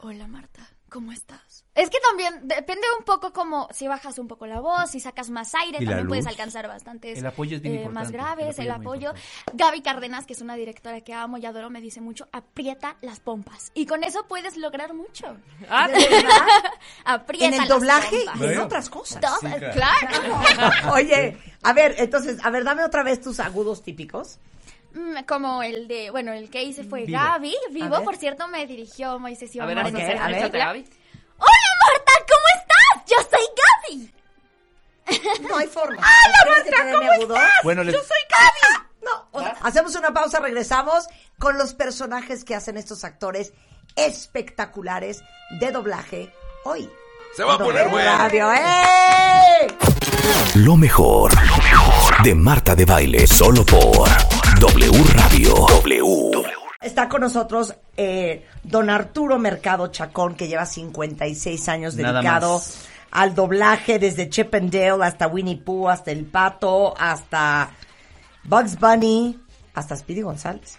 hola 0.00 0.26
Marta, 0.26 0.68
¿cómo 0.90 1.12
estás? 1.12 1.45
Es 1.76 1.90
que 1.90 1.98
también 2.00 2.48
depende 2.48 2.86
un 2.98 3.04
poco 3.04 3.32
como 3.34 3.68
si 3.70 3.86
bajas 3.86 4.18
un 4.18 4.26
poco 4.26 4.46
la 4.46 4.60
voz, 4.60 4.90
si 4.90 4.98
sacas 4.98 5.28
más 5.28 5.54
aire, 5.54 5.76
¿Y 5.80 5.84
la 5.84 5.90
también 5.90 6.08
puedes 6.08 6.26
alcanzar 6.26 6.66
bastantes 6.66 7.18
El 7.18 7.26
apoyo 7.26 7.56
es 7.56 7.62
bien 7.62 7.76
eh, 7.76 7.88
más 7.90 8.10
graves, 8.10 8.58
el 8.58 8.64
el 8.66 8.70
apoyo 8.72 9.12
Gaby 9.52 9.82
Cárdenas, 9.82 10.24
que 10.26 10.32
es 10.32 10.40
una 10.40 10.56
directora 10.56 11.02
que 11.02 11.12
amo 11.12 11.36
y 11.36 11.44
adoro, 11.44 11.68
me 11.68 11.82
dice 11.82 12.00
mucho, 12.00 12.26
aprieta 12.32 12.96
las 13.02 13.20
pompas. 13.20 13.70
Y 13.74 13.84
con 13.84 14.02
eso 14.04 14.26
puedes 14.26 14.56
lograr 14.56 14.94
mucho. 14.94 15.36
Ah, 15.68 15.86
¿De 15.86 15.98
verdad? 15.98 16.46
aprieta 17.04 17.46
En 17.46 17.52
el 17.52 17.58
las 17.60 17.68
doblaje 17.68 18.24
pompas. 18.24 18.40
y 18.40 18.52
en 18.52 18.58
otras 18.58 18.88
cosas. 18.90 19.22
Sí, 19.40 19.46
claro. 19.46 19.72
claro. 19.74 20.92
Oye, 20.94 21.36
a 21.62 21.72
ver, 21.74 21.94
entonces, 21.98 22.38
a 22.42 22.48
ver, 22.50 22.64
dame 22.64 22.84
otra 22.84 23.02
vez 23.02 23.20
tus 23.20 23.38
agudos 23.38 23.82
típicos. 23.82 24.38
Mm, 24.94 25.24
Como 25.28 25.62
el 25.62 25.86
de, 25.88 26.10
bueno, 26.10 26.32
el 26.32 26.48
que 26.48 26.62
hice 26.62 26.84
fue 26.84 27.04
Vivo. 27.04 27.18
Gaby. 27.18 27.54
A 27.68 27.72
Vivo, 27.72 27.90
ver. 27.90 28.02
por 28.04 28.16
cierto, 28.16 28.48
me 28.48 28.66
dirigió 28.66 29.18
Moisés 29.18 29.54
y 29.54 29.60
a 29.60 29.66
ver, 29.66 29.78
haz 29.78 29.88
en 29.88 29.94
¡Hola 31.38 31.70
Marta! 31.86 32.12
¿Cómo 32.28 32.46
estás? 32.60 33.04
Yo 33.06 33.16
soy 33.30 33.46
Gaby. 33.62 35.48
No 35.48 35.56
hay 35.56 35.66
forma. 35.66 35.96
¡Hola 36.26 36.56
Marta! 36.56 36.76
¿Cómo 36.92 37.12
estás? 37.12 37.86
Yo 37.86 38.00
soy 38.00 38.22
Gaby. 38.30 38.60
Ah, 38.68 38.86
ah, 39.34 39.40
no, 39.40 39.66
hacemos 39.66 39.94
una 39.94 40.12
pausa, 40.12 40.40
regresamos 40.40 41.06
con 41.38 41.58
los 41.58 41.74
personajes 41.74 42.44
que 42.44 42.54
hacen 42.54 42.76
estos 42.76 43.04
actores 43.04 43.52
espectaculares 43.94 45.22
de 45.60 45.70
doblaje 45.70 46.32
hoy. 46.64 46.90
Se 47.36 47.44
va 47.44 47.54
a 47.54 47.58
poner 47.58 47.88
bueno. 47.88 48.16
Radio, 48.16 48.52
¡eh! 48.52 49.68
Lo 50.54 50.76
mejor, 50.76 51.32
lo 51.34 51.56
mejor 51.58 52.22
de 52.22 52.34
Marta 52.34 52.74
de 52.74 52.84
Baile, 52.84 53.26
solo 53.26 53.64
por 53.64 54.08
W 54.58 55.04
Radio. 55.14 55.54
W. 55.54 56.65
Está 56.86 57.08
con 57.08 57.20
nosotros 57.20 57.74
eh, 57.96 58.46
don 58.62 58.90
Arturo 58.90 59.40
Mercado 59.40 59.88
Chacón, 59.88 60.36
que 60.36 60.46
lleva 60.46 60.64
56 60.66 61.68
años 61.68 61.96
Nada 61.96 62.20
dedicado 62.20 62.54
más. 62.54 62.86
al 63.10 63.34
doblaje 63.34 63.98
desde 63.98 64.30
Chip 64.30 64.54
and 64.54 64.70
Dale 64.70 65.04
hasta 65.04 65.26
Winnie 65.26 65.56
Pooh, 65.56 65.88
hasta 65.88 66.12
El 66.12 66.26
Pato, 66.26 66.94
hasta 66.96 67.70
Bugs 68.44 68.78
Bunny, 68.78 69.36
hasta 69.76 69.94
Speedy 69.94 70.22
González. 70.22 70.78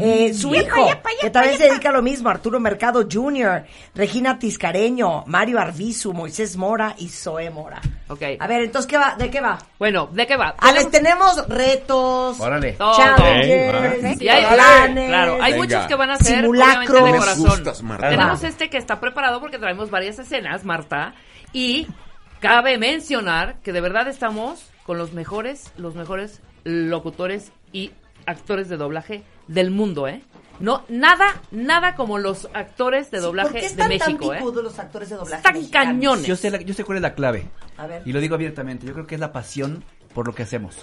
Eh, 0.00 0.32
su 0.34 0.50
Yepa, 0.52 0.66
hijo, 0.66 0.88
yepa, 0.88 1.10
que 1.10 1.16
yepa, 1.26 1.32
también 1.32 1.56
se 1.56 1.62
yepa. 1.64 1.72
dedica 1.74 1.88
a 1.90 1.92
lo 1.92 2.02
mismo, 2.02 2.28
Arturo 2.30 2.58
Mercado 2.58 3.06
Jr., 3.10 3.64
Regina 3.94 4.38
Tiscareño, 4.38 5.24
Mario 5.26 5.60
Arbizu, 5.60 6.12
Moisés 6.14 6.56
Mora 6.56 6.94
y 6.98 7.08
Zoe 7.10 7.50
Mora. 7.50 7.80
Ok. 8.08 8.22
A 8.40 8.46
ver, 8.46 8.62
entonces, 8.62 8.90
¿qué 8.90 8.96
va? 8.96 9.14
¿de 9.16 9.30
qué 9.30 9.40
va? 9.42 9.58
Bueno, 9.78 10.08
¿de 10.12 10.26
qué 10.26 10.36
va? 10.36 10.54
Ah, 10.58 10.72
les 10.72 10.90
tenemos 10.90 11.46
retos, 11.48 12.40
Órale. 12.40 12.76
Challenges, 12.78 14.20
hay- 14.28 14.44
planes, 14.54 15.08
Claro, 15.08 15.34
hay 15.42 15.52
Venga. 15.52 15.64
muchos 15.64 15.86
que 15.86 15.94
van 15.94 16.10
a 16.10 16.16
ser 16.16 16.40
Simulacros. 16.40 17.04
de 17.04 17.18
corazón. 17.18 17.44
gustas. 17.64 17.82
Tenemos 18.00 18.42
este 18.44 18.70
que 18.70 18.78
está 18.78 18.98
preparado 18.98 19.40
porque 19.40 19.58
traemos 19.58 19.90
varias 19.90 20.18
escenas, 20.18 20.64
Marta, 20.64 21.14
y 21.52 21.86
cabe 22.40 22.78
mencionar 22.78 23.56
que 23.62 23.72
de 23.72 23.80
verdad 23.82 24.08
estamos 24.08 24.64
con 24.86 24.96
los 24.96 25.12
mejores, 25.12 25.70
los 25.76 25.94
mejores 25.94 26.40
locutores 26.64 27.52
y 27.72 27.90
actores 28.28 28.68
de 28.68 28.76
doblaje 28.76 29.22
del 29.48 29.70
mundo, 29.70 30.06
¿eh? 30.08 30.22
No, 30.60 30.82
nada, 30.88 31.40
nada 31.52 31.94
como 31.94 32.18
los 32.18 32.48
actores 32.52 33.10
de 33.12 33.18
Sí, 33.18 33.22
doblaje 33.24 33.50
¿Por 33.50 33.60
qué 33.60 33.66
de 33.66 33.72
están 33.72 33.88
México, 33.88 34.28
tan 34.30 34.38
¿eh? 34.42 34.52
los 34.62 34.78
actores 34.78 35.08
de 35.08 35.14
doblaje 35.16 35.36
Están 35.36 35.54
mexicanos? 35.54 35.94
cañones. 35.94 36.26
Yo 36.26 36.34
sé, 36.36 36.50
la- 36.50 36.60
yo 36.60 36.74
sé 36.74 36.82
cuál 36.84 36.98
es 36.98 37.02
la 37.02 37.14
clave. 37.14 37.46
A 37.76 37.86
ver. 37.86 38.02
Y 38.04 38.12
lo 38.12 38.18
digo 38.20 38.34
abiertamente. 38.34 38.84
Yo 38.86 38.92
creo 38.92 39.06
que 39.06 39.14
es 39.14 39.20
la 39.20 39.32
pasión 39.32 39.84
por 40.14 40.26
lo 40.26 40.34
que 40.34 40.42
hacemos. 40.42 40.74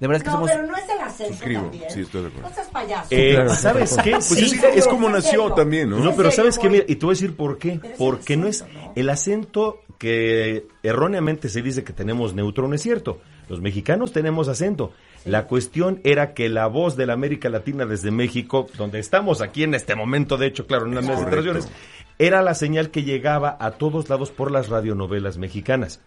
De 0.00 0.08
verdad 0.08 0.16
es 0.16 0.22
que 0.24 0.30
No, 0.30 0.36
somos... 0.36 0.50
pero 0.50 0.66
no 0.66 0.76
es 0.76 0.84
el 0.88 0.98
acento 1.00 1.32
Suscribo, 1.34 1.60
también. 1.62 1.84
sí, 1.90 2.00
estoy 2.00 2.22
de 2.22 2.28
acuerdo. 2.28 2.48
No 2.48 2.54
seas 2.54 2.68
payaso. 2.68 3.08
Eh, 3.10 3.34
Claro. 3.34 3.54
¿Sabes 3.54 3.96
qué? 4.02 4.10
Pues 4.12 4.24
Sí, 4.26 4.44
es, 4.56 4.64
es 4.78 4.86
como 4.88 5.06
¿En 5.08 5.12
nació 5.12 5.52
también, 5.52 5.90
¿no? 5.90 5.98
No, 5.98 6.16
pero 6.16 6.30
¿En 6.30 6.34
¿sabes 6.34 6.58
qué? 6.58 6.68
Mira, 6.70 6.84
y 6.88 6.96
te 6.96 7.04
voy 7.06 7.12
a 7.12 7.16
decir 7.16 7.36
por 7.36 7.58
qué. 7.58 7.78
Porque 7.98 8.36
no 8.38 8.46
es 8.48 8.64
el 8.96 9.10
acento 9.10 9.82
que 9.98 10.66
erróneamente 10.82 11.48
se 11.50 11.62
dice 11.62 11.84
que 11.84 11.92
tenemos 11.92 12.34
neutro, 12.34 12.66
no 12.66 12.74
es 12.74 12.82
cierto. 12.82 13.20
Los 13.48 13.60
mexicanos 13.60 14.10
tenemos 14.12 14.48
acento. 14.48 14.92
La 15.24 15.46
cuestión 15.46 16.00
era 16.04 16.34
que 16.34 16.48
la 16.48 16.66
voz 16.66 16.96
de 16.96 17.06
la 17.06 17.12
América 17.12 17.48
Latina 17.48 17.86
desde 17.86 18.10
México, 18.10 18.66
donde 18.76 18.98
estamos 18.98 19.40
aquí 19.40 19.62
en 19.62 19.74
este 19.74 19.94
momento, 19.94 20.36
de 20.36 20.46
hecho, 20.46 20.66
claro, 20.66 20.86
en 20.86 20.94
las 20.94 21.04
Correcto. 21.04 21.28
administraciones, 21.28 21.70
era 22.18 22.42
la 22.42 22.54
señal 22.54 22.90
que 22.90 23.04
llegaba 23.04 23.56
a 23.60 23.72
todos 23.72 24.08
lados 24.08 24.30
por 24.30 24.50
las 24.50 24.68
radionovelas 24.68 25.38
mexicanas. 25.38 26.00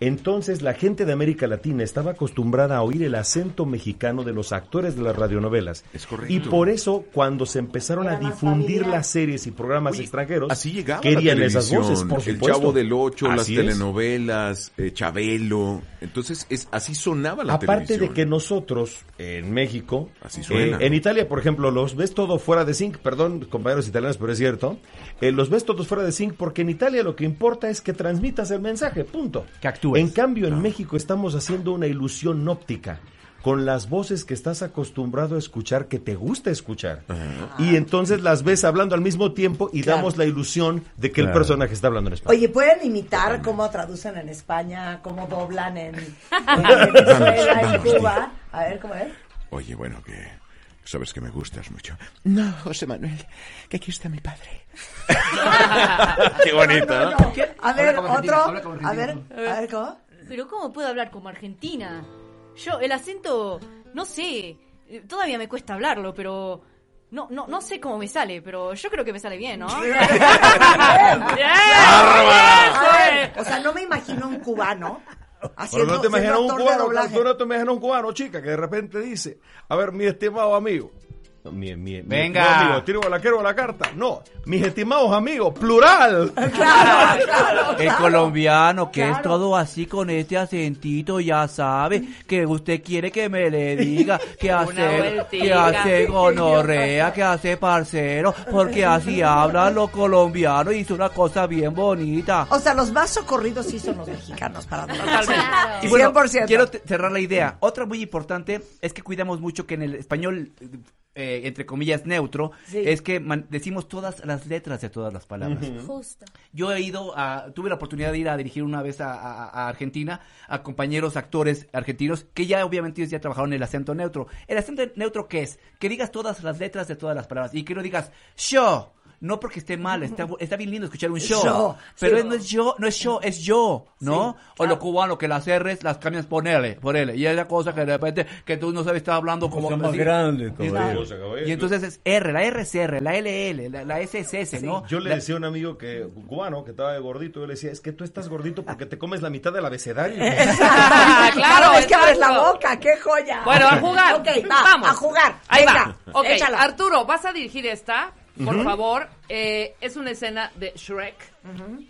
Entonces 0.00 0.62
la 0.62 0.74
gente 0.74 1.04
de 1.04 1.12
América 1.12 1.46
Latina 1.46 1.82
estaba 1.82 2.12
acostumbrada 2.12 2.76
a 2.76 2.82
oír 2.82 3.02
el 3.02 3.14
acento 3.14 3.66
mexicano 3.66 4.22
de 4.24 4.32
los 4.32 4.52
actores 4.52 4.96
de 4.96 5.02
las 5.02 5.16
radionovelas. 5.16 5.84
Es 5.92 6.06
correcto. 6.06 6.32
Y 6.32 6.40
por 6.40 6.68
eso, 6.68 7.04
cuando 7.12 7.46
se 7.46 7.58
empezaron 7.58 8.06
a 8.08 8.16
Era 8.16 8.20
difundir 8.28 8.86
las 8.86 9.06
series 9.08 9.46
y 9.46 9.50
programas 9.50 9.98
extranjeros, 9.98 10.50
Así 10.50 10.84
querían 11.02 11.42
esas 11.42 11.70
voces, 11.74 12.04
por 12.04 12.18
El 12.18 12.34
supuesto. 12.34 12.58
Chavo 12.58 12.72
del 12.72 12.92
Ocho, 12.92 13.28
las 13.28 13.48
es. 13.48 13.56
telenovelas, 13.56 14.72
eh, 14.76 14.92
Chabelo. 14.92 15.82
Entonces, 16.00 16.46
es 16.48 16.68
así 16.70 16.94
sonaba 16.94 17.42
la 17.42 17.54
Aparte 17.54 17.86
televisión. 17.86 18.08
de 18.08 18.14
que 18.14 18.26
nosotros, 18.26 18.98
en 19.18 19.52
México, 19.52 20.10
Así 20.22 20.42
suena. 20.44 20.76
eh, 20.78 20.86
en 20.86 20.94
Italia, 20.94 21.28
por 21.28 21.40
ejemplo, 21.40 21.70
los 21.72 21.96
ves 21.96 22.14
todo 22.14 22.38
fuera 22.38 22.64
de 22.64 22.74
zinc, 22.74 22.98
perdón, 22.98 23.46
compañeros 23.50 23.88
italianos, 23.88 24.16
pero 24.18 24.32
es 24.32 24.38
cierto, 24.38 24.78
eh, 25.20 25.32
los 25.32 25.50
ves 25.50 25.64
todos 25.64 25.86
fuera 25.88 26.04
de 26.04 26.12
zinc 26.12 26.34
porque 26.34 26.62
en 26.62 26.70
Italia 26.70 27.02
lo 27.02 27.16
que 27.16 27.24
importa 27.24 27.68
es 27.68 27.80
que 27.80 27.92
transmitas 27.92 28.50
el 28.52 28.60
mensaje, 28.60 29.04
punto. 29.04 29.44
Que 29.60 29.66
actúes. 29.68 29.87
En 29.96 30.10
cambio, 30.10 30.48
en 30.48 30.60
México 30.60 30.96
estamos 30.96 31.34
haciendo 31.34 31.72
una 31.72 31.86
ilusión 31.86 32.46
óptica 32.48 33.00
con 33.42 33.64
las 33.64 33.88
voces 33.88 34.24
que 34.24 34.34
estás 34.34 34.62
acostumbrado 34.62 35.36
a 35.36 35.38
escuchar, 35.38 35.86
que 35.86 35.98
te 36.00 36.16
gusta 36.16 36.50
escuchar. 36.50 37.04
Y 37.58 37.76
entonces 37.76 38.20
las 38.20 38.42
ves 38.42 38.64
hablando 38.64 38.94
al 38.96 39.00
mismo 39.00 39.32
tiempo 39.32 39.70
y 39.72 39.82
Claro. 39.82 39.98
damos 39.98 40.16
la 40.16 40.24
ilusión 40.24 40.84
de 40.96 41.12
que 41.12 41.20
el 41.20 41.30
personaje 41.30 41.72
está 41.72 41.86
hablando 41.86 42.08
en 42.08 42.14
español. 42.14 42.36
Oye, 42.36 42.48
¿pueden 42.48 42.84
imitar 42.84 43.40
cómo 43.42 43.70
traducen 43.70 44.16
en 44.18 44.28
España, 44.28 45.00
cómo 45.02 45.26
doblan 45.28 45.76
en, 45.78 45.94
en 45.94 46.06
Venezuela, 46.92 47.74
en 47.74 47.80
Cuba? 47.82 48.32
A 48.52 48.64
ver, 48.64 48.80
¿cómo 48.80 48.94
es? 48.94 49.08
Oye, 49.50 49.74
bueno, 49.76 50.02
que 50.02 50.14
sabes 50.84 51.12
que 51.14 51.20
me 51.20 51.30
gustas 51.30 51.70
mucho. 51.70 51.96
No, 52.24 52.52
José 52.64 52.86
Manuel, 52.86 53.24
que 53.68 53.76
aquí 53.76 53.92
está 53.92 54.08
mi 54.08 54.18
padre. 54.20 54.57
Qué 56.44 56.52
bonito, 56.52 57.10
¿no? 57.10 57.16
A 57.62 57.72
ver, 57.72 57.98
otro. 57.98 58.44
A 58.84 58.92
ver, 58.92 59.18
a 59.34 59.60
ver, 59.60 59.70
¿cómo? 59.70 59.98
Pero 60.28 60.46
¿cómo 60.46 60.72
puedo 60.72 60.88
hablar 60.88 61.10
como 61.10 61.28
argentina? 61.28 62.04
Yo, 62.56 62.78
el 62.80 62.92
acento, 62.92 63.58
no 63.94 64.04
sé, 64.04 64.56
eh, 64.88 65.02
todavía 65.08 65.38
me 65.38 65.48
cuesta 65.48 65.74
hablarlo, 65.74 66.14
pero... 66.14 66.62
No, 67.10 67.26
no, 67.30 67.46
no 67.46 67.62
sé 67.62 67.80
cómo 67.80 67.96
me 67.96 68.06
sale, 68.06 68.42
pero 68.42 68.74
yo 68.74 68.90
creo 68.90 69.02
que 69.02 69.14
me 69.14 69.18
sale 69.18 69.38
bien, 69.38 69.60
¿no? 69.60 69.68
A 69.70 69.80
ver, 69.80 69.96
o 73.38 73.44
sea, 73.44 73.60
no 73.60 73.72
me 73.72 73.82
imagino 73.82 74.28
un 74.28 74.40
cubano 74.40 75.00
Pero 75.40 75.52
haciendo, 75.56 75.94
no 75.94 76.00
te 76.02 76.08
imaginas 76.08 76.38
un 76.38 76.48
cubano, 76.50 76.88
tú 77.14 77.24
no 77.24 77.34
te 77.36 77.44
imaginas 77.44 77.74
un 77.74 77.80
cubano, 77.80 78.12
chica, 78.12 78.42
que 78.42 78.50
de 78.50 78.56
repente 78.58 79.00
dice, 79.00 79.40
a 79.70 79.76
ver, 79.76 79.92
mi 79.92 80.04
estimado 80.04 80.54
amigo. 80.54 80.92
Mi, 81.52 81.74
mi, 81.76 81.94
mi- 81.96 82.02
Venga. 82.02 82.42
no, 82.42 82.64
amigo, 82.64 82.82
tiro 82.84 83.00
la 83.08 83.20
quiero 83.20 83.42
la 83.42 83.54
carta. 83.54 83.90
No, 83.94 84.22
mis 84.46 84.64
estimados 84.64 85.12
amigos, 85.12 85.54
plural. 85.58 86.32
Claro, 86.58 87.24
claro, 87.24 87.70
El 87.72 87.76
claro. 87.86 87.98
colombiano 87.98 88.90
que 88.90 89.08
es 89.10 89.22
todo 89.22 89.56
así 89.56 89.86
con 89.86 90.10
este 90.10 90.36
acentito, 90.38 91.20
ya 91.20 91.46
sabe 91.48 92.02
que 92.26 92.44
usted 92.46 92.82
quiere 92.82 93.10
que 93.12 93.28
me 93.28 93.50
le 93.50 93.76
diga 93.76 94.18
que 94.40 94.50
hace, 94.50 95.24
que 95.30 95.52
hace 95.52 96.06
gonorrea, 96.06 97.12
que 97.12 97.22
hace 97.22 97.56
parcero, 97.56 98.34
porque 98.50 98.84
así 98.84 99.22
hablan 99.22 99.74
los 99.74 99.90
colombianos 99.90 100.74
y 100.74 100.80
es 100.80 100.90
una 100.90 101.08
cosa 101.10 101.46
bien 101.46 101.74
bonita. 101.74 102.46
O 102.50 102.58
sea, 102.58 102.74
los 102.74 102.90
más 102.92 103.10
socorridos 103.10 103.66
sí 103.66 103.78
son 103.78 103.98
los 103.98 104.08
mexicanos 104.08 104.66
para. 104.66 104.86
Claro. 104.98 105.32
Y 105.82 105.88
bueno, 105.88 106.12
100%. 106.12 106.46
quiero 106.46 106.66
cerrar 106.66 107.12
la 107.12 107.20
idea. 107.20 107.56
Otra 107.60 107.86
muy 107.86 108.02
importante 108.02 108.60
es 108.80 108.92
que 108.92 109.02
cuidamos 109.02 109.40
mucho 109.40 109.66
que 109.66 109.74
en 109.74 109.82
el 109.82 109.94
español, 109.94 110.52
eh, 111.14 111.37
entre 111.46 111.66
comillas, 111.66 112.06
neutro, 112.06 112.52
Sí. 112.66 112.82
es 112.84 113.02
que 113.02 113.20
man- 113.20 113.46
decimos 113.50 113.88
todas 113.88 114.24
las 114.24 114.46
letras 114.46 114.80
de 114.80 114.90
todas 114.90 115.12
las 115.12 115.26
palabras. 115.26 115.64
Justo. 115.86 116.24
Yo 116.52 116.72
he 116.72 116.80
ido 116.80 117.12
a, 117.16 117.52
tuve 117.54 117.68
la 117.68 117.76
oportunidad 117.76 118.12
de 118.12 118.18
ir 118.18 118.28
a 118.28 118.36
dirigir 118.36 118.62
una 118.62 118.82
vez 118.82 119.00
a, 119.00 119.12
a- 119.14 119.48
a 119.48 119.68
Argentina 119.68 120.20
a 120.48 120.62
compañeros 120.62 121.16
actores 121.16 121.68
argentinos 121.72 122.26
que 122.34 122.46
ya 122.46 122.64
obviamente 122.64 123.00
ellos 123.02 123.10
ya 123.10 123.20
trabajaron 123.20 123.52
el 123.52 123.62
acento 123.62 123.94
neutro. 123.94 124.26
¿El 124.46 124.58
acento 124.58 124.82
neutro 124.96 125.28
qué 125.28 125.42
es? 125.42 125.58
Que 125.78 125.88
digas 125.88 126.10
todas 126.10 126.42
las 126.42 126.58
letras 126.58 126.88
de 126.88 126.96
todas 126.96 127.14
las 127.14 127.26
palabras 127.26 127.54
y 127.54 127.62
que 127.64 127.74
no 127.74 127.82
digas 127.82 128.10
yo. 128.36 128.92
No 129.20 129.40
porque 129.40 129.58
esté 129.58 129.76
mal, 129.76 130.02
está, 130.04 130.28
está 130.38 130.56
bien 130.56 130.70
lindo 130.70 130.84
escuchar 130.86 131.10
un 131.10 131.18
show, 131.18 131.74
pero 131.98 132.18
sí. 132.18 132.24
no 132.24 132.34
es 132.34 132.46
yo, 132.48 132.76
no 132.78 132.86
es 132.86 132.98
yo, 133.00 133.20
es 133.20 133.40
yo, 133.40 133.86
¿no? 134.00 134.36
O 134.58 134.66
lo 134.66 134.78
cubano 134.78 135.18
que 135.18 135.26
las 135.26 135.46
R's 135.46 135.82
las 135.82 135.98
cambias 135.98 136.26
por 136.26 136.46
L, 136.46 136.76
por 136.76 136.96
L, 136.96 137.16
y 137.16 137.26
es 137.26 137.34
la 137.34 137.48
cosa 137.48 137.74
que 137.74 137.80
de 137.84 137.92
repente 137.98 138.26
que 138.44 138.56
tú 138.56 138.72
no 138.72 138.84
sabes 138.84 138.98
estar 138.98 139.14
hablando 139.16 139.50
como 139.50 139.64
Cosa 139.68 139.76
más 139.76 139.88
así. 139.90 139.98
grande, 139.98 140.52
Y-. 140.60 141.48
Y 141.48 141.52
entonces 141.52 141.82
es 141.82 142.00
R, 142.04 142.32
la 142.32 142.42
R 142.44 142.62
es 142.62 142.74
R, 142.74 143.00
la 143.00 143.14
LL, 143.20 143.70
la, 143.72 143.84
la 143.84 144.00
S 144.00 144.18
es 144.18 144.32
S, 144.34 144.60
¿no? 144.62 144.86
Yo 144.86 145.00
le 145.00 145.14
decía 145.14 145.34
a 145.34 145.38
un 145.38 145.44
amigo 145.44 145.76
que 145.76 146.08
cubano 146.28 146.64
que 146.64 146.70
estaba 146.70 146.96
gordito, 146.98 147.40
yo 147.40 147.46
le 147.46 147.54
decía, 147.54 147.72
es 147.72 147.80
que 147.80 147.92
tú 147.92 148.04
estás 148.04 148.28
gordito 148.28 148.64
porque 148.64 148.86
te 148.86 148.98
comes 148.98 149.20
la 149.20 149.30
mitad 149.30 149.52
del 149.52 149.64
abecedario. 149.66 150.16
Claro, 151.34 151.74
es 151.78 151.86
que 151.86 151.94
abres 151.94 152.18
la 152.18 152.38
boca, 152.40 152.78
qué 152.78 152.96
joya. 152.98 153.42
Bueno, 153.44 153.66
a 153.66 153.76
jugar. 153.80 154.14
Ok, 154.16 154.26
va, 154.50 154.62
Vamos. 154.62 154.88
a 154.88 154.94
jugar. 154.94 155.34
Ahí 155.48 155.64
Venga, 155.64 155.96
va. 156.14 156.28
Échala. 156.28 156.58
Arturo, 156.62 157.04
vas 157.04 157.24
a 157.24 157.32
dirigir 157.32 157.66
esta, 157.66 158.12
por 158.44 158.64
favor. 158.64 159.08
Eh, 159.28 159.74
es 159.80 159.96
una 159.96 160.10
escena 160.10 160.50
de 160.56 160.72
Shrek. 160.74 161.16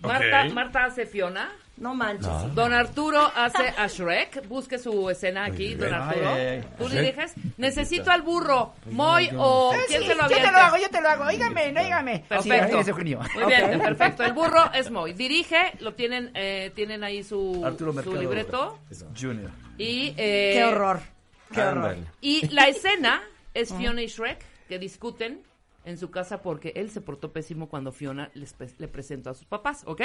Marta. 0.03 0.45
Marta 0.53 0.85
hace 0.85 1.07
Fiona. 1.07 1.53
No 1.81 1.95
manches. 1.95 2.55
Don 2.55 2.73
Arturo 2.73 3.31
hace 3.37 3.73
a 3.77 3.87
Shrek. 3.87 4.49
Busque 4.49 4.79
su 4.79 5.09
escena 5.11 5.45
aquí, 5.45 5.75
don 5.75 5.95
Arturo. 5.95 6.29
Ay, 6.29 6.41
ay, 6.41 6.47
ay. 6.57 6.65
Tú 6.77 6.89
diriges. 6.89 7.35
Necesito 7.57 8.11
al 8.11 8.23
burro. 8.23 8.75
Moy 8.91 9.31
o 9.37 9.73
quién 9.87 10.03
se 10.03 10.09
lo 10.09 10.15
yo 10.15 10.23
aviente. 10.25 10.47
te 10.47 10.53
lo 10.53 10.59
hago, 10.59 10.77
yo 10.77 10.91
te 10.91 11.01
lo 11.01 11.09
hago. 11.09 11.25
Oígame, 11.25 11.73
no 11.73 11.83
dígame. 11.83 12.25
Perfecto. 12.29 12.81
Eugenio. 12.81 13.21
Muy 13.35 13.45
bien, 13.45 13.79
perfecto. 13.79 14.25
El 14.25 14.33
burro 14.33 14.73
es 14.75 14.91
Moy. 14.91 15.13
Dirige, 15.13 15.73
lo 15.81 15.95
tienen, 15.95 16.33
eh, 16.35 16.73
tienen 16.75 17.05
ahí 17.05 17.23
su, 17.23 17.63
Arturo 17.65 17.93
su 18.03 18.15
libreto. 18.17 18.81
Junior. 19.19 19.51
Y, 19.77 20.15
eh, 20.17 20.53
Qué 20.55 20.65
horror. 20.65 21.01
Qué 21.53 21.63
horror. 21.63 21.97
Y 22.21 22.49
la 22.49 22.67
escena 22.69 23.23
es 23.55 23.73
Fiona 23.73 24.03
y 24.03 24.07
Shrek 24.07 24.45
que 24.69 24.79
discuten 24.79 25.43
en 25.89 25.99
su 25.99 26.11
casa 26.11 26.41
porque 26.43 26.73
él 26.77 26.91
se 26.91 27.01
portó 27.01 27.33
pésimo 27.33 27.69
cuando 27.69 27.93
Fiona 27.93 28.31
les 28.35 28.55
le 28.79 28.89
presentó 28.89 29.31
a 29.31 29.35
sus 29.35 29.47
papás, 29.47 29.83
¿ok? 29.87 30.03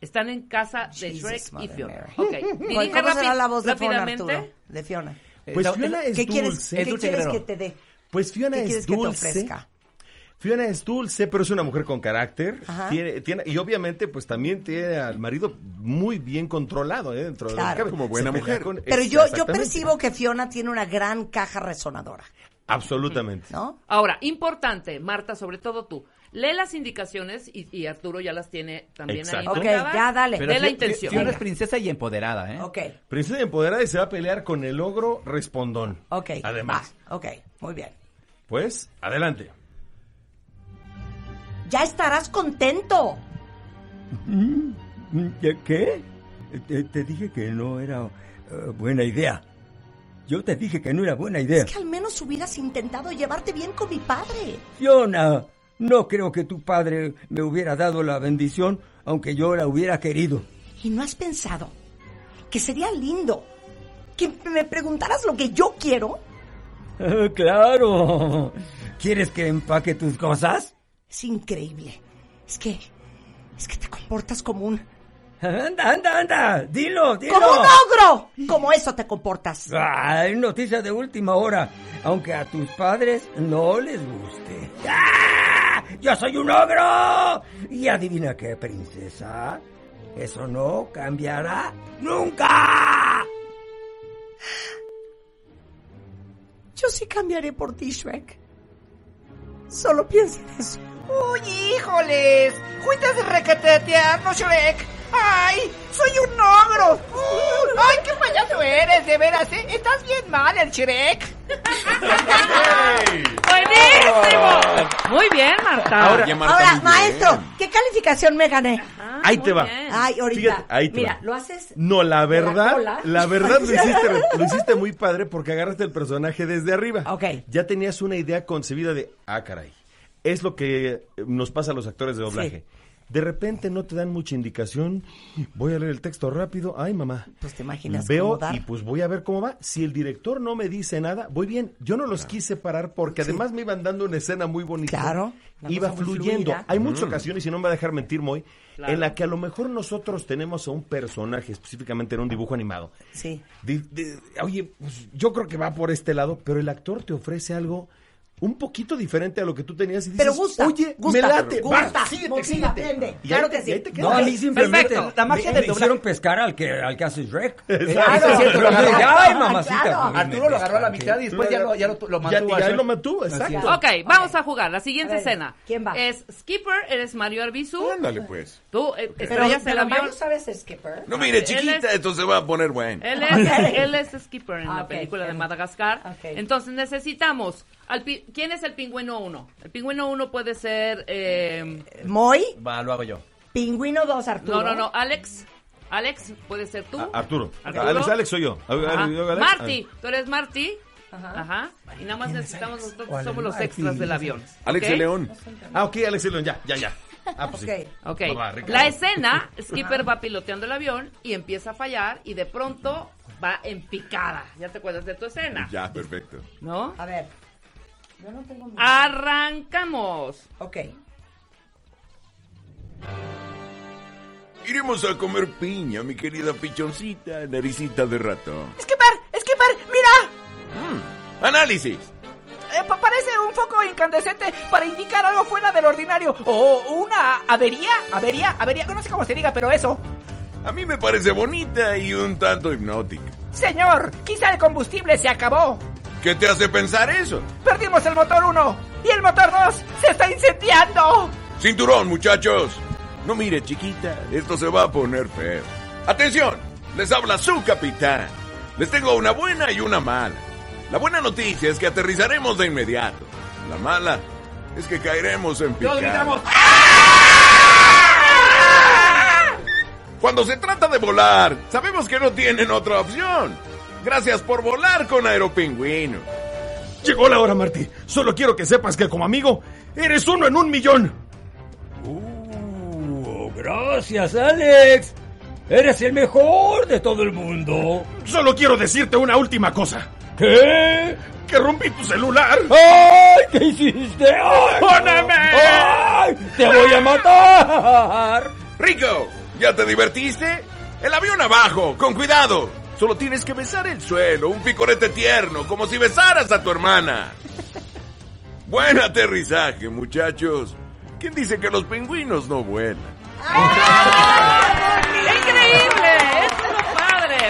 Están 0.00 0.28
en 0.28 0.42
casa 0.42 0.90
de 1.00 1.10
Jesus, 1.12 1.30
Shrek 1.30 1.62
y 1.62 1.68
Fiona. 1.68 1.94
Mary. 1.94 2.12
Ok, 2.16 2.92
¿Cómo 2.92 3.12
será 3.14 3.34
la 3.34 3.46
voz 3.48 3.64
de 3.64 3.76
Fiona, 3.76 3.98
rápidamente. 4.00 4.34
Arturo? 4.34 4.54
De 4.68 4.82
Fiona. 4.82 5.18
Pues 5.54 5.70
Fiona 5.72 6.02
es 6.04 6.16
¿Qué 6.16 6.26
quieres, 6.26 6.50
dulce. 6.50 6.76
¿qué 6.76 6.82
Es 6.82 6.88
dulce 6.88 7.08
quieres 7.08 7.26
que 7.28 7.40
te 7.40 7.56
dé? 7.56 7.72
Pues 8.10 8.32
Fiona 8.32 8.56
¿Qué 8.56 8.62
es 8.62 8.66
quieres 8.68 8.86
que 8.86 8.92
te 8.92 8.98
dulce. 8.98 9.28
ofrezca? 9.28 9.68
Fiona 10.38 10.66
es 10.66 10.84
dulce, 10.84 11.26
pero 11.28 11.44
es 11.44 11.50
una 11.50 11.62
mujer 11.62 11.84
con 11.84 11.98
carácter. 11.98 12.60
Tiene, 12.90 13.22
tiene, 13.22 13.42
y 13.46 13.56
obviamente, 13.56 14.06
pues 14.06 14.26
también 14.26 14.62
tiene 14.62 14.96
al 14.98 15.18
marido 15.18 15.56
muy 15.78 16.18
bien 16.18 16.46
controlado 16.46 17.14
¿eh? 17.14 17.24
dentro 17.24 17.48
de 17.48 17.56
cabe. 17.56 17.90
Como 17.90 18.10
pelea 18.12 18.60
con- 18.60 18.82
Pero 18.84 19.02
yo, 19.02 19.22
yo 19.34 19.46
percibo 19.46 19.96
que 19.96 20.10
Fiona 20.10 20.50
tiene 20.50 20.68
una 20.68 20.84
gran 20.84 21.26
caja 21.28 21.60
resonadora. 21.60 22.24
Absolutamente. 22.66 23.46
¿No? 23.50 23.78
Ahora, 23.86 24.18
importante, 24.20 24.98
Marta, 25.00 25.34
sobre 25.36 25.58
todo 25.58 25.84
tú. 25.86 26.04
Lee 26.32 26.52
las 26.52 26.74
indicaciones 26.74 27.48
y, 27.48 27.68
y 27.70 27.86
Arturo 27.86 28.20
ya 28.20 28.32
las 28.32 28.50
tiene 28.50 28.88
también 28.94 29.20
Exacto. 29.20 29.52
ahí. 29.52 29.58
Ok, 29.58 29.64
marcadas. 29.64 29.94
ya 29.94 30.12
dale. 30.12 30.38
Pero 30.38 30.52
de 30.52 30.60
la 30.60 30.68
intención. 30.68 31.12
Fiona 31.12 31.30
es 31.30 31.36
princesa 31.38 31.78
y 31.78 31.88
empoderada, 31.88 32.52
¿eh? 32.52 32.60
Ok, 32.60 32.78
Princesa 33.08 33.40
empoderada 33.40 33.82
y 33.82 33.86
se 33.86 33.98
va 33.98 34.04
a 34.04 34.08
pelear 34.08 34.42
con 34.44 34.64
el 34.64 34.80
ogro 34.80 35.22
respondón. 35.24 35.98
ok. 36.10 36.30
Además. 36.42 36.94
va, 37.08 37.16
ok, 37.16 37.26
muy 37.60 37.74
bien. 37.74 37.90
Pues, 38.48 38.90
adelante. 39.00 39.50
Ya 41.70 41.82
estarás 41.82 42.28
contento. 42.28 43.16
Mm, 44.26 44.72
¿Qué? 45.40 45.56
qué? 45.64 46.02
Te, 46.68 46.84
te 46.84 47.04
dije 47.04 47.30
que 47.32 47.50
no 47.50 47.80
era 47.80 48.02
eh, 48.50 48.70
buena 48.76 49.02
idea. 49.04 49.42
Yo 50.26 50.42
te 50.42 50.56
dije 50.56 50.82
que 50.82 50.92
no 50.92 51.04
era 51.04 51.14
buena 51.14 51.40
idea. 51.40 51.64
Es 51.64 51.72
que 51.72 51.78
al 51.78 51.86
menos 51.86 52.20
hubieras 52.20 52.58
intentado 52.58 53.12
llevarte 53.12 53.52
bien 53.52 53.72
con 53.72 53.88
mi 53.88 53.98
padre. 53.98 54.58
Fiona, 54.78 55.46
no 55.78 56.08
creo 56.08 56.32
que 56.32 56.44
tu 56.44 56.60
padre 56.60 57.14
me 57.28 57.42
hubiera 57.42 57.76
dado 57.76 58.02
la 58.02 58.18
bendición, 58.18 58.80
aunque 59.04 59.34
yo 59.34 59.54
la 59.54 59.66
hubiera 59.66 60.00
querido. 60.00 60.42
¿Y 60.82 60.90
no 60.90 61.02
has 61.02 61.14
pensado 61.14 61.68
que 62.50 62.58
sería 62.58 62.90
lindo 62.92 63.44
que 64.16 64.32
me 64.50 64.64
preguntaras 64.64 65.24
lo 65.24 65.36
que 65.36 65.50
yo 65.50 65.74
quiero? 65.78 66.18
Claro. 67.34 68.54
¿Quieres 68.98 69.30
que 69.30 69.46
empaque 69.46 69.94
tus 69.94 70.16
cosas? 70.16 70.74
Es 71.08 71.24
increíble. 71.24 72.00
Es 72.48 72.58
que... 72.58 72.78
Es 73.56 73.68
que 73.68 73.76
te 73.76 73.88
comportas 73.88 74.42
como 74.42 74.64
un... 74.66 74.80
Anda, 75.40 75.90
anda, 75.90 76.18
anda. 76.18 76.62
Dilo, 76.64 77.16
dilo. 77.16 77.34
¡Como 77.34 77.46
un 77.46 77.58
ogro! 77.58 78.30
Como 78.48 78.72
eso 78.72 78.94
te 78.94 79.06
comportas. 79.06 79.70
Ay, 79.72 80.34
noticia 80.34 80.80
de 80.80 80.90
última 80.90 81.34
hora. 81.34 81.68
Aunque 82.04 82.32
a 82.32 82.44
tus 82.44 82.68
padres 82.70 83.28
no 83.36 83.78
les 83.80 84.00
guste. 84.00 84.70
¡Ah! 84.88 85.82
¡Yo 86.00 86.16
soy 86.16 86.36
un 86.36 86.50
ogro! 86.50 87.42
Y 87.70 87.88
adivina 87.88 88.36
qué, 88.36 88.56
princesa. 88.56 89.60
Eso 90.16 90.46
no 90.46 90.88
cambiará 90.92 91.72
nunca. 92.00 93.24
Yo 96.74 96.88
sí 96.88 97.06
cambiaré 97.06 97.52
por 97.52 97.74
ti, 97.74 97.90
Shrek. 97.90 98.38
Solo 99.68 100.06
piensa 100.08 100.40
en 100.40 100.60
eso. 100.60 100.80
¡Uy, 101.08 101.40
híjoles! 101.48 102.54
¡Juitas 102.84 103.16
de 103.16 103.22
recatetear, 103.22 104.20
no 104.22 104.32
Shrek! 104.32 104.84
¡Ay! 105.12 105.70
¡Soy 105.92 106.10
un 106.18 106.32
ogro! 106.40 106.94
Uh, 107.14 107.78
¡Ay, 107.78 107.96
qué 108.04 108.12
payaso 108.14 108.60
eres, 108.60 109.06
de 109.06 109.16
veras! 109.18 109.50
¿eh? 109.52 109.66
¡Estás 109.70 110.02
bien 110.04 110.30
mal, 110.30 110.56
el 110.58 110.70
Shrek! 110.70 111.24
¡Buenísimo! 113.48 114.60
Muy 115.10 115.26
bien, 115.32 115.54
Marta. 115.62 116.02
Ahora- 116.06 116.26
Ahora, 116.26 116.80
maestro, 116.82 117.38
¿qué 117.58 117.70
calificación 117.70 118.36
me 118.36 118.48
gané? 118.48 118.82
Ahí 119.22 119.38
te 119.38 119.52
va. 119.52 119.66
Ay, 119.92 120.16
ahorita. 120.20 120.40
Fíjate, 120.40 120.64
ahí 120.68 120.88
te 120.90 120.96
Mira, 121.00 121.14
va. 121.14 121.20
lo 121.22 121.34
haces. 121.34 121.68
No, 121.76 122.02
la 122.02 122.26
verdad, 122.26 123.00
la, 123.04 123.26
verdad 123.26 123.58
lo 123.60 123.64
hiciste, 123.74 124.08
lo 124.38 124.44
hiciste 124.44 124.74
muy 124.74 124.92
padre 124.92 125.26
porque 125.26 125.52
agarraste 125.52 125.84
el 125.84 125.90
personaje 125.92 126.46
desde 126.46 126.72
arriba. 126.72 127.02
Ok. 127.06 127.24
Ya 127.48 127.66
tenías 127.66 128.02
una 128.02 128.16
idea 128.16 128.44
concebida 128.44 128.94
de, 128.94 129.10
ah, 129.26 129.42
caray, 129.42 129.72
es 130.32 130.42
lo 130.42 130.54
que 130.56 130.86
eh, 130.88 131.02
nos 131.26 131.50
pasa 131.50 131.72
a 131.72 131.74
los 131.74 131.86
actores 131.86 132.16
de 132.16 132.22
doblaje. 132.24 132.64
De 133.08 133.20
repente 133.20 133.70
no 133.70 133.84
te 133.84 133.94
dan 133.94 134.08
mucha 134.10 134.34
indicación, 134.34 135.04
voy 135.54 135.74
a 135.74 135.78
leer 135.78 135.92
el 135.92 136.00
texto 136.00 136.28
rápido, 136.28 136.74
ay 136.76 136.92
mamá. 136.92 137.28
Pues 137.38 137.54
te 137.54 137.62
imaginas 137.62 138.08
Veo 138.08 138.24
cómo 138.24 138.38
dar. 138.38 138.54
y 138.56 138.60
pues 138.60 138.82
voy 138.82 139.00
a 139.00 139.06
ver 139.06 139.22
cómo 139.22 139.40
va. 139.40 139.56
Si 139.60 139.84
el 139.84 139.92
director 139.92 140.40
no 140.40 140.56
me 140.56 140.68
dice 140.68 141.00
nada, 141.00 141.28
voy 141.30 141.46
bien. 141.46 141.72
Yo 141.78 141.96
no 141.96 142.06
los 142.08 142.26
quise 142.26 142.56
parar 142.56 142.94
porque 142.94 143.22
además 143.22 143.52
me 143.52 143.60
iban 143.60 143.84
dando 143.84 144.06
una 144.06 144.16
escena 144.16 144.48
muy 144.48 144.64
bonita. 144.64 145.00
Claro, 145.00 145.32
Iba 145.68 145.92
fluyendo. 145.92 146.50
fluida. 146.50 146.64
Hay 146.66 146.80
muchas 146.80 147.04
Mm. 147.04 147.08
ocasiones, 147.08 147.46
y 147.46 147.50
no 147.52 147.58
me 147.58 147.62
va 147.62 147.68
a 147.68 147.72
dejar 147.72 147.92
mentir, 147.92 148.20
Moy, 148.22 148.42
Claro. 148.74 148.92
en 148.92 148.98
la 149.00 149.14
que 149.14 149.22
a 149.22 149.26
lo 149.28 149.36
mejor 149.36 149.70
nosotros 149.70 150.26
tenemos 150.26 150.66
a 150.66 150.72
un 150.72 150.82
personaje, 150.82 151.52
específicamente 151.52 152.16
en 152.16 152.22
un 152.22 152.28
dibujo 152.28 152.54
animado. 152.54 152.90
Sí. 153.12 153.40
de- 153.62 153.84
de- 153.92 154.18
oye, 154.42 154.64
pues, 154.80 155.08
yo 155.14 155.32
creo 155.32 155.46
que 155.46 155.56
va 155.56 155.72
por 155.74 155.92
este 155.92 156.12
lado, 156.12 156.40
pero 156.42 156.58
el 156.58 156.68
actor 156.68 157.04
te 157.04 157.12
ofrece 157.12 157.54
algo 157.54 157.88
un 158.38 158.58
poquito 158.58 158.98
diferente 158.98 159.40
a 159.40 159.46
lo 159.46 159.54
que 159.54 159.62
tú 159.64 159.74
tenías 159.74 160.06
y 160.06 160.10
dices, 160.10 160.22
Pero 160.22 160.34
gusta, 160.36 160.66
oye, 160.66 160.94
gusta, 160.98 161.22
me 161.22 161.26
late, 161.26 161.60
gusta, 161.62 161.90
va, 161.90 162.06
síguete, 162.06 162.28
motiva, 162.28 162.74
síguete. 162.74 163.16
Y 163.22 163.28
Claro 163.28 163.44
ahí 163.46 163.50
que 163.50 163.56
te- 163.56 163.64
sí. 163.64 163.70
y 163.70 163.72
ahí 163.72 163.80
te 163.80 163.92
No, 163.94 164.10
a 164.10 164.20
mí 164.20 164.36
simplemente 164.36 164.88
Perfecto. 164.90 165.12
La 165.16 165.24
magia 165.24 165.44
del 165.52 165.54
doblaje. 165.62 165.70
hicieron 165.72 165.98
pescar 166.00 166.38
al 166.40 166.54
que, 166.54 166.70
al 166.70 166.96
que 166.98 167.04
hace 167.04 167.24
Shrek. 167.24 167.62
Claro, 167.66 168.28
es 168.28 168.38
cierto, 168.38 168.60
lo 168.60 168.68
agarró. 168.68 169.18
Ay, 169.18 169.34
mamacita. 169.36 169.82
Claro. 169.82 170.02
Arturo 170.18 170.50
lo 170.50 170.56
agarró 170.56 170.76
a 170.76 170.80
la 170.80 170.90
mitad 170.90 171.18
y 171.18 171.24
después 171.24 171.48
ya 171.48 171.60
lo, 171.60 171.74
ya 171.76 171.88
lo, 171.88 171.98
lo 172.08 172.20
Ya- 172.30 172.40
mantuvo. 172.42 172.48
y 172.50 172.52
a 172.52 172.56
ahí 172.56 172.62
Shrek. 172.64 172.76
lo 172.76 172.84
mantuvo, 172.84 173.24
exacto. 173.24 173.74
Ok, 173.74 173.84
vamos 174.04 174.34
a 174.34 174.42
jugar. 174.42 174.70
La 174.70 174.80
siguiente 174.80 175.14
ver, 175.14 175.20
escena. 175.26 175.54
¿quién 175.66 175.86
va? 175.86 175.92
Es 175.96 176.26
Skipper, 176.30 176.74
eres 176.90 177.14
Mario 177.14 177.42
Arbizu. 177.42 177.90
Ándale, 177.90 178.20
pues. 178.20 178.60
Tú 178.70 178.92
eh, 178.98 179.10
Pero, 179.16 179.30
estrellas 179.32 179.58
el 179.60 179.64
pero 179.64 179.80
avión. 179.80 179.98
Mario 179.98 180.12
sabes 180.12 180.44
Skipper. 180.60 181.04
No, 181.06 181.16
mire, 181.16 181.42
chiquita, 181.42 181.76
es- 181.76 181.84
esto 181.94 182.12
se 182.14 182.22
va 182.24 182.36
a 182.36 182.46
poner 182.46 182.68
bueno. 182.70 183.02
Él 183.02 183.22
es, 183.22 183.78
él 183.78 183.94
es 183.94 184.08
Skipper 184.24 184.58
en 184.60 184.68
Ah, 184.68 184.76
la 184.80 184.88
película 184.88 185.24
de. 185.26 185.32
Madagascar. 185.32 186.16
Entonces 186.22 186.74
necesitamos. 186.74 187.64
Al 187.88 188.02
pi- 188.02 188.24
¿Quién 188.34 188.52
es 188.52 188.62
el 188.62 188.74
pingüino 188.74 189.18
1? 189.20 189.48
El 189.64 189.70
pingüino 189.70 190.08
1 190.08 190.30
puede 190.30 190.54
ser. 190.54 191.04
eh, 191.06 191.82
Moy, 192.04 192.44
Va, 192.66 192.82
lo 192.82 192.92
hago 192.92 193.02
yo. 193.04 193.18
Pingüino 193.52 194.04
2, 194.04 194.28
Arturo. 194.28 194.58
no, 194.62 194.64
no, 194.64 194.74
no. 194.74 194.90
Alex. 194.92 195.46
Alex, 195.88 196.32
puede 196.48 196.66
ser 196.66 196.84
tú. 196.84 196.98
A- 197.00 197.10
Arturo. 197.12 197.52
Arturo. 197.62 197.88
Alex, 197.88 198.08
Alex 198.08 198.28
soy 198.28 198.42
yo. 198.42 198.58
Ajá. 198.68 199.06
Marty, 199.38 199.86
tú 200.00 200.08
eres 200.08 200.26
Marty. 200.28 200.72
Ajá. 201.12 201.70
Y 202.00 202.04
nada 202.04 202.16
más 202.16 202.30
necesitamos 202.32 202.80
nosotros, 202.80 203.08
¿Cuál 203.08 203.24
somos 203.24 203.44
los 203.44 203.60
extras 203.60 203.98
del 203.98 204.12
avión. 204.12 204.42
Alex 204.64 204.84
¿ok? 204.86 204.90
de 204.90 204.96
León. 204.98 205.30
Ah, 205.72 205.84
ok, 205.84 205.96
Alex 206.08 206.24
y 206.24 206.30
León, 206.30 206.44
ya, 206.44 206.60
ya, 206.66 206.76
ya. 206.76 206.92
Ah, 207.38 207.48
pues 207.50 207.62
sí. 207.62 207.70
Ok. 208.04 208.22
Ok. 208.30 208.36
Va. 208.36 208.52
La 208.66 208.86
escena, 208.88 209.48
Skipper 209.62 210.06
va 210.06 210.20
piloteando 210.20 210.66
el 210.66 210.72
avión 210.72 211.10
y 211.22 211.32
empieza 211.32 211.70
a 211.70 211.74
fallar 211.74 212.20
y 212.24 212.34
de 212.34 212.44
pronto 212.46 213.10
va 213.42 213.60
en 213.62 213.82
picada. 213.86 214.44
¿Ya 214.58 214.68
te 214.68 214.78
acuerdas 214.78 215.04
de 215.06 215.14
tu 215.14 215.26
escena? 215.26 215.68
Ya, 215.70 215.90
perfecto. 215.92 216.38
¿No? 216.60 216.94
A 216.98 217.06
ver. 217.06 217.26
Yo 218.22 218.30
no 218.32 218.40
tengo 218.42 218.66
miedo. 218.66 218.78
Arrancamos. 218.78 220.36
Ok. 220.58 220.76
Iremos 224.66 225.04
a 225.04 225.16
comer 225.16 225.48
piña, 225.60 226.02
mi 226.02 226.16
querida 226.16 226.52
pichoncita, 226.52 227.46
naricita 227.46 228.04
de 228.06 228.18
ratón. 228.18 228.72
¡Skipper! 228.80 229.40
¡Skipper! 229.40 229.76
¡Mira! 229.86 230.90
Mm, 231.40 231.44
Análisis. 231.44 231.98
Eh, 232.74 232.82
pa- 232.88 232.96
parece 233.00 233.30
un 233.46 233.54
foco 233.54 233.82
incandescente 233.84 234.52
para 234.70 234.84
indicar 234.84 235.24
algo 235.24 235.44
fuera 235.44 235.70
del 235.70 235.84
ordinario. 235.84 236.34
O 236.46 236.82
una 237.04 237.42
avería, 237.46 237.90
avería, 238.12 238.56
avería. 238.58 238.84
No 238.86 239.00
sé 239.02 239.08
cómo 239.08 239.24
se 239.24 239.34
diga, 239.36 239.52
pero 239.52 239.70
eso. 239.70 239.98
A 240.64 240.72
mí 240.72 240.84
me 240.84 240.98
parece 240.98 241.30
bonita 241.30 241.96
y 241.96 242.12
un 242.12 242.36
tanto 242.36 242.72
hipnótica. 242.72 243.22
Señor, 243.52 244.10
quizá 244.24 244.50
el 244.50 244.58
combustible 244.58 245.16
se 245.16 245.28
acabó. 245.28 245.78
¿Qué 246.22 246.34
te 246.34 246.48
hace 246.48 246.68
pensar 246.68 247.08
eso? 247.10 247.40
Perdimos 247.64 248.04
el 248.06 248.14
motor 248.14 248.44
1 248.44 248.76
y 249.04 249.10
el 249.10 249.22
motor 249.22 249.50
2 249.66 249.74
se 250.00 250.10
está 250.10 250.30
incendiando. 250.30 251.30
Cinturón, 251.60 252.08
muchachos. 252.08 252.72
No 253.26 253.34
mire, 253.34 253.62
chiquita, 253.62 254.16
esto 254.32 254.56
se 254.56 254.66
va 254.68 254.84
a 254.84 254.92
poner 254.92 255.28
feo. 255.28 255.62
Atención, 256.06 256.56
les 256.96 257.10
habla 257.12 257.38
su 257.38 257.62
capitán. 257.64 258.28
Les 258.78 258.90
tengo 258.90 259.14
una 259.14 259.30
buena 259.32 259.70
y 259.72 259.80
una 259.80 260.00
mala. 260.00 260.34
La 260.90 260.98
buena 260.98 261.20
noticia 261.20 261.70
es 261.70 261.78
que 261.78 261.86
aterrizaremos 261.86 262.58
de 262.58 262.66
inmediato. 262.66 263.24
La 263.70 263.76
mala 263.78 264.20
es 264.76 264.86
que 264.86 265.00
caeremos 265.00 265.60
en 265.60 265.74
picada. 265.74 266.00
gritamos. 266.00 266.40
Cuando 270.20 270.44
se 270.44 270.56
trata 270.56 270.88
de 270.88 270.98
volar, 270.98 271.56
sabemos 271.70 272.08
que 272.08 272.18
no 272.18 272.30
tienen 272.32 272.70
otra 272.70 273.00
opción. 273.00 273.56
Gracias 274.06 274.40
por 274.42 274.62
volar 274.62 275.08
con 275.08 275.26
Aeropingüino. 275.26 276.20
Llegó 277.02 277.28
la 277.28 277.40
hora, 277.40 277.56
Marty. 277.56 277.88
Solo 278.06 278.36
quiero 278.36 278.54
que 278.54 278.64
sepas 278.64 278.96
que 278.96 279.08
como 279.08 279.24
amigo, 279.24 279.60
eres 279.96 280.28
uno 280.28 280.46
en 280.46 280.54
un 280.56 280.70
millón. 280.70 281.12
Uh, 282.04 283.50
gracias, 283.56 284.36
Alex. 284.36 285.12
Eres 285.68 286.00
el 286.02 286.12
mejor 286.12 286.86
de 286.86 287.00
todo 287.00 287.24
el 287.24 287.32
mundo. 287.32 288.04
Solo 288.24 288.54
quiero 288.54 288.76
decirte 288.76 289.16
una 289.16 289.36
última 289.36 289.72
cosa. 289.72 290.06
¿Qué? 290.38 291.16
Que 291.48 291.58
rompí 291.58 291.90
tu 291.90 292.04
celular. 292.04 292.60
¡Ay! 292.70 293.42
¿Qué 293.50 293.64
hiciste? 293.64 294.26
¡Ay! 294.40 294.80
¡Póneme! 294.80 295.34
¡Ay! 295.34 296.36
¡Te 296.56 296.64
voy 296.64 296.94
a 296.94 297.00
matar! 297.00 298.50
Rico, 298.78 299.28
¿Ya 299.58 299.74
te 299.74 299.84
divertiste? 299.84 300.62
El 301.02 301.12
avión 301.12 301.40
abajo, 301.40 301.96
con 301.98 302.14
cuidado. 302.14 302.85
Solo 302.98 303.16
tienes 303.16 303.44
que 303.44 303.52
besar 303.52 303.86
el 303.86 304.00
suelo, 304.00 304.48
un 304.48 304.62
picorete 304.62 305.10
tierno, 305.10 305.66
como 305.66 305.86
si 305.86 305.98
besaras 305.98 306.50
a 306.50 306.62
tu 306.62 306.70
hermana. 306.70 307.32
Buen 308.66 308.98
aterrizaje, 308.98 309.88
muchachos. 309.90 310.74
¿Quién 311.20 311.34
dice 311.34 311.60
que 311.60 311.70
los 311.70 311.84
pingüinos 311.84 312.48
no 312.48 312.64
vuelan? 312.64 312.96
¡Increíble! 315.36 316.55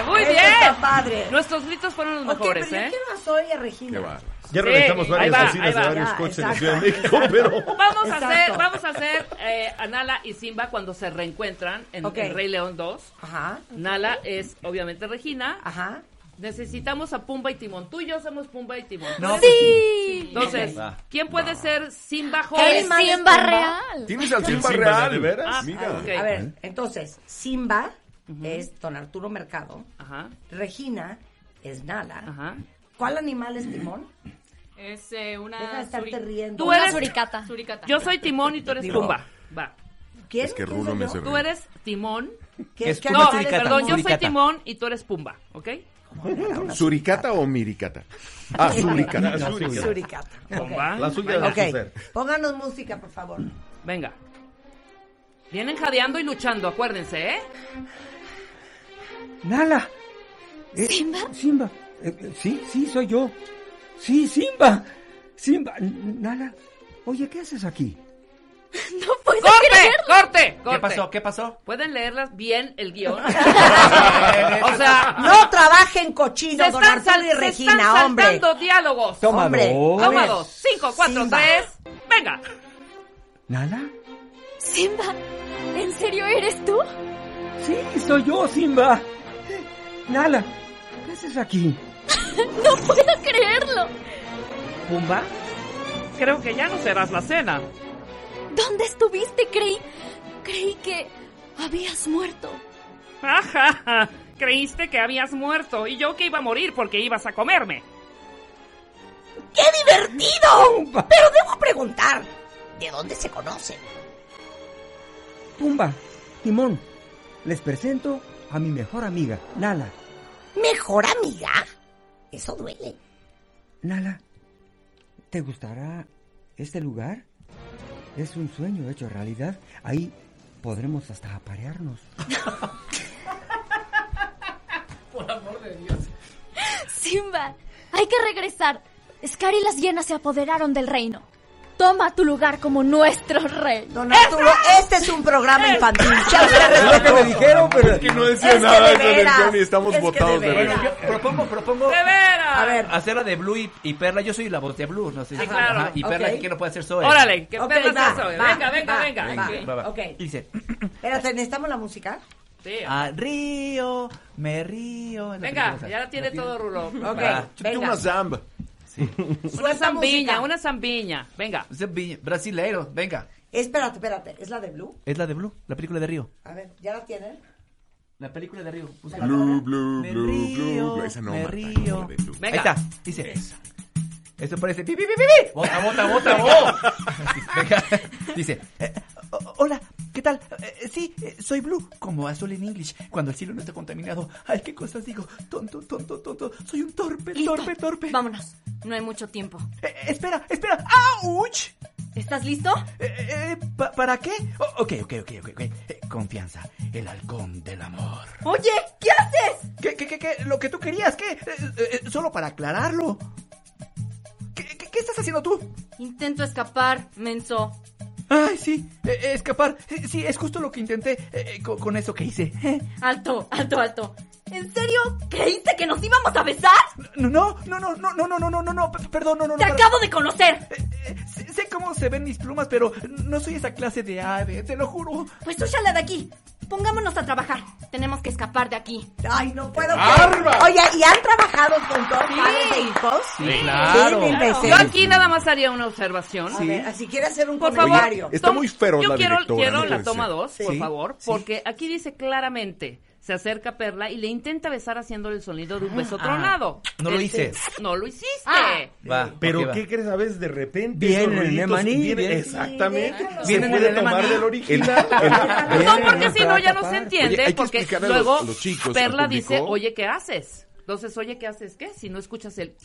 ¡Muy 0.03 0.21
Eso 0.21 0.31
bien! 0.31 0.43
está 0.61 0.75
padre. 0.81 1.25
Nuestros 1.31 1.65
gritos 1.65 1.93
fueron 1.93 2.15
los 2.15 2.23
Ok, 2.35 2.39
mejores, 2.39 2.67
pero 2.69 2.81
yo 2.91 2.95
¿eh? 2.97 2.99
más 3.13 3.27
hoy 3.27 3.51
a 3.51 3.57
Regina. 3.57 3.99
Ya 4.01 4.19
Sí, 4.51 4.61
reventamos 4.61 5.07
ahí 5.11 5.29
varias 5.29 5.57
va, 5.57 5.65
de 5.65 5.73
va. 5.73 5.81
varios 5.87 6.09
Ya, 6.09 6.15
coches 6.15 6.39
en 6.39 6.45
la 6.45 6.53
exacto. 6.53 6.59
Ciudad 6.59 6.81
de 6.81 6.91
México, 6.91 7.19
pero... 7.31 7.49
Vamos 7.77 8.03
a 8.03 8.05
Exacto. 8.15 8.25
hacer, 8.27 8.57
vamos 8.57 8.83
a 8.85 8.89
hacer 8.89 9.25
eh, 9.41 9.73
a 9.77 9.87
Nala 9.87 10.21
y 10.23 10.33
Simba 10.33 10.69
cuando 10.69 10.93
se 10.93 11.09
reencuentran 11.09 11.85
en, 11.91 12.05
en 12.05 12.33
Rey 12.33 12.47
León 12.47 12.77
2. 12.77 13.13
Ajá. 13.23 13.59
Nala 13.71 14.19
es 14.23 14.55
obviamente 14.63 15.05
Regina. 15.07 15.59
Ajá. 15.65 16.01
Necesitamos 16.37 17.11
a 17.13 17.25
Pumba 17.25 17.49
y 17.51 17.55
Timón. 17.55 17.89
Tú 17.89 17.99
y 17.99 18.05
yo 18.05 18.19
somos 18.21 18.47
Pumba 18.47 18.77
y 18.77 18.83
Timón. 18.83 19.09
No, 19.19 19.37
Sí. 19.39 20.27
Entonces. 20.29 20.75
¿quién 21.09 21.27
puede 21.27 21.55
ser 21.55 21.91
Simba 21.91 22.39
El 22.41 22.45
joven? 22.45 22.81
Simba 22.81 23.01
es 23.01 23.07
Simba 23.15 23.31
Simba. 23.33 23.43
real. 23.49 24.05
¿Tienes 24.05 24.31
al 24.31 24.39
¿El 24.41 24.45
Simba 24.45 24.69
Simba 24.69 24.85
real? 24.85 25.11
de 25.11 25.19
veras? 25.19 25.47
Ah, 25.49 25.61
Mira. 25.63 25.87
A 26.19 26.23
ver, 26.23 26.53
entonces, 26.61 27.19
Simba 27.25 27.89
es 28.43 28.79
don 28.79 28.95
Arturo 28.95 29.29
Mercado. 29.29 29.83
Ajá, 29.97 30.29
Regina 30.51 31.17
es 31.63 31.83
Nala. 31.83 32.19
ajá. 32.19 32.55
¿Cuál 32.97 33.17
animal 33.17 33.57
es 33.57 33.69
Timón? 33.71 34.07
Es 34.77 35.11
eh, 35.11 35.37
una. 35.37 35.59
Deja 35.59 35.77
de 35.77 35.83
estarte 35.83 36.11
suri- 36.11 36.25
riendo. 36.25 36.63
Tú 36.63 36.69
Una 36.69 36.77
eres- 36.83 36.91
suricata. 36.93 37.45
suricata. 37.45 37.87
Yo 37.87 37.99
soy 37.99 38.19
Timón 38.19 38.55
y 38.55 38.61
tú 38.61 38.71
eres 38.71 38.87
Pumba. 38.91 39.25
Va. 39.57 39.73
¿Quién? 40.29 40.45
Es 40.45 40.53
que 40.53 40.65
¿Quién 40.65 40.77
Rulo 40.77 40.95
me 40.95 41.05
hace 41.05 41.19
Tú 41.21 41.37
eres 41.37 41.63
Timón. 41.83 42.29
¿Qué- 42.75 42.89
Es 42.89 43.03
No, 43.11 43.31
suricata, 43.31 43.57
perdón, 43.63 43.81
yo 43.81 43.87
soy 43.89 44.01
suricata. 44.01 44.17
Timón 44.19 44.61
y 44.65 44.75
tú 44.75 44.85
eres 44.87 45.03
Pumba, 45.03 45.35
¿ok? 45.53 45.69
¿Suricata 46.73 47.33
o 47.33 47.45
miricata? 47.45 48.03
Ah, 48.57 48.71
suricata. 48.73 49.37
Suricata. 49.81 50.29
Pumba. 50.49 50.97
La 50.97 51.09
suya 51.11 51.39
de 51.39 51.47
Ok, 51.47 51.53
Suser. 51.67 51.93
pónganos 52.13 52.55
música, 52.57 52.97
por 52.99 53.09
favor. 53.09 53.39
Venga. 53.83 54.11
Vienen 55.51 55.77
jadeando 55.77 56.19
y 56.19 56.23
luchando, 56.23 56.67
acuérdense, 56.67 57.29
¿eh? 57.29 57.39
Nala. 59.43 59.87
Eh, 60.75 60.85
¿Simba? 60.87 61.19
Simba. 61.33 61.69
Eh, 62.03 62.15
eh, 62.19 62.33
sí, 62.39 62.61
sí, 62.71 62.85
soy 62.87 63.07
yo. 63.07 63.29
Sí, 63.99 64.27
Simba. 64.27 64.83
Simba. 65.35 65.73
Nala. 65.79 66.53
Oye, 67.05 67.27
¿qué 67.29 67.41
haces 67.41 67.63
aquí? 67.63 67.95
No 68.99 69.13
puedo 69.23 69.41
¡Corte! 69.41 69.67
creerlo. 69.69 69.97
¡Corte! 70.07 70.57
¡Corte! 70.63 70.75
¿Qué 70.75 70.79
pasó? 70.79 71.09
¿Qué 71.09 71.21
pasó? 71.21 71.57
¿Pueden 71.63 71.93
leerlas 71.93 72.35
bien 72.35 72.73
el 72.77 72.91
guion? 72.93 73.13
o 73.23 74.77
sea, 74.77 75.15
No 75.19 75.49
trabajen 75.49 76.11
cochino, 76.13 76.65
se 76.65 76.71
don 76.71 76.83
están, 76.83 76.99
Arturo 76.99 77.25
y 77.25 77.29
se 77.31 77.35
Regina, 77.37 77.71
están 77.73 78.05
hombre. 78.05 78.25
saltando 78.25 78.59
diálogos. 78.59 79.19
Toma 79.19 79.45
Hombre, 79.45 79.73
dos. 79.73 80.01
Toma 80.03 80.27
dos. 80.27 80.47
Cinco, 80.47 80.93
cuatro, 80.95 81.21
Simba. 81.23 81.37
tres. 81.39 81.65
Venga. 82.09 82.41
¿Nala? 83.47 83.81
Simba, 84.59 85.05
¿en 85.75 85.91
serio 85.93 86.25
eres 86.25 86.65
tú? 86.65 86.77
Sí, 87.65 87.99
soy 88.05 88.23
yo, 88.25 88.47
Simba. 88.49 88.99
Nala, 90.09 90.43
¿qué 91.05 91.11
haces 91.11 91.37
aquí? 91.37 91.77
No 92.37 92.75
puedo 92.85 93.21
creerlo. 93.23 93.87
Pumba, 94.87 95.23
creo 96.19 96.39
que 96.39 96.53
ya 96.53 96.67
no 96.67 96.77
serás 96.77 97.09
la 97.11 97.21
cena. 97.21 97.59
¿Dónde 98.55 98.85
estuviste? 98.85 99.47
Creí. 99.51 99.77
Creí 100.43 100.75
que 100.75 101.07
habías 101.57 102.07
muerto. 102.07 102.49
Ajaja, 103.21 104.09
creíste 104.37 104.89
que 104.89 104.99
habías 104.99 105.33
muerto 105.33 105.87
y 105.87 105.97
yo 105.97 106.15
que 106.15 106.27
iba 106.27 106.37
a 106.37 106.41
morir 106.41 106.73
porque 106.73 106.99
ibas 106.99 107.25
a 107.25 107.33
comerme. 107.33 107.81
¡Qué 109.53 109.63
divertido! 109.83 111.05
Pero 111.09 111.29
debo 111.31 111.59
preguntar, 111.59 112.23
¿de 112.79 112.91
dónde 112.91 113.15
se 113.15 113.29
conocen? 113.29 113.77
Pumba, 115.57 115.91
Timón, 116.43 116.79
les 117.45 117.59
presento 117.61 118.21
a 118.51 118.59
mi 118.59 118.69
mejor 118.69 119.03
amiga, 119.03 119.39
Nala. 119.57 119.89
¿Mejor 120.61 121.05
amiga? 121.05 121.51
Eso 122.31 122.55
duele. 122.55 122.95
Nala, 123.81 124.19
¿te 125.29 125.41
gustará 125.41 126.07
este 126.55 126.79
lugar? 126.81 127.23
Es 128.15 128.35
un 128.35 128.49
sueño 128.49 128.89
hecho 128.89 129.07
realidad. 129.09 129.59
Ahí 129.83 130.11
podremos 130.61 131.09
hasta 131.11 131.35
aparearnos. 131.35 131.99
Simba, 136.87 137.55
hay 137.91 138.07
que 138.07 138.15
regresar. 138.33 138.81
Scar 139.25 139.53
y 139.53 139.63
las 139.63 139.77
hienas 139.77 140.05
se 140.05 140.13
apoderaron 140.13 140.73
del 140.73 140.87
reino. 140.87 141.21
Toma 141.77 142.13
tu 142.15 142.25
lugar 142.25 142.59
como 142.59 142.83
nuestro 142.83 143.39
rey. 143.47 143.87
Don 143.91 144.11
Arturo, 144.11 144.49
este 144.79 144.95
es 144.95 145.09
un 145.09 145.21
programa 145.23 145.67
infantil. 145.69 146.07
Es 146.11 146.83
lo 146.83 147.03
que 147.03 147.11
me 147.13 147.23
dijeron, 147.25 147.69
pero... 147.69 147.93
Es 147.93 147.99
que 147.99 148.11
no 148.11 148.23
decía 148.25 148.51
Es 148.53 148.61
nada 148.61 148.93
de 148.93 149.21
eso 149.21 149.55
y 149.55 149.59
estamos 149.59 149.93
es 149.95 150.01
botados 150.01 150.41
de 150.41 150.47
de. 150.47 150.53
Bueno, 150.53 150.83
yo 150.83 151.07
propongo, 151.07 151.45
propongo 151.45 151.89
¡De 151.89 151.95
veras! 152.03 152.57
A 152.57 152.65
ver, 152.65 152.87
hacerla 152.91 153.23
de 153.23 153.35
Blue 153.35 153.55
y, 153.57 153.71
y 153.83 153.93
Perla. 153.93 154.21
Yo 154.21 154.33
soy 154.33 154.49
la 154.49 154.59
voz 154.59 154.75
de 154.75 154.85
Blue, 154.87 155.11
no 155.11 155.23
sé 155.23 155.35
si. 155.35 155.41
Sí, 155.41 155.47
claro. 155.47 155.79
Ajá, 155.79 155.91
y 155.93 156.03
Perla, 156.03 156.29
Ok. 156.29 156.39
¿qué 156.41 156.49
no 156.49 156.57
puede 156.57 156.69
hacer 156.71 156.83
Zoe? 156.83 157.05
Órale, 157.05 157.47
que 157.47 157.59
Ok, 157.59 157.69
perlas 157.69 157.95
va, 157.95 158.09
eso. 158.09 158.17
va, 158.41 158.47
Venga, 158.53 158.71
venga, 158.71 158.93
va, 158.95 159.01
venga. 159.03 159.25
va. 159.25 159.47
Sí. 159.47 159.65
Va, 159.65 159.75
va. 159.75 159.87
Ok. 159.89 159.99
Y 160.17 160.23
dice, 160.23 160.47
espérate, 160.81 161.33
¿necesitamos 161.33 161.69
la 161.69 161.77
música? 161.77 162.19
Sí. 162.63 162.73
ah, 162.87 163.11
río, 163.15 164.09
me 164.37 164.63
río. 164.63 165.29
Venga, 165.37 165.77
ya 165.87 165.99
la 165.99 166.09
tiene 166.09 166.31
todo 166.31 166.57
Rulo. 166.57 166.87
Ok, 166.87 167.19
venga. 167.61 167.79
una 167.79 167.95
zamba. 167.95 168.41
Una 169.17 169.49
Suelta 169.49 169.77
zambiña, 169.77 170.41
una 170.41 170.57
zambiña. 170.57 171.27
Venga. 171.37 171.65
Vi- 171.69 172.15
brasileiro, 172.17 172.89
venga. 172.93 173.27
Espérate, 173.51 173.95
espérate, 173.97 174.35
¿es 174.39 174.49
la 174.49 174.59
de 174.59 174.71
Blue? 174.71 174.99
Es 175.05 175.17
la 175.17 175.25
de 175.27 175.33
Blue, 175.33 175.53
la 175.67 175.75
película 175.75 175.99
de 175.99 176.07
Río. 176.07 176.31
A 176.43 176.53
ver, 176.53 176.75
¿ya 176.81 176.93
la 176.93 177.05
tienen? 177.05 177.39
La 178.19 178.33
película 178.33 178.63
de 178.63 178.71
Río. 178.71 178.89
Busca. 179.03 179.25
Blue, 179.25 179.61
blue, 179.61 180.01
Me 180.01 180.11
blue, 180.11 180.25
río, 180.27 180.93
blue. 180.95 181.03
Esa 181.03 181.21
no, 181.21 181.31
me 181.31 181.43
Marta, 181.43 181.51
río. 181.55 181.99
no, 182.01 182.07
Blue. 182.07 182.35
Venga. 182.39 182.51
Ahí 182.53 182.57
está, 182.57 182.75
dice. 183.05 183.33
Esto 184.39 184.57
parece 184.57 184.83
pi, 184.83 184.95
pi, 184.95 185.03
pi, 185.03 185.13
pi. 185.15 185.49
Bota, 185.55 185.79
bota, 185.79 186.05
bota, 186.07 186.37
bota. 186.37 186.93
Venga. 187.55 187.83
Dice, 188.35 188.59
eh, 188.79 188.93
o- 189.31 189.53
hola, 189.57 189.79
¿qué 190.17 190.23
tal? 190.23 190.39
Eh, 190.63 190.89
sí, 190.91 191.13
eh, 191.21 191.37
soy 191.39 191.59
Blue, 191.61 191.87
como 191.99 192.27
azul 192.27 192.51
en 192.51 192.63
English, 192.63 192.95
cuando 193.11 193.29
el 193.29 193.37
cielo 193.37 193.53
no 193.53 193.59
está 193.59 193.71
contaminado. 193.71 194.27
Ay, 194.47 194.61
qué 194.61 194.73
cosas 194.73 195.05
digo. 195.05 195.27
Tonto, 195.47 195.79
tonto, 195.81 196.19
tonto. 196.21 196.51
Soy 196.65 196.81
un 196.81 196.91
torpe, 196.93 197.35
Listo. 197.35 197.53
torpe, 197.55 197.75
torpe. 197.75 198.09
Vámonos. 198.09 198.55
No 198.83 198.95
hay 198.95 199.01
mucho 199.01 199.27
tiempo. 199.29 199.59
Eh, 199.83 199.93
espera, 200.07 200.43
espera. 200.49 200.83
¡Auch! 201.21 201.69
¿Estás 202.15 202.43
listo? 202.45 202.73
Eh, 202.97 203.13
eh, 203.29 203.57
pa- 203.77 203.91
¿Para 203.91 204.17
qué? 204.17 204.31
Oh, 204.57 204.81
ok, 204.81 204.93
ok, 205.03 205.13
ok, 205.21 205.31
ok. 205.43 205.49
ok. 205.51 205.59
Eh, 205.61 205.99
confianza, 206.09 206.67
el 206.93 207.07
halcón 207.07 207.63
del 207.63 207.79
amor. 207.83 208.25
Oye, 208.43 208.71
¿qué 208.99 209.09
haces? 209.11 209.69
¿Qué, 209.79 209.93
qué, 209.95 210.07
qué, 210.07 210.17
qué? 210.17 210.43
¿Lo 210.45 210.57
que 210.57 210.69
tú 210.69 210.79
querías? 210.79 211.15
¿Qué? 211.15 211.33
Eh, 211.33 211.39
eh, 211.77 211.99
eh, 212.05 212.09
solo 212.09 212.31
para 212.31 212.47
aclararlo. 212.47 213.19
¿Qué, 214.55 214.63
qué, 214.65 214.87
qué 214.91 214.99
estás 214.99 215.19
haciendo 215.19 215.43
tú? 215.43 215.59
Intento 215.99 216.43
escapar, 216.43 217.07
menso. 217.17 217.71
Ay, 218.29 218.57
sí, 218.57 218.89
eh, 219.05 219.19
eh, 219.23 219.31
escapar. 219.33 219.77
Sí, 220.09 220.25
es 220.25 220.37
justo 220.37 220.59
lo 220.59 220.71
que 220.71 220.79
intenté 220.79 221.17
eh, 221.31 221.61
con, 221.63 221.77
con 221.77 221.97
eso 221.97 222.13
que 222.13 222.25
hice. 222.25 222.51
Alto, 223.01 223.47
alto, 223.51 223.79
alto. 223.79 224.15
¿En 224.51 224.73
serio? 224.73 224.99
¿Creíste 225.29 225.75
que 225.77 225.85
nos 225.85 226.01
íbamos 226.03 226.35
a 226.35 226.43
besar? 226.43 226.71
No, 227.15 227.29
no, 227.65 227.79
no, 227.79 227.79
no, 227.79 227.95
no, 228.13 228.27
no, 228.27 228.39
no, 228.39 228.49
no, 228.49 228.61
no, 228.63 228.73
no, 228.73 228.91
perdón, 229.11 229.37
no, 229.39 229.47
no, 229.47 229.53
no. 229.53 229.57
Te 229.57 229.63
para- 229.63 229.73
acabo 229.75 229.99
de 229.99 230.09
conocer. 230.09 230.67
Sé, 231.33 231.53
sé 231.53 231.69
cómo 231.71 231.93
se 231.93 232.09
ven 232.09 232.23
mis 232.23 232.37
plumas, 232.37 232.67
pero 232.67 232.91
no 233.23 233.39
soy 233.39 233.55
esa 233.55 233.73
clase 233.73 234.03
de 234.03 234.21
ave, 234.21 234.63
te 234.63 234.75
lo 234.75 234.87
juro. 234.87 235.25
Pues 235.43 235.61
úsala 235.61 235.93
de 235.93 235.99
aquí. 235.99 236.29
Pongámonos 236.69 237.15
a 237.15 237.23
trabajar. 237.25 237.59
Tenemos 237.91 238.19
que 238.21 238.27
escapar 238.29 238.69
de 238.69 238.75
aquí. 238.75 239.09
Ay, 239.29 239.53
no 239.55 239.71
puedo 239.71 239.93
¡Arba! 239.93 240.51
creer. 240.59 240.63
Oye, 240.63 240.97
¿y 240.97 241.03
han 241.03 241.21
trabajado 241.21 241.75
con 241.87 242.09
dos 242.09 242.19
padres 242.19 242.69
de 242.75 242.81
hijos? 242.81 243.21
Sí, 243.37 243.43
Sí, 243.45 243.59
claro. 243.61 244.27
Yo 244.67 244.75
aquí 244.75 245.07
nada 245.07 245.29
más 245.29 245.47
haría 245.47 245.71
una 245.71 245.87
observación. 245.87 246.53
A 246.53 246.59
ver, 246.59 246.93
si 246.93 247.07
quiere 247.07 247.27
hacer 247.27 247.49
un 247.49 247.57
Por 247.57 247.73
favor, 247.73 247.89
comentario. 247.91 248.29
Está 248.33 248.47
tom- 248.49 248.57
muy 248.57 248.67
feroz 248.67 249.01
Yo 249.01 249.09
la 249.09 249.15
quiero, 249.15 249.37
quiero 249.47 249.77
no 249.79 249.85
la 249.85 250.03
toma. 250.03 250.27
2, 250.27 250.51
por 250.65 250.77
favor, 250.77 251.17
porque 251.25 251.61
aquí 251.65 251.87
dice 251.87 252.15
claramente, 252.15 252.99
se 253.27 253.33
acerca 253.33 253.71
a 253.71 253.77
Perla 253.77 254.09
y 254.09 254.15
le 254.15 254.27
intenta 254.27 254.69
besar 254.69 254.97
haciendo 254.97 255.27
el 255.27 255.41
sonido 255.41 255.81
de 255.81 255.87
un 255.87 255.97
beso 255.97 256.15
Ah, 256.17 256.23
tronado. 256.23 256.81
no 257.03 257.11
lo 257.11 257.19
Este, 257.19 257.49
hice. 257.49 257.81
No 257.81 257.97
lo 257.97 258.07
hiciste. 258.07 258.25
Ah. 258.45 258.85
Va, 259.05 259.33
Pero 259.37 259.63
ok, 259.63 259.67
va. 259.67 259.73
¿qué 259.73 259.85
crees? 259.85 260.07
A 260.07 260.15
veces 260.15 260.39
de 260.39 260.47
repente 260.47 261.09
esos 261.13 261.35
ruiditos 261.35 261.83
vienen- 261.83 262.15
viene- 262.15 262.39
exactamente. 262.39 263.27
Se 263.43 263.59
puede 263.59 263.89
tomar 263.93 264.29
del 264.29 264.43
original. 264.43 265.07
No, 265.83 265.97
porque 266.05 266.31
si 266.31 266.45
no 266.45 266.57
ya 266.57 266.71
no 266.71 266.89
se 266.89 266.95
entiende, 266.95 267.33
Oye, 267.35 267.41
hay 267.43 267.51
que 267.53 267.57
porque 267.57 267.79
explicarle 267.79 268.07
a 268.07 268.09
los- 268.17 268.25
luego 268.25 268.39
a 268.39 268.43
los 268.45 268.59
chicos, 268.61 268.87
al 268.87 268.93
Perla 268.93 269.23
público. 269.25 269.49
dice, 269.53 269.61
oye, 269.67 269.93
¿qué 269.93 270.05
haces? 270.05 270.67
Entonces, 270.79 271.17
oye, 271.17 271.37
¿qué 271.37 271.47
haces? 271.47 271.75
¿Qué? 271.75 271.89
Si 271.93 272.09
no 272.09 272.19
escuchas 272.19 272.57
el... 272.59 272.77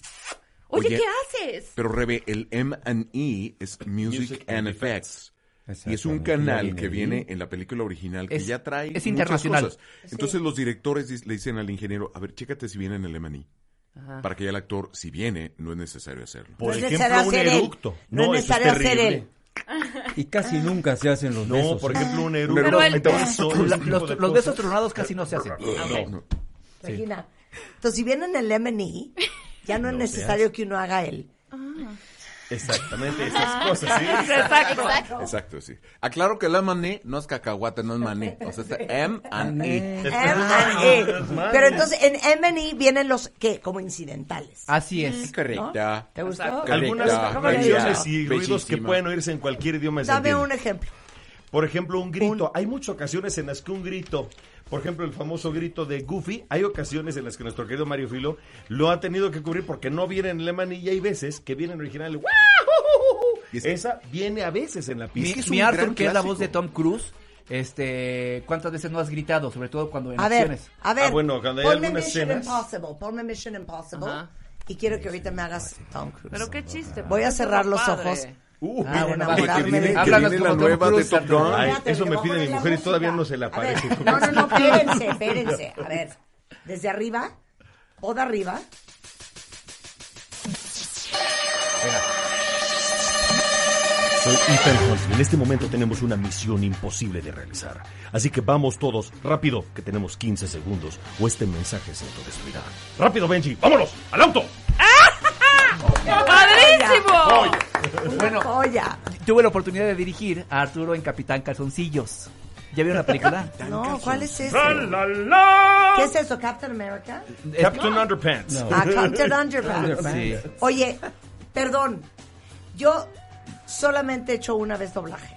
Oye, 0.75 0.89
Oye, 0.89 0.97
¿qué 0.99 1.05
haces? 1.47 1.71
Pero 1.77 1.89
Rebe, 1.89 2.25
el 2.27 2.49
M&E 2.51 3.55
es 3.61 3.79
Music, 3.87 4.45
and 4.49 4.67
Effects. 4.67 5.32
Y 5.87 5.95
es 5.95 6.05
un 6.07 6.21
canal 6.21 6.75
que 6.75 6.89
viene 6.89 7.27
en 7.29 7.39
la 7.39 7.49
película 7.49 7.85
original 7.85 8.29
que 8.29 8.37
Es- 8.37 8.47
ya 8.47 8.63
trae 8.63 8.93
es 8.97 9.07
muchas 9.07 9.43
cosas. 9.43 9.79
Entonces 10.11 10.41
los 10.41 10.57
directores 10.57 11.25
le 11.27 11.35
dicen 11.35 11.57
al 11.59 11.71
ingeniero, 11.71 12.11
a 12.15 12.19
ver, 12.21 12.35
chécate 12.35 12.69
si 12.69 12.79
viene 12.79 12.97
en 12.97 13.05
el 13.05 13.15
M&E. 13.17 13.47
Ajá. 13.95 14.23
Para 14.23 14.35
que 14.35 14.45
ya 14.45 14.51
el 14.51 14.57
actor, 14.57 14.89
si 14.95 15.11
viene, 15.11 15.53
no 15.59 15.73
es 15.73 15.77
necesario 15.79 16.25
hacerlo. 16.25 16.57
Por 16.57 16.69
No 16.69 16.75
es 16.75 16.79
ejemplo, 16.83 16.99
necesario 16.99 17.29
un 17.29 17.35
hacer 17.35 17.47
él. 17.47 17.53
eructo. 17.59 17.97
No 18.11 18.23
es 18.25 18.31
necesario 18.31 18.73
hacer 18.73 18.99
él. 18.99 19.25
Y 20.17 20.25
casi 20.25 20.57
nunca 20.59 20.97
se 20.97 21.11
hacen 21.11 21.35
los 21.35 21.47
No, 21.47 21.55
besos. 21.57 21.81
por 21.81 21.93
¿eh? 21.93 21.99
ejemplo, 21.99 22.23
un 22.23 22.37
eructo. 22.37 22.81
El- 22.83 23.03
los, 23.87 24.19
los 24.19 24.33
besos 24.33 24.55
tronados 24.55 24.95
casi 24.95 25.15
no 25.15 25.27
se 25.27 25.37
hacen. 25.37 25.53
No, 25.61 26.09
no. 26.09 26.25
Regina. 26.83 27.27
Entonces, 27.77 27.97
si 27.97 28.03
viene 28.03 28.25
en 28.25 28.35
el 28.37 28.51
M&E, 28.51 29.11
ya 29.67 29.79
no 29.79 29.89
es 29.89 29.93
No 29.93 29.99
necesario 29.99 30.51
que 30.53 30.63
uno 30.63 30.79
haga 30.79 31.05
él. 31.05 31.29
Exactamente, 32.51 33.27
esas 33.27 33.67
cosas, 33.67 33.99
sí. 33.99 34.05
Exacto. 34.33 35.21
Exacto, 35.21 35.61
sí. 35.61 35.75
Aclaro 36.01 36.39
que 36.39 36.47
el 36.47 36.55
M&E 36.57 37.01
no 37.05 37.19
es 37.19 37.27
cacahuate, 37.27 37.83
no 37.83 37.95
es 37.95 38.01
maní. 38.01 38.35
O 38.45 38.53
sea, 38.53 38.65
es 38.65 38.71
M&E. 38.89 40.03
M&E. 40.05 41.07
Pero 41.53 41.67
entonces, 41.67 41.99
en 42.03 42.17
M&E 42.45 42.75
vienen 42.75 43.09
los, 43.09 43.31
¿qué? 43.39 43.61
Como 43.61 43.81
incidentales. 43.81 44.65
Así 44.67 45.05
es. 45.05 45.33
Correcta. 45.33 46.09
¿Te 46.13 46.23
gustó? 46.23 46.45
Correcta. 46.45 46.75
Algunas 46.75 47.11
canciones 47.11 48.07
y 48.07 48.27
ruidos 48.27 48.65
que 48.65 48.77
pueden 48.79 49.07
oírse 49.07 49.33
en 49.33 49.39
cualquier 49.39 49.77
idioma. 49.77 50.03
Dame 50.03 50.35
un 50.35 50.53
ejemplo. 50.53 50.91
Por 51.51 51.67
ejemplo, 51.67 52.01
un 52.01 52.11
grito. 52.11 52.51
Hay 52.55 52.67
muchas 52.67 52.95
ocasiones 52.95 53.37
en 53.39 53.47
las 53.47 53.61
que 53.61 53.73
un 53.73 53.83
grito, 53.83 54.29
por 54.73 54.81
ejemplo, 54.81 55.05
el 55.05 55.13
famoso 55.13 55.53
grito 55.53 55.85
de 55.85 56.01
Goofy, 56.01 56.47
hay 56.49 56.65
ocasiones 56.65 57.15
en 57.19 57.27
las 57.27 57.37
que 57.37 57.43
nuestro 57.43 57.67
querido 57.67 57.85
Mario 57.85 58.09
Filo 58.09 58.39
lo 58.69 58.89
ha 58.91 59.01
tenido 59.01 59.31
que 59.31 59.43
cubrir 59.43 59.67
porque 59.67 59.91
no 59.91 60.09
viene 60.09 60.31
en 60.31 60.41
alemán 60.41 60.73
y 60.73 60.89
hay 60.89 60.99
veces 60.99 61.41
que 61.41 61.55
viene 61.55 61.75
en 61.75 61.81
original. 61.81 62.19
Y 63.53 63.59
es- 63.59 63.67
Esa 63.67 64.01
viene 64.11 64.43
a 64.45 64.51
veces 64.51 64.89
en 64.89 65.01
la 65.01 65.09
Mi, 65.09 65.13
pista. 65.13 65.41
es 65.41 65.51
mi 65.51 65.61
Arthur, 65.61 65.95
que 65.95 66.07
es 66.07 66.15
la 66.15 66.23
voz 66.23 66.39
de 66.39 66.49
Tom 66.49 66.69
Cruise, 66.69 67.13
este, 67.51 68.43
¿cuántas 68.47 68.73
veces 68.73 68.91
no 68.91 68.99
has 68.99 69.11
gritado? 69.11 69.51
Sobre 69.51 69.69
todo 69.69 69.91
cuando 69.91 70.11
en 70.11 70.19
A 70.19 70.29
ver, 70.31 70.51
acciones. 70.51 70.71
a 70.81 70.95
ver. 70.95 71.05
Ah, 71.05 71.11
bueno, 71.11 71.43
cuando 71.43 71.61
hay 71.61 71.67
ponme 71.67 71.87
algunas 71.89 72.07
Mission 72.07 72.31
escenas. 72.31 72.47
Impossible. 72.47 72.89
Ponme 72.99 73.25
Mission 73.25 73.55
Impossible. 73.57 74.07
Ajá. 74.11 74.31
Y 74.69 74.77
quiero 74.77 74.99
que 75.01 75.09
ahorita 75.09 75.31
me 75.33 75.43
hagas 75.43 75.77
Tom 75.93 76.13
Cruise. 76.13 76.29
Pero 76.31 76.49
qué 76.49 76.65
chiste. 76.65 77.03
Voy 77.03 77.21
a 77.21 77.25
porque 77.27 77.37
cerrar 77.37 77.67
los 77.67 77.83
padre. 77.83 78.09
ojos. 78.11 78.27
Uh, 78.65 78.85
Ah, 78.87 79.05
bueno, 79.09 79.27
Que 79.57 79.63
viene, 79.65 79.81
de- 79.81 79.93
que 79.93 79.99
Háblanos 79.99 80.31
viene 80.31 80.45
la 80.49 80.55
nueva 80.55 80.91
de 80.93 81.05
Top. 81.05 81.27
Gun. 81.29 81.53
Ay, 81.53 81.73
eso 81.85 82.07
me 82.07 82.17
pide 82.19 82.47
mi 82.47 82.55
mujer 82.55 82.73
y 82.75 82.79
todavía 82.79 83.11
no 83.11 83.25
se 83.25 83.37
le 83.37 83.47
ver, 83.47 83.55
aparece. 83.55 83.89
No, 84.05 84.21
no, 84.21 84.31
no, 84.33 84.41
espérense, 84.57 85.09
espérense. 85.09 85.75
A 85.85 85.89
ver, 85.89 86.11
desde 86.65 86.89
arriba, 86.89 87.33
o 88.01 88.15
de 88.15 88.23
arriba. 88.23 88.61
Soy 94.23 94.35
Ethan 94.55 94.77
Hunt 94.89 95.01
y 95.11 95.15
en 95.15 95.21
este 95.21 95.37
momento 95.37 95.67
tenemos 95.67 96.01
una 96.03 96.15
misión 96.15 96.63
imposible 96.63 97.21
de 97.21 97.33
realizar. 97.33 97.83
Así 98.13 98.31
que 98.31 98.41
vamos 98.41 98.79
todos, 98.79 99.13
rápido, 99.25 99.65
que 99.75 99.83
tenemos 99.83 100.17
15 100.17 100.47
segundos 100.47 101.01
o 101.21 101.27
este 101.27 101.45
mensaje 101.45 101.93
se 101.93 102.05
autodestruirá. 102.05 102.61
¡Rápido, 102.99 103.27
Benji! 103.27 103.57
¡Vámonos! 103.61 103.91
¡Al 104.13 104.23
auto! 104.23 104.45
¡Padrísimo! 106.79 108.17
Bueno, 108.19 108.41
Joya. 108.43 108.99
tuve 109.27 109.43
la 109.43 109.49
oportunidad 109.49 109.85
de 109.87 109.95
dirigir 109.95 110.45
a 110.51 110.63
Arturo 110.63 110.95
en 110.95 111.03
Capitán 111.03 111.43
Calzoncillos. 111.43 112.29
¿Ya 112.75 112.85
vieron 112.85 112.97
la 112.97 113.07
película? 113.07 113.47
No, 113.69 113.99
¿cuál 114.03 114.23
es 114.23 114.41
ese? 114.41 114.57
¡La, 114.57 114.73
la, 114.73 115.07
la! 115.07 115.93
¿Qué 115.97 116.05
es 116.05 116.15
eso, 116.17 116.39
Captain 116.39 116.73
America? 116.73 117.23
Captain 117.61 117.93
Underpants. 117.93 118.65
Ah, 118.71 118.85
Captain 118.93 119.33
Underpants. 119.33 120.13
Sí. 120.13 120.35
Oye, 120.61 120.99
perdón, 121.53 122.01
yo 122.77 123.07
solamente 123.67 124.33
he 124.33 124.35
hecho 124.37 124.57
una 124.57 124.77
vez 124.79 124.95
doblaje, 124.95 125.37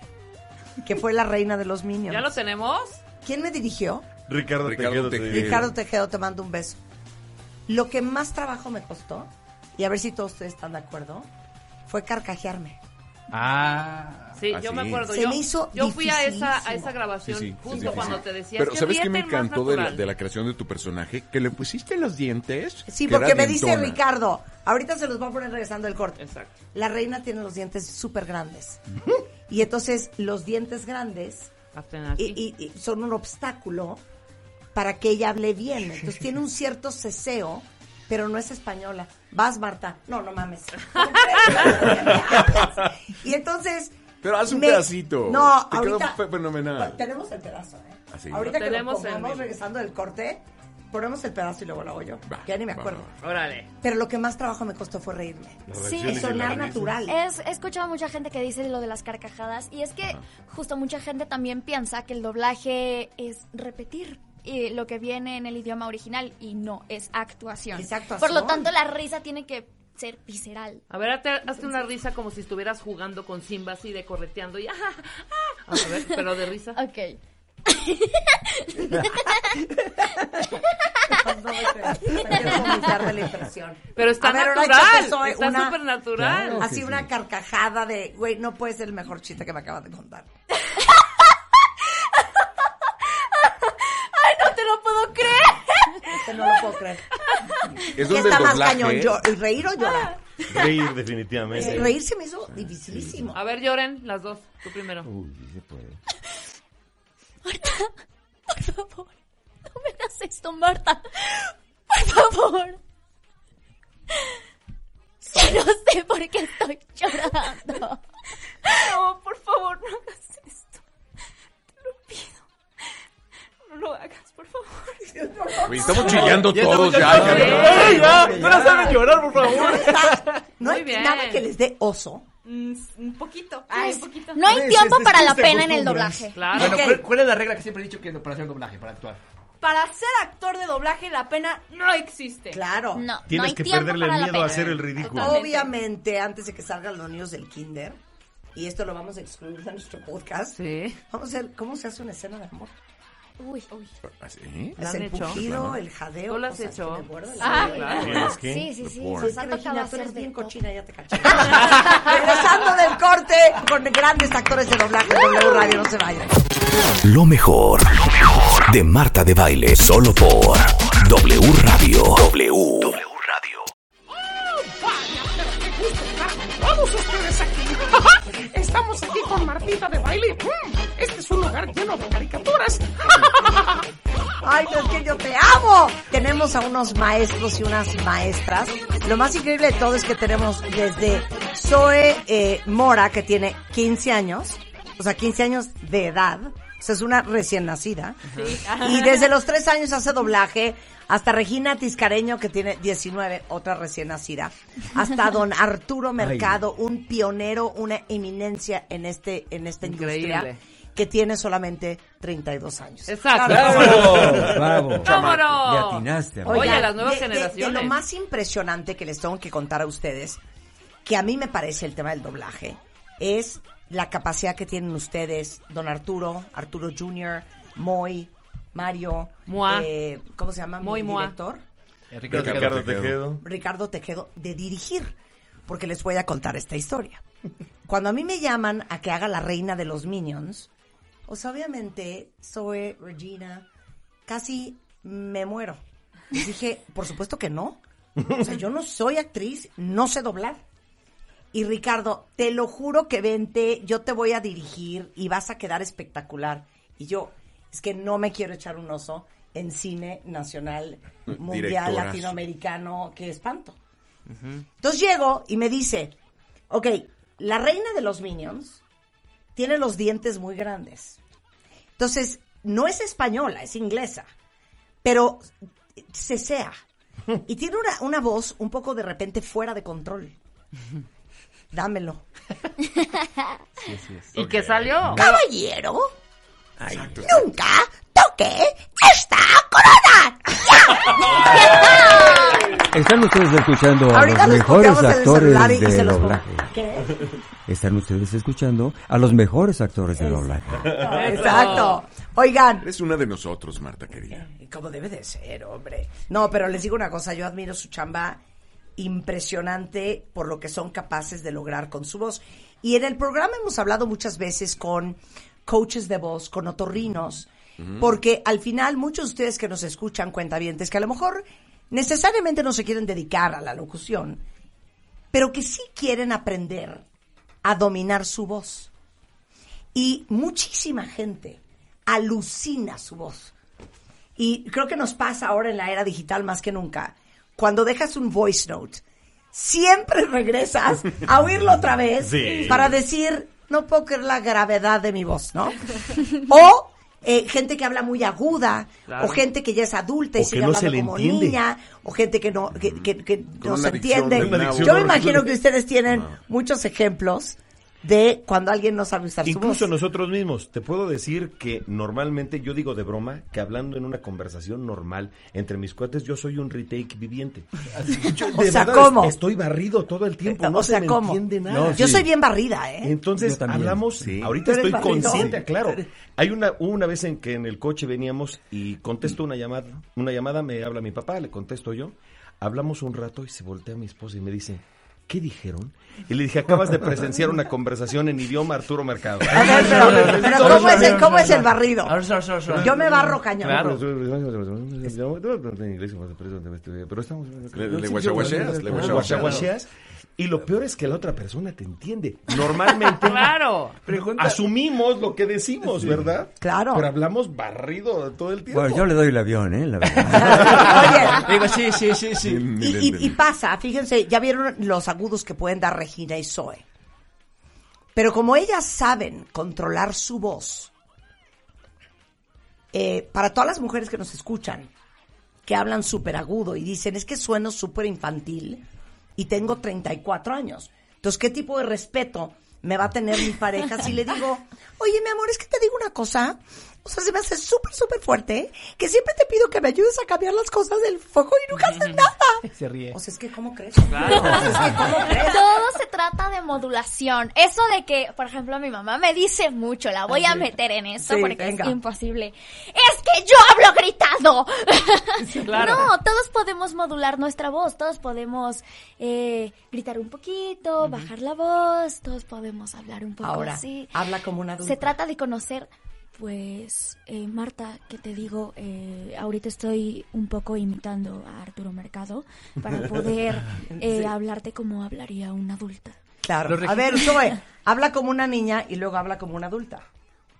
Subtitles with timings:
[0.85, 2.13] que fue la reina de los Minions.
[2.13, 2.79] ¿Ya lo tenemos?
[3.25, 4.01] ¿Quién me dirigió?
[4.29, 5.09] Ricardo, Ricardo Tejeda.
[5.09, 5.33] te Tejeda.
[5.33, 5.45] digo.
[5.45, 6.77] Ricardo Tejero, te mando un beso.
[7.67, 9.25] Lo que más trabajo me costó,
[9.77, 11.23] y a ver si todos ustedes están de acuerdo,
[11.87, 12.79] fue carcajearme.
[13.31, 14.33] Ah.
[14.39, 15.13] Sí, yo me acuerdo.
[15.13, 17.95] Se yo, me hizo yo fui a esa, a esa grabación Sí, sí, justo sí,
[17.95, 18.23] cuando sí.
[18.23, 19.97] te decías Pero que ¿sabes qué me encantó de la, natural.
[19.97, 21.23] de la creación de tu personaje?
[21.31, 22.83] Que le pusiste los dientes.
[22.87, 23.75] Sí, que porque me dice.
[23.77, 26.23] Ricardo, ahorita se los voy a poner regresando el corte.
[26.23, 26.51] Exacto.
[26.75, 28.79] La reina tiene los dientes súper grandes.
[29.49, 31.51] Y entonces los dientes grandes
[32.17, 32.23] y,
[32.57, 33.97] y- y son un obstáculo
[34.73, 35.91] para que ella hable bien.
[35.91, 37.61] Entonces tiene un cierto ceseo,
[38.09, 39.07] pero no es española.
[39.31, 39.95] Vas, Marta.
[40.07, 40.63] No, no mames.
[43.23, 43.91] y entonces...
[44.21, 45.29] Pero haz un me- pedacito.
[45.31, 46.13] No, Te quedó ahorita...
[46.15, 46.93] fe- fenomenal.
[46.97, 47.93] Tenemos el pedazo, ¿eh?
[48.13, 48.29] Ah, sí.
[48.31, 50.41] Ahorita que Tenemos lo pongamos regresando del corte,
[50.91, 52.17] ponemos el pedazo y luego lo hago yo.
[52.31, 53.01] Va, ya ni me acuerdo.
[53.23, 53.67] va, Órale.
[53.83, 55.47] Pero lo que más trabajo me costó fue reírme.
[55.89, 57.07] Sí, Y sonar natural.
[57.07, 60.15] Es, he escuchado mucha gente que dice lo de las carcajadas y es que
[60.55, 65.45] justo mucha gente también piensa que el doblaje es repetir eh, lo que viene en
[65.45, 67.79] el idioma original y no, es actuación.
[67.79, 68.19] Es actuación.
[68.19, 70.81] Por lo tanto, la risa tiene que ser visceral.
[70.89, 74.59] A ver, hazte, hazte una risa como si estuvieras jugando con Simba así de correteando
[74.59, 74.73] y ah,
[75.67, 75.73] ah.
[75.73, 76.71] A ver, pero de risa.
[76.71, 77.17] Ok.
[83.95, 86.47] Pero está ver, natural, soy está una- súper natural.
[86.47, 86.61] Claro.
[86.63, 87.05] Así una sí.
[87.05, 90.25] carcajada de, güey, no puede ser el mejor chiste que me acabas de contar.
[94.23, 96.11] ¡Ay, no te lo puedo creer!
[96.19, 96.99] Este no lo puedo creer.
[97.75, 98.71] Es ¿Qué donde está el más doblaje...
[98.73, 98.95] cañón?
[99.01, 100.19] Yo, ¿Reír o llorar?
[100.53, 101.75] Reír, definitivamente.
[101.75, 103.35] Eh, Reír se me hizo dificilísimo.
[103.35, 104.37] A ver, lloren las dos.
[104.63, 105.03] Tú primero.
[105.03, 105.89] Uy, sí se puede.
[107.43, 107.71] Marta,
[108.73, 109.07] por favor,
[109.63, 111.01] no me hagas esto, Marta.
[111.87, 112.79] Por favor.
[115.33, 117.99] Ya no sé por qué estoy llorando.
[118.91, 120.79] No, por favor, no hagas esto.
[121.73, 122.41] Te lo pido.
[123.69, 124.94] No lo hagas, por favor.
[125.67, 127.37] Güey, estamos chillando Ya todos estamos ya.
[127.37, 127.89] ya.
[127.89, 128.27] ¡Ey, ya!
[128.39, 129.73] ¡No la saben llorar, por No, favor!
[129.75, 131.03] está- no hay bien.
[131.03, 132.23] nada que les dé oso.
[132.43, 133.63] Mm, un poquito.
[133.69, 134.33] Ay, un poquito.
[134.35, 136.31] No hay tiempo para la pena en el doblaje.
[136.33, 136.59] Claro.
[136.59, 136.77] Bueno.
[136.83, 139.15] ¿cuál, cuál es la regla que siempre he dicho que para hacer doblaje, para actuar?
[139.59, 142.51] Para ser actor de doblaje, la pena no existe.
[142.51, 142.95] Claro.
[142.95, 145.21] No, no Tienes hay que tiempo perderle el miedo a hacer el ridículo.
[145.23, 145.39] Totalmente.
[145.41, 147.93] Obviamente, antes de que salgan los niños del kinder,
[148.53, 150.95] y esto lo vamos a excluir de nuestro podcast, Sí.
[151.11, 152.67] vamos a ver cómo se hace una escena de amor.
[153.37, 153.61] Uy,
[154.21, 154.73] ¿Así?
[154.77, 155.25] ¿La Es han el hecho?
[155.27, 156.33] pujido, el jadeo.
[156.33, 156.97] ¿Tú lo has hecho?
[157.41, 157.99] Ah, lengua.
[158.03, 158.53] ¿Tienes que?
[158.53, 158.99] Sí, sí, sí.
[159.15, 160.43] Ha Regina, tocado tú eres de bien todo.
[160.43, 161.17] cochina, ya te caché.
[161.17, 163.35] Regresando del corte
[163.69, 166.27] con grandes actores de doblaje en W Radio, no se vayan.
[167.03, 170.57] Lo mejor, lo mejor de Marta de Baile, solo por
[171.09, 172.03] W Radio.
[172.03, 172.91] W.
[178.75, 180.33] Estamos aquí con Martita de baile.
[180.33, 182.77] Mm, Este es un lugar lleno de caricaturas.
[184.45, 185.87] Ay, no, es que yo te amo.
[186.11, 188.67] Tenemos a unos maestros y unas maestras.
[189.07, 191.23] Lo más increíble de todo es que tenemos desde
[191.55, 194.57] Zoe eh, Mora, que tiene 15 años,
[194.99, 196.39] o sea, 15 años de edad,
[196.79, 198.15] o sea, es una recién nacida.
[198.89, 200.75] Y desde los 3 años hace doblaje,
[201.07, 204.51] hasta Regina Tiscareño, que tiene 19, otra recién nacida.
[204.95, 210.57] Hasta don Arturo Mercado, un pionero, una eminencia en este en esta industria.
[210.95, 213.09] Que tiene solamente 32 años.
[213.09, 213.47] Exacto.
[213.49, 213.79] ¡Bravo!
[214.55, 215.03] ¡Bravo!
[215.05, 215.73] ¡Vámonos!
[215.91, 216.57] Le atinaste, amor.
[216.59, 217.73] Oye, las nuevas de- de- generaciones.
[217.75, 220.37] De, lo más impresionante que les tengo que contar a ustedes,
[221.03, 222.77] que a mí me parece el tema del doblaje,
[223.19, 223.59] es
[223.95, 227.43] la capacidad que tienen ustedes, don Arturo, Arturo Jr.,
[227.77, 228.29] Moy,
[228.73, 229.81] Mario, Moa.
[229.83, 230.79] eh, ¿cómo se llama?
[230.81, 231.21] Moy Moa.
[231.23, 231.59] director,
[232.11, 233.01] Eh, Ricardo Ricardo Tejedo.
[233.01, 233.39] Tejedo.
[233.43, 235.15] Ricardo Tejedo, de dirigir,
[235.65, 237.21] porque les voy a contar esta historia.
[237.87, 240.69] Cuando a mí me llaman a que haga la reina de los Minions,
[241.25, 243.67] pues obviamente Zoe, Regina,
[244.25, 245.77] casi me muero.
[246.31, 247.79] Les dije, por supuesto que no.
[248.39, 250.55] O sea, yo no soy actriz, no sé doblar.
[251.55, 255.57] Y Ricardo, te lo juro que vente, yo te voy a dirigir y vas a
[255.57, 256.65] quedar espectacular.
[256.97, 257.31] Y yo,
[257.71, 260.99] es que no me quiero echar un oso en cine nacional,
[261.39, 263.73] mundial, latinoamericano, qué espanto.
[264.27, 266.09] Entonces llego y me dice,
[266.67, 266.87] ok,
[267.37, 268.83] la reina de los Minions
[269.53, 271.19] tiene los dientes muy grandes.
[271.93, 274.25] Entonces, no es española, es inglesa,
[275.01, 275.39] pero
[276.11, 276.73] cesea.
[277.47, 280.35] Y tiene una, una voz un poco de repente fuera de control.
[281.71, 282.25] Dámelo.
[284.33, 285.13] ¿Y qué salió?
[285.15, 285.99] Caballero,
[287.43, 287.65] nunca
[288.13, 288.51] toque
[289.13, 289.37] esta
[289.69, 290.39] corona.
[292.95, 296.49] Están ustedes escuchando a Ahorita los mejores actores de doblaje.
[296.73, 296.95] ¿Qué?
[297.67, 300.63] Están ustedes escuchando a los mejores actores de doblaje.
[301.33, 302.05] Exacto.
[302.35, 304.47] Oigan, Eres una de nosotros, Marta querida.
[304.71, 306.07] como debe de ser, hombre.
[306.29, 308.37] No, pero les digo una cosa, yo admiro su chamba
[308.97, 312.41] impresionante por lo que son capaces de lograr con su voz.
[312.81, 315.15] Y en el programa hemos hablado muchas veces con
[315.65, 317.49] coaches de voz, con otorrinos,
[317.99, 321.43] porque al final muchos de ustedes que nos escuchan, cuentavientes, que a lo mejor
[321.89, 324.39] necesariamente no se quieren dedicar a la locución,
[325.31, 327.03] pero que sí quieren aprender
[327.63, 328.91] a dominar su voz.
[329.93, 331.59] Y muchísima gente
[332.05, 333.53] alucina su voz.
[334.37, 337.15] Y creo que nos pasa ahora en la era digital más que nunca.
[337.55, 338.99] Cuando dejas un voice note,
[339.51, 342.65] siempre regresas a oírlo otra vez Sí.
[342.67, 345.71] para decir, no puedo creer la gravedad de mi voz, ¿no?
[346.49, 346.91] o
[347.27, 349.25] eh, gente que habla muy aguda, Claro.
[349.25, 351.45] o gente que ya es adulta y O sigue no hablando como entiende.
[351.45, 354.69] niña, o gente que no, que, que- que no se adicción, entiende.
[354.85, 357.57] Yo me imagino que ustedes tienen muchos ejemplos
[358.07, 359.89] de cuando alguien no sabe usar su Incluso voz.
[359.89, 360.69] nosotros mismos.
[360.71, 365.31] Te puedo decir que normalmente, yo digo de broma, que hablando en una conversación normal
[365.53, 367.63] entre mis cuates, yo soy un retake viviente.
[368.35, 369.25] Yo, O de sea, verdad, ¿cómo?
[369.25, 371.33] Estoy barrido todo el tiempo, no o sea, se me ¿cómo?
[371.33, 371.95] entiende nada.
[371.95, 373.11] Yo soy bien barrida, ¿eh?
[373.11, 374.41] Entonces hablamos, sí.
[374.41, 375.21] ahorita ¿Tú eres estoy barrido?
[375.29, 375.95] consciente, claro.
[376.37, 379.87] Hay una hubo una vez en que en el coche veníamos y contesto una llamada,
[380.15, 382.11] una llamada me habla mi papá, le contesto yo.
[382.59, 384.79] Hablamos un rato y se voltea mi esposa y me dice,
[385.27, 385.91] ¿qué dijeron?
[386.29, 389.39] Y le dije, acabas de presenciar una conversación en idioma Arturo Mercado.
[389.51, 392.05] A ver, pero, pero ¿cómo, es el, ¿cómo es el barrido?
[392.85, 393.67] Yo me barro cañón.
[397.09, 397.47] Pero estamos...
[397.75, 399.87] Le- le guachaguacheas, le guachaguacheas.
[400.37, 402.37] Y lo peor es que la otra persona te entiende.
[402.57, 403.91] Normalmente Claro.
[404.37, 406.49] asumimos lo que decimos, ¿verdad?
[406.59, 406.93] Claro.
[406.95, 408.81] Pero hablamos barrido todo el tiempo.
[408.81, 409.87] Bueno, yo le doy el avión, ¿eh?
[409.87, 411.47] La verdad.
[411.49, 412.49] Digo, sí, sí, sí, sí.
[412.81, 412.85] Y,
[413.15, 416.83] y- y pasa, fíjense, ya vieron los agudos que pueden dar Regina y Zoe.
[418.13, 420.91] Pero como ellas saben controlar su voz,
[422.93, 424.89] eh, para todas las mujeres que nos escuchan,
[425.65, 428.85] que hablan súper agudo y dicen, es que sueno súper infantil
[429.35, 430.91] y tengo 34 años.
[431.15, 434.57] Entonces, ¿qué tipo de respeto me va a tener mi pareja si le digo,
[434.99, 436.59] oye, mi amor, es que te digo una cosa?
[437.07, 440.17] O sea, se me hace súper, súper fuerte, que siempre te pido que me ayudes
[440.23, 442.35] a cambiar las cosas del foco y nunca haces nada.
[442.73, 443.11] Se ríe.
[443.13, 443.93] O sea, es que, ¿cómo crees?
[444.09, 444.35] Claro.
[444.41, 445.53] O sea, es que, ¿cómo crees?
[445.53, 447.51] Todo se trata de modulación.
[447.55, 451.05] Eso de que, por ejemplo, mi mamá me dice mucho, la voy a meter en
[451.05, 451.85] esto Sí, porque venga.
[451.85, 452.53] es imposible.
[452.87, 454.65] Es que yo hablo gritando.
[455.65, 455.95] claro.
[455.95, 458.83] No, todos podemos modular nuestra voz, todos podemos
[459.19, 464.09] eh, gritar un poquito, bajar la voz, todos podemos hablar un poco Ahora, así.
[464.13, 464.91] habla como una adulta.
[464.91, 465.87] Se trata de conocer,
[466.39, 472.43] pues, eh, Marta, que te digo, eh, ahorita estoy un poco imitando a Arturo Mercado
[472.81, 473.61] para poder
[474.01, 474.25] eh, Sí.
[474.25, 476.11] hablarte como hablaría una adulta.
[476.41, 476.77] Claro.
[476.87, 480.03] A ver, Zoe, habla como una niña y luego habla como una adulta.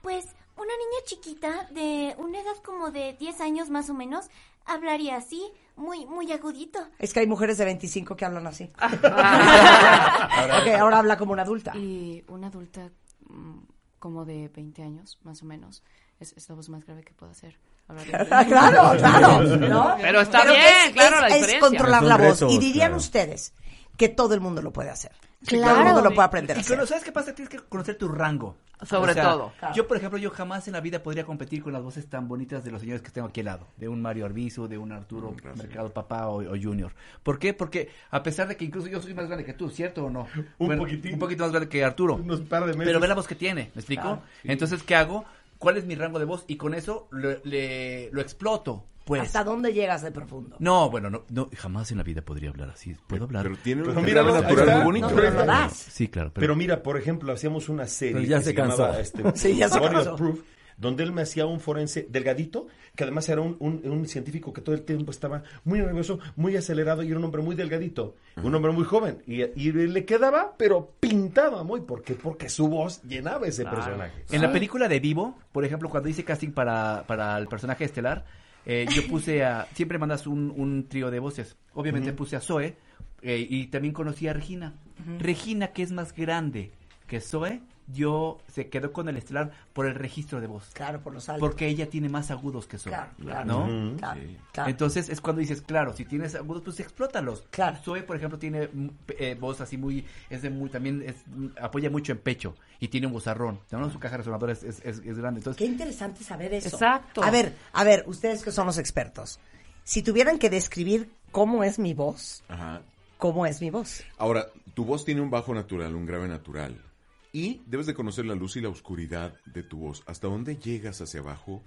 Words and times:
Pues 0.02 0.26
una 0.56 0.66
niña 0.78 1.04
chiquita 1.06 1.68
de 1.72 2.16
una 2.18 2.40
edad 2.40 2.56
como 2.64 2.92
de 2.92 3.14
10 3.20 3.42
años 3.42 3.70
más 3.70 3.90
o 3.90 3.94
menos 3.94 4.26
hablaría 4.66 5.18
así, 5.18 5.44
muy 5.76 6.06
muy 6.08 6.32
agudito. 6.32 6.80
Es 6.98 7.14
que 7.14 7.20
hay 7.20 7.28
mujeres 7.28 7.58
de 7.60 7.66
25 7.66 8.16
que 8.16 8.26
hablan 8.26 8.48
así. 8.48 8.72
ok, 8.82 10.68
ahora 10.80 11.00
habla 11.00 11.18
como 11.18 11.34
una 11.34 11.44
adulta. 11.44 11.76
Y 11.76 12.24
una 12.30 12.48
adulta 12.48 12.90
mm, 13.28 13.58
como 14.06 14.23
de 14.23 14.49
20 14.49 14.84
años, 14.84 15.18
más 15.23 15.41
o 15.41 15.45
menos, 15.48 15.82
es, 16.19 16.34
es 16.38 16.48
la 16.48 16.53
voz 16.53 16.69
más 16.69 16.86
grave 16.86 17.03
que 17.03 17.11
puedo 17.15 17.32
hacer. 17.32 17.57
Claro, 17.88 18.98
claro. 18.99 19.44
¿no? 19.57 19.95
Pero 19.99 20.22
está 20.22 20.41
Pero 20.41 20.53
bien, 20.53 20.65
es- 20.88 20.94
claro, 20.94 21.15
es- 21.15 21.22
la 21.22 21.27
es 21.30 21.34
diferencia. 21.36 21.60
controlar 21.60 21.99
Es 21.99 22.03
un 22.03 22.10
la 22.10 22.18
voz. 22.18 22.41
y 22.53 22.57
dirían 22.60 22.88
claro. 22.90 22.98
ustedes 22.98 23.53
que 23.98 24.10
todo 24.10 24.34
el 24.36 24.41
mundo 24.41 24.61
lo 24.61 24.72
puede 24.72 24.91
hacer. 24.91 25.11
Claro. 25.48 25.72
Todo 25.74 25.80
el 25.80 25.86
mundo 25.86 26.02
lo 26.02 26.16
puede 26.16 26.26
aprender 26.28 26.58
pero 26.68 26.86
¿sabes 26.88 27.04
qué 27.04 27.12
pasa? 27.12 27.34
Tienes 27.34 27.50
que 27.50 27.60
conocer 27.60 27.98
tu 27.98 28.08
rango. 28.08 28.56
Sobre 28.84 29.14
todo. 29.16 29.54
Yo, 29.74 29.88
por 29.88 29.96
ejemplo, 29.98 30.18
yo 30.20 30.30
jamás 30.32 30.68
en 30.68 30.74
la 30.74 30.82
vida 30.82 31.02
podría 31.02 31.24
competir 31.26 31.64
con 31.64 31.72
las 31.72 31.82
voces 31.82 32.08
tan 32.10 32.28
bonitas 32.28 32.64
de 32.66 32.72
los 32.72 32.82
señores 32.82 33.02
que 33.02 33.10
tengo 33.10 33.28
aquí 33.28 33.40
al 33.40 33.46
lado. 33.46 33.68
De 33.78 33.88
un 33.88 34.02
Mario 34.02 34.26
Arbizu, 34.26 34.68
de 34.68 34.78
un 34.78 34.92
Arturo 34.92 35.34
Mercado 35.58 35.94
Papá 35.94 36.28
o, 36.28 36.42
o 36.44 36.56
Junior. 36.62 36.92
¿Por 37.24 37.40
qué? 37.40 37.54
Porque 37.54 37.90
a 38.12 38.22
pesar 38.22 38.48
de 38.50 38.58
que 38.58 38.66
incluso 38.66 38.88
yo 38.88 39.02
soy 39.02 39.14
más 39.14 39.28
grande 39.28 39.46
que 39.46 39.54
tú, 39.54 39.70
¿cierto 39.70 40.06
o 40.06 40.10
no? 40.10 40.28
Un 40.58 40.78
poquitín. 40.78 41.14
Un 41.14 41.20
poquito 41.20 41.44
más 41.44 41.52
grande 41.52 41.70
que 41.70 41.84
Arturo. 41.86 42.16
Unos 42.16 42.42
par 42.42 42.64
de 42.66 42.74
meses. 42.74 42.86
Pero 42.86 43.00
ve 43.00 43.08
la 43.08 43.16
voz 43.16 43.28
que 43.28 43.36
tiene, 43.36 43.72
¿me 43.74 43.80
explico? 43.80 44.08
Ah, 44.08 44.20
sí. 44.42 44.50
Entonces, 44.52 44.84
¿qué 44.84 44.96
hago? 44.96 45.24
¿Cuál 45.58 45.78
es 45.78 45.86
mi 45.86 45.96
rango 45.96 46.20
de 46.20 46.26
voz? 46.26 46.44
Y 46.48 46.58
con 46.58 46.74
eso 46.74 47.08
le- 47.14 47.40
le- 47.46 48.10
lo 48.12 48.20
exploto. 48.20 48.84
Pues. 49.06 49.22
¿Hasta 49.22 49.44
dónde 49.44 49.72
llegas 49.72 50.02
de 50.02 50.11
profundo? 50.11 50.56
No, 50.60 50.90
bueno, 50.90 51.10
no, 51.11 51.23
no, 51.30 51.48
jamás 51.56 51.91
en 51.91 51.98
la 51.98 52.03
vida 52.03 52.22
podría 52.23 52.49
hablar 52.49 52.72
así. 52.72 52.95
¿Puedo 53.07 53.26
hablar? 53.26 53.44
Pero 53.44 53.57
tiene 53.64 53.84
Pero 53.84 53.99
un 53.99 54.03
mira, 54.06 54.23
natural 54.23 54.76
muy 54.77 54.84
bonito. 54.84 55.10
No, 55.11 55.15
pero 55.15 55.32
lo 55.32 55.45
das. 55.45 55.73
Sí, 55.73 56.07
claro. 56.07 56.32
Pero, 56.34 56.56
mira, 56.56 56.82
por 56.82 56.98
ejemplo, 56.98 57.32
hacíamos 57.32 57.69
una 57.69 57.86
serie 57.86 58.15
Pero 58.15 58.26
ya 58.26 58.40
que 58.40 58.45
se 58.45 58.56
cansó. 58.56 58.77
llamaba, 58.84 58.99
este, 58.99 59.23
Sí, 59.36 59.56
ya 59.57 59.69
se 59.69 59.80
cansó. 59.80 60.15
Proof, 60.15 60.40
donde 60.77 61.03
él 61.03 61.14
me 61.14 61.22
hacía 61.22 61.45
un 61.45 61.60
forense 61.61 62.06
delgadito, 62.10 62.68
que 62.95 63.03
además 63.03 63.30
era 63.30 63.41
un, 63.41 63.56
un- 63.60 63.82
un 63.86 64.07
científico 64.07 64.52
que 64.52 64.61
todo 64.61 64.73
el 64.76 64.82
tiempo 64.82 65.11
estaba 65.11 65.44
muy 65.64 65.80
nervioso, 65.80 66.19
muy 66.36 66.57
acelerado 66.57 67.02
y 67.03 67.07
era 67.10 67.18
un 67.19 67.23
hombre 67.26 67.41
muy 67.44 67.56
delgadito, 67.56 68.15
un 68.41 68.53
hombre 68.56 68.72
muy 68.72 68.84
joven. 68.86 69.22
Y, 69.27 69.44
y 69.44 69.72
le 69.72 70.03
quedaba, 70.03 70.56
pero 70.57 70.91
pintaba 70.99 71.64
muy, 71.64 71.82
¿por 71.82 72.02
qué? 72.02 72.15
Porque 72.15 72.49
su 72.49 72.68
voz 72.68 73.02
llenaba 73.03 73.48
ese 73.48 73.61
Claro. 73.61 73.77
personaje. 73.77 74.23
En 74.32 74.41
la 74.41 74.52
película 74.52 74.88
de 74.90 74.99
Vivo, 74.99 75.38
por 75.52 75.64
ejemplo, 75.64 75.90
cuando 75.90 76.10
hice 76.10 76.23
casting 76.26 76.52
para, 76.52 77.03
para 77.07 77.38
el 77.38 77.48
personaje 77.48 77.86
estelar, 77.86 78.26
eh, 78.66 78.86
yo 78.90 79.06
puse 79.10 79.44
a... 79.44 79.68
Siempre 79.74 79.98
mandas 79.98 80.28
un, 80.28 80.54
un 80.56 80.88
trío 80.88 81.12
de 81.12 81.20
voces. 81.20 81.58
Obviamente 81.74 82.14
puse 82.14 82.36
a 82.36 82.42
Zoe 82.42 82.76
eh, 83.22 83.48
y 83.50 83.68
también 83.68 83.94
conocí 83.94 84.28
a 84.28 84.34
Regina. 84.34 84.74
Regina, 85.20 85.68
que 85.68 85.84
es 85.84 85.92
más 85.92 86.14
grande 86.14 86.72
que 87.08 87.20
Zoe, 87.20 87.62
yo 87.88 88.40
se 88.48 88.70
quedó 88.70 88.91
con 88.91 89.07
el 89.10 89.18
estelar 89.18 89.52
por 89.74 89.86
el 89.86 89.95
registro 89.95 90.41
de 90.41 90.48
voz. 90.48 90.70
Claro, 90.74 91.02
por 91.02 91.14
los 91.14 91.30
altos. 91.30 91.48
Porque 91.48 91.68
ella 91.68 91.90
tiene 91.90 92.10
más 92.10 92.32
agudos 92.32 92.66
que 92.68 92.78
Zoe. 92.78 92.91
Claro, 92.91 93.12
claro. 93.20 93.45
¿No? 93.45 93.98
Claro, 93.98 94.22
claro. 94.52 94.70
Entonces 94.70 95.10
es 95.10 95.22
cuando 95.22 95.40
dices, 95.41 95.62
claro, 95.62 95.94
si 95.94 96.06
tienes 96.06 96.34
agudos, 96.36 96.64
pues 96.64 96.80
explótalos. 96.80 97.44
Claro. 97.52 97.78
Zoe, 97.84 98.02
por 98.03 98.16
ejemplo, 98.18 98.40
tiene 98.40 98.68
mm, 98.72 98.88
eh, 99.20 99.38
voz 99.40 99.62
así 99.62 99.78
muy, 99.78 100.06
es 100.30 100.41
de 100.41 100.49
muy, 100.49 100.70
también 100.70 101.03
es, 101.06 101.16
mm, 101.28 101.48
apoya 101.62 101.90
mucho 101.90 102.12
en 102.12 102.18
pecho 102.18 102.56
y 102.80 102.88
tiene 102.88 103.07
un 103.07 103.14
vozarrón. 103.14 103.60
¿no? 103.72 103.90
Su 103.91 103.99
caja 103.99 104.18
resonadora 104.18 104.53
es, 104.53 104.64
es, 104.64 104.80
es- 104.84 104.99
es 105.06 105.18
grande. 105.18 105.40
Entonces, 105.41 105.57
Qué 105.57 105.66
interesante 105.66 106.24
saber 106.24 106.53
eso. 106.53 106.70
Exacto. 106.70 107.24
A 107.24 107.30
ver, 107.32 107.53
a 107.74 107.84
ver, 107.84 108.03
ustedes 108.07 108.44
que 108.44 108.52
son 108.52 108.66
los 108.66 108.78
expertos. 108.78 109.40
Si 109.84 110.02
tuvieran 110.02 110.40
que 110.40 110.49
describir 110.49 111.12
cómo 111.32 111.64
es 111.64 111.78
mi 111.78 111.94
voz, 111.94 112.44
Ajá. 112.48 112.82
¿cómo 113.20 113.45
es 113.45 113.62
mi 113.62 113.70
voz? 113.70 114.03
Ahora, 114.18 114.48
tu 114.74 114.84
voz 114.86 115.06
tiene 115.06 115.22
un 115.22 115.30
bajo 115.30 115.53
natural, 115.53 115.94
un 115.94 116.06
grave 116.07 116.28
natural. 116.28 116.76
Y 117.36 117.62
debes 117.66 117.86
de 117.86 117.94
conocer 117.94 118.26
la 118.26 118.34
luz 118.36 118.56
y 118.56 118.62
la 118.62 118.70
oscuridad 118.70 119.34
de 119.45 119.62
tu 119.62 119.78
voz. 119.78 120.03
Hasta 120.06 120.28
dónde 120.28 120.56
llegas 120.56 121.02
hacia 121.02 121.20
abajo, 121.20 121.62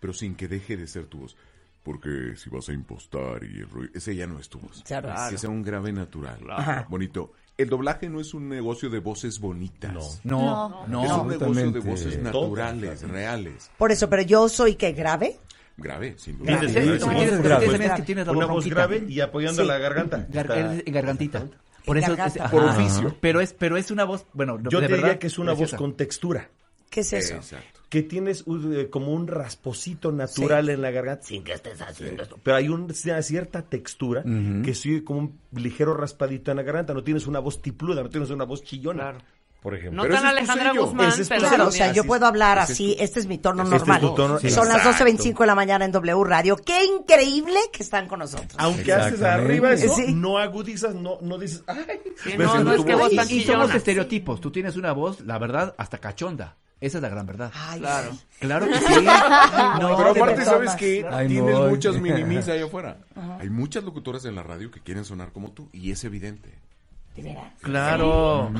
pero 0.00 0.14
sin 0.14 0.34
que 0.34 0.48
deje 0.48 0.78
de 0.78 0.86
ser 0.86 1.04
tu 1.06 1.18
voz. 1.18 1.36
Porque 1.82 2.34
si 2.36 2.48
vas 2.48 2.68
a 2.70 2.72
impostar 2.72 3.44
y 3.44 3.58
el 3.58 3.68
ruido, 3.68 3.90
ese 3.94 4.16
ya 4.16 4.26
no 4.26 4.38
es 4.38 4.48
tu 4.48 4.58
voz. 4.60 4.82
Claro. 4.86 5.12
Que 5.30 5.36
sea 5.36 5.50
un 5.50 5.62
grave 5.62 5.92
natural. 5.92 6.38
Ajá. 6.50 6.86
Bonito. 6.88 7.32
El 7.58 7.68
doblaje 7.68 8.08
no 8.08 8.20
es 8.20 8.32
un 8.32 8.48
negocio 8.48 8.88
de 8.88 8.98
voces 9.00 9.38
bonitas. 9.40 10.20
No, 10.24 10.86
no. 10.86 11.04
Es 11.04 11.10
un 11.12 11.28
negocio 11.28 11.70
de 11.70 11.80
voces 11.80 12.18
naturales, 12.22 13.02
reales. 13.02 13.70
Por 13.76 13.92
eso, 13.92 14.08
pero 14.08 14.22
yo 14.22 14.48
soy 14.48 14.74
que 14.76 14.92
grave. 14.92 15.38
Grave, 15.76 16.14
sin 16.18 16.38
duda. 16.38 16.58
Tienes- 16.60 16.72
Sí, 16.72 16.80
sí, 16.80 16.82
sí, 16.82 17.42
grave. 17.42 17.66
sí, 17.66 17.76
sí, 17.82 17.88
que 17.96 18.02
tienes 18.02 18.26
la 18.26 18.32
Una 18.32 18.46
voz 18.46 18.66
grave 18.66 19.04
y 19.08 19.20
apoyando 19.20 19.62
Sí. 19.62 19.68
la 19.68 19.78
garganta. 19.78 20.26
Gar- 20.28 20.82
gargantita. 20.90 21.46
Por 21.90 21.98
eso 21.98 22.12
es, 22.14 22.50
Por 22.50 22.62
ajá. 22.64 22.78
oficio. 22.78 23.16
Pero 23.20 23.40
es, 23.40 23.52
pero 23.52 23.76
es 23.76 23.90
una 23.90 24.04
voz, 24.04 24.24
bueno, 24.32 24.58
de 24.58 24.70
Yo 24.70 24.78
te 24.78 24.86
verdad, 24.86 24.96
diría 24.96 25.18
que 25.18 25.26
es 25.26 25.38
una 25.38 25.52
preciosa. 25.52 25.76
voz 25.76 25.80
con 25.80 25.96
textura. 25.96 26.48
¿Qué 26.88 27.00
es 27.00 27.12
eso? 27.12 27.34
Exacto. 27.34 27.80
Que 27.88 28.02
tienes 28.02 28.42
un, 28.46 28.72
eh, 28.76 28.88
como 28.90 29.12
un 29.12 29.26
rasposito 29.26 30.12
natural 30.12 30.68
en 30.68 30.80
la 30.82 30.90
garganta 30.92 31.24
sin 31.24 31.42
que 31.42 31.52
estés 31.54 31.80
haciendo 31.80 32.22
esto. 32.22 32.38
Pero 32.42 32.56
hay 32.56 32.68
un- 32.68 32.92
una 33.04 33.22
cierta 33.22 33.62
textura 33.62 34.22
que 34.64 34.74
sigue 34.74 35.02
como 35.02 35.20
un 35.20 35.38
ligero 35.52 35.94
raspadito 35.94 36.50
en 36.52 36.56
la 36.58 36.62
garganta. 36.62 36.94
No 36.94 37.02
tienes 37.02 37.26
una 37.26 37.40
voz 37.40 37.60
tipluda, 37.62 38.02
no 38.02 38.08
tienes 38.08 38.30
una 38.30 38.44
voz 38.44 38.62
chillona. 38.62 39.02
Claro. 39.02 39.18
Por 39.60 39.74
ejemplo. 39.74 39.96
No 39.98 40.02
Pero 40.04 40.14
tan 40.14 40.24
es 40.24 40.30
Alejandra. 40.30 40.72
Guzmán, 40.72 41.08
Ese 41.10 41.22
es 41.22 41.28
pero. 41.28 41.46
Claro, 41.46 41.66
o 41.68 41.70
sea, 41.70 41.92
yo 41.92 42.04
puedo 42.04 42.24
hablar 42.26 42.56
es 42.58 42.70
así, 42.70 42.94
tu- 42.96 43.04
este 43.04 43.20
es 43.20 43.26
mi 43.26 43.36
tono 43.36 43.62
es 43.64 43.68
normal. 43.68 44.00
tono, 44.00 44.38
Son 44.40 44.68
las 44.68 44.78
exacto. 44.78 45.04
12.25 45.04 45.38
de 45.40 45.46
la 45.46 45.54
mañana 45.54 45.84
en 45.84 45.92
W 45.92 46.24
Radio. 46.24 46.56
¡Qué 46.56 46.84
increíble 46.86 47.58
que 47.70 47.82
están 47.82 48.08
con 48.08 48.20
nosotros! 48.20 48.54
Aunque 48.56 48.92
haces 48.92 49.20
arriba 49.22 49.72
eso, 49.72 49.94
Sí. 49.94 50.14
no 50.14 50.38
agudizas, 50.38 50.94
no, 50.94 51.18
no 51.20 51.36
dices, 51.36 51.62
ay, 51.66 51.84
Sí, 52.24 52.32
no, 52.38 52.58
no 52.64 52.72
es 52.72 52.84
que 52.84 52.94
voz. 52.94 53.14
tan 53.14 53.30
y 53.30 53.42
somos 53.42 53.74
estereotipos. 53.74 54.40
Tú 54.40 54.50
tienes 54.50 54.76
una 54.76 54.92
voz, 54.92 55.20
la 55.20 55.36
verdad, 55.38 55.74
hasta 55.76 55.98
cachonda. 55.98 56.56
Esa 56.80 56.96
es 56.96 57.02
la 57.02 57.10
gran 57.10 57.26
verdad. 57.26 57.52
Ay, 57.54 57.80
Claro. 57.80 58.12
sí. 58.12 58.20
Claro 58.40 58.66
que 58.66 58.74
sí. 58.78 58.94
No, 59.80 59.96
Pero 59.98 60.10
aparte. 60.12 60.44
¿sabes 60.46 60.70
qué? 60.76 61.06
Ay, 61.10 61.28
Tienes 61.28 61.54
muchas 61.54 61.96
minimis 62.00 62.48
ahí 62.48 62.62
afuera. 62.62 62.96
Hay 63.38 63.50
muchas 63.50 63.84
locutoras 63.84 64.24
en 64.24 64.34
la 64.36 64.42
radio 64.42 64.70
que 64.70 64.80
quieren 64.80 65.04
sonar 65.04 65.32
como 65.32 65.52
tú 65.52 65.68
y 65.72 65.90
es 65.90 66.02
evidente. 66.04 66.54
¿De 67.16 67.22
veras? 67.22 67.52
Claro. 67.60 68.50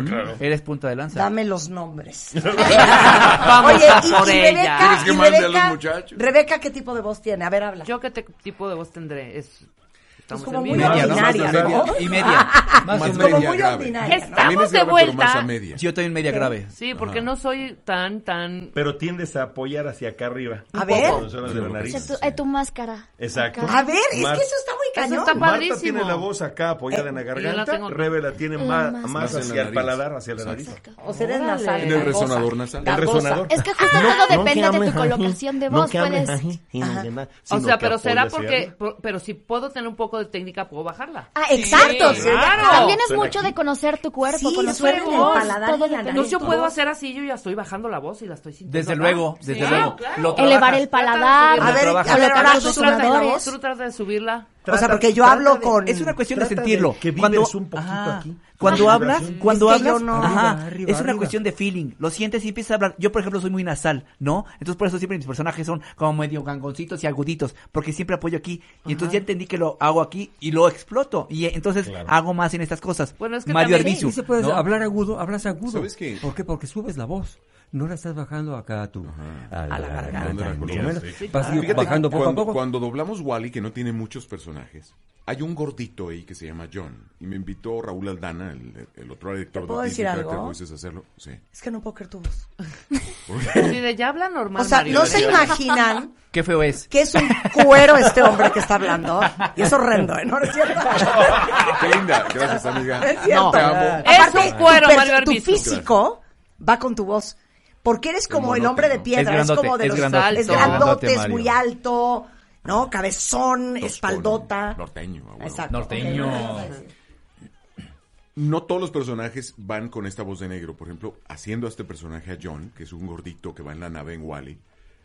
Eres 0.40 0.60
punta 0.62 0.88
de 0.88 0.96
lanza. 0.96 1.20
Dame 1.20 1.44
los 1.44 1.68
nombres. 1.68 2.32
Vamos 2.44 3.74
Oye, 3.74 3.88
a 3.88 4.00
y, 4.04 4.10
por 4.10 4.28
y 4.28 4.32
ella. 4.32 4.50
Rebeca, 4.50 4.78
¿Quieres 4.78 5.04
que 5.04 5.12
mande 5.12 5.36
a 5.38 5.48
los 5.48 5.64
muchachos? 5.70 6.18
Rebeca, 6.18 6.58
¿qué 6.60 6.70
tipo 6.70 6.94
de 6.94 7.00
voz 7.00 7.22
tiene? 7.22 7.44
A 7.44 7.50
ver, 7.50 7.62
habla. 7.62 7.84
¿Yo 7.84 8.00
qué 8.00 8.10
te- 8.10 8.22
tipo 8.42 8.68
de 8.68 8.74
voz 8.74 8.90
tendré? 8.90 9.38
Es, 9.38 9.64
estamos 10.34 10.44
como 10.44 10.58
en 10.58 10.62
muy. 10.66 10.78
Media, 10.78 11.06
¿no? 11.06 11.14
ordinaria, 11.14 11.52
¿no? 11.52 11.68
media. 11.68 11.84
Y 12.00 12.08
media. 12.08 12.48
Más 12.86 12.98
Más 12.98 13.00
o 13.00 13.04
menos. 13.14 13.18
media 13.18 13.48
muy 13.48 13.58
grave. 13.58 13.74
ordinaria, 13.76 14.08
¿no? 14.08 14.14
Estamos 14.24 14.36
También 14.38 14.60
es 14.62 14.70
de 14.70 14.82
vuelta. 14.84 15.12
más 15.16 15.36
a 15.36 15.42
media. 15.42 15.76
Yo 15.76 15.88
estoy 15.90 16.04
en 16.06 16.12
media 16.12 16.30
grave. 16.32 16.66
Sí, 16.70 16.94
porque 16.94 17.18
Ajá. 17.18 17.24
no 17.26 17.36
soy 17.36 17.78
tan, 17.84 18.20
tan... 18.22 18.70
Pero 18.74 18.96
tiendes 18.96 19.36
a 19.36 19.42
apoyar 19.44 19.86
hacia 19.88 20.10
acá 20.10 20.26
arriba. 20.26 20.64
A 20.72 20.84
ver. 20.84 21.04
La 21.04 21.14
O 21.16 21.28
sea, 21.28 21.40
tu, 21.40 22.26
eh, 22.26 22.32
tu 22.32 22.44
máscara. 22.46 23.08
Exacto. 23.18 23.60
Acá. 23.62 23.78
A 23.78 23.82
ver, 23.82 23.96
es 24.12 24.22
Mar- 24.22 24.36
que 24.36 24.42
eso 24.42 24.54
está 24.58 24.72
muy 24.72 24.86
Eso 24.86 24.94
cañón. 24.94 25.18
está 25.20 25.34
Marta 25.34 25.52
padrísimo. 25.54 25.80
tiene 25.80 26.04
la 26.04 26.14
voz 26.14 26.42
acá 26.42 26.70
apoyada 26.70 27.08
en 27.10 27.14
la 27.16 27.20
la 27.20 27.26
garganta, 27.34 27.72
tengo- 27.72 27.90
Rebe 27.90 28.22
la 28.22 28.32
tiene 28.32 28.56
La 28.56 28.64
más, 28.64 28.92
más 28.92 29.10
Más 29.10 29.32
la 29.34 29.40
hacia 29.40 29.62
el 29.62 29.74
paladar, 29.74 30.14
hacia 30.14 30.34
la 30.34 30.44
nariz. 30.46 30.70
O 31.04 31.12
sea, 31.12 31.26
eres 31.26 31.40
nasal. 31.40 31.80
En 31.82 31.92
el 31.92 32.04
resonador 32.04 32.56
nasal. 32.56 32.82
El 32.88 32.96
resonador. 32.96 33.46
Es 33.50 33.62
que 33.62 33.70
justo 33.74 33.86
todo 34.00 34.38
depende 34.44 34.78
de 34.78 34.90
tu 34.90 34.96
colocación 34.98 35.60
de 35.60 35.68
voz. 35.70 35.90
Puedes. 35.90 36.30
O 37.50 37.60
sea, 37.60 37.78
pero 37.78 37.98
será 37.98 38.26
porque... 38.28 38.72
por- 38.78 38.96
pero 39.00 39.18
si 39.18 39.34
puedo 39.34 39.70
tener 39.70 39.88
un 39.88 39.96
poco 39.96 40.19
de 40.20 40.26
técnica, 40.26 40.68
puedo 40.68 40.84
bajarla. 40.84 41.28
Ah, 41.34 41.44
exacto. 41.50 42.14
Sí, 42.14 42.22
claro. 42.22 42.68
También 42.70 42.98
es 43.08 43.16
mucho 43.16 43.42
de 43.42 43.52
conocer 43.54 43.98
tu 43.98 44.12
cuerpo, 44.12 44.50
Sí, 44.50 44.54
conocer 44.54 45.02
tu 45.02 45.10
paladar 45.10 45.70
todo 45.70 45.78
la 45.86 45.88
depende. 45.88 46.10
Entonces 46.10 46.30
yo 46.32 46.38
puedo 46.40 46.64
hacer 46.64 46.88
así, 46.88 47.12
yo 47.12 47.22
ya 47.24 47.34
estoy 47.34 47.54
bajando 47.54 47.88
la 47.88 47.98
voz 47.98 48.22
y 48.22 48.26
la 48.26 48.34
estoy 48.34 48.52
sintiendo. 48.52 48.78
Desde 48.78 48.92
acá. 48.92 49.00
luego, 49.02 49.36
desde 49.40 49.54
Sí, 49.54 49.60
luego. 49.60 49.96
claro. 49.96 50.22
Lo 50.22 50.36
Elevar 50.36 50.74
el 50.74 50.88
paladar. 50.88 51.60
A 51.60 51.70
ver, 51.72 51.80
trabajas. 51.82 52.12
a 52.14 52.18
ver, 52.18 52.32
ahora 52.32 52.54
los 52.54 52.64
Tú 52.74 52.80
trata, 52.80 52.96
resonadores. 52.98 53.44
tú 53.44 53.58
trata 53.58 53.84
de 53.84 53.92
subirla. 53.92 54.46
O 54.66 54.76
sea, 54.76 54.88
porque 54.88 55.12
yo 55.12 55.24
hablo 55.24 55.54
de- 55.54 55.60
con... 55.60 55.88
Es 55.88 56.00
una 56.00 56.14
cuestión 56.14 56.38
de 56.40 56.46
sentirlo. 56.46 56.92
de 56.92 56.98
que 56.98 57.14
cuando 57.14 57.38
vibres 57.38 57.54
un 57.54 57.68
poquito 57.70 57.90
Ajá. 57.90 58.18
aquí. 58.18 58.36
Cuando 58.60 58.90
hablas, 58.90 59.22
cuando 59.38 59.72
Es 59.72 59.78
que 59.78 59.84
yo 59.88 59.96
hablas, 59.96 60.02
no- 60.06 60.22
ajá, 60.22 60.50
Arriba, 60.50 60.66
arriba, 60.66 60.90
es 60.90 60.96
una 60.98 61.00
arriba. 61.04 61.16
cuestión 61.18 61.42
de 61.42 61.52
feeling. 61.52 61.92
Lo 61.98 62.10
sientes 62.10 62.44
y 62.44 62.48
empiezas 62.48 62.72
a 62.72 62.74
hablar. 62.74 62.94
Yo, 62.98 63.10
por 63.10 63.20
ejemplo, 63.22 63.40
soy 63.40 63.50
muy 63.50 63.64
nasal, 63.64 64.04
¿no? 64.18 64.44
Entonces, 64.54 64.76
por 64.76 64.86
eso 64.88 64.98
siempre 64.98 65.16
mis 65.16 65.26
personajes 65.26 65.66
son 65.66 65.80
como 65.96 66.12
medio 66.12 66.42
gangoncitos 66.44 67.02
y 67.02 67.06
aguditos, 67.06 67.54
porque 67.72 67.92
siempre 67.92 68.16
apoyo 68.16 68.36
aquí. 68.38 68.60
Y 68.86 68.92
entonces 68.92 69.14
ya 69.14 69.18
entendí 69.18 69.46
que 69.46 69.56
lo 69.58 69.76
hago 69.80 70.02
aquí 70.02 70.30
y 70.40 70.52
lo 70.52 70.68
exploto. 70.68 71.26
Y 71.30 71.46
entonces 71.46 71.90
hago 72.06 72.34
más 72.34 72.52
en 72.54 72.60
estas 72.60 72.80
cosas. 72.80 73.14
Bueno, 73.18 73.36
es 73.38 73.44
que 73.46 73.52
Mario 73.54 73.76
también- 73.76 73.94
Arbizu, 73.96 74.08
Sí 74.10 74.14
se 74.16 74.22
puede 74.22 74.42
¿no? 74.42 74.52
hablar 74.54 74.82
agudo, 74.82 75.18
hablas 75.18 75.46
agudo. 75.46 75.72
¿Sabes 75.72 75.96
qué? 75.96 76.18
¿Por 76.20 76.34
qué? 76.34 76.44
Porque 76.44 76.66
subes 76.66 76.96
la 76.98 77.06
voz. 77.06 77.38
No 77.72 77.86
la 77.86 77.94
estás 77.94 78.14
bajando 78.14 78.56
acá 78.56 78.82
a 78.82 78.86
tu... 78.90 79.06
A 79.50 79.66
la, 79.68 79.78
garganta. 79.88 80.24
¿Dónde 80.28 80.44
la 80.44 80.54
colocas? 80.56 80.84
menos. 80.84 81.02
Sí. 81.18 81.28
Vas 81.32 81.46
Ah, 81.46 81.72
bajando 81.76 82.10
poco 82.10 82.24
cuando, 82.24 82.42
a 82.42 82.44
poco. 82.44 82.52
Cuando 82.54 82.80
doblamos 82.80 83.20
Wally, 83.20 83.50
que 83.50 83.60
no 83.60 83.72
tiene 83.72 83.92
muchos 83.92 84.26
personajes, 84.26 84.94
hay 85.26 85.42
un 85.42 85.54
gordito 85.54 86.08
ahí 86.08 86.24
que 86.24 86.34
se 86.34 86.46
llama 86.46 86.68
John. 86.72 87.08
Y 87.20 87.26
me 87.26 87.36
invitó 87.36 87.80
Raúl 87.80 88.08
Aldana, 88.08 88.50
el, 88.50 88.88
el 88.96 89.10
otro 89.10 89.32
director 89.34 89.62
¿Te 89.62 89.66
puedo 89.68 89.80
de 89.82 89.88
decir 89.88 90.08
algo? 90.08 90.48
A 90.48 90.50
hacerlo. 90.50 91.04
Sí. 91.16 91.30
Es 91.52 91.62
que 91.62 91.70
no 91.70 91.80
puedo 91.80 91.94
creer 91.94 92.10
tu 92.10 92.20
voz. 92.20 92.48
Sí, 93.54 93.60
de 93.80 93.94
ya 93.94 94.08
habla 94.08 94.28
normal. 94.28 94.62
O 94.62 94.64
sea, 94.64 94.78
Mario. 94.78 94.94
no 94.98 95.06
se 95.06 95.22
imaginan 95.22 96.12
Qué 96.32 96.42
feo 96.42 96.64
es. 96.64 96.88
que 96.88 97.02
es 97.02 97.14
un 97.14 97.28
cuero 97.52 97.96
este 97.96 98.22
hombre 98.22 98.50
que 98.50 98.58
está 98.58 98.74
hablando. 98.74 99.20
Y 99.54 99.62
es 99.62 99.72
horrendo, 99.72 100.16
¿eh? 100.18 100.24
¿No 100.24 100.38
es 100.40 100.52
cierto? 100.52 100.80
Qué 101.80 101.88
linda. 101.96 102.26
Gracias, 102.34 102.66
amiga. 102.66 102.98
Es 103.08 103.20
cierto. 103.22 103.50
Te 103.52 103.60
amo. 103.60 103.76
Aparte, 103.76 104.38
Es 104.38 104.52
un 104.52 104.58
cuero, 104.58 104.88
tu, 105.24 105.32
tu 105.34 105.40
físico 105.40 106.20
va 106.68 106.78
con 106.78 106.94
tu 106.94 107.04
voz. 107.04 107.36
Porque 107.82 108.10
eres 108.10 108.28
como 108.28 108.54
el 108.54 108.66
hombre 108.66 108.88
de 108.88 109.00
piedra, 109.00 109.22
es, 109.22 109.46
grandote, 109.46 109.60
como 109.60 109.78
de 109.78 109.84
es 109.84 109.90
los 109.90 109.98
grandote, 109.98 110.34
es 110.34 110.40
es 110.40 110.46
grandote, 110.48 111.14
es 111.14 111.28
muy 111.28 111.48
alto, 111.48 112.26
¿no? 112.64 112.90
Cabezón, 112.90 113.76
espaldota. 113.78 114.74
Norteño. 114.74 115.38
Exacto. 115.40 115.78
Norteño. 115.78 116.30
No 118.36 118.62
todos 118.62 118.80
los 118.80 118.90
personajes 118.90 119.54
van 119.56 119.88
con 119.88 120.06
esta 120.06 120.22
voz 120.22 120.40
de 120.40 120.48
negro. 120.48 120.76
Por 120.76 120.88
ejemplo, 120.88 121.16
haciendo 121.28 121.66
a 121.66 121.70
este 121.70 121.84
personaje 121.84 122.32
a 122.32 122.38
John, 122.40 122.72
que 122.76 122.84
es 122.84 122.92
un 122.92 123.06
gordito 123.06 123.54
que 123.54 123.62
va 123.62 123.72
en 123.72 123.80
la 123.80 123.90
nave 123.90 124.14
en 124.14 124.22
Wally, 124.22 124.58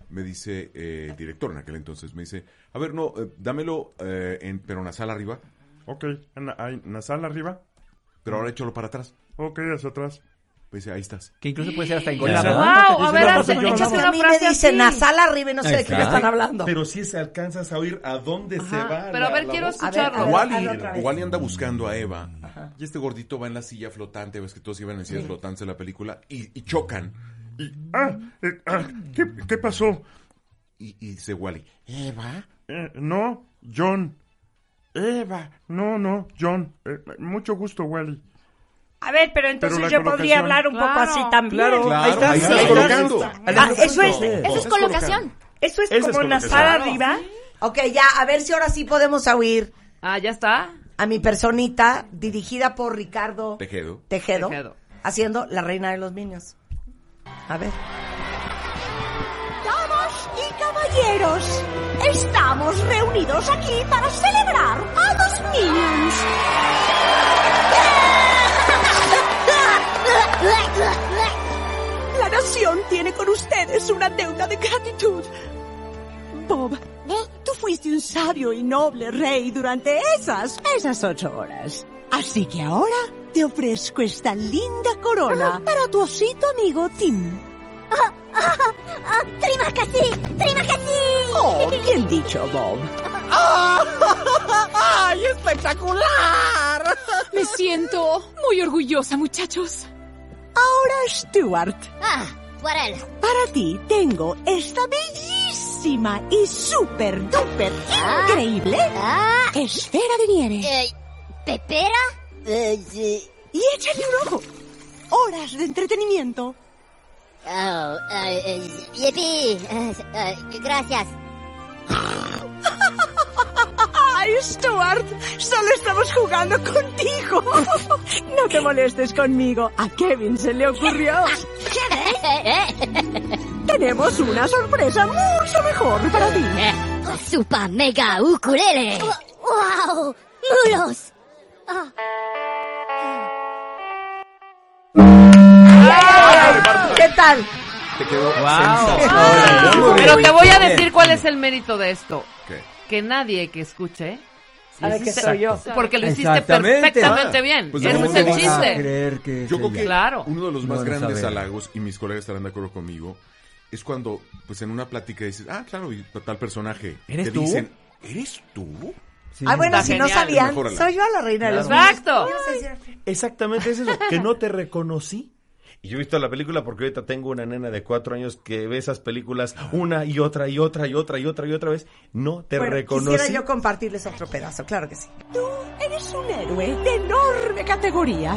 me 0.09 0.23
dice 0.23 0.71
eh, 0.73 1.07
el 1.09 1.15
director 1.15 1.51
en 1.51 1.57
aquel 1.57 1.75
entonces, 1.75 2.13
me 2.13 2.23
dice, 2.23 2.45
a 2.73 2.79
ver, 2.79 2.93
no, 2.93 3.13
eh, 3.17 3.31
dámelo, 3.37 3.93
eh, 3.99 4.37
en, 4.41 4.59
pero 4.59 4.79
en 4.79 4.85
la 4.85 4.93
sala 4.93 5.13
arriba, 5.13 5.39
Ok, 5.87 6.03
en 6.35 6.45
la, 6.93 7.01
sala 7.01 7.27
arriba. 7.27 7.61
pero 8.23 8.37
ahora 8.37 8.49
échalo 8.49 8.73
para 8.73 8.87
atrás. 8.87 9.13
Ok, 9.37 9.59
hacia 9.75 9.89
atrás. 9.89 10.21
Dice, 10.75 10.91
ahí 10.91 11.01
estás. 11.01 11.33
Que 11.39 11.49
incluso 11.49 11.73
puede 11.73 11.87
ser 11.87 11.97
hasta 11.97 12.11
engolado. 12.11 12.53
Wow, 12.55 13.05
a 13.07 13.11
ver, 13.11 13.23
no, 13.25 13.29
hace- 13.39 13.55
no, 13.55 13.61
no, 13.61 13.67
Es 13.69 13.73
échate 13.75 13.93
que 13.95 13.99
a 13.99 14.03
una 14.03 14.11
mí 14.11 14.17
me 14.17 14.23
frase 14.23 14.49
dicen 14.49 14.77
nasal 14.77 15.19
arriba 15.19 15.51
y 15.51 15.53
no 15.53 15.63
sé 15.63 15.77
de 15.77 15.85
qué 15.85 15.95
me 15.95 16.03
están 16.03 16.25
hablando. 16.25 16.65
Pero 16.65 16.85
si 16.85 17.03
se 17.05 17.17
alcanzas 17.17 17.71
a 17.71 17.77
oír 17.77 17.99
a 18.03 18.17
dónde 18.17 18.59
se 18.59 18.75
va. 18.77 19.09
Pero 19.11 19.25
a 19.25 19.29
la- 19.29 19.35
ver, 19.35 19.45
la 19.45 19.51
quiero 19.51 19.65
voz. 19.67 19.75
escucharlo. 19.75 20.37
A 20.37 20.45
ver, 20.47 20.81
vez. 20.93 21.03
Wally 21.03 21.21
anda 21.21 21.37
buscando 21.37 21.87
a 21.87 21.95
Eva 21.97 22.29
y 22.77 22.83
este 22.83 22.99
gordito 22.99 23.39
va 23.39 23.47
en 23.47 23.53
la 23.53 23.61
silla 23.61 23.89
flotante, 23.89 24.39
ves 24.39 24.53
que 24.53 24.59
todos 24.59 24.79
iban 24.81 24.97
en 24.99 25.05
sillas 25.05 25.25
flotantes 25.25 25.61
en 25.61 25.67
la 25.67 25.77
película 25.77 26.21
y, 26.29 26.57
y 26.57 26.61
chocan. 26.63 27.13
Y, 27.57 27.71
ah, 27.93 28.17
eh, 28.41 28.61
ah, 28.65 28.83
¿qué, 29.13 29.23
qué 29.47 29.57
pasó? 29.57 30.01
Y, 30.77 30.97
y 30.99 31.11
dice 31.11 31.33
Wally, 31.33 31.63
¿Eva? 31.87 32.45
Eh, 32.67 32.91
no, 32.95 33.45
John. 33.73 34.17
Eva. 34.93 35.49
No, 35.67 35.97
no, 35.97 36.27
John. 36.39 36.73
Eh, 36.85 36.99
mucho 37.19 37.55
gusto, 37.55 37.83
Wally. 37.83 38.21
A 39.07 39.11
ver, 39.11 39.31
pero 39.33 39.49
entonces 39.49 39.77
Pero 39.77 39.89
yo 39.89 40.03
podría 40.03 40.39
hablar 40.39 40.67
un 40.67 40.73
poco 40.73 40.85
así 40.99 41.19
también. 41.29 41.57
Claro, 41.67 41.91
ahí 41.95 42.67
colocando. 42.67 43.31
Ah, 43.45 43.69
eso 43.77 44.01
es, 44.01 44.15
Eso 44.21 44.57
es 44.57 44.67
colocación. 44.67 45.33
eso 45.61 45.81
es 45.83 45.91
Esa 45.91 45.95
es 45.97 46.01
como 46.07 46.13
colocación. 46.19 46.51
nasal 46.51 46.81
arriba. 46.81 47.17
Ok, 47.59 47.79
ya, 47.93 48.03
a 48.19 48.25
ver 48.25 48.41
si 48.41 48.53
ahora 48.53 48.69
sí 48.69 48.83
podemos 48.83 49.27
oír 49.27 49.71
Ah, 50.01 50.17
ya 50.17 50.31
está. 50.31 50.71
a 50.97 51.05
mi 51.05 51.19
personita, 51.19 52.05
dirigida 52.11 52.73
por 52.75 52.95
Ricardo 52.95 53.57
Tejedo. 53.57 54.01
Tejedo, 54.07 54.49
Tejedo. 54.49 54.75
haciendo 55.03 55.45
La 55.47 55.61
Reina 55.61 55.91
de 55.91 55.97
los 55.97 56.11
Niños. 56.13 56.55
A 57.47 57.57
ver. 57.57 57.69
Damas 59.65 60.29
y 60.35 60.61
caballeros, 60.61 61.63
estamos 62.11 62.79
reunidos 62.87 63.49
aquí 63.49 63.83
para 63.89 64.09
celebrar 64.09 64.77
a 64.95 65.13
los 65.13 65.41
Minions. 65.51 66.15
La 72.19 72.29
nación 72.29 72.79
tiene 72.89 73.13
con 73.13 73.29
ustedes 73.29 73.89
una 73.89 74.09
deuda 74.09 74.47
de 74.47 74.55
gratitud. 74.57 75.23
Bob, 76.47 76.77
tú 77.43 77.51
fuiste 77.53 77.89
un 77.89 77.99
sabio 77.99 78.53
y 78.53 78.61
noble 78.61 79.09
rey 79.11 79.49
durante 79.51 79.99
esas, 80.15 80.59
esas 80.75 81.03
ocho 81.03 81.35
horas. 81.35 81.85
Así 82.11 82.45
que 82.45 82.61
ahora 82.61 82.95
te 83.33 83.43
ofrezco 83.43 84.01
esta 84.03 84.35
linda 84.35 84.91
corona 85.01 85.61
para 85.65 85.87
tu 85.87 86.01
osito 86.01 86.47
amigo 86.51 86.89
Tim. 86.97 87.39
¡Prima 89.41 89.71
casi! 89.73 90.11
¡Prima 90.37 90.61
casi! 90.61 91.33
Oh, 91.33 91.69
bien 91.69 92.07
dicho, 92.07 92.47
Bob. 92.53 92.77
¡Ay, 94.73 95.25
espectacular! 95.25 96.97
Me 97.33 97.45
siento 97.45 98.23
muy 98.47 98.61
orgullosa, 98.61 99.17
muchachos. 99.17 99.87
Ahora, 100.55 100.95
Stuart, 101.09 101.75
Ah, 102.01 102.25
por 102.61 102.71
él. 102.71 102.95
para 103.21 103.51
ti 103.53 103.79
tengo 103.87 104.35
esta 104.45 104.81
bellísima 104.87 106.21
y 106.31 106.47
súper 106.47 107.21
duper 107.29 107.71
increíble 108.23 108.77
Ah, 108.95 109.51
esfera 109.53 110.17
de 110.19 110.27
nieve. 110.33 110.61
eh, 110.67 110.91
¿Pepera? 111.45 111.99
Eh, 112.45 112.79
sí. 112.89 113.23
Y 113.53 113.61
échale 113.75 114.03
un 114.21 114.27
ojo. 114.27 114.41
Horas 115.11 115.51
de 115.57 115.63
entretenimiento. 115.65 116.55
Oh, 117.47 117.95
yipi. 118.95 119.21
Eh, 119.21 119.93
eh, 120.13 120.35
gracias. 120.63 121.07
¡Ay, 124.15 124.31
Stuart! 124.41 125.05
Solo 125.37 125.67
estamos 125.75 126.11
jugando 126.13 126.57
contigo. 126.63 127.43
No 128.35 128.47
te 128.49 128.59
molestes 128.61 129.13
conmigo. 129.13 129.71
A 129.77 129.87
Kevin 129.89 130.37
se 130.37 130.53
le 130.53 130.67
ocurrió. 130.67 131.13
Tenemos 133.67 134.19
una 134.19 134.47
sorpresa 134.47 135.05
mucho 135.07 135.63
mejor 135.63 136.11
para 136.11 136.29
ti. 136.33 136.43
Super 137.29 137.69
mega 137.69 138.21
ukulele. 138.21 138.99
¡Wow! 138.99 140.15
¡Mulos! 140.65 141.11
Ah. 141.67 141.91
¿Qué 146.95 147.09
tal? 147.15 147.45
Te 147.97 148.05
quedó 148.05 148.23
Wow. 148.25 148.87
sensacional. 148.87 149.77
Muy 149.79 149.93
Pero 149.95 150.17
te 150.17 150.31
voy 150.31 150.47
a 150.49 150.59
decir 150.59 150.91
cuál 150.91 151.11
es 151.11 151.25
el 151.25 151.37
mérito 151.37 151.77
de 151.77 151.91
esto. 151.91 152.23
¿Qué? 152.47 152.59
Que 152.89 153.01
nadie 153.01 153.49
que 153.49 153.61
escuche. 153.61 154.19
Sabe 154.79 154.97
que 154.97 155.03
hiciste- 155.03 155.21
soy 155.21 155.39
yo. 155.39 155.57
Porque 155.73 155.97
lo 155.97 156.07
hiciste 156.07 156.41
perfectamente 156.41 157.37
Ah, 157.37 157.41
bien. 157.41 157.71
pues 157.71 157.85
Ese 157.85 158.05
es 158.05 158.15
el 158.15 158.25
chiste. 158.35 158.75
creer 158.77 159.19
que 159.19 159.47
Yo 159.47 159.57
creo 159.57 159.71
que. 159.71 159.83
Claro. 159.85 160.23
uno 160.27 160.45
de 160.47 160.51
los 160.51 160.65
más 160.65 160.83
grandes 160.83 161.21
saber. 161.21 161.37
halagos, 161.37 161.69
y 161.73 161.79
mis 161.79 161.97
colegas 161.97 162.23
estarán 162.23 162.43
de 162.43 162.49
acuerdo 162.49 162.71
conmigo, 162.71 163.15
es 163.71 163.83
cuando, 163.85 164.21
pues 164.47 164.61
en 164.61 164.71
una 164.71 164.85
plática 164.89 165.23
dices, 165.23 165.47
ah, 165.49 165.63
claro, 165.69 165.93
y 165.93 166.03
tal 166.25 166.37
personaje. 166.37 166.97
¿Eres 167.07 167.27
te 167.27 167.31
tú? 167.31 167.41
dicen, 167.41 167.69
¿eres 168.03 168.41
tú? 168.53 168.93
Sí. 169.33 169.45
Ah, 169.47 169.55
bueno, 169.55 169.77
Está 169.77 169.93
si 169.93 169.97
no 169.97 170.07
sabían, 170.09 170.53
soy 170.53 170.95
yo 170.95 171.01
la 171.13 171.21
reina 171.21 171.47
de 171.49 171.55
los 171.55 171.65
Exacto. 171.67 172.27
Exactamente 173.05 173.69
es 173.71 173.79
eso, 173.79 173.91
que 174.09 174.19
no 174.19 174.35
te 174.35 174.49
reconocí. 174.49 175.31
Y 175.85 175.87
yo 175.87 175.97
he 175.97 175.99
visto 175.99 176.17
la 176.17 176.31
película 176.31 176.63
porque 176.63 176.85
ahorita 176.85 177.05
tengo 177.05 177.29
una 177.29 177.45
nena 177.45 177.69
de 177.69 177.83
cuatro 177.83 178.15
años 178.15 178.39
que 178.43 178.65
ve 178.65 178.79
esas 178.79 178.99
películas 178.99 179.55
una 179.71 180.03
y 180.03 180.17
otra 180.17 180.47
y 180.47 180.57
otra 180.57 180.87
y 180.87 180.95
otra 180.95 181.19
y 181.19 181.27
otra 181.27 181.45
y 181.47 181.53
otra 181.53 181.69
vez. 181.69 181.85
No 182.11 182.43
te 182.43 182.57
Bueno, 182.57 182.73
reconocí. 182.73 183.11
quisiera 183.17 183.41
yo 183.41 183.45
compartirles 183.45 184.03
otro 184.07 184.25
pedazo, 184.25 184.65
claro 184.65 184.89
que 184.89 184.95
sí. 184.95 185.07
Tú 185.31 185.45
eres 185.79 186.11
un 186.11 186.25
héroe 186.25 186.65
de 186.83 186.95
enorme 186.95 187.63
categoría. 187.65 188.35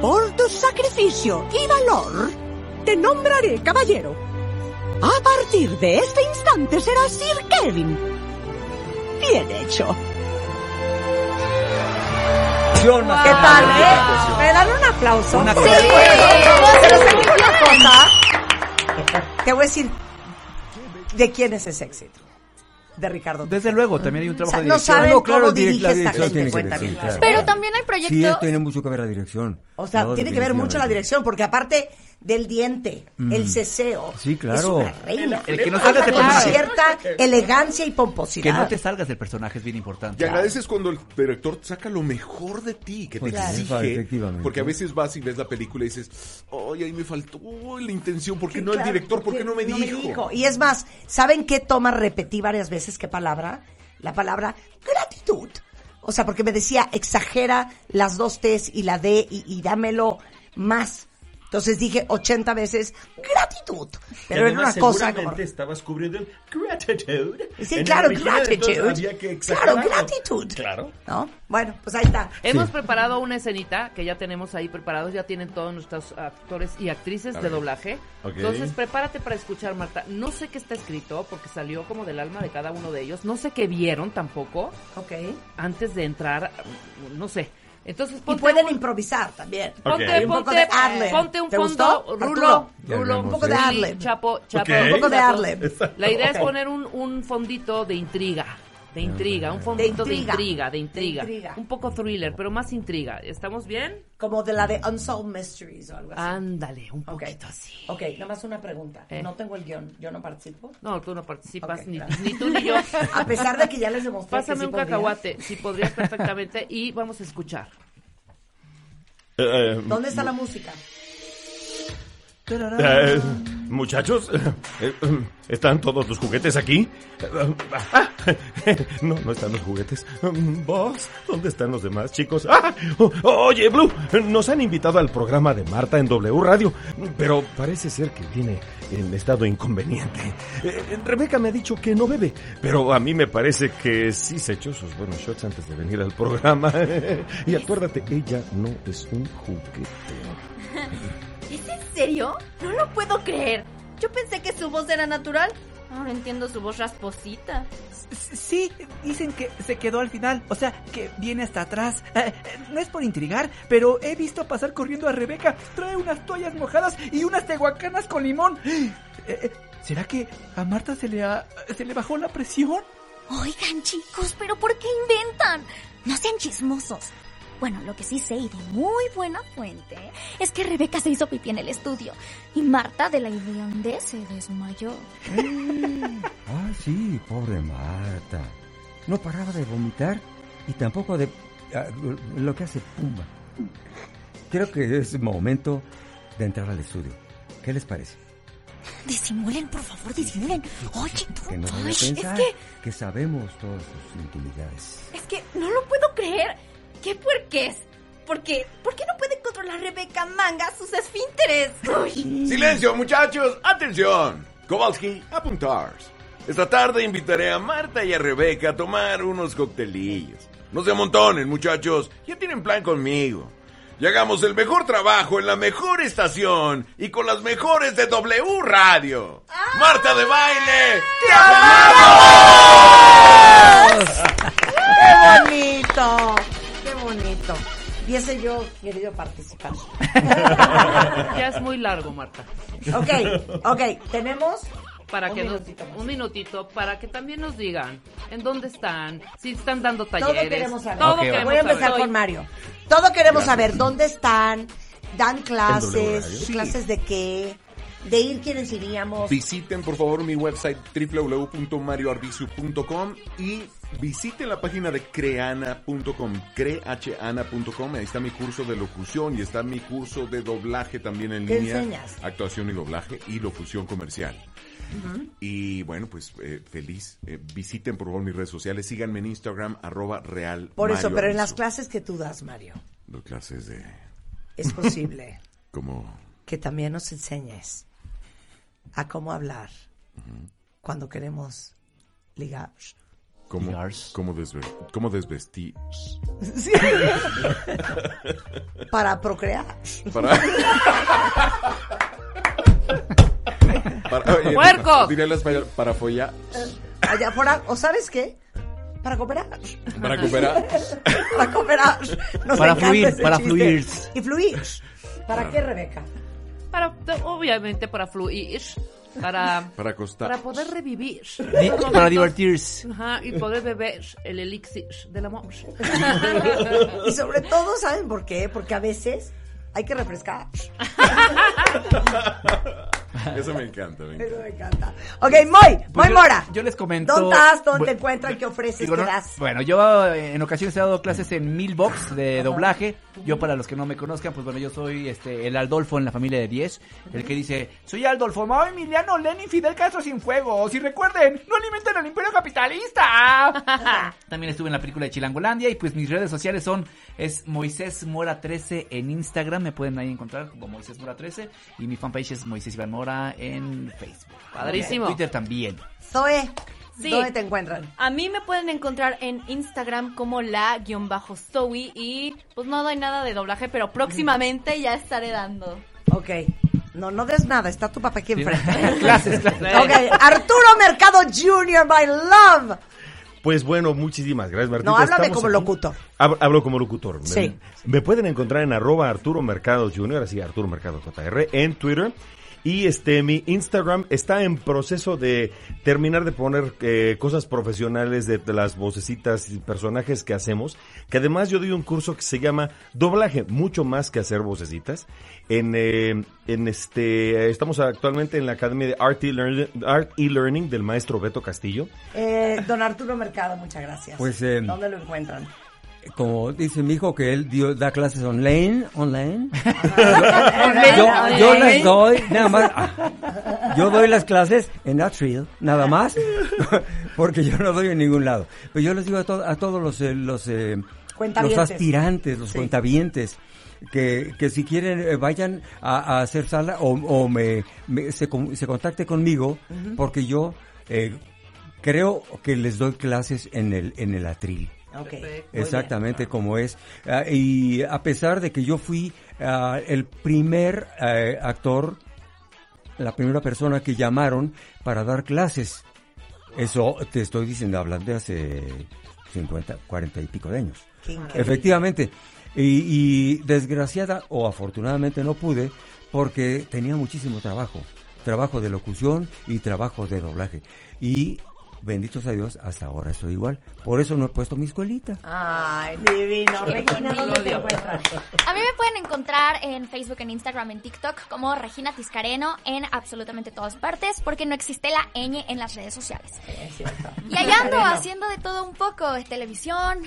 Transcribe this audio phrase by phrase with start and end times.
[0.00, 2.30] Por tu sacrificio y valor,
[2.86, 4.14] te nombraré caballero.
[5.02, 7.98] A partir de este instante serás Sir Kevin.
[9.20, 9.94] Bien hecho.
[12.84, 13.42] John ¿Qué Mackenzie.
[13.42, 14.38] tal, eh?
[14.38, 15.38] ¿Me dan un aplauso?
[15.38, 15.60] Una Sí.
[15.60, 15.78] cosa.
[19.44, 19.90] Te voy a decir
[21.16, 22.20] de quién es ese éxito.
[22.96, 23.46] De Ricardo.
[23.46, 24.96] Desde luego, también hay un O trabajo sea, de no dirección.
[24.96, 27.00] saben No, claro, cómo dirige la esta dirección gente, tiene que cuenta decir, bien.
[27.00, 27.18] claro.
[27.20, 28.40] Pero también hay Sí, proyectos.
[28.40, 29.60] tiene mucho que ver la dirección.
[29.76, 31.88] O sea, No, tiene que ver mucho la dirección, porque aparte
[32.20, 33.32] del diente, Mm.
[33.32, 34.80] el ceseo, Sí, claro.
[34.80, 35.42] es una reina.
[35.46, 36.50] El que no salgas de con personaje.
[36.50, 38.54] cierta elegancia y Que pomposidad.
[38.58, 40.24] no te salgas del personaje es bien importante.
[40.24, 44.06] Y agradeces cuando el director saca lo mejor de ti, que te Pues, exige.
[44.42, 47.38] Porque a veces vas y ves la película y dices, oye, ahí me faltó
[47.78, 49.22] la intención, ¿por qué Sí, no claro, el director?
[49.22, 50.30] ¿Por qué no me dijo?
[50.32, 53.62] Y es más, ¿saben qué toma repetí varias veces qué palabra?
[54.00, 54.54] La palabra
[54.84, 55.48] gratitud.
[56.02, 60.18] O sea, porque me decía, exagera las dos T's y la D y, y dámelo
[60.56, 61.07] más.
[61.48, 63.88] Entonces dije 80 veces gratitud.
[64.28, 65.32] Pero era una cosa como...
[65.32, 67.48] estabas cubriendo el gratitude.
[67.62, 68.90] Sí, claro, gratitude.
[68.90, 70.52] había que Claro, gratitud.
[70.54, 70.92] Claro.
[71.06, 71.28] ¿No?
[71.48, 72.28] Bueno, pues ahí está.
[72.42, 76.90] Hemos preparado una escenita que ya tenemos ahí preparados, ya tienen todos nuestros actores y
[76.90, 77.98] actrices de doblaje.
[78.24, 80.04] Entonces, prepárate para escuchar, Marta.
[80.06, 83.24] No sé qué está escrito porque salió como del alma de cada uno de ellos.
[83.24, 84.70] No sé qué vieron tampoco.
[84.96, 85.12] Ok.
[85.56, 86.50] Antes de entrar,
[87.16, 87.48] no sé.
[87.88, 89.72] Entonces, Y ponte pueden un- improvisar también.
[89.82, 91.10] Ponte, Y un poco ponte, de ad-lib.
[91.10, 93.98] ponte un ¿Te fondo, gustó, rulo, rulo, Un poco de ad-lib.
[93.98, 94.78] Chapo, chapo, Ok.
[94.84, 95.72] Un poco de ad-lib.
[95.96, 98.44] La idea es poner un, un fondito de intriga.
[98.94, 100.32] De intriga, un fondito de intriga.
[100.32, 101.54] intriga, de intriga, De intriga.
[101.56, 103.18] Un poco thriller, pero más intriga.
[103.18, 104.02] ¿Estamos bien?
[104.16, 106.20] Como de la de Unsolved Mysteries o algo así.
[106.22, 107.74] Ándale, un poquito así.
[107.88, 109.06] Ok, nada más una pregunta.
[109.10, 109.22] Eh.
[109.22, 110.72] No tengo el guion, yo no participo.
[110.80, 112.74] No, tú no participas, ni, ni tú ni yo.
[113.14, 116.66] A pesar de que ya les demostré Pásame que sí un cacahuate, si podrías perfectamente,
[116.68, 117.68] y vamos a escuchar.
[119.36, 120.72] Eh, ¿Dónde está la música?
[122.80, 123.20] Eh,
[123.68, 124.30] muchachos,
[124.80, 124.92] eh,
[125.48, 126.88] ¿están todos los juguetes aquí?
[127.92, 128.08] Ah,
[129.02, 130.06] No, no están los juguetes.
[130.66, 131.08] ¿Vos?
[131.26, 132.46] ¿Dónde están los demás chicos?
[132.50, 132.74] Ah,
[133.22, 133.90] Oye, Blue,
[134.24, 136.72] nos han invitado al programa de Marta en W Radio,
[137.16, 138.58] pero parece ser que viene
[138.90, 140.20] en estado inconveniente.
[140.64, 144.38] Eh, Rebeca me ha dicho que no bebe, pero a mí me parece que sí
[144.38, 146.72] se echó sus buenos shots antes de venir al programa.
[147.46, 149.82] Y acuérdate, ella no es un juguete.
[151.50, 152.36] ¿Es en serio?
[152.62, 153.64] No lo puedo creer.
[154.00, 155.50] Yo pensé que su voz era natural.
[155.90, 157.64] Ahora entiendo su voz rasposita.
[158.32, 158.70] Sí,
[159.04, 162.02] dicen que se quedó al final, o sea, que viene hasta atrás.
[162.14, 165.56] Eh, eh, no es por intrigar, pero he visto pasar corriendo a Rebeca.
[165.74, 168.58] Trae unas toallas mojadas y unas tehuacanas con limón.
[169.26, 169.52] Eh, eh,
[169.82, 170.26] ¿Será que
[170.56, 171.46] a Marta se le, ha-
[171.76, 172.80] se le bajó la presión?
[173.28, 175.62] Oigan, chicos, ¿pero por qué inventan?
[176.06, 177.10] No sean chismosos.
[177.60, 179.96] Bueno, lo que sí sé y de muy buena fuente
[180.38, 182.12] es que Rebeca se hizo pipí en el estudio
[182.54, 184.92] y Marta de la hediondez se desmayó.
[186.46, 188.42] Ah, sí, pobre Marta.
[189.06, 190.20] No paraba de vomitar
[190.66, 191.28] y tampoco de
[191.74, 191.86] ah,
[192.36, 193.24] lo que hace Pumba.
[194.50, 195.82] Creo que es momento
[196.38, 197.12] de entrar al estudio.
[197.64, 198.16] ¿Qué les parece?
[199.06, 200.62] Disimulen, por favor, disimulen.
[200.94, 205.00] Oye, tú, Que no tú, vaya a es que, que sabemos todas sus intimidades.
[205.12, 206.56] es que no lo puedo creer.
[207.02, 207.76] ¿Qué puerques?
[208.26, 208.66] ¿Por qué?
[208.82, 211.70] ¿Por qué no puede controlar Rebeca Manga sus esfínteres?
[212.02, 212.46] Uy.
[212.46, 213.56] Silencio, muchachos.
[213.62, 214.46] Atención.
[214.68, 215.94] Kowalski, apuntar.
[216.46, 220.46] Esta tarde invitaré a Marta y a Rebeca a tomar unos coctelillos.
[220.72, 222.10] No se amontonen, muchachos.
[222.26, 223.50] Ya tienen plan conmigo.
[224.00, 228.60] Y hagamos el mejor trabajo en la mejor estación y con las mejores de W
[228.62, 229.42] Radio.
[229.78, 231.02] Marta de baile.
[231.20, 231.32] ¡Te ¡Qué
[235.46, 235.46] bonito!
[235.48, 236.47] ¡Qué bonito!
[238.08, 239.72] Y ese yo querido participar.
[241.36, 242.42] Ya es muy largo, Marta.
[242.94, 243.80] Ok, ok,
[244.10, 244.60] tenemos
[245.10, 245.96] para Un que nos, minutito más.
[245.98, 250.48] un minutito para que también nos digan en dónde están, si están dando Todo talleres.
[250.48, 250.98] queremos saber.
[250.98, 251.98] Todo Ok, queremos Voy a empezar saber.
[252.00, 252.46] con Mario.
[252.88, 253.46] Todo queremos Gracias.
[253.46, 254.66] saber dónde están,
[255.16, 256.52] dan clases, Sí.
[256.52, 257.56] clases de qué,
[258.04, 259.28] de ir quienes iríamos.
[259.30, 263.62] Visiten por favor mi website www.marioarbizu.com y
[264.00, 269.80] visiten la página de creana.com, creana.com, ahí está mi curso de locución y está mi
[269.80, 272.16] curso de doblaje también en ¿Qué línea, enseñas?
[272.22, 274.34] actuación y doblaje y locución comercial.
[275.38, 277.18] Y bueno, pues eh, feliz.
[277.26, 280.70] Eh, visiten por favor mis redes sociales, síganme en Instagram, arroba real.
[280.74, 282.72] Por eso, pero en las clases que tú das, Mario,
[283.06, 283.84] Doy clases de...
[284.56, 286.10] es posible como...
[286.46, 287.84] que también nos enseñes
[288.98, 289.70] a cómo hablar
[290.80, 291.76] cuando queremos
[292.34, 292.72] ligar.
[293.46, 293.70] ¿Cómo,
[294.12, 295.74] cómo, desve- cómo desvestir?
[296.42, 296.72] Sí.
[298.90, 299.64] Para procrear.
[300.12, 300.30] Para...
[304.10, 305.06] para oye, ¡Puerco!
[305.06, 306.32] Diré el español, para follar.
[307.02, 308.36] Allá afuera, ¿o sabes qué?
[309.02, 309.46] Para cooperar.
[310.02, 310.66] Para cooperar.
[311.36, 311.98] para cooperar.
[312.46, 313.48] Nos Para fluir, para chiste.
[313.50, 313.86] fluir.
[314.14, 314.62] Y fluir.
[315.26, 316.02] ¿Para qué, Rebeca?
[316.70, 318.60] Para, obviamente para fluir,
[319.20, 320.30] para, Para acostar.
[320.30, 321.22] para poder revivir.
[321.92, 322.88] Para divertirse.
[322.90, 325.46] Ajá, y poder beber el elixir del amor.
[327.06, 328.48] y sobre todo, ¿saben por qué?
[328.48, 329.32] Porque a veces
[329.74, 330.46] hay que refrescar.
[333.36, 334.36] Eso me encanta, me encanta.
[334.42, 334.94] me encanta.
[335.20, 336.44] Ok, Moy, Moy Pues yo- Mora.
[336.52, 337.14] Yo les comento.
[337.14, 337.64] ¿Dónde estás?
[337.64, 338.38] ¿Dónde Bu- te encuentran?
[338.38, 338.80] ¿Qué ofreces?
[338.80, 339.34] Digo, ¿Qué no- das?
[339.38, 342.96] Bueno, yo eh, en ocasiones he dado clases en Milbox de doblaje.
[343.24, 346.04] Yo para los que no me conozcan, pues bueno, yo soy este el Aldolfo en
[346.04, 346.80] la familia de 10,
[347.12, 350.68] el que dice, soy Aldolfo, Mao Emiliano, Lenin, Fidel Castro sin fuego.
[350.68, 354.14] Si recuerden, no alimenten al imperio capitalista.
[354.28, 356.86] También estuve en la película de Chilangolandia y pues mis redes sociales son
[357.18, 361.86] es Moisés Mora 13 en Instagram, me pueden ahí encontrar como Moisés Mora 13 y
[361.86, 364.38] mi fanpage es Moisés Iván Mora en Facebook.
[364.54, 365.04] Padrísimo.
[365.06, 365.76] En Twitter también.
[366.02, 366.50] Zoe,
[367.00, 367.10] Sí.
[367.10, 367.92] ¿dónde te encuentran?
[367.96, 373.34] A mí me pueden encontrar en Instagram como la-stowy y pues no doy nada de
[373.34, 375.78] doblaje, pero próximamente ya estaré dando.
[376.10, 376.30] Ok.
[376.94, 378.64] No, no des nada, está tu papá aquí enfrente.
[378.98, 379.76] Clases, clases.
[379.76, 382.78] Ok, Arturo Mercado Jr., my love.
[383.42, 384.90] Pues bueno, muchísimas gracias, Martita.
[384.90, 385.52] No, háblame como aquí.
[385.52, 385.94] locutor.
[386.18, 387.20] Hab- Hablo como locutor.
[387.24, 387.54] Sí.
[387.84, 392.12] Me, pueden encontrar en arroba Arturo Mercado Jr., así Arturo Mercado JR, en Twitter.
[392.64, 395.52] Y este mi Instagram está en proceso de
[395.84, 400.76] terminar de poner eh, cosas profesionales de, de las vocecitas y personajes que hacemos.
[401.08, 405.06] Que además yo doy un curso que se llama Doblaje, mucho más que hacer vocecitas.
[405.48, 410.82] En, eh, en este estamos actualmente en la Academia de Art e-Learning, Art e-Learning del
[410.82, 411.88] maestro Beto Castillo.
[412.14, 414.18] Eh, don Arturo Mercado, muchas gracias.
[414.18, 415.46] Pues, eh, ¿Dónde lo encuentran?
[416.16, 419.50] Como dice mi hijo que él dio, da clases online, online.
[420.96, 421.06] Yo,
[421.38, 422.70] yo las doy, nada más.
[422.74, 426.16] ah, Yo doy las clases en Atrial, nada más,
[427.16, 428.46] porque yo no doy en ningún lado.
[428.72, 430.76] Pero yo les digo a, to- a todos los, eh, los, eh,
[431.42, 432.58] los aspirantes, los Sí.
[432.58, 433.36] cuentavientes,
[433.92, 438.28] que, que si quieren eh, vayan a, a hacer sala o, o me, me- se,
[438.54, 439.58] se contacte conmigo,
[439.96, 440.52] porque yo
[440.88, 441.14] eh,
[441.80, 444.68] creo que les doy clases en el, en el atril.
[445.00, 445.14] Ok.
[445.52, 446.76] Exactamente como es.
[447.06, 451.96] Ah, y a pesar de que yo fui ah, el primer eh, actor,
[452.98, 455.84] la primera persona que llamaron para dar clases.
[456.56, 458.64] Eso te estoy diciendo, hablando de hace
[459.32, 460.78] 50, 40 y pico de años.
[461.34, 462.10] Efectivamente.
[462.56, 465.70] Y, y desgraciada o afortunadamente no pude
[466.10, 467.80] porque tenía muchísimo trabajo.
[468.24, 470.62] Trabajo de locución y trabajo de doblaje.
[471.00, 471.38] Y
[471.82, 473.58] benditos a Dios, hasta ahora estoy igual.
[473.84, 475.18] Por eso no he puesto mi escuelita.
[475.22, 476.64] Ay, divino.
[476.66, 477.54] Regina, ¿dónde te?
[477.54, 482.84] A mí me pueden encontrar en Facebook, en Instagram, en TikTok como Regina Tiscareno en
[482.90, 486.32] absolutamente todas partes porque no existe la ñ en las redes sociales.
[487.28, 489.98] Y ahí ando haciendo de todo un poco, es televisión,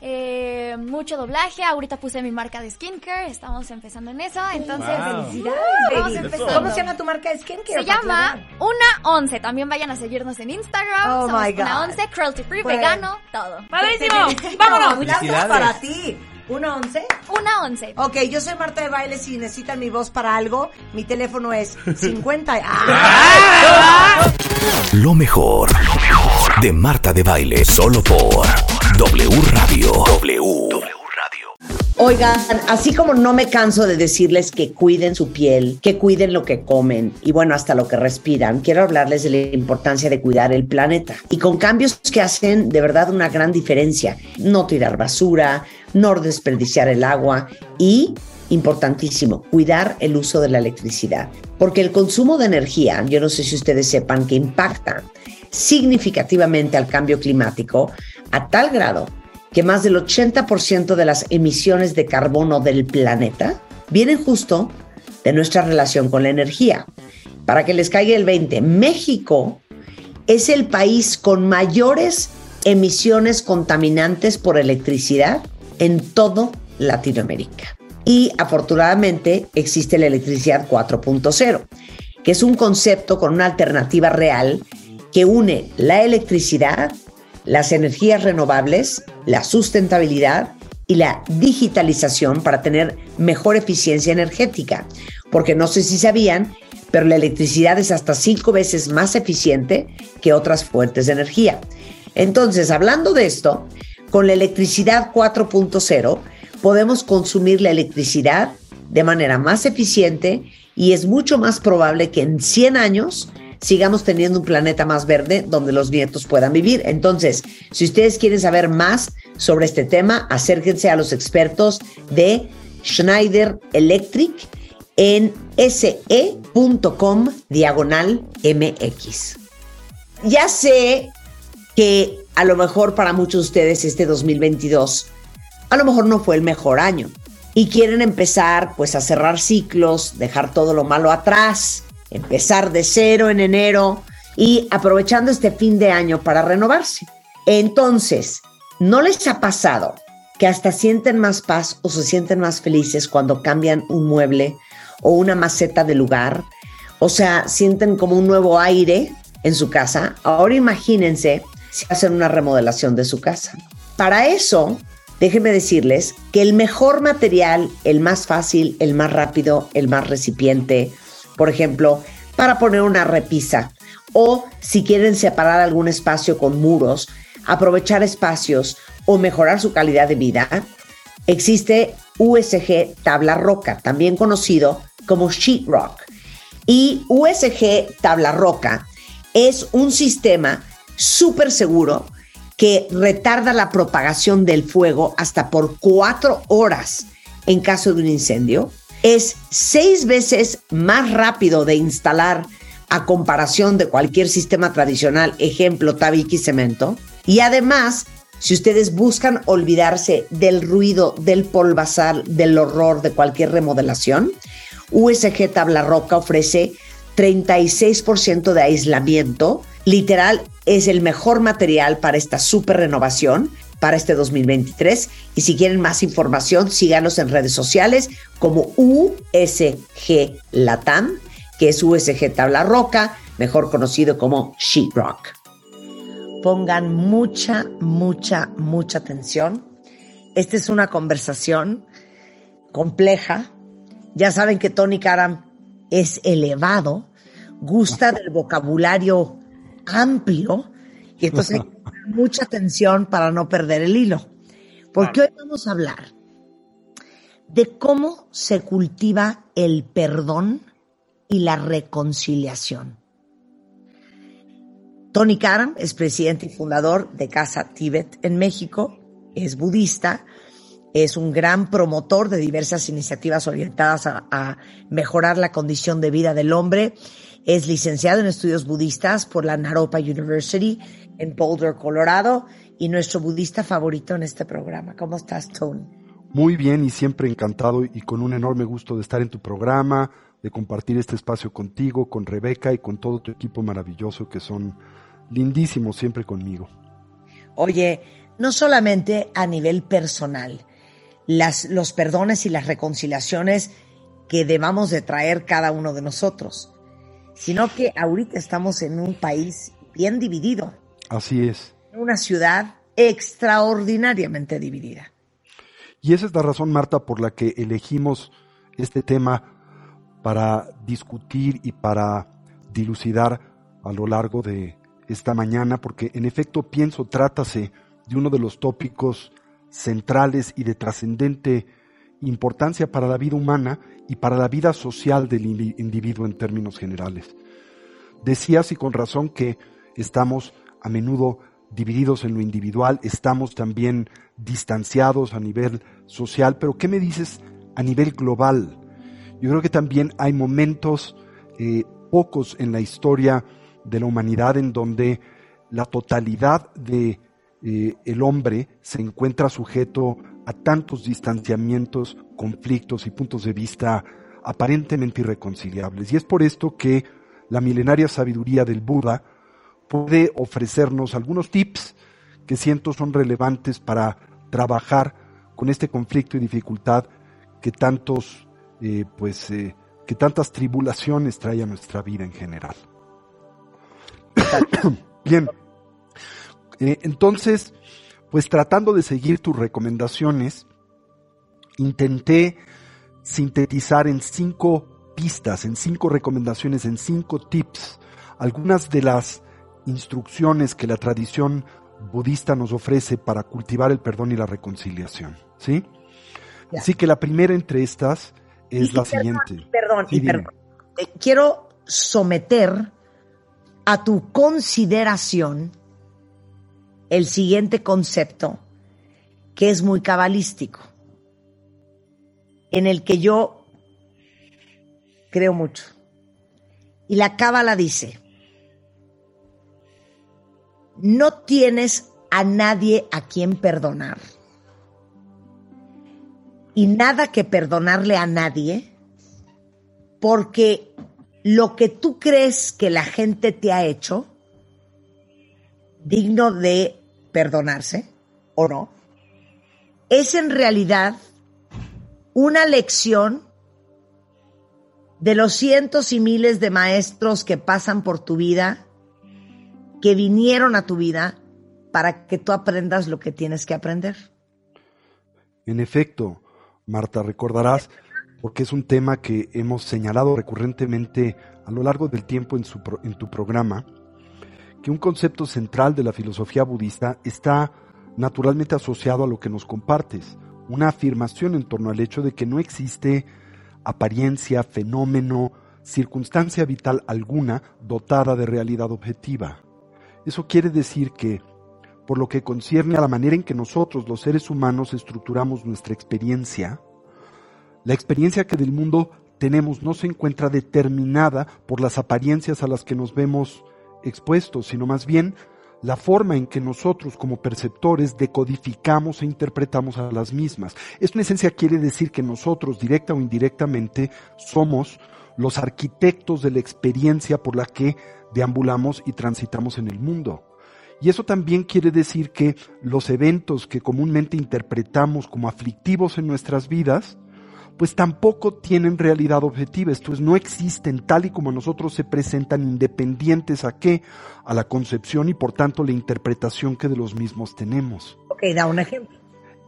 [0.00, 1.62] eh, mucho doblaje.
[1.64, 5.24] Ahorita puse mi marca de skincare, estamos empezando en eso, entonces Wow.
[5.30, 6.54] Felicidades, empezando.
[6.54, 7.72] ¿Cómo se llama tu marca de skincare?
[7.80, 8.48] Se llama aclarar?
[8.60, 9.40] Una Once.
[9.40, 11.10] También vayan a seguirnos en Instagram.
[11.10, 11.60] Oh Somos my God.
[11.62, 13.58] Una Once, cruelty free, Pues- vegano, todo.
[13.70, 14.26] ¡Padrísimo!
[14.58, 14.94] ¡Vámonos!
[14.98, 15.44] Felicidades.
[15.46, 16.16] para ti.
[16.48, 17.04] ¿Una once?
[17.28, 17.92] Una Once.
[17.96, 19.18] Ok, yo soy Marta de Baile.
[19.18, 22.60] Si necesitan mi voz para algo, mi teléfono es 50.
[22.64, 24.32] ¡Ah!
[24.92, 28.46] Lo mejor, lo mejor de Marta de Baile, solo por
[28.98, 29.92] W Radio.
[29.92, 30.40] W.
[31.98, 36.44] Oigan, así como no me canso de decirles que cuiden su piel, que cuiden lo
[36.44, 40.50] que comen y bueno, hasta lo que respiran, quiero hablarles de la importancia de cuidar
[40.54, 41.14] el planeta.
[41.28, 44.16] Y con cambios que hacen de verdad una gran diferencia.
[44.38, 47.48] No tirar basura, no desperdiciar el agua
[47.78, 48.14] y,
[48.48, 51.28] importantísimo, cuidar el uso de la electricidad.
[51.58, 55.02] Porque el consumo de energía, yo no sé si ustedes sepan que impacta
[55.50, 57.92] significativamente al cambio climático
[58.36, 59.06] a tal grado
[59.50, 63.58] que más del 80% de las emisiones de carbono del planeta
[63.90, 64.70] vienen justo
[65.24, 66.84] de nuestra relación con la energía.
[67.46, 69.60] Para que les caiga el 20, México
[70.26, 72.28] es el país con mayores
[72.64, 75.40] emisiones contaminantes por electricidad
[75.78, 77.78] en todo Latinoamérica.
[78.04, 81.66] Y afortunadamente existe la electricidad 4.0,
[82.22, 84.60] que es un concepto con una alternativa real
[85.12, 86.92] que une la electricidad
[87.46, 90.52] las energías renovables, la sustentabilidad
[90.86, 94.86] y la digitalización para tener mejor eficiencia energética.
[95.30, 96.54] Porque no sé si sabían,
[96.90, 99.88] pero la electricidad es hasta cinco veces más eficiente
[100.20, 101.60] que otras fuentes de energía.
[102.14, 103.66] Entonces, hablando de esto,
[104.10, 106.18] con la electricidad 4.0
[106.62, 108.52] podemos consumir la electricidad
[108.90, 110.44] de manera más eficiente
[110.74, 113.30] y es mucho más probable que en 100 años
[113.60, 116.82] sigamos teniendo un planeta más verde donde los nietos puedan vivir.
[116.84, 121.80] Entonces, si ustedes quieren saber más sobre este tema, acérquense a los expertos
[122.10, 122.48] de
[122.84, 124.32] Schneider Electric
[124.96, 129.36] en se.com diagonal MX.
[130.24, 131.10] Ya sé
[131.74, 135.08] que a lo mejor para muchos de ustedes este 2022
[135.68, 137.10] a lo mejor no fue el mejor año
[137.54, 143.30] y quieren empezar pues a cerrar ciclos, dejar todo lo malo atrás empezar de cero
[143.30, 144.02] en enero
[144.36, 147.06] y aprovechando este fin de año para renovarse.
[147.46, 148.42] Entonces,
[148.78, 149.94] ¿no les ha pasado
[150.38, 154.56] que hasta sienten más paz o se sienten más felices cuando cambian un mueble
[155.02, 156.44] o una maceta de lugar?
[156.98, 159.12] O sea, sienten como un nuevo aire
[159.42, 160.14] en su casa.
[160.22, 163.52] Ahora imagínense si hacen una remodelación de su casa.
[163.96, 164.78] Para eso,
[165.20, 170.92] déjenme decirles que el mejor material, el más fácil, el más rápido, el más recipiente,
[171.36, 172.02] por ejemplo,
[172.36, 173.72] para poner una repisa
[174.12, 177.08] o si quieren separar algún espacio con muros,
[177.44, 180.48] aprovechar espacios o mejorar su calidad de vida,
[181.26, 186.02] existe USG Tabla Roca, también conocido como Sheet Rock.
[186.66, 188.86] Y USG Tabla Roca
[189.34, 190.64] es un sistema
[190.96, 192.06] súper seguro
[192.56, 197.06] que retarda la propagación del fuego hasta por cuatro horas
[197.46, 198.70] en caso de un incendio.
[199.06, 202.44] Es seis veces más rápido de instalar
[202.88, 206.98] a comparación de cualquier sistema tradicional, ejemplo, tabique y cemento.
[207.24, 208.06] Y además,
[208.40, 214.32] si ustedes buscan olvidarse del ruido, del polvazal, del horror de cualquier remodelación,
[214.90, 216.72] USG Tabla Roca ofrece
[217.16, 219.62] 36% de aislamiento.
[219.84, 223.52] Literal, es el mejor material para esta super renovación
[223.86, 225.10] para este 2023.
[225.36, 228.10] Y si quieren más información, síganos en redes sociales
[228.40, 231.12] como USG Latam,
[231.60, 235.28] que es USG Tabla Roca, mejor conocido como Sheetrock.
[236.42, 239.64] Pongan mucha, mucha, mucha atención.
[240.34, 241.86] Esta es una conversación
[242.72, 243.52] compleja.
[244.16, 245.44] Ya saben que Tony Karam
[245.92, 247.08] es elevado,
[247.60, 249.38] gusta del vocabulario
[249.86, 250.72] amplio
[251.20, 251.60] y entonces
[252.06, 254.26] mucha atención para no perder el hilo.
[254.92, 256.16] Porque hoy vamos a hablar
[257.48, 260.62] de cómo se cultiva el perdón
[261.28, 262.98] y la reconciliación.
[265.12, 268.98] Tony Karam es presidente y fundador de Casa Tíbet en México,
[269.34, 270.26] es budista,
[270.92, 274.58] es un gran promotor de diversas iniciativas orientadas a, a,
[274.90, 276.94] mejorar la condición de vida del hombre.
[277.44, 280.78] Es licenciado en estudios budistas por la Naropa University
[281.18, 282.46] en Boulder, Colorado,
[282.78, 284.94] y nuestro budista favorito en este programa.
[284.96, 285.86] ¿Cómo estás, Tony?
[286.30, 290.10] Muy bien y siempre encantado y con un enorme gusto de estar en tu programa,
[290.42, 294.76] de compartir este espacio contigo, con Rebeca y con todo tu equipo maravilloso que son
[295.30, 296.68] lindísimos siempre conmigo.
[297.54, 298.02] Oye,
[298.38, 300.60] no solamente a nivel personal,
[301.26, 303.70] las, los perdones y las reconciliaciones
[304.28, 306.72] que debamos de traer cada uno de nosotros,
[307.34, 310.74] sino que ahorita estamos en un país bien dividido.
[311.08, 311.74] Así es.
[311.92, 315.12] Una ciudad extraordinariamente dividida.
[316.00, 318.32] Y esa es la razón, Marta, por la que elegimos
[318.76, 319.42] este tema
[320.22, 322.28] para discutir y para
[322.72, 323.40] dilucidar
[323.82, 324.76] a lo largo de
[325.08, 327.72] esta mañana, porque en efecto pienso trátase
[328.06, 329.32] de uno de los tópicos
[329.70, 331.66] centrales y de trascendente
[332.22, 333.78] importancia para la vida humana
[334.08, 335.46] y para la vida social del
[335.78, 337.36] individuo en términos generales.
[338.24, 339.58] Decías y con razón que
[339.96, 341.38] estamos a menudo
[341.70, 347.40] divididos en lo individual, estamos también distanciados a nivel social, pero ¿qué me dices
[347.74, 348.78] a nivel global?
[349.40, 351.16] Yo creo que también hay momentos,
[351.58, 353.44] eh, pocos en la historia
[353.84, 355.20] de la humanidad, en donde
[355.70, 357.20] la totalidad de
[357.62, 364.04] eh, el hombre se encuentra sujeto a tantos distanciamientos, conflictos y puntos de vista
[364.44, 366.12] aparentemente irreconciliables.
[366.12, 367.04] Y es por esto que
[367.50, 369.24] la milenaria sabiduría del Buda
[369.88, 371.94] puede ofrecernos algunos tips
[372.46, 374.16] que siento son relevantes para
[374.50, 375.14] trabajar
[375.54, 377.06] con este conflicto y dificultad
[377.60, 378.46] que tantos,
[378.80, 379.74] eh, pues, eh,
[380.06, 382.76] que tantas tribulaciones trae a nuestra vida en general.
[385.24, 385.48] Bien,
[386.78, 387.74] eh, entonces,
[388.30, 390.66] pues tratando de seguir tus recomendaciones,
[391.78, 392.56] intenté
[393.22, 397.98] sintetizar en cinco pistas, en cinco recomendaciones, en cinco tips,
[398.38, 399.42] algunas de las
[399.86, 401.64] instrucciones que la tradición
[402.12, 405.84] budista nos ofrece para cultivar el perdón y la reconciliación, ¿sí?
[406.76, 408.34] Así que la primera entre estas
[408.70, 409.66] es la siguiente.
[409.70, 410.54] Perdón, y perdón.
[410.98, 412.92] Eh, quiero someter
[413.84, 415.72] a tu consideración
[417.08, 418.58] el siguiente concepto
[419.54, 420.80] que es muy cabalístico,
[422.70, 423.64] en el que yo
[425.30, 425.84] creo mucho.
[427.08, 428.20] Y la cábala dice,
[431.00, 434.18] no tienes a nadie a quien perdonar.
[436.74, 438.92] Y nada que perdonarle a nadie,
[440.20, 440.94] porque
[441.42, 444.26] lo que tú crees que la gente te ha hecho,
[446.04, 447.00] digno de
[447.32, 448.08] perdonarse
[448.54, 448.90] o no,
[450.08, 451.16] es en realidad
[452.34, 453.42] una lección
[455.20, 458.85] de los cientos y miles de maestros que pasan por tu vida,
[460.00, 461.38] que vinieron a tu vida
[461.92, 464.16] para que tú aprendas lo que tienes que aprender.
[465.64, 466.42] En efecto,
[466.86, 467.90] Marta, recordarás,
[468.40, 472.80] porque es un tema que hemos señalado recurrentemente a lo largo del tiempo en, su
[473.02, 473.84] en tu programa,
[474.82, 477.72] que un concepto central de la filosofía budista está
[478.16, 482.46] naturalmente asociado a lo que nos compartes, una afirmación en torno al hecho de que
[482.46, 483.26] no existe
[483.84, 485.52] apariencia, fenómeno,
[485.82, 489.65] circunstancia vital alguna dotada de realidad objetiva.
[490.26, 491.40] Eso quiere decir que,
[492.06, 495.94] por lo que concierne a la manera en que nosotros, los seres humanos, estructuramos nuestra
[495.94, 496.80] experiencia,
[497.84, 502.82] la experiencia que del mundo tenemos no se encuentra determinada por las apariencias a las
[502.82, 503.64] que nos vemos
[504.02, 505.36] expuestos, sino más bien
[505.82, 510.74] la forma en que nosotros como perceptores decodificamos e interpretamos a las mismas.
[510.98, 514.98] Esto en esencia quiere decir que nosotros, directa o indirectamente, somos
[515.36, 517.96] los arquitectos de la experiencia por la que
[518.34, 520.42] deambulamos y transitamos en el mundo.
[521.00, 526.68] Y eso también quiere decir que los eventos que comúnmente interpretamos como aflictivos en nuestras
[526.68, 527.18] vidas,
[527.76, 532.04] pues tampoco tienen realidad objetiva, esto es, no existen tal y como a nosotros se
[532.04, 534.02] presentan independientes a qué,
[534.46, 538.18] a la concepción y por tanto la interpretación que de los mismos tenemos.
[538.28, 539.18] Ok, da un ejemplo.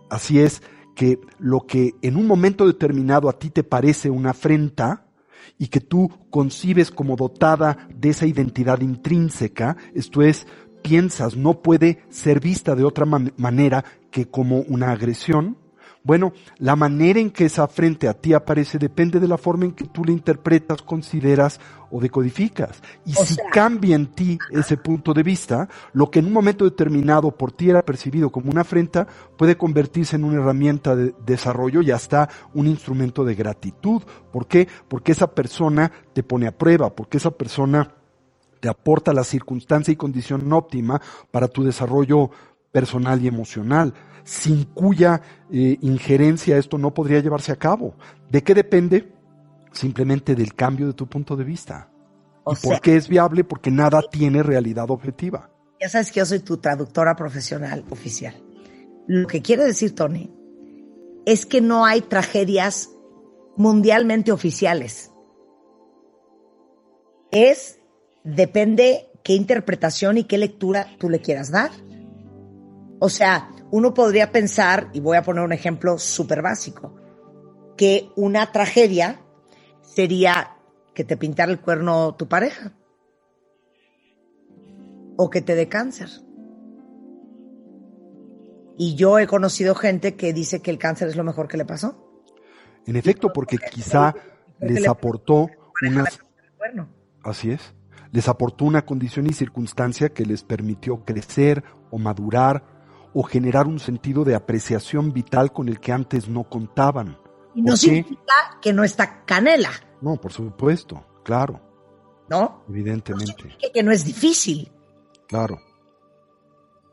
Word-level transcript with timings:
Así 0.08 0.40
es 0.40 0.62
que 0.94 1.20
lo 1.38 1.60
que 1.60 1.92
en 2.00 2.16
un 2.16 2.26
momento 2.26 2.66
determinado 2.66 3.28
a 3.28 3.38
ti 3.38 3.50
te 3.50 3.62
parece 3.62 4.08
una 4.08 4.30
afrenta 4.30 5.07
y 5.58 5.68
que 5.68 5.80
tú 5.80 6.10
concibes 6.30 6.90
como 6.90 7.16
dotada 7.16 7.88
de 7.94 8.10
esa 8.10 8.26
identidad 8.26 8.80
intrínseca, 8.80 9.76
esto 9.94 10.22
es, 10.22 10.46
piensas 10.82 11.36
no 11.36 11.62
puede 11.62 12.00
ser 12.08 12.40
vista 12.40 12.74
de 12.74 12.84
otra 12.84 13.04
man- 13.04 13.32
manera 13.36 13.84
que 14.10 14.26
como 14.26 14.60
una 14.60 14.92
agresión, 14.92 15.56
bueno, 16.08 16.32
la 16.56 16.74
manera 16.74 17.20
en 17.20 17.30
que 17.30 17.44
esa 17.44 17.64
afrente 17.64 18.08
a 18.08 18.14
ti 18.14 18.32
aparece 18.32 18.78
depende 18.78 19.20
de 19.20 19.28
la 19.28 19.36
forma 19.36 19.66
en 19.66 19.72
que 19.72 19.84
tú 19.84 20.06
la 20.06 20.12
interpretas, 20.12 20.80
consideras 20.80 21.60
o 21.90 22.00
decodificas. 22.00 22.82
Y 23.04 23.12
si 23.12 23.36
cambia 23.52 23.94
en 23.94 24.06
ti 24.06 24.38
ese 24.50 24.78
punto 24.78 25.12
de 25.12 25.22
vista, 25.22 25.68
lo 25.92 26.10
que 26.10 26.20
en 26.20 26.24
un 26.24 26.32
momento 26.32 26.64
determinado 26.64 27.30
por 27.30 27.52
ti 27.52 27.68
era 27.68 27.82
percibido 27.82 28.32
como 28.32 28.50
una 28.50 28.62
afrenta 28.62 29.06
puede 29.36 29.58
convertirse 29.58 30.16
en 30.16 30.24
una 30.24 30.40
herramienta 30.40 30.96
de 30.96 31.14
desarrollo 31.26 31.82
y 31.82 31.90
hasta 31.90 32.30
un 32.54 32.68
instrumento 32.68 33.22
de 33.22 33.34
gratitud. 33.34 34.02
¿Por 34.32 34.46
qué? 34.46 34.66
Porque 34.88 35.12
esa 35.12 35.34
persona 35.34 35.92
te 36.14 36.22
pone 36.22 36.46
a 36.46 36.56
prueba, 36.56 36.88
porque 36.88 37.18
esa 37.18 37.32
persona 37.32 37.96
te 38.60 38.70
aporta 38.70 39.12
la 39.12 39.24
circunstancia 39.24 39.92
y 39.92 39.96
condición 39.96 40.50
óptima 40.54 41.02
para 41.30 41.48
tu 41.48 41.64
desarrollo 41.64 42.30
personal 42.72 43.22
y 43.22 43.28
emocional, 43.28 43.92
sin 44.24 44.64
cuya 44.64 45.20
eh, 45.50 45.78
injerencia 45.80 46.56
esto 46.58 46.78
no 46.78 46.92
podría 46.92 47.20
llevarse 47.20 47.52
a 47.52 47.56
cabo. 47.56 47.94
¿De 48.30 48.42
qué 48.42 48.54
depende? 48.54 49.12
Simplemente 49.72 50.34
del 50.34 50.54
cambio 50.54 50.86
de 50.86 50.92
tu 50.92 51.06
punto 51.06 51.36
de 51.36 51.44
vista. 51.44 51.90
O 52.44 52.52
¿Y 52.52 52.56
sea- 52.56 52.70
por 52.70 52.80
qué 52.80 52.96
es 52.96 53.08
viable? 53.08 53.44
Porque 53.44 53.70
nada 53.70 54.00
tiene 54.10 54.42
realidad 54.42 54.90
objetiva. 54.90 55.50
Ya 55.80 55.88
sabes 55.88 56.10
que 56.10 56.18
yo 56.20 56.26
soy 56.26 56.40
tu 56.40 56.56
traductora 56.56 57.14
profesional 57.14 57.84
oficial. 57.90 58.34
Lo 59.06 59.26
que 59.26 59.42
quiere 59.42 59.64
decir 59.64 59.94
Tony 59.94 60.30
es 61.24 61.46
que 61.46 61.60
no 61.60 61.84
hay 61.84 62.00
tragedias 62.00 62.90
mundialmente 63.56 64.32
oficiales. 64.32 65.12
Es, 67.30 67.78
depende 68.24 69.10
qué 69.22 69.34
interpretación 69.34 70.18
y 70.18 70.24
qué 70.24 70.38
lectura 70.38 70.86
tú 70.98 71.10
le 71.10 71.20
quieras 71.20 71.50
dar. 71.50 71.70
O 72.98 73.08
sea, 73.08 73.50
uno 73.70 73.94
podría 73.94 74.32
pensar, 74.32 74.90
y 74.92 75.00
voy 75.00 75.16
a 75.16 75.22
poner 75.22 75.44
un 75.44 75.52
ejemplo 75.52 75.98
súper 75.98 76.42
básico, 76.42 76.94
que 77.76 78.10
una 78.16 78.50
tragedia 78.52 79.20
sería 79.82 80.56
que 80.94 81.04
te 81.04 81.16
pintara 81.16 81.52
el 81.52 81.60
cuerno 81.60 82.14
tu 82.16 82.28
pareja 82.28 82.72
o 85.16 85.30
que 85.30 85.42
te 85.42 85.54
dé 85.54 85.68
cáncer. 85.68 86.08
Y 88.76 88.94
yo 88.94 89.18
he 89.18 89.26
conocido 89.26 89.74
gente 89.74 90.14
que 90.14 90.32
dice 90.32 90.60
que 90.60 90.70
el 90.70 90.78
cáncer 90.78 91.08
es 91.08 91.16
lo 91.16 91.24
mejor 91.24 91.48
que 91.48 91.56
le 91.56 91.64
pasó. 91.64 92.22
En 92.86 92.96
efecto, 92.96 93.32
porque 93.32 93.58
quizá 93.58 94.14
les 94.60 94.82
le- 94.82 94.88
aportó 94.88 95.50
unas... 95.82 96.20
Así 97.22 97.50
es. 97.50 97.74
Les 98.12 98.28
aportó 98.28 98.64
una 98.64 98.86
condición 98.86 99.26
y 99.26 99.32
circunstancia 99.32 100.08
que 100.10 100.24
les 100.24 100.42
permitió 100.42 101.04
crecer 101.04 101.64
o 101.90 101.98
madurar 101.98 102.77
o 103.14 103.22
generar 103.22 103.66
un 103.66 103.78
sentido 103.78 104.24
de 104.24 104.34
apreciación 104.34 105.12
vital 105.12 105.52
con 105.52 105.68
el 105.68 105.80
que 105.80 105.92
antes 105.92 106.28
no 106.28 106.44
contaban. 106.44 107.18
y 107.54 107.62
no 107.62 107.76
significa 107.76 108.32
que 108.62 108.72
no 108.72 108.84
está 108.84 109.24
canela, 109.24 109.70
No, 110.00 110.16
por 110.16 110.32
supuesto, 110.32 111.04
claro, 111.24 111.60
¿no? 112.28 112.62
evidentemente, 112.68 113.56
Que, 113.58 113.72
que 113.72 113.82
no 113.82 113.90
es 113.90 114.04
difícil, 114.04 114.70
claro. 115.26 115.58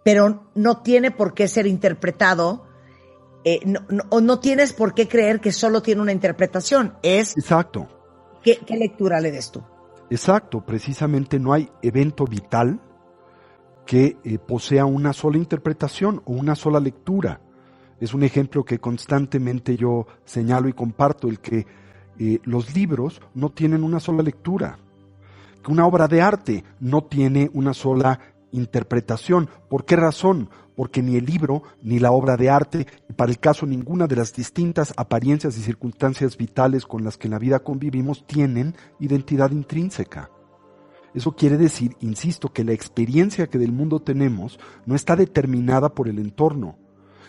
pero 0.03 0.43
no 0.55 0.81
tiene 0.81 1.11
por 1.11 1.33
qué 1.33 1.47
ser 1.47 1.67
interpretado. 1.67 2.65
eh, 3.43 3.59
no, 3.65 3.81
no 4.21 4.39
tienes 4.39 4.73
por 4.73 4.93
qué 4.95 5.07
creer 5.07 5.39
que 5.39 5.51
solo 5.51 5.81
tiene 5.83 6.01
una 6.01 6.11
interpretación. 6.11 6.97
Es 7.03 7.37
Exacto, 7.37 7.87
qué, 8.41 8.57
qué 8.65 8.75
lectura 8.77 9.19
le 9.21 9.31
des 9.31 9.51
tú. 9.51 9.61
exacto. 10.09 10.65
Precisamente 10.65 11.39
no 11.39 11.53
hay 11.53 11.69
evento 11.83 12.25
vital 12.25 12.79
que 13.85 14.17
eh, 14.23 14.39
posea 14.39 14.85
una 14.85 15.13
sola 15.13 15.37
interpretación 15.37 16.21
o 16.25 16.33
una 16.33 16.55
sola 16.55 16.79
lectura. 16.79 17.41
Es 17.99 18.13
un 18.13 18.23
ejemplo 18.23 18.65
que 18.65 18.79
constantemente 18.79 19.77
yo 19.77 20.07
señalo 20.25 20.67
y 20.67 20.73
comparto, 20.73 21.27
el 21.27 21.39
que 21.39 21.65
eh, 22.19 22.39
los 22.43 22.75
libros 22.75 23.21
no 23.33 23.49
tienen 23.49 23.83
una 23.83 23.99
sola 23.99 24.23
lectura, 24.23 24.79
que 25.63 25.71
una 25.71 25.85
obra 25.85 26.07
de 26.07 26.21
arte 26.21 26.63
no 26.79 27.03
tiene 27.03 27.49
una 27.53 27.73
sola 27.73 28.19
interpretación. 28.51 29.49
¿Por 29.69 29.85
qué 29.85 29.95
razón? 29.95 30.49
Porque 30.75 31.01
ni 31.01 31.15
el 31.15 31.25
libro 31.25 31.63
ni 31.81 31.99
la 31.99 32.11
obra 32.11 32.35
de 32.35 32.49
arte, 32.49 32.87
y 33.09 33.13
para 33.13 33.31
el 33.31 33.39
caso 33.39 33.65
ninguna 33.65 34.07
de 34.07 34.17
las 34.17 34.33
distintas 34.33 34.93
apariencias 34.97 35.57
y 35.57 35.61
circunstancias 35.61 36.37
vitales 36.37 36.85
con 36.85 37.03
las 37.03 37.17
que 37.17 37.27
en 37.27 37.31
la 37.31 37.39
vida 37.39 37.59
convivimos, 37.59 38.25
tienen 38.27 38.75
identidad 38.99 39.51
intrínseca. 39.51 40.29
Eso 41.15 41.33
quiere 41.33 41.57
decir, 41.57 41.95
insisto, 42.01 42.51
que 42.51 42.65
la 42.65 42.73
experiencia 42.73 43.47
que 43.47 43.57
del 43.57 43.71
mundo 43.71 44.01
tenemos 44.01 44.59
no 44.85 44.95
está 44.95 45.15
determinada 45.15 45.95
por 45.95 46.09
el 46.09 46.19
entorno. 46.19 46.77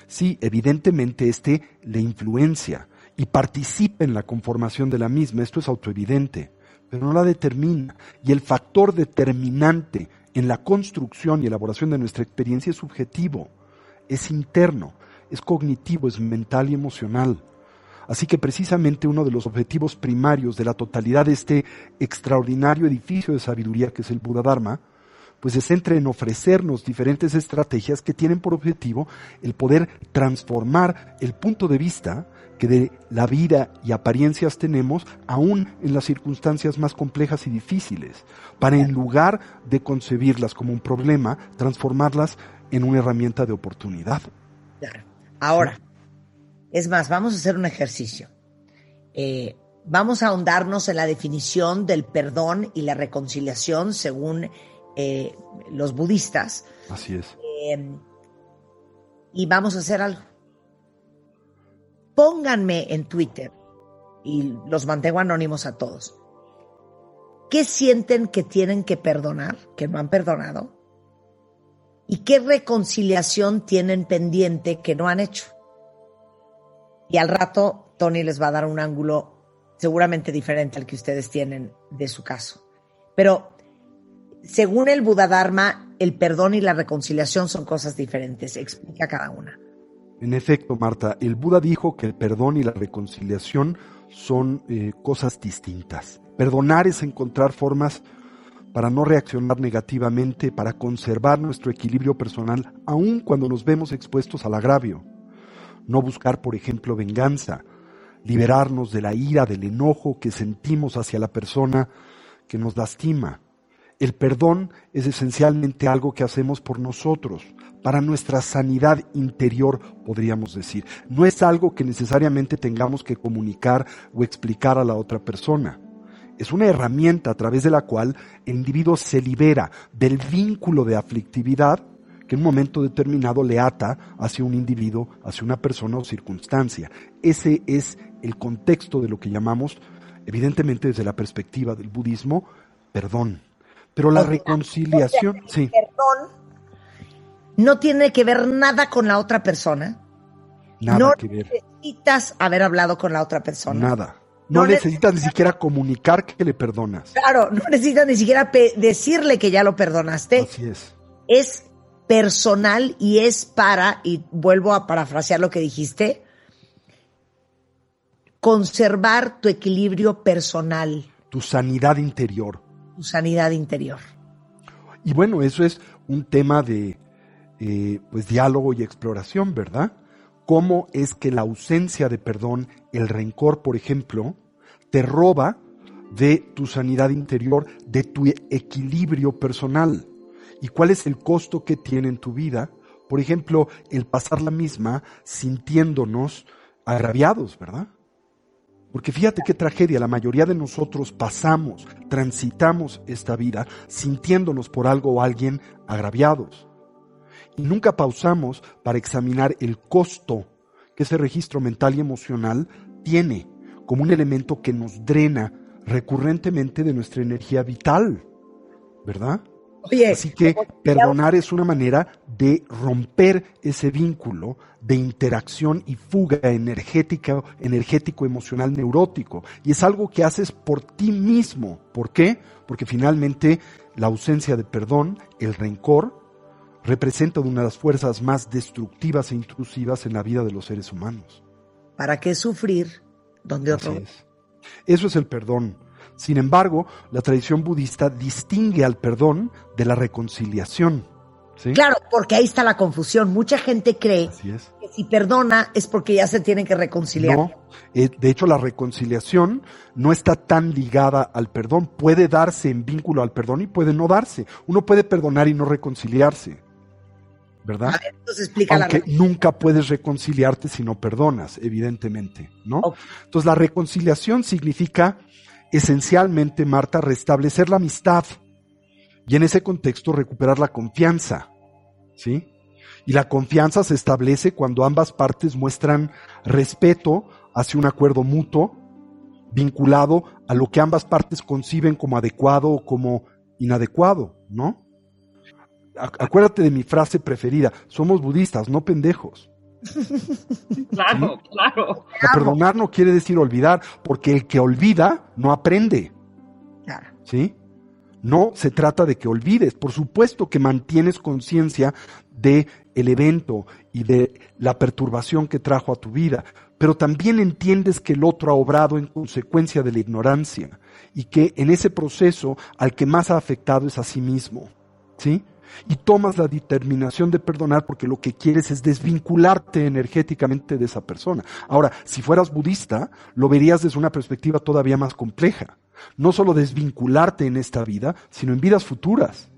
Sí, 0.09 0.39
evidentemente 0.41 1.29
este 1.29 1.63
le 1.83 2.01
influencia 2.01 2.89
y 3.17 3.27
participa 3.27 4.05
en 4.05 4.13
la 4.13 4.25
conformación 4.25 4.91
de 4.91 4.99
la 4.99 5.09
misma, 5.09 5.45
esto 5.45 5.61
es 5.61 5.69
autoevidente, 5.69 6.53
pero 6.91 7.07
no 7.07 7.13
la 7.13 7.23
determina. 7.23 7.97
Y 8.25 8.33
el 8.33 8.41
factor 8.41 8.93
determinante 8.93 10.09
en 10.35 10.49
la 10.49 10.65
construcción 10.65 11.43
y 11.43 11.47
elaboración 11.47 11.91
de 11.91 11.99
nuestra 11.99 12.25
experiencia 12.25 12.71
es 12.71 12.77
subjetivo, 12.77 13.49
es 14.09 14.33
interno, 14.33 14.95
es 15.31 15.41
cognitivo, 15.41 16.09
es 16.09 16.19
mental 16.19 16.71
y 16.71 16.75
emocional. 16.75 17.43
Así 18.09 18.27
que 18.27 18.39
precisamente 18.39 19.09
uno 19.09 19.25
de 19.25 19.31
los 19.31 19.47
objetivos 19.47 19.97
primarios 19.97 20.57
de 20.57 20.65
la 20.65 20.75
totalidad 20.75 21.27
de 21.27 21.33
este 21.33 21.65
extraordinario 21.99 22.87
edificio 22.87 23.35
de 23.35 23.41
sabiduría 23.41 23.91
que 23.91 24.03
es 24.03 24.11
el 24.11 24.19
Buda 24.19 24.43
Dharma, 24.43 24.81
pues 25.41 25.55
se 25.55 25.61
centra 25.61 25.97
en 25.97 26.07
ofrecernos 26.07 26.85
diferentes 26.85 27.35
estrategias 27.35 28.03
que 28.03 28.15
tienen 28.15 28.41
por 28.41 28.55
objetivo 28.55 29.07
el 29.43 29.55
poder 29.55 29.89
transformar 30.13 31.17
el 31.21 31.35
punto 31.35 31.69
de 31.69 31.79
vista 31.79 32.27
que 32.59 32.69
de 32.69 32.93
la 33.11 33.27
vida 33.27 33.71
y 33.85 33.93
apariencias 33.93 34.57
tenemos, 34.59 35.07
aún 35.27 35.69
en 35.83 35.93
las 35.93 36.05
circunstancias 36.05 36.79
más 36.79 36.95
complejas 36.95 37.47
y 37.47 37.51
difíciles, 37.51 38.25
para 38.59 38.79
en 38.79 38.93
lugar 38.93 39.41
de 39.69 39.81
concebirlas 39.81 40.55
como 40.55 40.73
un 40.73 40.81
problema, 40.81 41.37
transformarlas 41.57 42.39
en 42.71 42.85
una 42.85 43.01
herramienta 43.01 43.45
de 43.45 43.53
oportunidad. 43.53 44.23
Ahora, 45.39 45.79
es 46.73 46.89
más, 46.89 47.09
vamos 47.09 47.35
a 47.35 47.37
hacer 47.37 47.57
un 47.57 47.67
ejercicio. 47.67 48.29
Eh, 49.15 49.57
vamos 49.85 50.23
a 50.23 50.29
ahondarnos 50.29 50.89
en 50.89 50.97
la 50.97 51.07
definición 51.07 51.87
del 51.87 52.05
perdón 52.05 52.71
y 52.75 52.83
la 52.83 52.95
reconciliación 52.95 53.95
según 53.95 54.51
eh, 54.97 55.35
los 55.71 55.95
budistas. 55.95 56.65
Así 56.91 57.15
es. 57.15 57.27
Eh, 57.65 57.91
y 59.33 59.47
vamos 59.47 59.77
a 59.77 59.81
hacer 59.81 60.03
algo. 60.03 60.21
Pónganme 62.15 62.93
en 62.95 63.05
Twitter, 63.05 63.53
y 64.27 64.55
los 64.67 64.87
mantengo 64.87 65.21
anónimos 65.21 65.67
a 65.67 65.79
todos, 65.79 66.19
¿qué 67.49 67.63
sienten 67.63 68.27
que 68.27 68.43
tienen 68.43 68.83
que 68.83 68.97
perdonar, 68.97 69.57
que 69.77 69.87
no 69.87 69.99
han 69.99 70.11
perdonado? 70.11 70.73
¿Y 72.09 72.19
qué 72.19 72.41
reconciliación 72.41 73.67
tienen 73.67 74.05
pendiente 74.05 74.81
que 74.81 74.97
no 74.97 75.09
han 75.09 75.21
hecho? 75.21 75.47
Y 77.09 77.19
al 77.19 77.29
rato 77.29 77.95
Tony 77.99 78.23
les 78.23 78.41
va 78.41 78.49
a 78.49 78.53
dar 78.53 78.67
un 78.67 78.79
ángulo 78.79 79.37
seguramente 79.79 80.33
diferente 80.33 80.79
al 80.79 80.87
que 80.87 80.97
ustedes 80.97 81.31
tienen 81.31 81.73
de 81.91 82.09
su 82.09 82.23
caso. 82.25 82.67
Pero 83.15 83.57
según 84.43 84.89
el 84.89 85.03
Buda 85.03 85.29
Dharma, 85.29 85.95
el 85.99 86.15
perdón 86.15 86.55
y 86.55 86.61
la 86.61 86.73
reconciliación 86.73 87.49
son 87.49 87.65
cosas 87.65 87.97
diferentes. 87.97 88.57
Explica 88.57 89.07
cada 89.09 89.31
una. 89.31 89.59
En 90.21 90.33
efecto, 90.33 90.77
Marta, 90.77 91.19
el 91.21 91.35
Buda 91.35 91.61
dijo 91.61 91.97
que 91.97 92.07
el 92.07 92.15
perdón 92.15 92.57
y 92.57 92.63
la 92.63 92.73
reconciliación 92.73 93.77
son 94.09 94.63
eh, 94.69 94.93
cosas 95.03 95.41
distintas. 95.41 96.21
Perdonar 96.39 96.87
es 96.87 97.03
encontrar 97.03 97.53
formas 97.53 98.03
para 98.73 98.91
no 98.91 99.05
reaccionar 99.05 99.59
negativamente, 99.61 100.53
para 100.53 100.75
conservar 100.75 101.39
nuestro 101.39 101.71
equilibrio 101.71 102.17
personal, 102.17 102.75
aun 102.87 103.21
cuando 103.21 103.49
nos 103.49 103.65
vemos 103.65 103.93
expuestos 103.93 104.45
al 104.45 104.55
agravio. 104.55 105.03
No 105.87 106.03
buscar, 106.03 106.41
por 106.41 106.55
ejemplo, 106.55 106.97
venganza, 106.97 107.65
liberarnos 108.25 108.91
de 108.93 109.03
la 109.03 109.15
ira, 109.15 109.47
del 109.47 109.65
enojo 109.65 110.19
que 110.19 110.31
sentimos 110.31 110.97
hacia 110.97 111.19
la 111.19 111.29
persona 111.29 111.89
que 112.49 112.59
nos 112.59 112.77
lastima. 112.77 113.41
El 113.99 114.13
perdón 114.13 114.71
es 114.93 115.07
esencialmente 115.07 115.89
algo 115.89 116.13
que 116.13 116.25
hacemos 116.25 116.61
por 116.61 116.79
nosotros, 116.79 117.45
para 117.83 118.01
nuestra 118.01 118.43
sanidad 118.43 119.03
interior, 119.15 119.81
podríamos 120.05 120.55
decir. 120.55 120.85
No 121.09 121.25
es 121.25 121.43
algo 121.43 121.75
que 121.75 121.85
necesariamente 121.85 122.57
tengamos 122.57 123.03
que 123.05 123.17
comunicar 123.17 123.87
o 124.13 124.23
explicar 124.23 124.77
a 124.77 124.85
la 124.85 124.95
otra 124.95 125.25
persona. 125.25 125.81
Es 126.37 126.53
una 126.53 126.67
herramienta 126.67 127.31
a 127.31 127.35
través 127.35 127.63
de 127.63 127.71
la 127.71 127.83
cual 127.83 128.15
el 128.45 128.57
individuo 128.57 128.97
se 128.97 129.23
libera 129.23 129.71
del 129.93 130.19
vínculo 130.19 130.85
de 130.85 130.97
aflictividad 130.97 131.81
que 132.27 132.35
en 132.35 132.41
un 132.41 132.45
momento 132.45 132.83
determinado 132.83 133.43
le 133.43 133.59
ata 133.59 134.17
hacia 134.19 134.45
un 134.45 134.55
individuo, 134.55 135.09
hacia 135.25 135.45
una 135.45 135.57
persona 135.57 135.99
o 135.99 136.05
circunstancia. 136.05 136.91
Ese 137.23 137.63
es 137.67 137.99
el 138.23 138.37
contexto 138.37 139.01
de 139.01 139.09
lo 139.09 139.21
que 139.21 139.31
llamamos, 139.31 139.79
evidentemente 140.27 140.89
desde 140.89 141.05
la 141.05 141.15
perspectiva 141.15 141.75
del 141.75 141.89
budismo, 141.89 142.45
perdón. 142.93 143.43
Pero 143.95 144.11
la 144.11 144.23
reconciliación, 144.23 145.43
sí. 145.47 145.69
Perdón 145.69 146.37
no 147.57 147.79
tiene 147.79 148.13
que 148.13 148.25
ver 148.25 148.47
nada 148.47 148.89
con 148.91 149.09
la 149.09 149.19
otra 149.19 149.43
persona. 149.43 149.99
Nada 150.81 150.99
no 150.99 151.13
que 151.17 151.29
ver. 151.29 151.47
necesitas 151.47 152.35
haber 152.39 152.63
hablado 152.63 152.99
con 152.99 153.13
la 153.13 153.23
otra 153.23 153.43
persona. 153.43 153.89
Nada. 153.89 154.17
No, 154.49 154.61
No 154.61 154.67
necesitas 154.69 155.15
ni 155.15 155.21
siquiera 155.21 155.55
comunicar 155.55 156.25
que 156.25 156.45
le 156.45 156.55
perdonas. 156.55 157.13
Claro, 157.13 157.51
no 157.51 157.63
necesitas 157.69 158.07
ni 158.07 158.15
siquiera 158.15 158.51
decirle 158.77 159.39
que 159.39 159.51
ya 159.51 159.65
lo 159.65 159.75
perdonaste. 159.75 160.41
Así 160.41 160.69
es. 160.69 160.95
Es 161.27 161.66
personal 162.07 162.97
y 162.99 163.19
es 163.19 163.45
para, 163.45 164.01
y 164.05 164.23
vuelvo 164.31 164.73
a 164.75 164.87
parafrasear 164.87 165.41
lo 165.41 165.51
que 165.51 165.61
dijiste, 165.61 166.23
conservar 168.41 169.41
tu 169.41 169.49
equilibrio 169.49 170.23
personal, 170.23 171.05
Tu 171.31 171.41
sanidad 171.41 171.97
interior. 171.97 172.61
tu 172.97 173.03
sanidad 173.03 173.51
interior. 173.51 173.99
Y 175.05 175.13
bueno, 175.13 175.43
eso 175.43 175.65
es 175.65 175.81
un 176.09 176.25
tema 176.25 176.63
de 176.63 176.97
eh, 177.59 178.01
pues 178.11 178.29
diálogo 178.29 178.73
y 178.73 178.83
exploración, 178.83 179.55
¿verdad? 179.55 179.93
¿Cómo 180.47 180.87
es 180.93 181.15
que 181.15 181.31
la 181.31 181.43
ausencia 181.43 182.09
de 182.09 182.19
perdón, 182.19 182.69
el 182.93 183.09
rencor, 183.09 183.63
por 183.63 183.77
ejemplo, 183.77 184.37
te 184.91 185.03
roba 185.03 185.59
de 186.13 186.39
tu 186.55 186.67
sanidad 186.67 187.11
interior, 187.11 187.67
de 187.87 188.05
tu 188.05 188.27
equilibrio 188.51 189.33
personal? 189.39 190.07
¿Y 190.61 190.69
cuál 190.69 190.91
es 190.91 191.07
el 191.07 191.19
costo 191.19 191.65
que 191.65 191.77
tiene 191.77 192.09
en 192.09 192.19
tu 192.19 192.33
vida? 192.33 192.71
Por 193.09 193.21
ejemplo, 193.21 193.69
el 193.91 194.07
pasar 194.07 194.43
la 194.43 194.51
misma 194.51 195.03
sintiéndonos 195.25 196.47
agraviados, 196.85 197.59
¿verdad? 197.59 197.89
Porque 198.93 199.13
fíjate 199.13 199.43
qué 199.45 199.53
tragedia, 199.53 200.01
la 200.01 200.09
mayoría 200.09 200.47
de 200.47 200.55
nosotros 200.55 201.13
pasamos, 201.13 201.87
transitamos 202.09 203.03
esta 203.07 203.37
vida 203.37 203.67
sintiéndonos 203.89 204.71
por 204.71 204.87
algo 204.87 205.13
o 205.13 205.21
alguien 205.21 205.61
agraviados. 205.87 206.67
Y 207.57 207.63
nunca 207.63 207.97
pausamos 207.97 208.63
para 208.83 208.99
examinar 208.99 209.57
el 209.61 209.79
costo 209.79 210.47
que 210.95 211.03
ese 211.03 211.19
registro 211.19 211.61
mental 211.61 211.95
y 211.95 212.01
emocional 212.01 212.69
tiene 213.05 213.47
como 213.85 214.03
un 214.03 214.11
elemento 214.11 214.63
que 214.63 214.73
nos 214.73 215.05
drena 215.05 215.53
recurrentemente 215.85 216.83
de 216.83 216.95
nuestra 216.95 217.23
energía 217.23 217.63
vital, 217.63 218.25
¿verdad? 219.05 219.43
Oye, 219.91 220.13
Así 220.13 220.31
que 220.31 220.55
perdonar 220.83 221.35
es 221.35 221.53
una 221.53 221.65
manera 221.65 222.09
de 222.27 222.65
romper 222.69 223.45
ese 223.63 223.91
vínculo 223.91 224.57
de 224.81 224.95
interacción 224.95 225.83
y 225.87 225.97
fuga 225.97 226.39
energética, 226.43 227.43
energético, 227.61 228.25
emocional, 228.25 228.73
neurótico. 228.73 229.45
Y 229.65 229.73
es 229.73 229.83
algo 229.83 230.09
que 230.09 230.25
haces 230.25 230.53
por 230.53 230.81
ti 230.83 231.13
mismo. 231.13 231.81
¿Por 231.93 232.11
qué? 232.11 232.39
Porque 232.67 232.87
finalmente 232.87 233.61
la 233.97 234.07
ausencia 234.07 234.57
de 234.57 234.65
perdón, 234.65 235.19
el 235.41 235.55
rencor, 235.55 236.15
representa 236.85 237.41
una 237.41 237.63
de 237.63 237.67
las 237.67 237.79
fuerzas 237.79 238.23
más 238.23 238.49
destructivas 238.49 239.33
e 239.33 239.35
intrusivas 239.35 240.07
en 240.07 240.13
la 240.13 240.23
vida 240.23 240.45
de 240.45 240.53
los 240.53 240.67
seres 240.67 240.93
humanos. 240.93 241.43
¿Para 241.97 242.21
qué 242.21 242.35
sufrir 242.35 243.03
donde 243.43 243.73
otro? 243.73 243.93
Es. 243.93 244.25
Eso 244.87 245.07
es 245.09 245.17
el 245.17 245.27
perdón. 245.27 245.77
Sin 246.17 246.39
embargo, 246.39 246.87
la 247.13 247.21
tradición 247.21 247.63
budista 247.63 248.09
distingue 248.09 248.85
al 248.85 248.97
perdón 248.97 249.53
de 249.77 249.85
la 249.85 249.95
reconciliación. 249.95 251.07
¿sí? 251.57 251.73
Claro, 251.73 251.97
porque 252.11 252.35
ahí 252.35 252.45
está 252.45 252.65
la 252.65 252.77
confusión. 252.77 253.33
Mucha 253.33 253.59
gente 253.59 253.97
cree 253.97 254.31
que 254.41 254.89
si 254.93 255.05
perdona 255.05 255.71
es 255.75 255.87
porque 255.87 256.15
ya 256.15 256.27
se 256.27 256.41
tienen 256.41 256.65
que 256.65 256.75
reconciliar. 256.75 257.37
No, 257.37 257.51
eh, 257.95 258.09
de 258.19 258.31
hecho 258.31 258.47
la 258.47 258.59
reconciliación 258.59 259.63
no 259.95 260.13
está 260.13 260.37
tan 260.37 260.73
ligada 260.73 261.23
al 261.23 261.51
perdón. 261.51 261.87
Puede 261.87 262.29
darse 262.29 262.71
en 262.71 262.85
vínculo 262.85 263.23
al 263.23 263.33
perdón 263.33 263.63
y 263.63 263.67
puede 263.67 263.93
no 263.93 264.09
darse. 264.09 264.47
Uno 264.67 264.87
puede 264.87 265.05
perdonar 265.05 265.49
y 265.49 265.55
no 265.55 265.65
reconciliarse. 265.65 266.65
¿Verdad? 267.65 267.89
A 267.89 267.99
ver, 267.99 268.15
entonces 268.21 268.47
explica 268.47 268.79
la 268.79 268.85
Aunque 268.85 269.03
nunca 269.09 269.51
puedes 269.51 269.89
reconciliarte 269.89 270.69
si 270.69 270.85
no 270.85 271.01
perdonas, 271.01 271.59
evidentemente, 271.61 272.49
¿no? 272.65 272.81
Entonces 273.25 273.45
la 273.45 273.57
reconciliación 273.57 274.45
significa 274.45 275.19
esencialmente, 275.73 276.65
Marta, 276.65 277.01
restablecer 277.01 277.69
la 277.69 277.77
amistad 277.77 278.25
y 279.27 279.37
en 279.37 279.43
ese 279.43 279.63
contexto 279.63 280.13
recuperar 280.13 280.59
la 280.59 280.69
confianza, 280.69 281.51
¿sí? 282.17 282.49
Y 283.05 283.13
la 283.13 283.29
confianza 283.29 283.85
se 283.85 283.95
establece 283.95 284.53
cuando 284.53 284.85
ambas 284.85 285.13
partes 285.13 285.55
muestran 285.57 286.11
respeto 286.45 287.25
hacia 287.55 287.79
un 287.79 287.87
acuerdo 287.87 288.23
mutuo 288.23 288.77
vinculado 289.53 290.25
a 290.49 290.55
lo 290.55 290.67
que 290.71 290.81
ambas 290.81 291.05
partes 291.05 291.41
conciben 291.43 291.95
como 291.95 292.17
adecuado 292.17 292.69
o 292.71 292.85
como 292.85 293.25
inadecuado, 293.59 294.37
¿no? 294.49 294.85
Ac- 295.97 296.17
Acuérdate 296.19 296.63
de 296.63 296.71
mi 296.71 296.83
frase 296.83 297.19
preferida, 297.21 297.73
somos 297.89 298.21
budistas, 298.21 298.69
no 298.69 298.85
pendejos. 298.85 299.51
Claro, 300.91 301.41
claro. 301.51 301.91
O 301.91 302.07
sea, 302.21 302.31
perdonar 302.33 302.77
no 302.77 302.91
quiere 302.91 303.13
decir 303.13 303.39
olvidar, 303.39 303.81
porque 304.03 304.33
el 304.33 304.47
que 304.47 304.61
olvida 304.61 305.25
no 305.37 305.53
aprende. 305.53 306.13
¿Sí? 307.25 307.55
No 308.23 308.53
se 308.55 308.71
trata 308.71 309.05
de 309.05 309.19
que 309.19 309.29
olvides, 309.29 309.75
por 309.75 309.91
supuesto 309.91 310.49
que 310.49 310.61
mantienes 310.61 311.19
conciencia 311.19 311.93
de 312.31 312.69
el 312.95 313.09
evento 313.09 313.67
y 313.93 314.05
de 314.05 314.41
la 314.59 314.79
perturbación 314.79 315.49
que 315.49 315.59
trajo 315.59 315.93
a 315.93 315.97
tu 315.97 316.11
vida, 316.11 316.45
pero 316.79 316.97
también 316.97 317.41
entiendes 317.41 318.01
que 318.01 318.13
el 318.13 318.25
otro 318.25 318.53
ha 318.53 318.55
obrado 318.55 318.99
en 318.99 319.07
consecuencia 319.07 319.83
de 319.83 319.93
la 319.93 319.99
ignorancia 319.99 320.79
y 321.15 321.25
que 321.25 321.53
en 321.57 321.71
ese 321.71 321.91
proceso 321.91 322.57
al 322.79 322.95
que 322.95 323.07
más 323.07 323.31
ha 323.31 323.37
afectado 323.37 323.87
es 323.87 323.99
a 323.99 324.05
sí 324.05 324.21
mismo. 324.21 324.69
¿Sí? 325.19 325.43
Y 325.89 325.97
tomas 325.97 326.39
la 326.39 326.49
determinación 326.49 327.31
de 327.31 327.39
perdonar 327.39 327.87
porque 327.87 328.07
lo 328.07 328.21
que 328.21 328.33
quieres 328.33 328.71
es 328.71 328.83
desvincularte 328.83 329.87
energéticamente 329.87 330.79
de 330.79 330.85
esa 330.85 331.01
persona. 331.01 331.45
Ahora, 331.69 331.93
si 332.05 332.23
fueras 332.23 332.53
budista, 332.53 333.11
lo 333.35 333.49
verías 333.49 333.83
desde 333.83 333.99
una 333.99 334.13
perspectiva 334.13 334.59
todavía 334.59 334.97
más 334.97 335.15
compleja. 335.15 335.79
No 336.17 336.33
solo 336.33 336.55
desvincularte 336.55 337.47
en 337.47 337.57
esta 337.57 337.85
vida, 337.85 338.15
sino 338.31 338.53
en 338.53 338.61
vidas 338.61 338.85
futuras. 338.85 339.51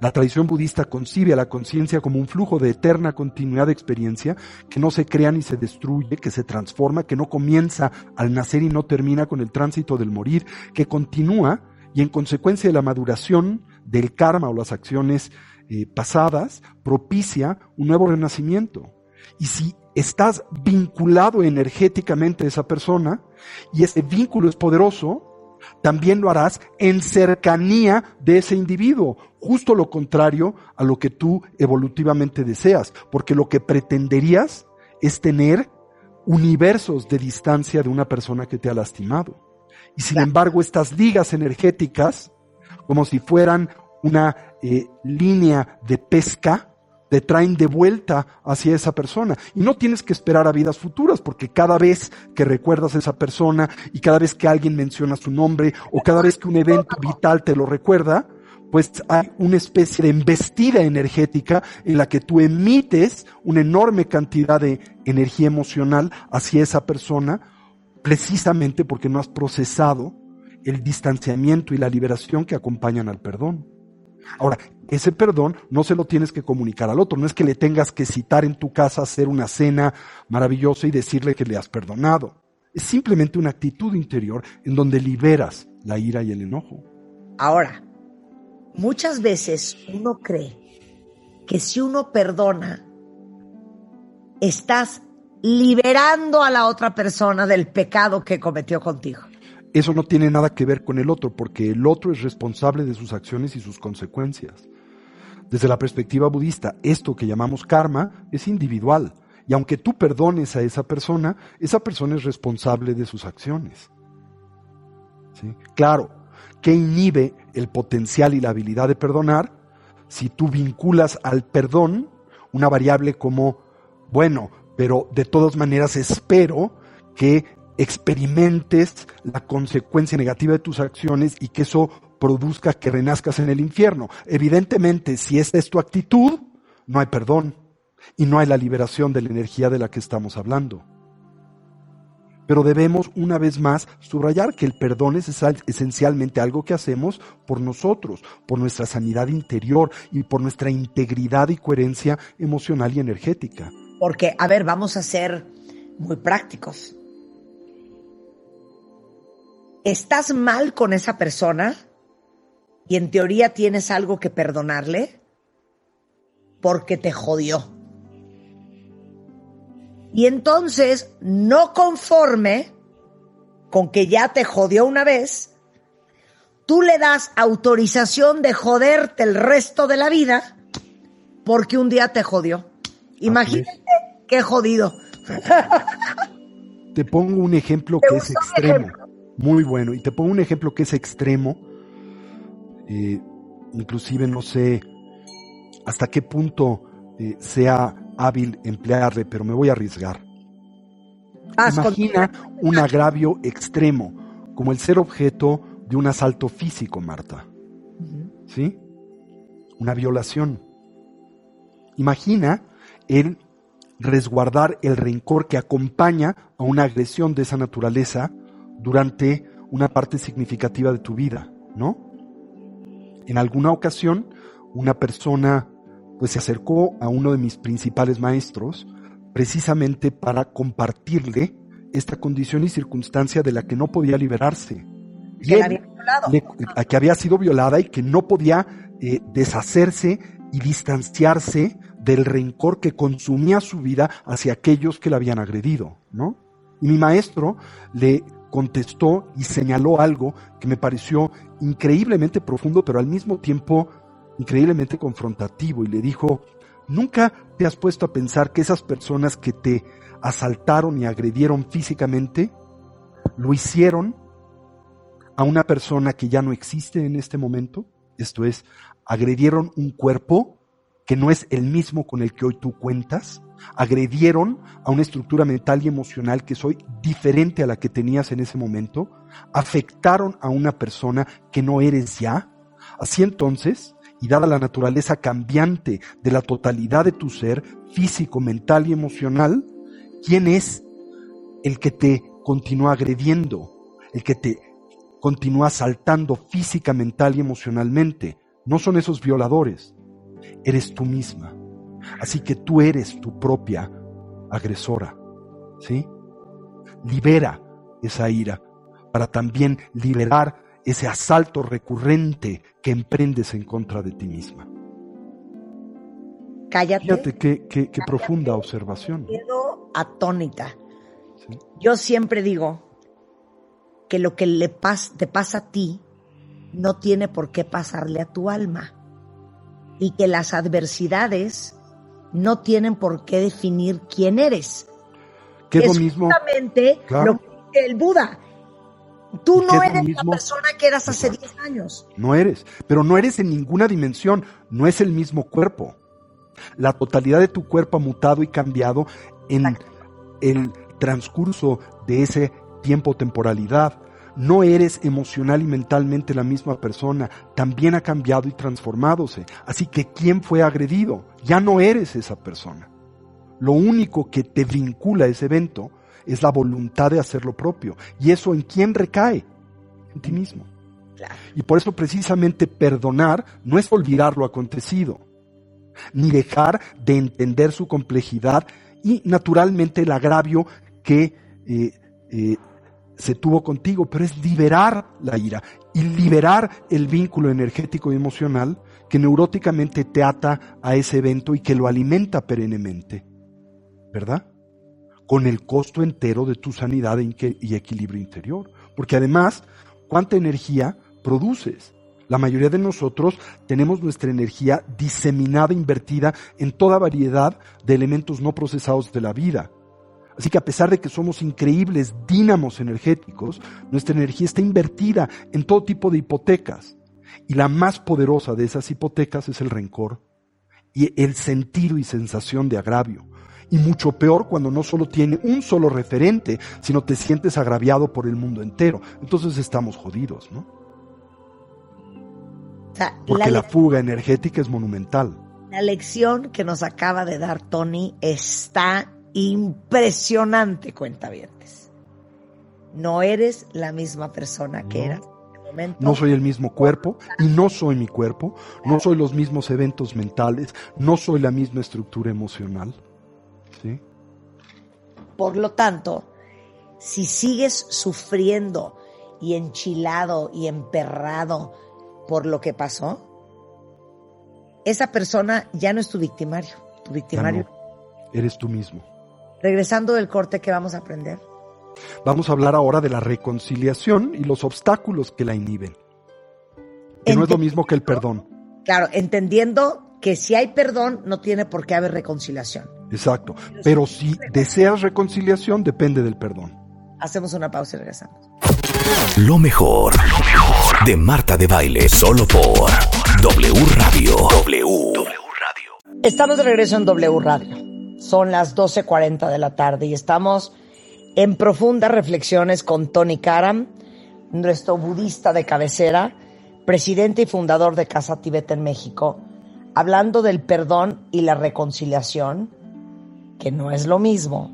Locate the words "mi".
246.88-246.98, 447.96-448.06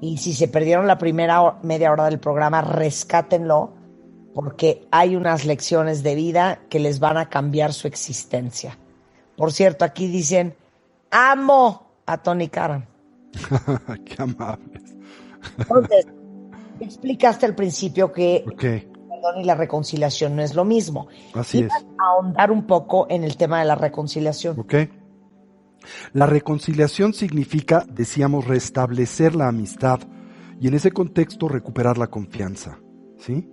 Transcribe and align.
Y 0.00 0.18
si 0.18 0.32
se 0.32 0.46
perdieron 0.46 0.86
la 0.86 0.98
primera 0.98 1.58
media 1.62 1.90
hora 1.90 2.04
del 2.04 2.20
programa, 2.20 2.62
rescátenlo, 2.62 3.72
porque 4.34 4.86
hay 4.92 5.16
unas 5.16 5.44
lecciones 5.44 6.04
de 6.04 6.14
vida 6.14 6.60
que 6.68 6.78
les 6.78 7.00
van 7.00 7.16
a 7.16 7.28
cambiar 7.28 7.72
su 7.72 7.88
existencia. 7.88 8.78
Por 9.36 9.52
cierto, 9.52 9.84
aquí 9.84 10.06
dicen, 10.06 10.54
amo 11.10 11.90
a 12.06 12.18
Tony 12.18 12.48
Karam. 12.48 12.84
Qué 14.04 14.22
amables. 14.22 14.87
Entonces, 15.56 16.06
explicaste 16.80 17.46
al 17.46 17.54
principio 17.54 18.12
que 18.12 18.44
Ok, 18.46 18.64
el 18.64 18.82
perdón 18.82 19.40
y 19.40 19.44
la 19.44 19.54
reconciliación 19.54 20.36
no 20.36 20.42
es 20.42 20.54
lo 20.54 20.64
mismo. 20.64 21.08
así 21.34 21.60
es. 21.60 21.72
A 21.72 21.82
ahondar 22.14 22.50
un 22.50 22.66
poco 22.66 23.06
en 23.08 23.24
el 23.24 23.36
tema 23.36 23.60
de 23.60 23.64
la 23.64 23.74
reconciliación. 23.74 24.58
¿Ok? 24.58 24.74
La 26.12 26.26
reconciliación 26.26 27.14
significa, 27.14 27.84
decíamos, 27.88 28.46
restablecer 28.46 29.34
la 29.34 29.48
amistad 29.48 30.00
y 30.60 30.68
en 30.68 30.74
ese 30.74 30.90
contexto 30.90 31.48
recuperar 31.48 31.98
la 31.98 32.08
confianza. 32.08 32.78
¿Sí? 33.18 33.48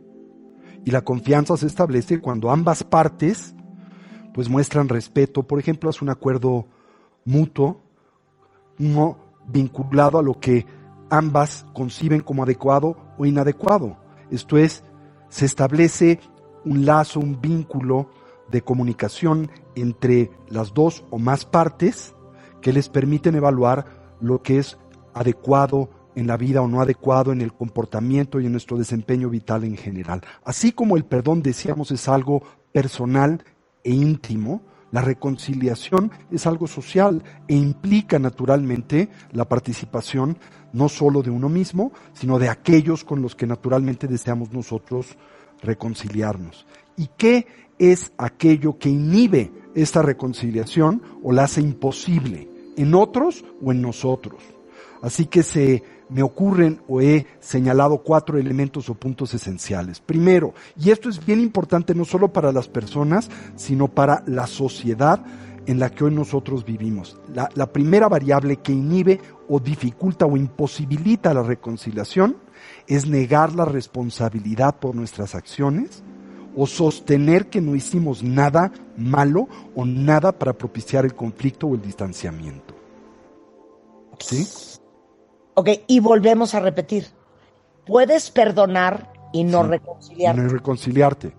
Y 0.84 0.92
la 0.92 1.02
confianza 1.04 1.58
se 1.58 1.66
establece 1.68 2.20
cuando 2.20 2.52
ambas 2.52 2.84
partes 2.84 3.56
pues 4.34 4.50
muestran 4.50 4.90
respeto. 4.90 5.44
Por 5.44 5.60
ejemplo, 5.60 5.90
es 5.90 6.02
un 6.02 6.10
acuerdo 6.10 6.68
mutuo, 7.24 7.82
uno 8.80 9.18
vinculado 9.48 10.20
a 10.20 10.24
lo 10.24 10.40
que 10.40 10.66
ambas 11.10 11.66
conciben 11.74 12.22
como 12.22 12.44
adecuado 12.44 12.98
o 13.18 13.26
inadecuado. 13.26 13.98
Esto 14.32 14.58
es, 14.58 14.84
se 15.30 15.46
establece 15.46 16.20
un 16.64 16.86
lazo, 16.86 17.20
un 17.20 17.40
vínculo 17.40 18.10
de 18.50 18.62
comunicación 18.62 19.52
entre 19.76 20.32
las 20.50 20.74
dos 20.74 21.04
o 21.10 21.18
más 21.18 21.46
partes 21.46 22.16
que 22.62 22.74
les 22.74 22.90
permiten 22.90 23.36
evaluar 23.36 23.86
lo 24.20 24.42
que 24.42 24.60
es 24.60 24.78
adecuado 25.14 25.90
en 26.16 26.28
la 26.28 26.38
vida 26.38 26.62
o 26.62 26.68
no 26.68 26.82
adecuado 26.82 27.32
en 27.32 27.42
el 27.42 27.54
comportamiento 27.54 28.40
y 28.40 28.46
en 28.46 28.52
nuestro 28.52 28.78
desempeño 28.78 29.30
vital 29.30 29.64
en 29.64 29.78
general. 29.78 30.22
Así 30.44 30.72
como 30.72 30.96
el 30.96 31.06
perdón, 31.06 31.42
decíamos, 31.42 31.92
es 31.92 32.08
algo 32.08 32.44
personal 32.72 33.44
e 33.84 33.92
íntimo, 33.92 34.62
La 34.96 35.02
reconciliación 35.02 36.12
es 36.32 36.48
algo 36.48 36.68
social 36.68 37.22
e 37.50 37.56
implica 37.56 38.18
naturalmente 38.18 39.10
la 39.34 39.44
participación 39.44 40.38
no 40.76 40.90
solo 40.90 41.24
de 41.24 41.30
uno 41.30 41.48
mismo, 41.48 41.92
sino 42.14 42.38
de 42.38 42.50
aquellos 42.50 43.04
con 43.04 43.22
los 43.22 43.34
que 43.34 43.48
naturalmente 43.48 44.08
deseamos 44.08 44.52
nosotros 44.52 45.18
reconciliarnos. 45.62 46.68
¿Y 46.98 47.10
qué 47.18 47.48
es 47.80 48.12
aquello 48.18 48.78
que 48.78 48.90
inhibe 48.90 49.52
esta 49.74 50.02
reconciliación 50.02 51.02
o 51.24 51.32
la 51.32 51.46
hace 51.46 51.62
imposible 51.62 52.50
en 52.76 52.94
otros 52.94 53.46
o 53.64 53.72
en 53.72 53.82
nosotros? 53.82 54.44
Así 55.02 55.26
que 55.26 55.44
se 55.44 55.84
me 56.10 56.24
ocurren 56.24 56.82
o 56.88 57.02
he 57.02 57.26
señalado 57.40 58.00
cuatro 58.00 58.38
elementos 58.38 58.90
o 58.90 58.96
puntos 58.96 59.34
esenciales. 59.34 60.00
Primero, 60.02 60.54
y 60.78 60.92
esto 60.92 61.10
es 61.10 61.26
bien 61.26 61.40
importante 61.40 61.96
no 61.96 62.06
solo 62.06 62.34
para 62.34 62.52
las 62.52 62.68
personas, 62.68 63.30
sino 63.56 63.88
para 63.88 64.24
la 64.28 64.46
sociedad 64.46 65.26
en 65.68 65.80
la 65.80 65.90
que 65.90 66.04
hoy 66.04 66.14
nosotros 66.14 66.66
vivimos. 66.66 67.20
La, 67.34 67.50
la 67.56 67.72
primera 67.72 68.08
variable 68.08 68.58
que 68.58 68.72
inhibe 68.72 69.20
o 69.50 69.60
dificulta 69.60 70.26
o 70.26 70.38
imposibilita 70.38 71.34
la 71.34 71.44
reconciliación 71.44 72.38
es 72.88 73.08
negar 73.08 73.54
la 73.56 73.66
responsabilidad 73.66 74.76
por 74.80 74.96
nuestras 74.96 75.36
acciones 75.36 76.04
o 76.56 76.68
sostener 76.68 77.48
que 77.48 77.62
no 77.62 77.76
hicimos 77.76 78.24
nada 78.24 78.72
malo 78.96 79.48
o 79.76 79.86
nada 79.86 80.32
para 80.32 80.54
propiciar 80.54 81.04
el 81.06 81.14
conflicto 81.16 81.68
o 81.68 81.76
el 81.76 81.82
distanciamiento. 81.82 82.74
¿Sí? 84.20 84.48
Ok, 85.56 85.70
y 85.88 86.00
volvemos 86.00 86.56
a 86.56 86.60
repetir. 86.60 87.08
Puedes 87.86 88.32
perdonar 88.32 89.12
y 89.34 89.44
no 89.44 89.64
Sí. 89.64 89.70
reconciliarte, 89.70 90.42
No 90.42 90.50
reconciliarte. 90.50 91.34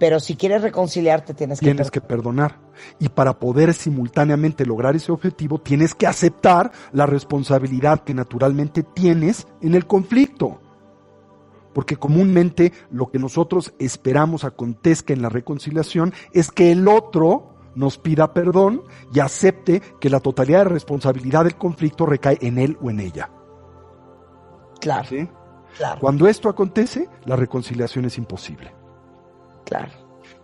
Pero 0.00 0.18
si 0.18 0.34
quieres 0.34 0.62
reconciliarte 0.62 1.34
tienes 1.34 1.60
que 1.60 1.66
Tienes 1.66 1.90
que 1.90 2.00
perdonar. 2.00 2.58
Y 2.98 3.10
para 3.10 3.38
poder 3.38 3.74
simultáneamente 3.74 4.64
lograr 4.64 4.96
ese 4.96 5.12
objetivo, 5.12 5.60
tienes 5.60 5.94
que 5.94 6.06
aceptar 6.06 6.72
la 6.92 7.04
responsabilidad 7.04 8.02
que 8.02 8.14
naturalmente 8.14 8.82
tienes 8.82 9.46
en 9.60 9.74
el 9.74 9.86
conflicto. 9.86 10.58
Porque 11.74 11.96
comúnmente 11.96 12.72
lo 12.90 13.10
que 13.10 13.18
nosotros 13.18 13.74
esperamos 13.78 14.44
acontezca 14.44 15.12
en 15.12 15.20
la 15.20 15.28
reconciliación 15.28 16.14
es 16.32 16.50
que 16.50 16.72
el 16.72 16.88
otro 16.88 17.54
nos 17.74 17.98
pida 17.98 18.32
perdón 18.32 18.82
y 19.12 19.20
acepte 19.20 19.82
que 20.00 20.08
la 20.08 20.20
totalidad 20.20 20.60
de 20.60 20.70
responsabilidad 20.70 21.44
del 21.44 21.56
conflicto 21.56 22.06
recae 22.06 22.38
en 22.40 22.56
él 22.56 22.78
o 22.80 22.90
en 22.90 23.00
ella. 23.00 23.30
Claro. 24.80 25.06
¿Sí? 25.06 25.28
Claro. 25.76 26.00
Cuando 26.00 26.26
esto 26.26 26.48
acontece, 26.48 27.06
la 27.26 27.36
reconciliación 27.36 28.06
es 28.06 28.16
imposible. 28.16 28.79
Claro. 29.70 29.92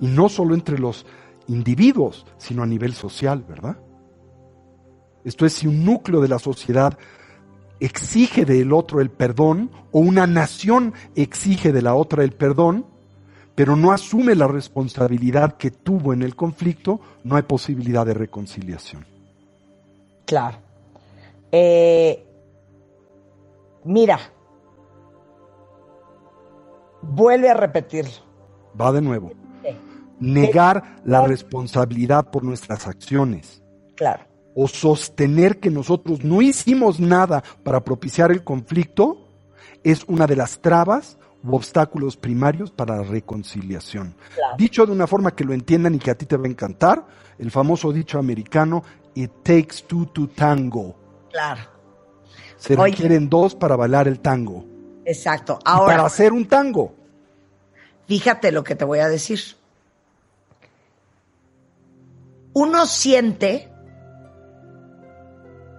Y 0.00 0.06
no 0.06 0.28
solo 0.28 0.54
entre 0.54 0.78
los 0.78 1.04
individuos, 1.48 2.24
sino 2.38 2.62
a 2.62 2.66
nivel 2.66 2.94
social, 2.94 3.44
¿verdad? 3.46 3.76
Esto 5.24 5.44
es 5.44 5.54
si 5.54 5.66
un 5.66 5.84
núcleo 5.84 6.20
de 6.20 6.28
la 6.28 6.38
sociedad 6.38 6.96
exige 7.80 8.44
del 8.44 8.72
otro 8.72 9.00
el 9.00 9.10
perdón 9.10 9.70
o 9.90 9.98
una 9.98 10.26
nación 10.26 10.94
exige 11.16 11.72
de 11.72 11.82
la 11.82 11.94
otra 11.94 12.22
el 12.22 12.32
perdón, 12.32 12.86
pero 13.56 13.74
no 13.74 13.90
asume 13.90 14.36
la 14.36 14.46
responsabilidad 14.46 15.56
que 15.56 15.72
tuvo 15.72 16.12
en 16.12 16.22
el 16.22 16.36
conflicto, 16.36 17.00
no 17.24 17.36
hay 17.36 17.42
posibilidad 17.42 18.06
de 18.06 18.14
reconciliación. 18.14 19.04
Claro. 20.24 20.58
Eh, 21.50 22.24
mira, 23.84 24.20
vuelve 27.02 27.48
a 27.48 27.54
repetirlo. 27.54 28.25
Va 28.80 28.92
de 28.92 29.00
nuevo. 29.00 29.32
Negar 30.18 30.96
la 31.04 31.26
responsabilidad 31.26 32.30
por 32.30 32.42
nuestras 32.42 32.86
acciones. 32.86 33.62
Claro. 33.94 34.24
O 34.54 34.66
sostener 34.66 35.60
que 35.60 35.70
nosotros 35.70 36.24
no 36.24 36.40
hicimos 36.40 36.98
nada 36.98 37.44
para 37.62 37.84
propiciar 37.84 38.32
el 38.32 38.42
conflicto 38.42 39.28
es 39.84 40.04
una 40.08 40.26
de 40.26 40.36
las 40.36 40.60
trabas 40.60 41.18
u 41.44 41.54
obstáculos 41.54 42.16
primarios 42.16 42.70
para 42.70 42.96
la 42.96 43.02
reconciliación. 43.02 44.14
Claro. 44.34 44.56
Dicho 44.56 44.86
de 44.86 44.92
una 44.92 45.06
forma 45.06 45.34
que 45.34 45.44
lo 45.44 45.52
entiendan 45.52 45.94
y 45.94 45.98
que 45.98 46.10
a 46.10 46.14
ti 46.16 46.26
te 46.26 46.36
va 46.36 46.46
a 46.46 46.50
encantar, 46.50 47.06
el 47.38 47.50
famoso 47.50 47.92
dicho 47.92 48.18
americano, 48.18 48.82
it 49.14 49.30
takes 49.42 49.82
two 49.86 50.06
to 50.06 50.28
tango. 50.28 50.96
Claro. 51.30 51.60
Se 52.56 52.74
Oye. 52.74 52.92
requieren 52.92 53.28
dos 53.28 53.54
para 53.54 53.76
bailar 53.76 54.08
el 54.08 54.20
tango. 54.20 54.64
Exacto. 55.04 55.58
Y 55.60 55.62
Ahora, 55.66 55.96
para 55.96 56.06
hacer 56.06 56.32
un 56.32 56.46
tango. 56.46 56.94
Fíjate 58.06 58.52
lo 58.52 58.64
que 58.64 58.74
te 58.74 58.84
voy 58.84 59.00
a 59.00 59.08
decir. 59.08 59.40
Uno 62.52 62.86
siente, 62.86 63.70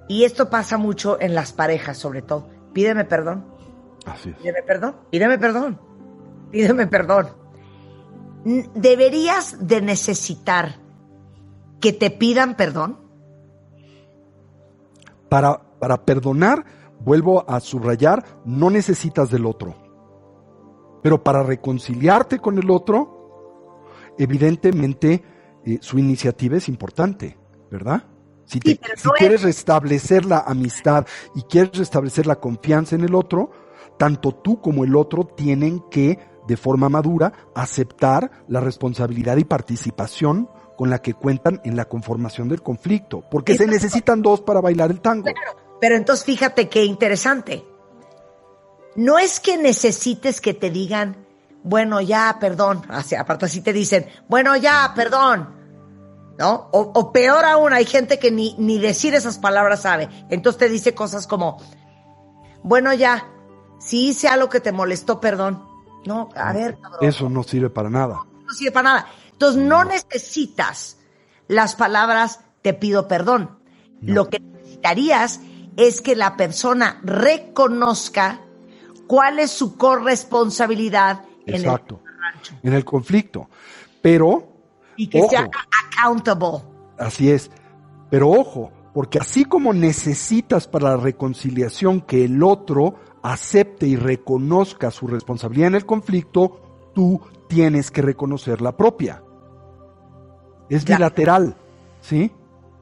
y 0.07 0.23
esto 0.25 0.49
pasa 0.49 0.77
mucho 0.77 1.19
en 1.19 1.33
las 1.33 1.51
parejas 1.51 1.97
sobre 1.97 2.21
todo, 2.21 2.47
pídeme 2.73 3.03
perdón, 3.03 3.45
Así 4.05 4.29
es. 4.29 4.35
pídeme 4.37 4.61
perdón, 4.63 4.95
pídeme 5.09 5.39
perdón, 5.39 5.79
pídeme 6.51 6.87
perdón. 6.87 7.29
¿Deberías 8.75 9.67
de 9.67 9.81
necesitar 9.81 10.75
que 11.81 11.91
te 11.93 12.11
pidan 12.11 12.55
perdón? 12.55 12.99
Para, 15.29 15.59
para 15.79 16.05
perdonar, 16.05 16.63
vuelvo 16.99 17.43
a 17.49 17.59
subrayar, 17.59 18.23
no 18.45 18.69
necesitas 18.69 19.29
del 19.31 19.45
otro. 19.45 19.86
Pero 21.01 21.23
para 21.23 21.43
reconciliarte 21.43 22.39
con 22.39 22.57
el 22.57 22.69
otro, 22.71 23.83
evidentemente 24.17 25.23
eh, 25.65 25.77
su 25.81 25.99
iniciativa 25.99 26.57
es 26.57 26.67
importante, 26.69 27.37
¿verdad? 27.69 28.03
Si, 28.45 28.59
te- 28.59 28.77
pero 28.81 28.93
si 28.97 29.07
no 29.07 29.13
es- 29.13 29.19
quieres 29.19 29.41
restablecer 29.43 30.25
la 30.25 30.39
amistad 30.39 31.05
y 31.35 31.41
quieres 31.43 31.77
restablecer 31.77 32.25
la 32.27 32.37
confianza 32.39 32.95
en 32.95 33.01
el 33.01 33.13
otro, 33.15 33.51
tanto 33.97 34.31
tú 34.33 34.61
como 34.61 34.83
el 34.83 34.95
otro 34.95 35.25
tienen 35.25 35.81
que, 35.91 36.19
de 36.47 36.57
forma 36.57 36.87
madura, 36.89 37.33
aceptar 37.55 38.31
la 38.47 38.59
responsabilidad 38.61 39.37
y 39.37 39.43
participación 39.43 40.49
con 40.77 40.89
la 40.89 40.99
que 41.01 41.13
cuentan 41.13 41.59
en 41.65 41.75
la 41.75 41.85
conformación 41.85 42.47
del 42.49 42.61
conflicto, 42.61 43.23
porque 43.31 43.57
se 43.57 43.65
necesitan 43.67 44.21
dos 44.21 44.41
para 44.41 44.61
bailar 44.61 44.91
el 44.91 45.01
tango. 45.01 45.25
Pero 45.81 45.95
entonces 45.95 46.23
fíjate 46.25 46.69
qué 46.69 46.85
interesante. 46.85 47.65
No 48.97 49.17
es 49.19 49.39
que 49.39 49.57
necesites 49.57 50.41
que 50.41 50.53
te 50.53 50.69
digan, 50.69 51.15
bueno, 51.63 52.01
ya, 52.01 52.37
perdón. 52.39 52.81
Así, 52.89 53.15
aparte 53.15 53.45
así 53.45 53.61
te 53.61 53.71
dicen, 53.71 54.07
bueno, 54.27 54.57
ya, 54.57 54.91
perdón. 54.95 55.55
¿No? 56.37 56.69
O, 56.71 56.91
o 56.93 57.11
peor 57.11 57.45
aún, 57.45 57.73
hay 57.73 57.85
gente 57.85 58.19
que 58.19 58.29
ni, 58.31 58.55
ni 58.59 58.77
decir 58.79 59.15
esas 59.15 59.37
palabras 59.39 59.83
sabe. 59.83 60.09
Entonces 60.29 60.59
te 60.59 60.69
dice 60.69 60.93
cosas 60.93 61.25
como, 61.25 61.57
bueno, 62.63 62.93
ya, 62.93 63.27
si 63.79 64.09
hice 64.09 64.27
algo 64.27 64.49
que 64.49 64.59
te 64.59 64.71
molestó, 64.71 65.19
perdón. 65.19 65.63
No, 66.05 66.29
a 66.35 66.53
ver, 66.53 66.77
cabrón, 66.79 66.99
Eso 67.01 67.29
no 67.29 67.43
sirve 67.43 67.69
para 67.69 67.89
nada. 67.89 68.23
no 68.45 68.53
sirve 68.53 68.71
para 68.71 68.89
nada. 68.89 69.07
Entonces 69.31 69.61
no 69.61 69.83
necesitas 69.83 70.97
las 71.47 71.75
palabras 71.75 72.41
te 72.61 72.73
pido 72.73 73.07
perdón. 73.07 73.59
Lo 74.01 74.29
que 74.29 74.39
necesitarías 74.39 75.39
es 75.75 76.01
que 76.01 76.15
la 76.15 76.35
persona 76.37 76.99
reconozca 77.03 78.41
cuál 79.07 79.39
es 79.39 79.51
su 79.51 79.77
corresponsabilidad 79.77 81.23
en 81.45 81.55
el 81.55 81.61
Exacto. 81.61 82.01
En 82.61 82.73
el 82.73 82.85
conflicto. 82.85 83.49
Pero, 84.01 84.47
y 84.95 85.07
que 85.07 85.19
ojo, 85.19 85.29
sea 85.29 85.49
accountable. 85.95 86.59
así 86.99 87.31
es. 87.31 87.49
Pero 88.09 88.29
ojo, 88.29 88.71
porque 88.93 89.19
así 89.19 89.45
como 89.45 89.73
necesitas 89.73 90.67
para 90.67 90.91
la 90.91 90.97
reconciliación 90.97 92.01
que 92.01 92.25
el 92.25 92.41
otro 92.43 92.95
acepte 93.21 93.87
y 93.87 93.95
reconozca 93.95 94.91
su 94.91 95.07
responsabilidad 95.07 95.67
en 95.69 95.75
el 95.75 95.85
conflicto, 95.85 96.91
tú 96.93 97.21
tienes 97.47 97.91
que 97.91 98.01
reconocer 98.01 98.61
la 98.61 98.75
propia. 98.75 99.23
Es 100.69 100.85
bilateral, 100.85 101.55
¿sí? 102.01 102.31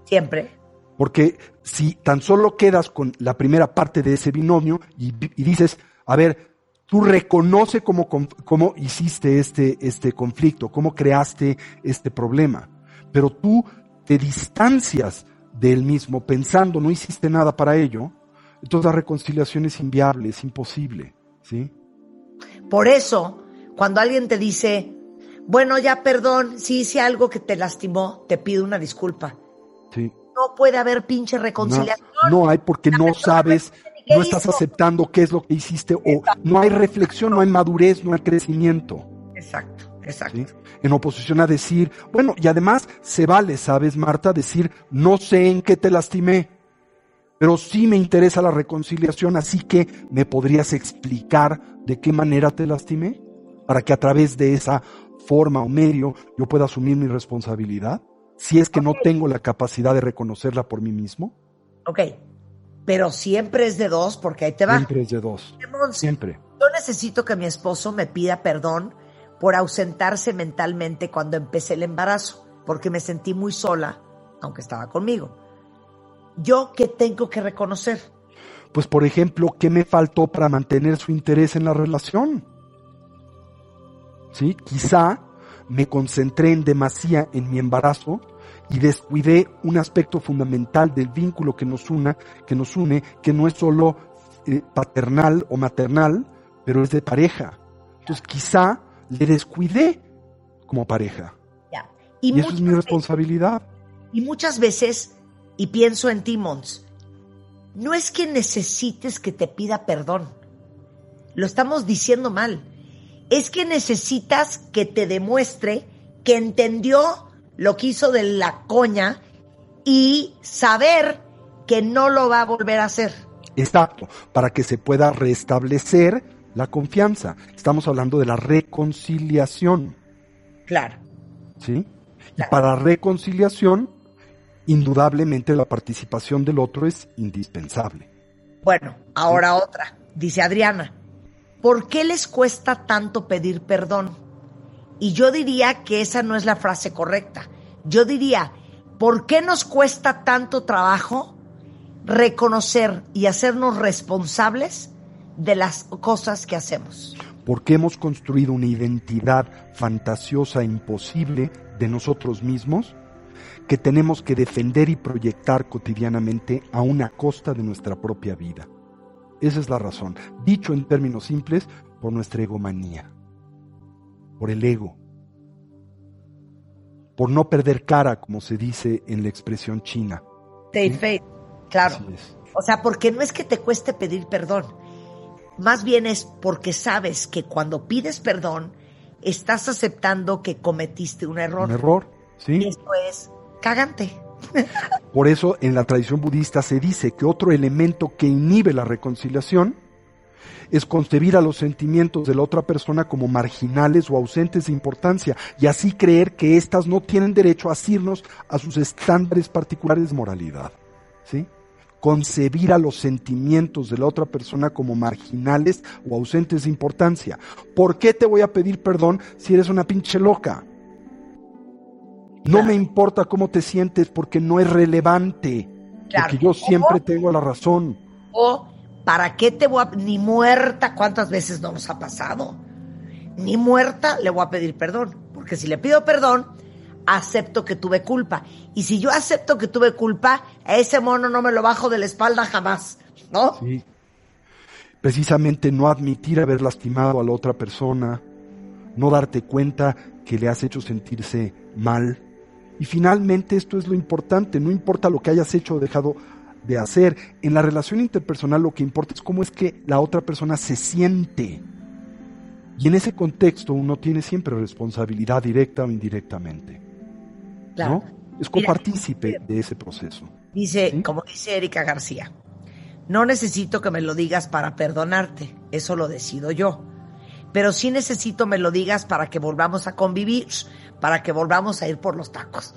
Siempre. 0.06 0.52
Porque 0.98 1.38
si 1.64 1.96
tan 1.96 2.22
solo 2.22 2.56
quedas 2.56 2.90
con 2.90 3.12
la 3.20 3.38
primera 3.38 3.74
parte 3.74 4.02
de 4.02 4.14
ese 4.14 4.32
binomio 4.32 4.80
y, 4.98 5.14
y 5.36 5.44
dices, 5.44 5.78
a 6.06 6.16
ver, 6.16 6.56
tú 6.86 7.02
reconoce 7.02 7.82
cómo, 7.82 8.08
cómo 8.08 8.74
hiciste 8.78 9.40
este, 9.40 9.78
este 9.82 10.14
conflicto, 10.14 10.70
cómo 10.70 10.94
creaste 10.94 11.58
este 11.84 12.12
problema, 12.12 12.70
pero 13.12 13.30
tú 13.30 13.64
te 14.06 14.18
distancias 14.18 15.26
del 15.54 15.84
mismo 15.84 16.26
pensando 16.26 16.80
no 16.80 16.92
hiciste 16.92 17.30
nada 17.30 17.56
para 17.56 17.76
ello, 17.76 18.12
entonces 18.62 18.86
la 18.86 18.92
reconciliación 18.92 19.66
es 19.66 19.80
inviable, 19.80 20.30
es 20.30 20.44
imposible, 20.44 21.16
¿sí? 21.42 21.72
Por 22.70 22.88
eso, 22.88 23.44
cuando 23.78 24.02
alguien 24.02 24.28
te 24.28 24.38
dice, 24.38 24.94
bueno, 25.48 25.78
ya 25.78 26.04
perdón, 26.04 26.60
si 26.60 26.82
hice 26.82 27.00
algo 27.00 27.30
que 27.30 27.40
te 27.40 27.56
lastimó, 27.56 28.26
te 28.28 28.38
pido 28.38 28.64
una 28.64 28.80
disculpa. 28.80 29.36
Sí. 29.92 30.12
No 30.36 30.56
puede 30.56 30.78
haber 30.78 31.06
pinche 31.06 31.38
reconciliación. 31.38 32.08
no 32.30 32.50
hay 32.50 32.58
porque 32.58 32.92
no 32.92 33.14
sabes, 33.14 33.72
no 34.08 34.22
estás 34.22 34.44
hizo. 34.44 34.52
aceptando 34.52 35.12
qué 35.12 35.24
es 35.24 35.32
lo 35.32 35.42
que 35.42 35.56
hiciste 35.56 35.96
o 35.96 36.22
no 36.44 36.60
hay 36.60 36.70
reflexión, 36.70 37.32
no 37.32 37.42
hay 37.42 37.48
madurez, 37.48 38.04
no 38.04 38.14
hay 38.14 38.20
crecimiento. 38.20 39.06
Exacto, 39.36 39.86
Exacto. 40.04 40.38
¿sí? 40.38 40.46
En 40.84 40.92
oposición 40.94 41.40
a 41.40 41.48
decir, 41.48 41.92
bueno, 42.12 42.36
y 42.38 42.48
además 42.48 42.88
se 43.02 43.26
vale, 43.26 43.58
¿sabes, 43.58 43.98
Marta? 43.98 44.34
Decir, 44.34 44.72
no 44.92 45.18
sé 45.18 45.50
en 45.50 45.62
qué 45.62 45.78
te 45.78 45.90
lastimé, 45.90 46.50
pero 47.40 47.58
sí 47.58 47.88
me 47.88 47.98
interesa 47.98 48.42
la 48.42 48.52
reconciliación, 48.52 49.36
así 49.36 49.60
que 49.60 49.88
me 50.12 50.26
podrías 50.26 50.74
explicar 50.74 51.62
de 51.86 52.00
qué 52.00 52.14
manera 52.14 52.52
te 52.52 52.66
lastimé, 52.66 53.22
para 53.68 53.82
que 53.82 53.94
a 53.94 53.98
través 53.98 54.38
de 54.38 54.54
esa 54.54 54.82
forma 55.28 55.62
o 55.62 55.68
medio 55.70 56.14
yo 56.38 56.46
pueda 56.46 56.66
asumir 56.66 56.96
mi 56.96 57.08
responsabilidad, 57.08 58.02
si 58.38 58.60
es 58.60 58.70
que 58.70 58.82
no 58.82 58.94
tengo 59.02 59.28
la 59.28 59.40
capacidad 59.40 59.94
de 59.94 60.02
reconocerla 60.02 60.68
por 60.68 60.82
mí 60.82 60.92
mismo. 60.92 61.34
Ok, 61.88 62.00
pero 62.86 63.12
siempre 63.12 63.66
es 63.66 63.78
de 63.78 63.90
dos 63.90 64.18
porque 64.18 64.46
ahí 64.46 64.52
te 64.54 64.66
va. 64.66 64.78
Siempre 64.78 65.02
es 65.02 65.10
de 65.10 65.20
dos. 65.20 65.58
Siempre. 65.92 66.40
Yo 66.60 66.68
necesito 66.74 67.26
que 67.26 67.36
mi 67.36 67.46
esposo 67.46 67.92
me 67.92 68.06
pida 68.06 68.42
perdón 68.42 68.94
por 69.40 69.56
ausentarse 69.56 70.34
mentalmente 70.34 71.12
cuando 71.12 71.38
empecé 71.38 71.74
el 71.74 71.84
embarazo, 71.84 72.46
porque 72.66 72.90
me 72.90 73.00
sentí 73.00 73.34
muy 73.34 73.52
sola, 73.52 74.00
aunque 74.42 74.62
estaba 74.62 74.90
conmigo. 74.90 75.36
¿Yo 76.38 76.72
qué 76.76 76.88
tengo 76.88 77.30
que 77.30 77.42
reconocer? 77.42 78.00
Pues, 78.72 78.88
por 78.88 79.06
ejemplo, 79.06 79.56
¿qué 79.60 79.70
me 79.70 79.86
faltó 79.86 80.28
para 80.28 80.50
mantener 80.50 80.98
su 80.98 81.12
interés 81.12 81.56
en 81.56 81.66
la 81.66 81.74
relación? 81.74 82.46
¿Sí? 84.32 84.56
Quizá 84.66 85.22
me 85.70 85.88
concentré 85.88 86.52
en 86.52 86.64
demasía 86.64 87.30
en 87.32 87.50
mi 87.50 87.58
embarazo 87.58 88.22
y 88.70 88.80
descuidé 88.80 89.48
un 89.64 89.78
aspecto 89.78 90.20
fundamental 90.20 90.94
del 90.94 91.10
vínculo 91.10 91.56
que 91.56 91.66
nos 91.66 91.90
una, 91.90 92.18
que 92.48 92.56
nos 92.56 92.76
une, 92.76 93.04
que 93.22 93.32
no 93.34 93.48
es 93.48 93.54
solo 93.54 93.98
eh, 94.48 94.62
paternal 94.74 95.46
o 95.50 95.58
maternal, 95.58 96.26
pero 96.66 96.84
es 96.84 96.90
de 96.90 97.02
pareja. 97.02 97.60
Entonces, 98.00 98.26
quizá 98.28 98.82
le 99.10 99.26
descuidé 99.26 100.02
como 100.66 100.86
pareja. 100.86 101.36
Ya. 101.72 101.90
Y, 102.22 102.36
Y, 102.36 102.40
eso 102.40 102.50
es 102.50 102.62
mi 102.62 102.70
veces- 102.70 102.76
responsabilidad. 102.86 103.62
y 104.12 104.22
muchas 104.22 104.60
veces, 104.60 105.16
y 105.58 105.68
pienso 105.68 106.10
en 106.10 106.24
ti, 106.24 106.38
Mons, 106.38 106.86
no 107.76 107.94
es 107.94 108.12
que 108.12 108.26
necesites 108.26 109.20
que 109.20 109.32
te 109.32 109.48
pida 109.48 109.86
perdón. 109.86 110.30
Lo 111.36 111.46
estamos 111.46 111.86
diciendo 111.86 112.32
mal. 112.32 112.64
Es 113.30 113.50
que 113.50 113.66
necesitas 113.66 114.60
que 114.72 114.86
te 114.86 115.06
demuestre 115.08 115.86
que 116.24 116.38
entendió 116.38 117.25
lo 117.58 117.78
que 117.78 117.88
hizo 117.88 118.12
de 118.12 118.24
la 118.24 118.64
coña 118.68 119.22
y 119.84 120.34
saber 120.42 121.20
que 121.68 121.82
no 121.82 122.10
lo 122.10 122.30
va 122.30 122.42
a 122.42 122.46
volver 122.46 122.80
a 122.80 122.86
hacer. 122.86 123.14
Exacto, 123.56 124.08
para 124.34 124.50
que 124.50 124.64
se 124.64 124.78
pueda 124.78 125.12
restablecer 125.12 126.24
la 126.56 126.68
confianza. 126.68 127.36
Estamos 127.56 127.88
hablando 127.88 128.20
de 128.20 128.26
la 128.26 128.36
reconciliación, 128.36 129.96
Claro. 130.66 130.98
¿sí? 131.60 131.86
Y 132.38 132.42
para 132.50 132.76
reconciliación, 132.76 133.90
indudablemente 134.66 135.56
la 135.56 135.66
participación 135.66 136.44
del 136.44 136.60
otro 136.60 136.88
es 136.88 137.08
indispensable. 137.18 138.10
Bueno, 138.64 138.96
ahora 139.14 139.56
otra. 139.56 139.98
Dice 140.16 140.42
Adriana, 140.42 140.94
¿por 141.62 141.88
qué 141.88 142.04
les 142.04 142.28
cuesta 142.28 142.88
tanto 142.88 143.28
pedir 143.28 143.62
perdón? 143.62 144.18
Y 145.00 145.14
yo 145.14 145.32
diría 145.32 145.84
que 145.84 146.02
esa 146.02 146.24
no 146.24 146.36
es 146.36 146.46
la 146.46 146.56
frase 146.56 146.94
correcta. 146.94 147.50
Yo 147.84 148.06
diría, 148.06 148.52
¿por 148.98 149.26
qué 149.26 149.42
nos 149.42 149.66
cuesta 149.66 150.24
tanto 150.24 150.64
trabajo 150.64 151.36
reconocer 152.06 153.04
y 153.14 153.26
hacernos 153.26 153.78
responsables 153.78 154.92
de 155.38 155.56
las 155.56 155.86
cosas 155.86 156.46
que 156.46 156.56
hacemos? 156.56 157.18
Porque 157.46 157.76
hemos 157.76 157.98
construido 157.98 158.54
una 158.54 158.66
identidad 158.66 159.48
fantasiosa 159.74 160.62
e 160.62 160.66
imposible 160.66 161.52
de 161.78 161.88
nosotros 161.88 162.42
mismos 162.42 162.96
que 163.68 163.78
tenemos 163.78 164.22
que 164.22 164.36
defender 164.36 164.90
y 164.90 164.96
proyectar 164.96 165.68
cotidianamente 165.68 166.64
a 166.72 166.82
una 166.82 167.10
costa 167.10 167.54
de 167.54 167.64
nuestra 167.64 167.96
propia 168.00 168.36
vida. 168.36 168.68
Esa 169.42 169.60
es 169.60 169.70
la 169.70 169.80
razón. 169.80 170.16
Dicho 170.46 170.74
en 170.74 170.86
términos 170.86 171.26
simples, 171.26 171.68
por 172.02 172.14
nuestra 172.14 172.44
egomanía, 172.44 173.12
por 174.40 174.52
el 174.52 174.64
ego, 174.64 174.98
por 177.16 177.30
no 177.30 177.50
perder 177.50 177.86
cara, 177.86 178.20
como 178.20 178.42
se 178.42 178.58
dice 178.58 179.04
en 179.08 179.24
la 179.24 179.30
expresión 179.30 179.82
china. 179.82 180.24
Stay 180.68 180.92
faith, 180.92 181.24
claro. 181.70 181.98
O 182.54 182.62
sea, 182.62 182.82
porque 182.82 183.12
no 183.12 183.22
es 183.22 183.34
que 183.34 183.44
te 183.44 183.60
cueste 183.60 183.94
pedir 183.94 184.28
perdón. 184.28 184.66
Más 185.58 185.84
bien 185.84 186.06
es 186.06 186.26
porque 186.42 186.74
sabes 186.74 187.28
que 187.28 187.44
cuando 187.44 187.88
pides 187.88 188.20
perdón, 188.20 188.74
estás 189.22 189.70
aceptando 189.70 190.42
que 190.42 190.58
cometiste 190.58 191.26
un 191.26 191.40
error. 191.40 191.70
Un 191.70 191.76
error, 191.76 192.08
¿sí? 192.38 192.58
Y 192.58 192.68
esto 192.68 192.92
es 193.10 193.32
cagante. 193.62 194.12
Por 195.14 195.28
eso 195.28 195.58
en 195.62 195.74
la 195.76 195.86
tradición 195.86 196.20
budista 196.20 196.62
se 196.62 196.80
dice 196.80 197.12
que 197.12 197.26
otro 197.26 197.52
elemento 197.52 198.14
que 198.18 198.28
inhibe 198.28 198.74
la 198.74 198.84
reconciliación 198.84 199.76
es 200.72 200.86
concebir 200.86 201.38
a 201.38 201.42
los 201.42 201.58
sentimientos 201.58 202.28
de 202.28 202.36
la 202.36 202.42
otra 202.42 202.62
persona 202.62 203.08
como 203.08 203.28
marginales 203.28 204.10
o 204.10 204.18
ausentes 204.18 204.66
de 204.66 204.74
importancia 204.74 205.36
y 205.60 205.68
así 205.68 205.92
creer 205.92 206.36
que 206.36 206.58
éstas 206.58 206.88
no 206.88 207.02
tienen 207.02 207.34
derecho 207.34 207.70
a 207.70 207.74
asirnos 207.74 208.24
a 208.50 208.58
sus 208.58 208.78
estándares 208.78 209.50
particulares 209.50 210.10
de 210.10 210.16
moralidad. 210.16 210.72
¿sí? 211.24 211.46
Concebir 212.00 212.72
a 212.72 212.78
los 212.78 212.98
sentimientos 212.98 213.90
de 213.90 213.98
la 213.98 214.06
otra 214.06 214.26
persona 214.26 214.70
como 214.70 214.96
marginales 214.96 215.84
o 216.10 216.16
ausentes 216.16 216.64
de 216.64 216.70
importancia. 216.70 217.40
¿Por 217.76 217.98
qué 217.98 218.14
te 218.14 218.26
voy 218.26 218.42
a 218.42 218.52
pedir 218.54 218.82
perdón 218.82 219.22
si 219.38 219.54
eres 219.54 219.70
una 219.70 219.86
pinche 219.86 220.20
loca? 220.20 220.64
No 222.46 222.62
me 222.62 222.76
importa 222.76 223.26
cómo 223.26 223.50
te 223.50 223.62
sientes 223.62 224.10
porque 224.10 224.40
no 224.40 224.60
es 224.60 224.70
relevante. 224.70 225.68
Claro. 226.10 226.28
Porque 226.30 226.46
yo 226.46 226.54
siempre 226.54 227.00
tengo 227.00 227.32
la 227.32 227.42
razón. 227.42 227.98
O, 228.32 228.68
¿para 229.06 229.38
qué 229.38 229.52
te 229.52 229.68
voy 229.68 229.84
a... 229.84 229.96
Ni 229.96 230.20
muerta, 230.20 230.96
¿cuántas 230.96 231.30
veces 231.30 231.62
no 231.62 231.72
nos 231.72 231.90
ha 231.90 231.98
pasado? 231.98 232.56
Ni 233.38 233.56
muerta 233.56 234.20
le 234.20 234.30
voy 234.30 234.44
a 234.44 234.50
pedir 234.50 234.76
perdón. 234.76 235.16
Porque 235.34 235.56
si 235.56 235.68
le 235.68 235.78
pido 235.78 236.04
perdón, 236.04 236.48
acepto 237.06 237.64
que 237.64 237.76
tuve 237.76 238.02
culpa. 238.02 238.44
Y 238.74 238.84
si 238.84 239.00
yo 239.00 239.12
acepto 239.12 239.58
que 239.58 239.68
tuve 239.68 239.94
culpa, 239.94 240.44
a 240.66 240.76
ese 240.76 241.00
mono 241.00 241.30
no 241.30 241.42
me 241.42 241.52
lo 241.52 241.62
bajo 241.62 241.88
de 241.88 242.00
la 242.00 242.06
espalda 242.06 242.46
jamás. 242.46 242.98
¿No? 243.32 243.58
Sí. 243.60 243.84
Precisamente 245.02 245.72
no 245.72 245.88
admitir 245.88 246.40
haber 246.40 246.62
lastimado 246.62 247.20
a 247.20 247.24
la 247.24 247.32
otra 247.32 247.54
persona, 247.54 248.22
no 248.96 249.10
darte 249.12 249.44
cuenta 249.44 249.96
que 250.26 250.40
le 250.40 250.50
has 250.50 250.64
hecho 250.64 250.82
sentirse 250.82 251.54
mal. 251.76 252.20
Y 252.80 252.86
finalmente 252.86 253.56
esto 253.56 253.78
es 253.78 253.88
lo 253.88 253.94
importante, 253.94 254.60
no 254.60 254.72
importa 254.72 255.10
lo 255.10 255.20
que 255.20 255.30
hayas 255.30 255.54
hecho 255.54 255.76
o 255.76 255.80
dejado 255.80 256.16
de 256.66 256.78
hacer, 256.78 257.16
en 257.42 257.54
la 257.54 257.62
relación 257.62 258.00
interpersonal 258.00 258.62
lo 258.62 258.74
que 258.74 258.84
importa 258.84 259.14
es 259.14 259.22
cómo 259.22 259.42
es 259.42 259.52
que 259.52 259.84
la 259.86 260.00
otra 260.00 260.22
persona 260.22 260.58
se 260.58 260.76
siente. 260.76 261.62
Y 262.78 262.88
en 262.88 262.96
ese 262.96 263.14
contexto 263.14 263.74
uno 263.74 263.98
tiene 263.98 264.22
siempre 264.22 264.56
responsabilidad 264.60 265.44
directa 265.44 265.84
o 265.84 265.92
indirectamente. 265.92 266.82
Claro. 267.76 268.04
¿no? 268.06 268.40
Es 268.40 268.50
copartícipe 268.50 269.40
de 269.48 269.60
ese 269.60 269.76
proceso. 269.76 270.28
Dice, 270.54 271.02
como 271.04 271.24
dice 271.26 271.58
Erika 271.58 271.84
García, 271.84 272.32
no 273.08 273.26
necesito 273.26 273.82
que 273.82 273.92
me 273.92 274.02
lo 274.02 274.16
digas 274.16 274.48
para 274.48 274.76
perdonarte, 274.76 275.56
eso 275.72 275.96
lo 275.96 276.08
decido 276.08 276.52
yo. 276.52 276.84
Pero 277.54 277.72
sí 277.72 277.92
necesito 277.92 278.48
me 278.48 278.58
lo 278.58 278.72
digas 278.72 279.06
para 279.06 279.30
que 279.30 279.40
volvamos 279.40 279.88
a 279.88 279.96
convivir, 279.96 280.48
para 281.00 281.24
que 281.24 281.32
volvamos 281.32 281.82
a 281.82 281.88
ir 281.88 281.98
por 281.98 282.16
los 282.16 282.32
tacos. 282.32 282.76